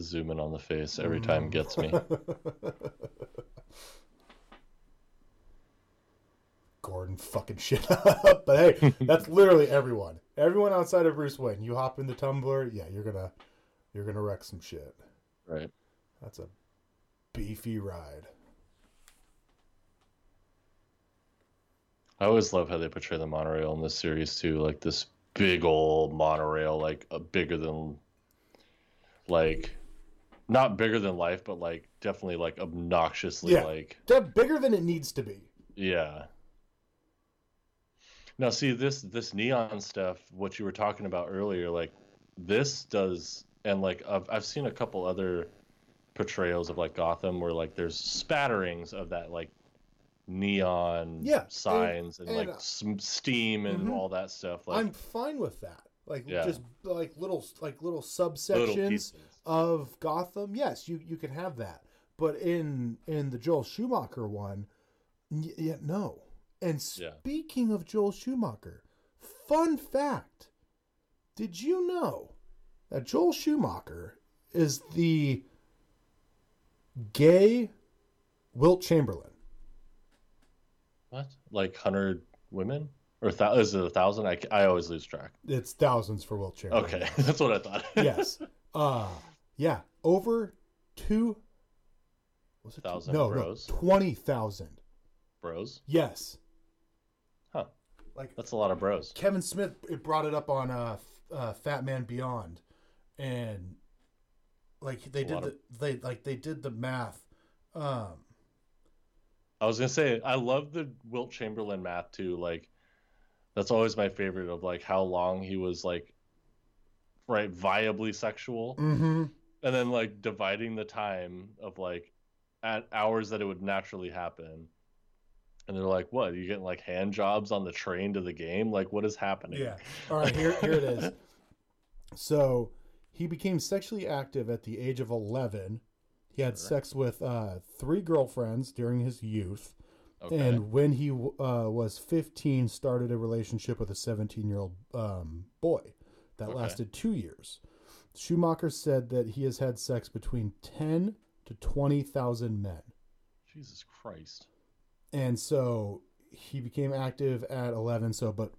The 0.03 0.09
zoom 0.09 0.31
in 0.31 0.39
on 0.41 0.51
the 0.51 0.59
face 0.59 0.99
every 0.99 1.21
Mm. 1.21 1.23
time 1.23 1.49
gets 1.49 1.77
me. 1.77 1.89
Gordon 6.81 7.15
fucking 7.15 7.55
shit 7.57 7.89
up. 7.89 8.45
But 8.45 8.81
hey, 8.81 8.93
that's 9.01 9.29
literally 9.29 9.69
everyone. 9.69 10.19
Everyone 10.37 10.73
outside 10.73 11.05
of 11.05 11.15
Bruce 11.15 11.39
Wayne. 11.39 11.63
You 11.63 11.75
hop 11.75 11.99
in 11.99 12.07
the 12.07 12.13
tumbler, 12.13 12.69
yeah, 12.73 12.83
you're 12.91 13.03
gonna 13.05 13.31
you're 13.93 14.03
gonna 14.03 14.21
wreck 14.21 14.43
some 14.43 14.59
shit. 14.59 14.93
Right. 15.47 15.71
That's 16.21 16.39
a 16.39 16.47
beefy 17.31 17.79
ride. 17.79 18.27
I 22.19 22.25
always 22.25 22.51
love 22.51 22.67
how 22.69 22.77
they 22.77 22.89
portray 22.89 23.17
the 23.17 23.25
monorail 23.27 23.71
in 23.73 23.81
this 23.81 23.95
series 23.95 24.35
too, 24.35 24.59
like 24.59 24.81
this 24.81 25.05
big 25.33 25.63
old 25.63 26.13
monorail, 26.13 26.77
like 26.77 27.05
a 27.09 27.19
bigger 27.19 27.55
than, 27.57 27.97
like, 29.27 29.71
not 30.47 30.77
bigger 30.77 30.99
than 30.99 31.17
life, 31.17 31.43
but 31.43 31.59
like 31.59 31.89
definitely 32.01 32.35
like 32.37 32.59
obnoxiously 32.59 33.53
Yeah. 33.53 33.63
like 33.63 33.97
bigger 34.35 34.59
than 34.59 34.73
it 34.73 34.83
needs 34.83 35.11
to 35.13 35.23
be. 35.23 35.41
yeah. 35.75 36.25
Now 38.37 38.49
see 38.49 38.71
this 38.71 39.01
this 39.01 39.33
neon 39.33 39.79
stuff, 39.79 40.19
what 40.31 40.57
you 40.57 40.65
were 40.65 40.71
talking 40.71 41.05
about 41.05 41.27
earlier, 41.29 41.69
like 41.69 41.93
this 42.37 42.85
does, 42.85 43.45
and 43.63 43.81
like 43.81 44.03
I've 44.07 44.27
I've 44.29 44.45
seen 44.45 44.65
a 44.65 44.71
couple 44.71 45.05
other 45.05 45.47
portrayals 46.15 46.69
of 46.69 46.77
like 46.77 46.95
Gotham 46.95 47.39
where 47.39 47.53
like 47.53 47.75
there's 47.75 47.99
spatterings 47.99 48.93
of 48.93 49.09
that 49.09 49.31
like 49.31 49.49
neon 50.27 51.19
Yeah, 51.21 51.45
signs 51.47 52.19
and, 52.19 52.27
and, 52.29 52.37
like 52.37 52.49
uh, 52.49 52.57
some 52.57 52.99
steam 52.99 53.65
and 53.65 53.87
mhm. 53.87 53.91
all 53.91 54.09
that 54.09 54.31
stuff. 54.31 54.67
Like 54.67 54.79
I'm 54.79 54.91
fine 54.91 55.39
with 55.39 55.59
that. 55.61 55.83
Like 56.05 56.25
Yeah. 56.27 56.43
just 56.45 56.61
like 56.83 57.13
little 57.17 57.45
like 57.61 57.81
little 57.81 57.99
little 57.99 58.03
subsections 58.03 58.89
pieces. 58.89 59.32
Of 59.45 59.99
Gotham. 59.99 60.55
Yes, 60.55 60.87
you 60.87 60.99
you 61.07 61.17
can 61.17 61.31
have 61.31 61.57
that. 61.57 61.83
But 62.17 62.35
in 62.37 62.97
in 63.07 63.29
the 63.29 63.37
Joel 63.37 63.63
Schumacher 63.63 64.27
one, 64.27 64.67
y- 65.29 65.53
yeah, 65.57 65.77
no. 65.81 66.21
And 66.61 66.75
Yeah. 66.97 67.11
speaking 67.19 67.71
of 67.71 67.85
Joel 67.85 68.11
Schumacher, 68.11 68.83
fun 69.47 69.77
fact: 69.77 70.49
Did 71.35 71.59
you 71.61 71.85
know 71.87 72.35
that 72.89 73.05
Joel 73.05 73.33
Schumacher 73.33 74.19
is 74.53 74.81
the 74.93 75.43
gay 77.11 77.71
Wilt 78.53 78.81
Chamberlain? 78.81 79.31
What? 81.09 81.27
Like 81.51 81.75
hundred 81.75 82.21
women 82.51 82.89
or 83.21 83.31
thou- 83.31 83.55
is 83.55 83.73
it 83.73 83.83
a 83.83 83.89
thousand? 83.89 84.27
I, 84.27 84.37
I 84.51 84.65
always 84.65 84.89
lose 84.89 85.05
track. 85.05 85.31
It's 85.47 85.73
thousands 85.73 86.23
for 86.23 86.37
Wilt 86.37 86.55
Chamberlain. 86.55 86.85
Okay, 86.85 87.09
that's 87.17 87.39
what 87.39 87.51
I 87.51 87.59
thought. 87.59 87.85
yes. 87.95 88.39
Uh 88.75 89.07
yeah. 89.57 89.81
Over 90.03 90.53
two 90.95 91.37
was 92.63 92.77
it 92.77 92.81
two- 92.83 92.89
Thousand 92.89 93.13
no, 93.13 93.29
bros? 93.29 93.67
no, 93.69 93.75
twenty 93.77 94.13
thousand. 94.13 94.79
bros. 95.41 95.81
Yes. 95.85 96.37
Huh? 97.51 97.65
Like 98.15 98.35
That's 98.35 98.51
a 98.51 98.55
lot 98.55 98.71
of 98.71 98.79
bros. 98.79 99.11
Kevin 99.15 99.41
Smith 99.41 99.75
it 99.89 100.03
brought 100.03 100.25
it 100.25 100.33
up 100.33 100.49
on 100.49 100.69
uh, 100.71 100.97
uh 101.31 101.53
Fatman 101.65 102.05
Beyond 102.07 102.61
and 103.17 103.75
like 104.81 105.03
they 105.11 105.21
A 105.21 105.25
did 105.25 105.41
the 105.41 105.47
of- 105.47 105.53
they 105.79 105.97
like 105.97 106.23
they 106.23 106.35
did 106.35 106.61
the 106.63 106.71
math. 106.71 107.19
Um 107.75 108.13
I 109.61 109.65
was 109.65 109.79
gonna 109.79 109.89
say 109.89 110.19
I 110.23 110.35
love 110.35 110.73
the 110.73 110.89
Wilt 111.09 111.31
Chamberlain 111.31 111.81
math 111.81 112.11
too. 112.11 112.37
Like 112.37 112.69
that's 113.55 113.71
always 113.71 113.95
my 113.95 114.09
favorite 114.09 114.49
of 114.49 114.63
like 114.63 114.83
how 114.83 115.03
long 115.03 115.41
he 115.41 115.55
was 115.57 115.83
like 115.85 116.13
right 117.27 117.51
viably 117.53 118.13
sexual, 118.13 118.75
mhm. 118.77 119.29
And 119.63 119.73
then 119.73 119.89
like 119.89 120.21
dividing 120.21 120.75
the 120.75 120.85
time 120.85 121.49
of 121.61 121.77
like 121.79 122.11
at 122.61 122.87
hours 122.91 123.29
that 123.29 123.41
it 123.41 123.45
would 123.45 123.61
naturally 123.61 124.09
happen. 124.09 124.67
And 125.67 125.77
they're 125.77 125.83
like, 125.83 126.11
"What? 126.11 126.35
You 126.35 126.45
getting 126.45 126.63
like 126.63 126.81
hand 126.81 127.13
jobs 127.13 127.51
on 127.51 127.63
the 127.63 127.71
train 127.71 128.13
to 128.13 128.21
the 128.21 128.33
game? 128.33 128.69
Like, 128.71 128.91
what 128.91 129.05
is 129.05 129.15
happening?" 129.15 129.61
Yeah. 129.61 129.77
All 130.11 130.17
right, 130.17 130.35
here 130.35 130.51
here 130.61 130.73
it 130.73 130.83
is. 130.83 131.11
So 132.15 132.71
he 133.11 133.25
became 133.25 133.59
sexually 133.59 134.07
active 134.07 134.49
at 134.49 134.63
the 134.63 134.77
age 134.79 134.99
of 134.99 135.09
11. 135.09 135.81
He 136.29 136.41
had 136.43 136.57
sex 136.59 136.93
with 136.93 137.21
uh, 137.23 137.55
three 137.79 138.01
girlfriends 138.01 138.71
during 138.71 138.99
his 138.99 139.23
youth. 139.23 139.73
Okay. 140.21 140.39
And 140.39 140.71
when 140.71 140.93
he 140.93 141.09
uh, 141.09 141.69
was 141.69 141.97
15, 141.97 142.67
started 142.67 143.11
a 143.11 143.17
relationship 143.17 143.79
with 143.79 143.89
a 143.89 143.95
17 143.95 144.47
year 144.47 144.59
old 144.59 144.75
um, 144.93 145.45
boy 145.61 145.93
that 146.37 146.49
Okay. 146.49 146.57
lasted 146.57 146.93
two 146.93 147.13
years. 147.13 147.59
Schumacher 148.15 148.69
said 148.69 149.09
that 149.09 149.29
he 149.29 149.43
has 149.43 149.57
had 149.57 149.79
sex 149.79 150.07
between 150.09 150.53
10 150.61 151.15
to 151.45 151.53
20,000 151.55 152.61
men. 152.61 152.81
Jesus 153.51 153.83
Christ. 154.01 154.47
And 155.11 155.37
so 155.39 156.01
he 156.31 156.59
became 156.59 156.93
active 156.93 157.43
at 157.45 157.73
11, 157.73 158.13
so, 158.13 158.31
but 158.31 158.51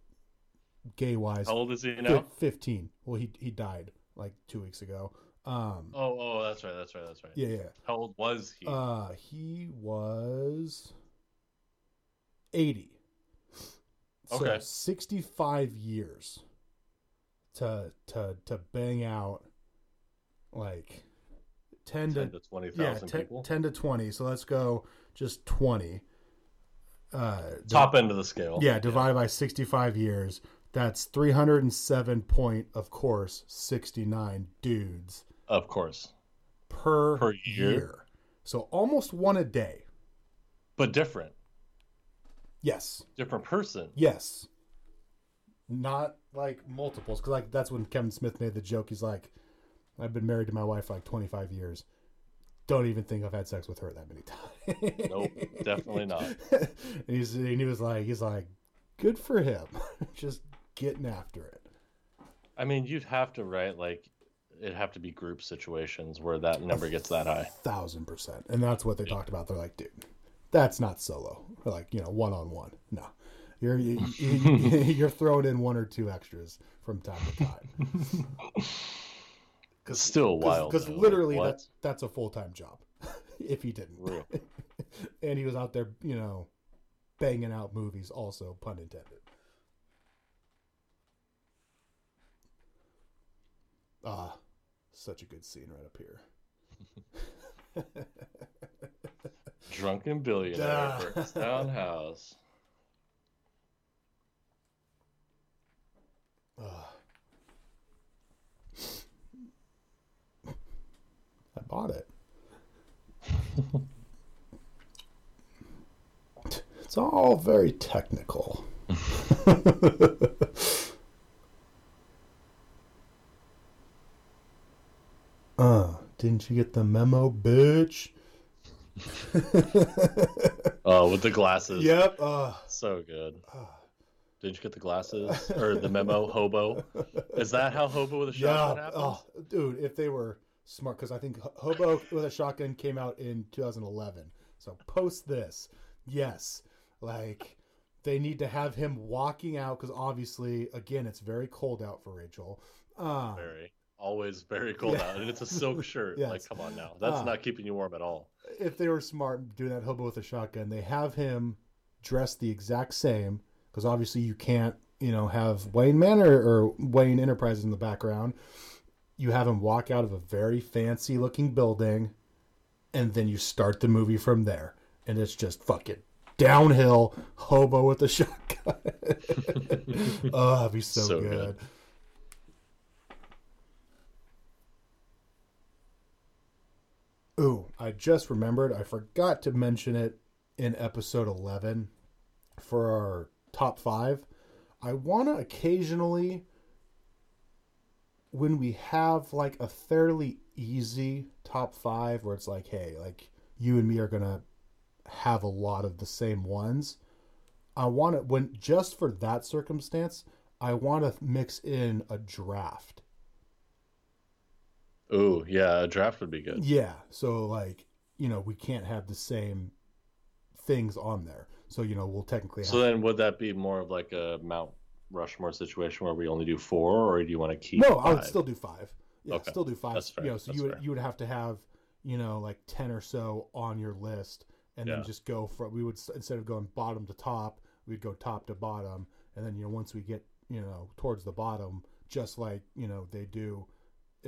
gay 0.97 1.17
wise, 1.17 1.47
How 1.49 1.55
old 1.55 1.73
is 1.73 1.83
he 1.83 1.95
now? 1.95 2.25
15. 2.39 2.91
Well, 3.05 3.21
he 3.21 3.31
he 3.39 3.51
died 3.51 3.91
like 4.17 4.33
two 4.47 4.61
weeks 4.61 4.83
ago. 4.83 5.13
Um, 5.47 5.91
Oh, 5.95 6.17
oh, 6.19 6.43
that's 6.45 6.63
right, 6.65 6.75
that's 6.75 6.95
right, 6.95 7.05
that's 7.07 7.23
right. 7.25 7.33
yeah, 7.35 7.49
yeah. 7.49 7.69
How 7.87 7.97
old 7.97 8.15
was 8.17 8.55
he? 8.61 8.67
Uh, 8.69 9.09
he 9.17 9.69
was 9.73 10.93
80. 12.53 12.91
So 14.27 14.37
Okay. 14.37 14.59
65 14.61 15.73
years 15.73 16.41
to 17.55 17.93
to 18.09 18.37
to 18.47 18.61
bang 18.73 19.05
out 19.05 19.45
like 20.53 21.03
10 21.87 22.15
10 22.15 22.31
to 22.31 22.39
to 22.39 22.49
twenty 22.49 22.71
yeah, 22.75 22.95
10, 22.95 23.09
people. 23.09 23.43
10 23.43 23.63
to 23.63 23.71
20. 23.71 24.11
So 24.11 24.25
let's 24.25 24.45
go 24.45 24.87
just 25.15 25.45
20. 25.47 26.01
Uh, 27.13 27.43
Top 27.69 27.95
end 27.95 28.11
of 28.11 28.17
the 28.17 28.25
scale. 28.25 28.59
Yeah, 28.61 28.79
divided 28.79 29.15
by 29.15 29.27
65 29.29 29.97
years. 29.97 30.41
That's 30.73 31.05
307 31.05 32.23
point, 32.23 32.67
of 32.75 32.91
course, 32.91 33.45
69 33.47 34.49
dudes 34.63 35.25
Of 35.47 35.69
course, 35.69 36.09
per, 36.69 37.17
Per 37.19 37.33
year? 37.45 37.71
year. 37.71 38.05
So 38.43 38.61
almost 38.73 39.13
one 39.13 39.37
a 39.37 39.45
day. 39.45 39.85
but 40.77 40.93
different, 40.93 41.33
Yes. 42.63 43.03
different 43.17 43.45
person. 43.45 43.91
Yes. 43.95 44.49
Not 45.69 46.17
like 46.35 46.61
multiples. 46.69 47.21
Because 47.21 47.31
like 47.31 47.51
that's 47.51 47.71
when 47.71 47.85
Kevin 47.87 48.11
Smith 48.11 48.41
made 48.41 48.55
the 48.55 48.61
joke. 48.61 48.89
He's 48.89 49.03
like, 49.03 49.31
I've 50.01 50.13
been 50.13 50.27
married 50.27 50.49
to 50.49 50.55
my 50.55 50.65
wife 50.65 50.87
for 50.87 50.95
like 50.95 51.05
25 51.05 51.53
years. 51.53 51.85
Don't 52.67 52.87
even 52.87 53.05
think 53.05 53.25
I've 53.25 53.33
had 53.33 53.47
sex 53.47 53.69
with 53.69 53.79
her 53.81 53.93
that 53.93 54.09
many 54.09 54.23
times. 54.23 55.09
Nope, 55.11 55.33
definitely 55.65 56.07
not. 56.07 56.25
and, 56.51 56.69
he's, 57.07 57.35
and 57.35 57.61
he 57.61 57.65
was 57.67 57.79
like, 57.81 58.07
he's 58.07 58.23
like, 58.23 58.47
good 58.97 59.19
for 59.19 59.43
him. 59.43 59.67
Just 60.15 60.41
getting 60.75 61.07
after 61.07 61.41
it. 61.45 61.61
I 62.57 62.65
mean, 62.65 62.87
you'd 62.87 63.05
have 63.05 63.33
to 63.35 63.45
write 63.45 63.79
like 63.79 64.09
it'd 64.61 64.77
have 64.77 64.93
to 64.93 65.01
be 65.01 65.11
group 65.11 65.43
situations 65.43 66.21
where 66.21 66.39
that 66.39 66.63
number 66.63 66.89
gets 66.89 67.09
that 67.09 67.27
high. 67.27 67.49
thousand 67.63 68.07
percent. 68.07 68.47
And 68.49 68.63
that's 68.63 68.85
what 68.85 68.97
they 68.97 69.05
talked 69.05 69.29
about. 69.29 69.49
They're 69.49 69.57
like, 69.57 69.77
dude, 69.77 69.91
that's 70.51 70.81
not 70.81 71.01
solo. 71.01 71.45
They're 71.63 71.73
like, 71.73 71.93
you 71.93 72.01
know, 72.01 72.11
one 72.11 72.33
on 72.33 72.51
one. 72.51 72.71
No, 72.91 73.07
you're 73.61 73.79
you, 73.79 73.99
you, 74.19 74.79
you're 74.83 75.11
throwing 75.11 75.47
in 75.47 75.59
one 75.59 75.77
or 75.77 75.85
two 75.85 76.11
extras 76.11 76.59
from 76.83 77.01
time 77.01 77.21
to 77.31 77.45
time. 77.45 78.27
Cause, 79.85 80.01
still 80.01 80.39
wild. 80.39 80.73
Because 80.73 80.89
like, 80.89 80.99
literally, 80.99 81.39
that's 81.39 81.69
that's 81.83 82.03
a 82.03 82.09
full 82.09 82.31
time 82.31 82.53
job. 82.55 82.79
if 83.39 83.63
he 83.63 83.71
didn't, 83.73 83.99
and 85.23 85.39
he 85.39 85.45
was 85.45 85.55
out 85.55 85.73
there, 85.75 85.89
you 86.03 86.15
know, 86.17 86.47
banging 87.21 87.53
out 87.53 87.75
movies. 87.75 88.11
Also, 88.11 88.57
pun 88.61 88.79
intended. 88.79 89.21
Ah, 94.07 94.37
such 94.93 95.23
a 95.23 95.25
good 95.27 95.45
scene 95.45 95.71
right 95.71 95.85
up 95.85 95.97
here. 95.97 96.21
drunken 99.71 100.21
billionaire 100.21 100.69
Ah. 100.69 100.99
burns 101.15 101.33
down 101.33 101.69
house. 101.69 102.37
I 106.59 106.65
bought 111.69 111.91
it. 111.91 112.09
it's 116.83 116.97
all 116.97 117.37
very 117.37 117.73
technical. 117.73 118.65
uh, 125.59 125.95
didn't 126.19 126.49
you 126.51 126.57
get 126.57 126.73
the 126.73 126.85
memo, 126.85 127.31
bitch? 127.31 128.11
Oh, 130.87 131.11
with 131.11 131.23
the 131.23 131.31
glasses. 131.31 131.83
yep. 131.83 132.15
Uh, 132.21 132.53
So 132.67 133.03
good. 133.07 133.41
ah. 133.55 133.74
Did 134.45 134.57
you 134.57 134.63
get 134.63 134.73
the 134.73 134.79
glasses 134.81 135.51
or 135.53 135.75
the 135.75 135.89
memo, 135.89 136.27
hobo? 136.31 136.85
Is 137.35 137.51
that 137.53 137.73
how 137.73 137.89
hobo 137.89 138.21
with 138.21 138.29
a 138.29 138.33
shotgun 138.35 138.77
yeah. 138.77 138.83
happens? 138.85 139.03
Oh, 139.03 139.23
dude, 139.49 139.79
if 139.83 139.97
they 139.97 140.11
were 140.11 140.39
smart, 140.67 140.99
because 140.99 141.11
I 141.11 141.17
think 141.17 141.39
Hobo 141.57 141.99
with 142.13 142.27
a 142.27 142.31
Shotgun 142.31 142.75
came 142.75 142.99
out 142.99 143.19
in 143.19 143.47
2011. 143.53 144.25
So 144.59 144.77
post 144.87 145.27
this, 145.27 145.71
yes, 146.07 146.61
like 147.01 147.57
they 148.03 148.19
need 148.19 148.39
to 148.41 148.47
have 148.47 148.75
him 148.75 148.97
walking 149.09 149.57
out 149.57 149.81
because 149.81 149.95
obviously, 149.97 150.69
again, 150.75 151.07
it's 151.07 151.21
very 151.21 151.47
cold 151.51 151.83
out 151.83 152.03
for 152.05 152.13
Rachel. 152.13 152.63
Um, 152.99 153.37
Very. 153.37 153.73
Always 153.99 154.43
very 154.43 154.75
cold 154.75 154.99
Yeah. 154.99 155.09
out. 155.09 155.17
And 155.23 155.31
it's 155.31 155.41
a 155.41 155.47
silk 155.47 155.83
shirt. 155.93 156.19
Yes. 156.19 156.29
Like, 156.31 156.47
come 156.47 156.61
on 156.61 156.77
now. 156.77 156.97
That's 157.01 157.17
Ah. 157.17 157.25
not 157.25 157.43
keeping 157.43 157.65
you 157.65 157.73
warm 157.73 157.95
at 157.95 158.03
all. 158.03 158.29
if 158.61 158.77
they 158.77 158.89
were 158.89 159.01
smart 159.01 159.57
doing 159.57 159.71
that 159.71 159.85
hobo 159.85 160.05
with 160.05 160.19
a 160.19 160.23
shotgun, 160.23 160.69
they 160.69 160.83
have 160.83 161.15
him 161.15 161.57
dressed 162.03 162.41
the 162.41 162.51
exact 162.51 162.93
same 162.93 163.41
because 163.75 163.85
obviously 163.85 164.21
you 164.21 164.35
can't, 164.37 164.77
you 165.01 165.11
know, 165.11 165.27
have 165.27 165.67
Wayne 165.75 165.99
Manor 165.99 166.31
or 166.31 166.73
Wayne 166.79 167.19
Enterprises 167.19 167.65
in 167.65 167.73
the 167.73 167.77
background. 167.77 168.35
You 169.17 169.33
have 169.33 169.49
him 169.49 169.61
walk 169.61 169.91
out 169.91 170.05
of 170.05 170.13
a 170.13 170.19
very 170.19 170.61
fancy 170.61 171.19
looking 171.19 171.55
building, 171.55 172.13
and 172.93 173.13
then 173.15 173.27
you 173.27 173.37
start 173.37 173.81
the 173.81 173.89
movie 173.89 174.17
from 174.17 174.45
there, 174.45 174.77
and 175.09 175.19
it's 175.19 175.35
just 175.35 175.65
fucking 175.65 175.97
downhill 176.37 177.15
hobo 177.35 177.83
with 177.83 178.01
a 178.03 178.09
shotgun. 178.17 178.77
oh, 180.33 180.57
that'd 180.57 180.73
be 180.73 180.81
so, 180.81 181.01
So 181.01 181.21
good. 181.21 181.31
good. 181.31 181.57
Ooh, 187.41 187.73
I 187.77 187.91
just 187.91 188.31
remembered. 188.31 188.73
I 188.73 188.85
forgot 188.85 189.43
to 189.43 189.51
mention 189.51 189.97
it 189.97 190.19
in 190.57 190.77
episode 190.77 191.27
11 191.27 191.89
for 192.61 192.93
our 192.93 193.31
top 193.55 193.79
five. 193.79 194.27
I 194.83 194.93
want 194.93 195.29
to 195.29 195.37
occasionally, 195.37 196.45
when 198.31 198.59
we 198.59 198.73
have 198.73 199.33
like 199.33 199.57
a 199.61 199.69
fairly 199.69 200.41
easy 200.57 201.29
top 201.45 201.75
five 201.75 202.25
where 202.25 202.35
it's 202.35 202.49
like, 202.49 202.67
hey, 202.67 202.95
like 202.99 203.31
you 203.57 203.79
and 203.79 203.89
me 203.89 203.99
are 203.99 204.09
going 204.09 204.23
to 204.23 204.43
have 205.09 205.43
a 205.43 205.49
lot 205.49 205.85
of 205.85 205.99
the 205.99 206.07
same 206.07 206.45
ones. 206.45 206.99
I 207.77 207.87
want 207.87 208.17
to, 208.17 208.23
when 208.23 208.51
just 208.59 208.99
for 208.99 209.11
that 209.21 209.45
circumstance, 209.45 210.25
I 210.61 210.75
want 210.75 211.05
to 211.05 211.25
mix 211.25 211.59
in 211.61 212.03
a 212.11 212.19
draft. 212.19 213.03
Ooh, 215.13 215.45
yeah, 215.49 215.81
a 215.81 215.87
draft 215.87 216.21
would 216.21 216.31
be 216.31 216.43
good. 216.43 216.65
Yeah. 216.65 216.95
So 217.11 217.47
like, 217.47 217.85
you 218.19 218.29
know, 218.29 218.41
we 218.41 218.55
can't 218.55 218.87
have 218.87 219.07
the 219.07 219.15
same 219.15 219.71
things 220.67 220.97
on 220.97 221.25
there. 221.25 221.49
So, 221.75 221.83
you 221.83 221.97
know, 221.97 222.07
we'll 222.07 222.23
technically 222.23 222.63
have 222.63 222.71
So 222.71 222.79
then 222.83 223.03
would 223.03 223.17
that 223.17 223.37
be 223.37 223.53
more 223.53 223.81
of 223.81 223.91
like 223.91 224.13
a 224.13 224.39
Mount 224.45 224.71
Rushmore 225.11 225.51
situation 225.51 226.05
where 226.05 226.15
we 226.15 226.29
only 226.29 226.45
do 226.45 226.57
four, 226.57 227.13
or 227.13 227.25
do 227.25 227.29
you 227.29 227.41
want 227.41 227.51
to 227.51 227.57
keep 227.59 227.81
No, 227.81 227.97
I 227.97 228.15
would 228.15 228.23
still 228.25 228.45
do 228.45 228.55
five. 228.55 228.93
Yeah, 229.25 229.35
Okay. 229.35 229.51
still 229.51 229.65
do 229.65 229.75
five. 229.75 229.95
That's 229.95 230.09
fair. 230.09 230.25
You 230.25 230.31
know, 230.31 230.37
so 230.37 230.53
That's 230.53 230.59
you 230.59 230.63
would 230.63 230.73
fair. 230.75 230.83
you 230.83 230.91
would 230.91 231.01
have 231.01 231.17
to 231.17 231.27
have, 231.27 231.59
you 232.05 232.17
know, 232.17 232.39
like 232.39 232.59
ten 232.69 232.93
or 232.93 233.01
so 233.01 233.49
on 233.55 233.81
your 233.81 233.95
list 233.95 234.45
and 234.77 234.89
then 234.89 235.03
just 235.03 235.25
go 235.25 235.49
from 235.49 235.73
we 235.73 235.83
would 235.83 235.99
instead 236.15 236.39
of 236.39 236.45
going 236.47 236.69
bottom 236.77 237.07
to 237.07 237.13
top, 237.15 237.61
we'd 237.89 238.01
go 238.01 238.13
top 238.13 238.47
to 238.47 238.55
bottom 238.55 239.09
and 239.35 239.45
then 239.45 239.57
you 239.57 239.63
know 239.63 239.69
once 239.69 239.95
we 239.95 240.01
get, 240.01 240.25
you 240.49 240.61
know, 240.61 240.89
towards 240.97 241.25
the 241.25 241.33
bottom, 241.33 241.83
just 242.09 242.39
like, 242.39 242.63
you 242.77 242.87
know, 242.87 243.09
they 243.11 243.25
do 243.25 243.67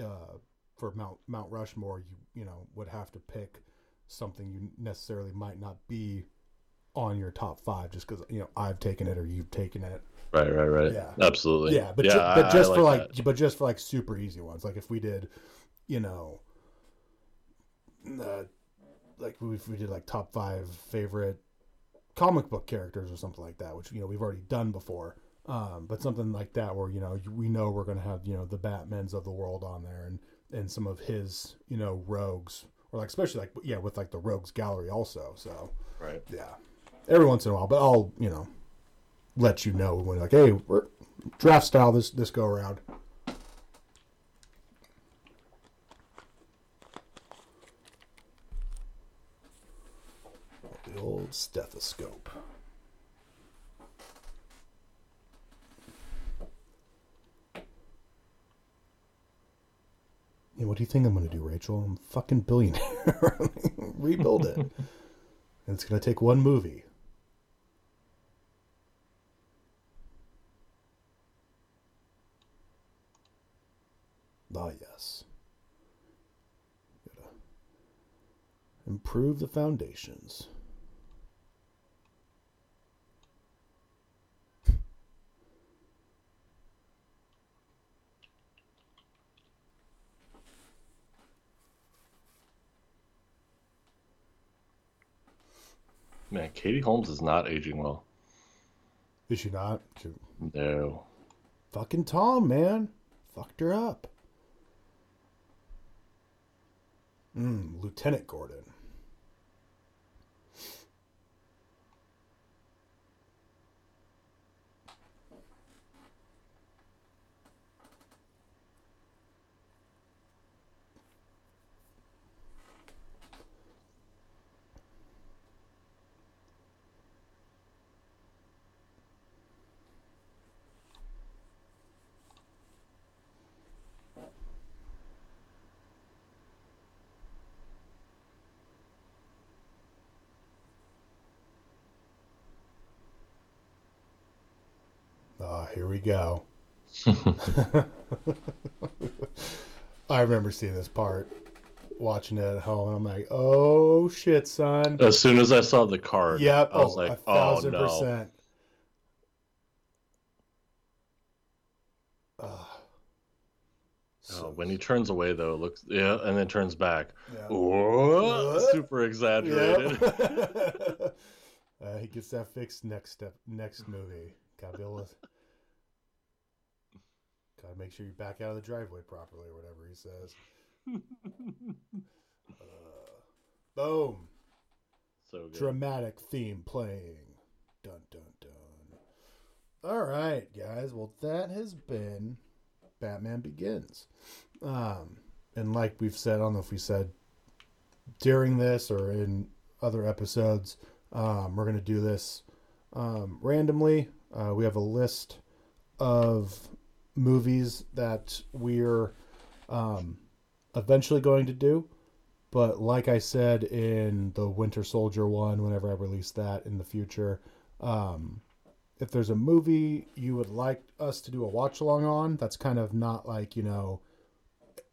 uh 0.03 0.35
for 0.75 0.91
Mount 0.97 1.19
Mount 1.29 1.49
Rushmore, 1.53 2.01
you 2.01 2.17
you 2.35 2.45
know, 2.45 2.67
would 2.75 2.89
have 2.89 3.13
to 3.13 3.21
pick 3.21 3.63
something 4.09 4.51
you 4.51 4.69
necessarily 4.79 5.33
might 5.33 5.61
not 5.61 5.77
be 5.87 6.25
on 6.97 7.19
your 7.19 7.31
top 7.31 7.61
5 7.61 7.91
just 7.91 8.07
cuz 8.07 8.21
you 8.29 8.41
know, 8.41 8.49
I've 8.57 8.81
taken 8.81 9.07
it 9.07 9.19
or 9.19 9.25
you've 9.25 9.51
taken 9.51 9.85
it. 9.85 10.03
Right, 10.33 10.53
right, 10.53 10.67
right. 10.67 10.93
Yeah. 10.93 11.13
Absolutely. 11.21 11.77
Yeah, 11.77 11.93
but 11.95 12.05
yeah, 12.05 12.13
ju- 12.13 12.43
but 12.43 12.53
just 12.53 12.75
for 12.75 12.83
like, 12.83 13.15
that. 13.15 13.25
but 13.25 13.37
just 13.37 13.59
for 13.59 13.65
like 13.65 13.79
super 13.79 14.19
easy 14.19 14.41
ones. 14.41 14.65
Like 14.65 14.77
if 14.77 14.91
we 14.91 14.99
did, 14.99 15.29
you 15.87 16.01
know, 16.01 16.41
uh, 18.21 18.45
like 19.19 19.37
if 19.41 19.69
we 19.69 19.77
did 19.77 19.89
like 19.89 20.07
top 20.07 20.33
five 20.33 20.69
favorite 20.69 21.41
comic 22.15 22.49
book 22.49 22.67
characters 22.67 23.13
or 23.13 23.17
something 23.17 23.45
like 23.45 23.59
that, 23.59 23.77
which 23.77 23.93
you 23.93 24.01
know 24.01 24.07
we've 24.07 24.21
already 24.23 24.43
done 24.49 24.73
before. 24.73 25.17
Um, 25.47 25.87
but 25.87 26.03
something 26.03 26.33
like 26.33 26.55
that 26.55 26.75
where 26.75 26.91
you 26.91 27.01
know 27.01 27.21
we 27.31 27.49
know 27.49 27.71
we're 27.71 27.85
going 27.85 27.99
to 27.99 28.05
have 28.05 28.23
you 28.25 28.35
know 28.35 28.45
the 28.45 28.59
Batmans 28.59 29.15
of 29.15 29.25
the 29.25 29.31
world 29.31 29.63
on 29.63 29.83
there 29.85 30.05
and 30.07 30.19
and 30.53 30.71
some 30.71 30.87
of 30.87 30.99
his 31.01 31.57
you 31.69 31.77
know 31.77 32.03
rogues 32.07 32.65
or 32.91 32.99
like 32.99 33.09
especially 33.09 33.41
like 33.41 33.53
yeah 33.63 33.77
with 33.77 33.97
like 33.97 34.11
the 34.11 34.19
rogues 34.19 34.51
gallery 34.51 34.91
also. 34.91 35.35
So 35.37 35.73
right. 36.01 36.23
yeah, 36.33 36.55
every 37.09 37.27
once 37.27 37.47
in 37.47 37.53
a 37.53 37.55
while. 37.55 37.67
But 37.67 37.79
I'll 37.79 38.13
you 38.19 38.31
know 38.31 38.49
let 39.37 39.67
you 39.67 39.73
know 39.73 39.95
when 39.97 40.19
like 40.19 40.31
hey 40.33 40.53
we're 40.53 40.87
draft 41.39 41.67
style 41.67 41.93
this 41.93 42.11
this 42.11 42.31
go 42.31 42.45
around. 42.45 42.81
The 50.95 51.01
old 51.01 51.35
stethoscope. 51.35 52.31
Yeah, 60.59 60.65
what 60.65 60.79
do 60.79 60.83
you 60.83 60.87
think 60.87 61.07
I'm 61.07 61.13
going 61.13 61.29
to 61.29 61.37
do, 61.37 61.43
Rachel? 61.43 61.85
I'm 61.85 61.93
a 61.93 62.13
fucking 62.13 62.41
billionaire. 62.41 63.39
Rebuild 63.77 64.47
it. 64.47 64.57
and 64.57 64.71
it's 65.67 65.85
going 65.85 66.01
to 66.01 66.05
take 66.05 66.23
one 66.23 66.41
movie. 66.41 66.86
Ah, 74.57 74.71
yes. 74.81 75.25
Gotta 77.15 77.29
improve 78.87 79.39
the 79.39 79.47
foundations. 79.47 80.49
Man, 96.31 96.51
Katie 96.55 96.81
Holmes 96.81 97.09
is 97.09 97.23
not 97.23 97.49
aging 97.49 97.77
well. 97.79 98.05
Is 99.29 99.41
she 99.41 99.51
not? 99.51 99.83
She- 100.01 100.15
No. 100.55 101.05
Fucking 101.73 102.05
Tom, 102.05 102.49
man. 102.49 102.89
Fucked 103.35 103.61
her 103.61 103.73
up. 103.75 104.07
Mm, 107.37 107.83
Lieutenant 107.83 108.27
Gordon. 108.27 108.65
Ah, 145.39 145.69
here 145.75 145.86
we 145.97 146.01
go. 146.03 146.43
I 150.11 150.21
remember 150.21 150.51
seeing 150.51 150.75
this 150.75 150.89
part, 150.89 151.29
watching 151.99 152.39
it 152.39 152.45
at 152.45 152.63
home, 152.63 152.89
and 152.89 152.97
I'm 152.97 153.05
like, 153.05 153.29
"Oh 153.31 154.09
shit, 154.09 154.47
son!" 154.47 154.99
As 155.01 155.19
soon 155.19 155.39
as 155.39 155.53
I 155.53 155.63
saw 155.63 155.85
the 155.85 155.99
card, 155.99 156.41
Yep. 156.41 156.71
I 156.73 156.79
was 156.79 156.95
oh, 156.95 156.97
like, 156.97 157.11
a 157.13 157.19
oh 157.27 157.35
thousand 157.35 157.73
no. 157.73 157.83
percent. 157.83 158.31
Ah. 162.41 162.79
Oh, 164.35 164.51
when 164.51 164.69
he 164.69 164.77
turns 164.77 165.09
away 165.09 165.33
though, 165.33 165.55
it 165.55 165.61
looks 165.61 165.85
yeah, 165.89 166.19
and 166.25 166.37
then 166.37 166.47
turns 166.49 166.75
back. 166.75 167.11
Yeah. 167.33 167.47
Whoa, 167.49 168.59
super 168.73 169.05
exaggerated. 169.05 169.99
Yep. 170.01 171.17
uh, 171.85 171.97
he 171.99 172.07
gets 172.09 172.31
that 172.31 172.49
fixed 172.49 172.85
next 172.85 173.13
step, 173.13 173.35
next 173.47 173.89
movie. 173.89 174.35
Gotta 174.61 174.79
be 174.79 174.83
able 174.83 175.01
to. 175.01 175.07
Gotta 177.67 177.79
make 177.79 177.91
sure 177.91 178.07
you 178.07 178.13
back 178.13 178.41
out 178.41 178.51
of 178.51 178.57
the 178.57 178.63
driveway 178.63 179.01
properly, 179.07 179.49
or 179.49 179.55
whatever 179.55 179.87
he 179.89 179.95
says. 179.95 180.35
Uh, 182.61 182.65
boom. 183.75 184.29
so 185.31 185.49
good. 185.49 185.59
Dramatic 185.59 186.21
theme 186.21 186.63
playing. 186.65 187.17
Dun 187.83 188.01
dun 188.11 188.23
dun. 188.41 188.99
All 189.83 190.05
right, 190.05 190.47
guys. 190.57 190.95
Well, 190.95 191.13
that 191.23 191.51
has 191.51 191.75
been 191.75 192.37
Batman 193.01 193.41
Begins. 193.41 194.07
Um, 194.63 195.17
and 195.57 195.75
like 195.75 195.97
we've 196.01 196.17
said, 196.17 196.37
I 196.37 196.39
don't 196.39 196.53
know 196.53 196.61
if 196.61 196.71
we 196.71 196.79
said 196.79 197.11
during 198.21 198.57
this 198.57 198.91
or 198.91 199.11
in 199.11 199.49
other 199.83 200.07
episodes, 200.07 200.77
um, 201.13 201.57
we're 201.57 201.67
gonna 201.67 201.81
do 201.81 202.01
this 202.01 202.45
um, 202.93 203.39
randomly. 203.43 204.09
Uh, 204.33 204.55
we 204.55 204.65
have 204.65 204.77
a 204.77 204.81
list 204.81 205.39
of 205.99 206.69
movies 207.17 207.85
that 207.95 208.41
we're 208.53 209.13
um, 209.69 210.19
eventually 210.75 211.21
going 211.21 211.47
to 211.47 211.53
do. 211.53 211.89
But 212.51 212.81
like 212.81 213.09
I 213.09 213.19
said 213.19 213.65
in 213.65 214.33
the 214.35 214.49
Winter 214.49 214.85
Soldier 214.85 215.27
one, 215.27 215.63
whenever 215.63 215.91
I 215.91 215.95
release 215.95 216.31
that 216.33 216.65
in 216.65 216.79
the 216.79 216.85
future, 216.85 217.41
um, 217.81 218.41
if 218.99 219.11
there's 219.11 219.31
a 219.31 219.35
movie 219.35 220.09
you 220.15 220.37
would 220.37 220.49
like 220.49 220.83
us 220.99 221.21
to 221.23 221.31
do 221.31 221.45
a 221.45 221.49
watch 221.49 221.81
along 221.81 222.05
on, 222.05 222.37
that's 222.37 222.57
kind 222.57 222.79
of 222.79 222.95
not 222.95 223.29
like, 223.29 223.57
you 223.57 223.63
know, 223.63 224.01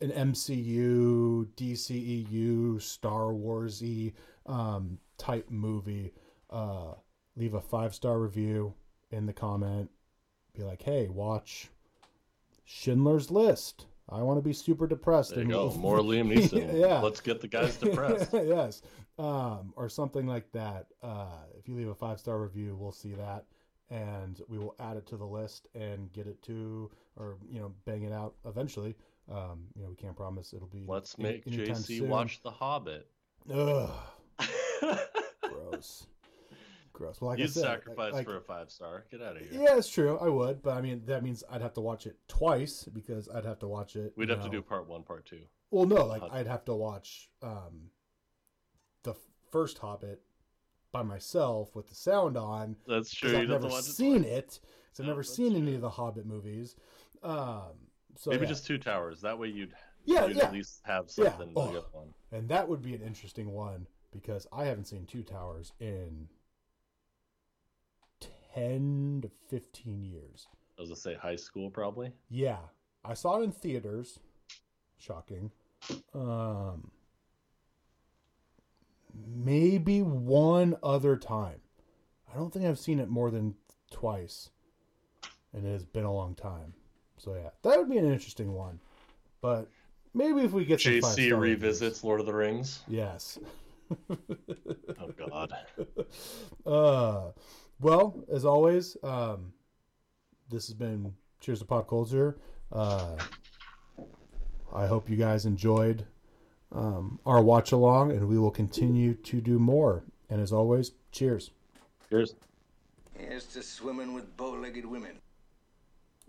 an 0.02 0.12
MCU, 0.12 1.48
DCEU, 1.56 2.82
Star 2.82 3.32
Warsy 3.32 4.14
um, 4.45 4.98
type 5.18 5.50
movie, 5.50 6.14
uh, 6.50 6.94
leave 7.38 7.54
a 7.54 7.62
five 7.62 7.95
star 7.95 8.20
review 8.20 8.74
in 9.12 9.26
the 9.26 9.34
comment. 9.34 9.90
Be 10.54 10.64
like, 10.64 10.82
hey, 10.82 11.08
watch 11.08 11.70
Schindler's 12.65 13.31
List. 13.31 13.88
I 14.10 14.22
want 14.22 14.38
to 14.38 14.41
be 14.41 14.53
super 14.53 14.85
depressed. 14.85 15.34
There 15.34 15.44
you 15.44 15.49
go. 15.49 15.72
More 15.77 15.99
Liam 15.99 16.34
Neeson. 16.34 16.73
yeah. 16.80 16.99
Let's 16.99 17.22
get 17.22 17.41
the 17.41 17.48
guys 17.48 17.77
depressed. 17.77 18.31
yes. 18.34 18.81
Um, 19.18 19.73
or 19.76 19.90
something 19.90 20.27
like 20.27 20.52
that. 20.52 20.88
Uh, 21.02 21.27
if 21.57 21.68
you 21.68 21.76
leave 21.76 21.88
a 21.88 21.95
five 21.95 22.19
star 22.19 22.40
review, 22.40 22.76
we'll 22.80 22.91
see 22.91 23.14
that 23.14 23.45
and 23.90 24.41
we 24.48 24.57
will 24.57 24.76
add 24.80 24.98
it 24.98 25.06
to 25.07 25.18
the 25.18 25.26
list 25.26 25.68
and 25.76 26.11
get 26.14 26.26
it 26.26 26.41
to, 26.41 26.90
or, 27.15 27.38
you 27.49 27.60
know, 27.60 27.72
bang 27.85 28.03
it 28.03 28.11
out 28.11 28.34
eventually. 28.45 28.95
Um, 29.31 29.68
you 29.76 29.84
know, 29.84 29.90
we 29.90 29.95
can't 29.95 30.15
promise 30.15 30.53
it'll 30.53 30.68
be. 30.68 30.85
Let's 30.88 31.18
make 31.18 31.45
JC 31.45 31.99
soon. 31.99 32.10
watch 32.10 32.41
The 32.41 32.52
Hobbit. 32.52 33.07
Ugh, 33.53 33.91
gross. 35.41 36.07
Gross. 36.94 37.20
Well, 37.20 37.32
like 37.32 37.40
I 37.40 37.41
You'd 37.44 37.52
said, 37.53 37.64
sacrifice 37.64 38.14
like, 38.14 38.26
for 38.26 38.38
a 38.38 38.41
five 38.41 38.70
star. 38.72 39.06
Get 39.11 39.22
out 39.22 39.36
of 39.36 39.41
here. 39.41 39.61
Yeah, 39.61 39.78
it's 39.78 39.90
true. 39.90 40.18
I 40.20 40.30
would, 40.30 40.61
but 40.61 40.78
I 40.78 40.82
mean, 40.82 41.02
that 41.06 41.24
means 41.24 41.44
I'd 41.49 41.61
have 41.61 41.74
to 41.74 41.82
watch 41.82 42.06
it 42.06 42.18
twice 42.28 42.84
because 42.94 43.28
I'd 43.30 43.45
have 43.45 43.60
to 43.60 43.68
watch 43.68 43.95
it. 43.95 44.14
We'd 44.15 44.30
have 44.30 44.44
to 44.44 44.49
do 44.49 44.61
part 44.61 44.88
one, 44.88 45.03
part 45.03 45.26
two. 45.26 45.41
Well, 45.72 45.86
no, 45.86 46.06
like 46.06 46.22
I'd 46.32 46.48
have 46.48 46.64
to 46.65 46.74
watch 46.76 47.30
um, 47.41 47.90
the 49.03 49.15
first 49.52 49.78
Hobbit 49.80 50.22
by 50.91 51.02
myself 51.02 51.76
with 51.76 51.88
the 51.90 51.95
sound 51.95 52.38
on 52.38 52.76
That's 52.88 53.14
true. 53.14 53.30
I've 53.32 53.41
You'd 53.41 53.49
have 53.49 53.61
to 53.61 53.68
never 53.68 53.80
it 53.80 53.84
seen 53.84 54.24
it. 54.24 54.60
Because 54.91 54.99
I've 54.99 55.07
never 55.07 55.24
seen 55.24 55.56
any 55.56 55.74
of 55.74 55.82
the 55.82 55.90
Hobbit 55.90 56.26
movies. 56.28 56.76
Um, 57.24 57.72
so 58.15 58.30
Maybe 58.30 58.44
yeah. 58.44 58.49
just 58.49 58.68
two 58.68 58.78
towers. 58.78 59.22
That 59.22 59.40
way 59.40 59.48
you'd, 59.48 59.74
yeah, 60.06 60.28
you'd 60.28 60.38
yeah, 60.38 60.44
at 60.45 60.53
least 60.53 60.82
have 60.84 61.06
Yeah. 61.18 61.30
something 61.32 61.53
Oh. 61.56 61.68
to 61.68 61.74
get 61.74 61.84
on. 61.95 62.14
and 62.32 62.48
that 62.49 62.68
would 62.70 62.84
be 62.84 62.94
an 62.94 63.02
interesting 63.02 63.52
one 63.52 63.88
because 64.11 64.45
I 64.53 64.65
haven't 64.65 64.86
seen 64.86 65.07
Two 65.07 65.24
Towers 65.24 65.72
in 65.80 66.28
ten 68.54 69.20
to 69.24 69.32
fifteen 69.50 70.04
years. 70.04 70.48
I 70.78 70.82
was 70.82 70.90
gonna 70.90 71.00
say 71.00 71.14
high 71.16 71.36
school 71.36 71.70
probably. 71.70 72.12
Yeah, 72.30 72.58
I 73.06 73.14
saw 73.14 73.40
it 73.40 73.44
in 73.44 73.52
theaters. 73.52 74.20
Shocking. 74.98 75.52
Um, 76.14 76.92
maybe 79.36 80.02
one 80.02 80.76
other 80.82 81.18
time. 81.18 81.60
I 82.34 82.38
don't 82.38 82.52
think 82.52 82.66
I've 82.66 82.80
seen 82.80 83.00
it 83.00 83.10
more 83.10 83.30
than 83.30 83.56
twice, 83.92 84.50
and 85.54 85.66
it 85.66 85.72
has 85.72 85.86
been 85.86 86.06
a 86.06 86.14
long 86.14 86.36
time. 86.36 86.74
So 87.18 87.36
yeah, 87.36 87.50
that 87.64 87.78
would 87.78 87.90
be 87.90 87.98
an 87.98 88.12
interesting 88.12 88.54
one. 88.54 88.80
But 89.42 89.68
maybe 90.14 90.42
if 90.42 90.52
we 90.52 90.66
get 90.66 90.82
some 90.82 90.94
JC 90.94 91.02
five-star 91.02 91.40
revisits 91.40 92.04
Lord 92.04 92.20
of 92.20 92.26
the 92.26 92.34
Rings. 92.34 92.82
Yes. 92.88 93.40
Oh 95.00 95.11
God. 95.18 95.53
uh, 96.66 97.32
well, 97.84 98.16
as 98.32 98.45
always, 98.45 98.95
um, 99.03 99.52
this 100.50 100.68
has 100.68 100.74
been 100.74 101.14
Cheers 101.42 101.60
to 101.60 101.66
Pop 101.66 101.90
Culture. 101.90 102.38
Uh, 102.72 103.18
I 104.74 104.88
hope 104.88 105.10
you 105.10 105.18
guys 105.18 105.45
enjoyed 105.45 106.06
um, 106.72 107.20
our 107.26 107.42
watch 107.42 107.74
along, 107.74 108.12
and 108.12 108.28
we 108.28 108.40
will 108.40 108.52
continue 108.52 109.14
to 109.16 109.42
do 109.42 109.60
more. 109.60 110.03
And 110.30 110.42
as 110.42 110.53
always, 110.53 110.94
cheers. 111.12 111.52
Cheers. 112.10 112.36
Here's 113.16 113.45
to 113.48 113.62
swimming 113.62 114.14
with 114.14 114.36
bow-legged 114.38 114.86
women. 114.86 115.20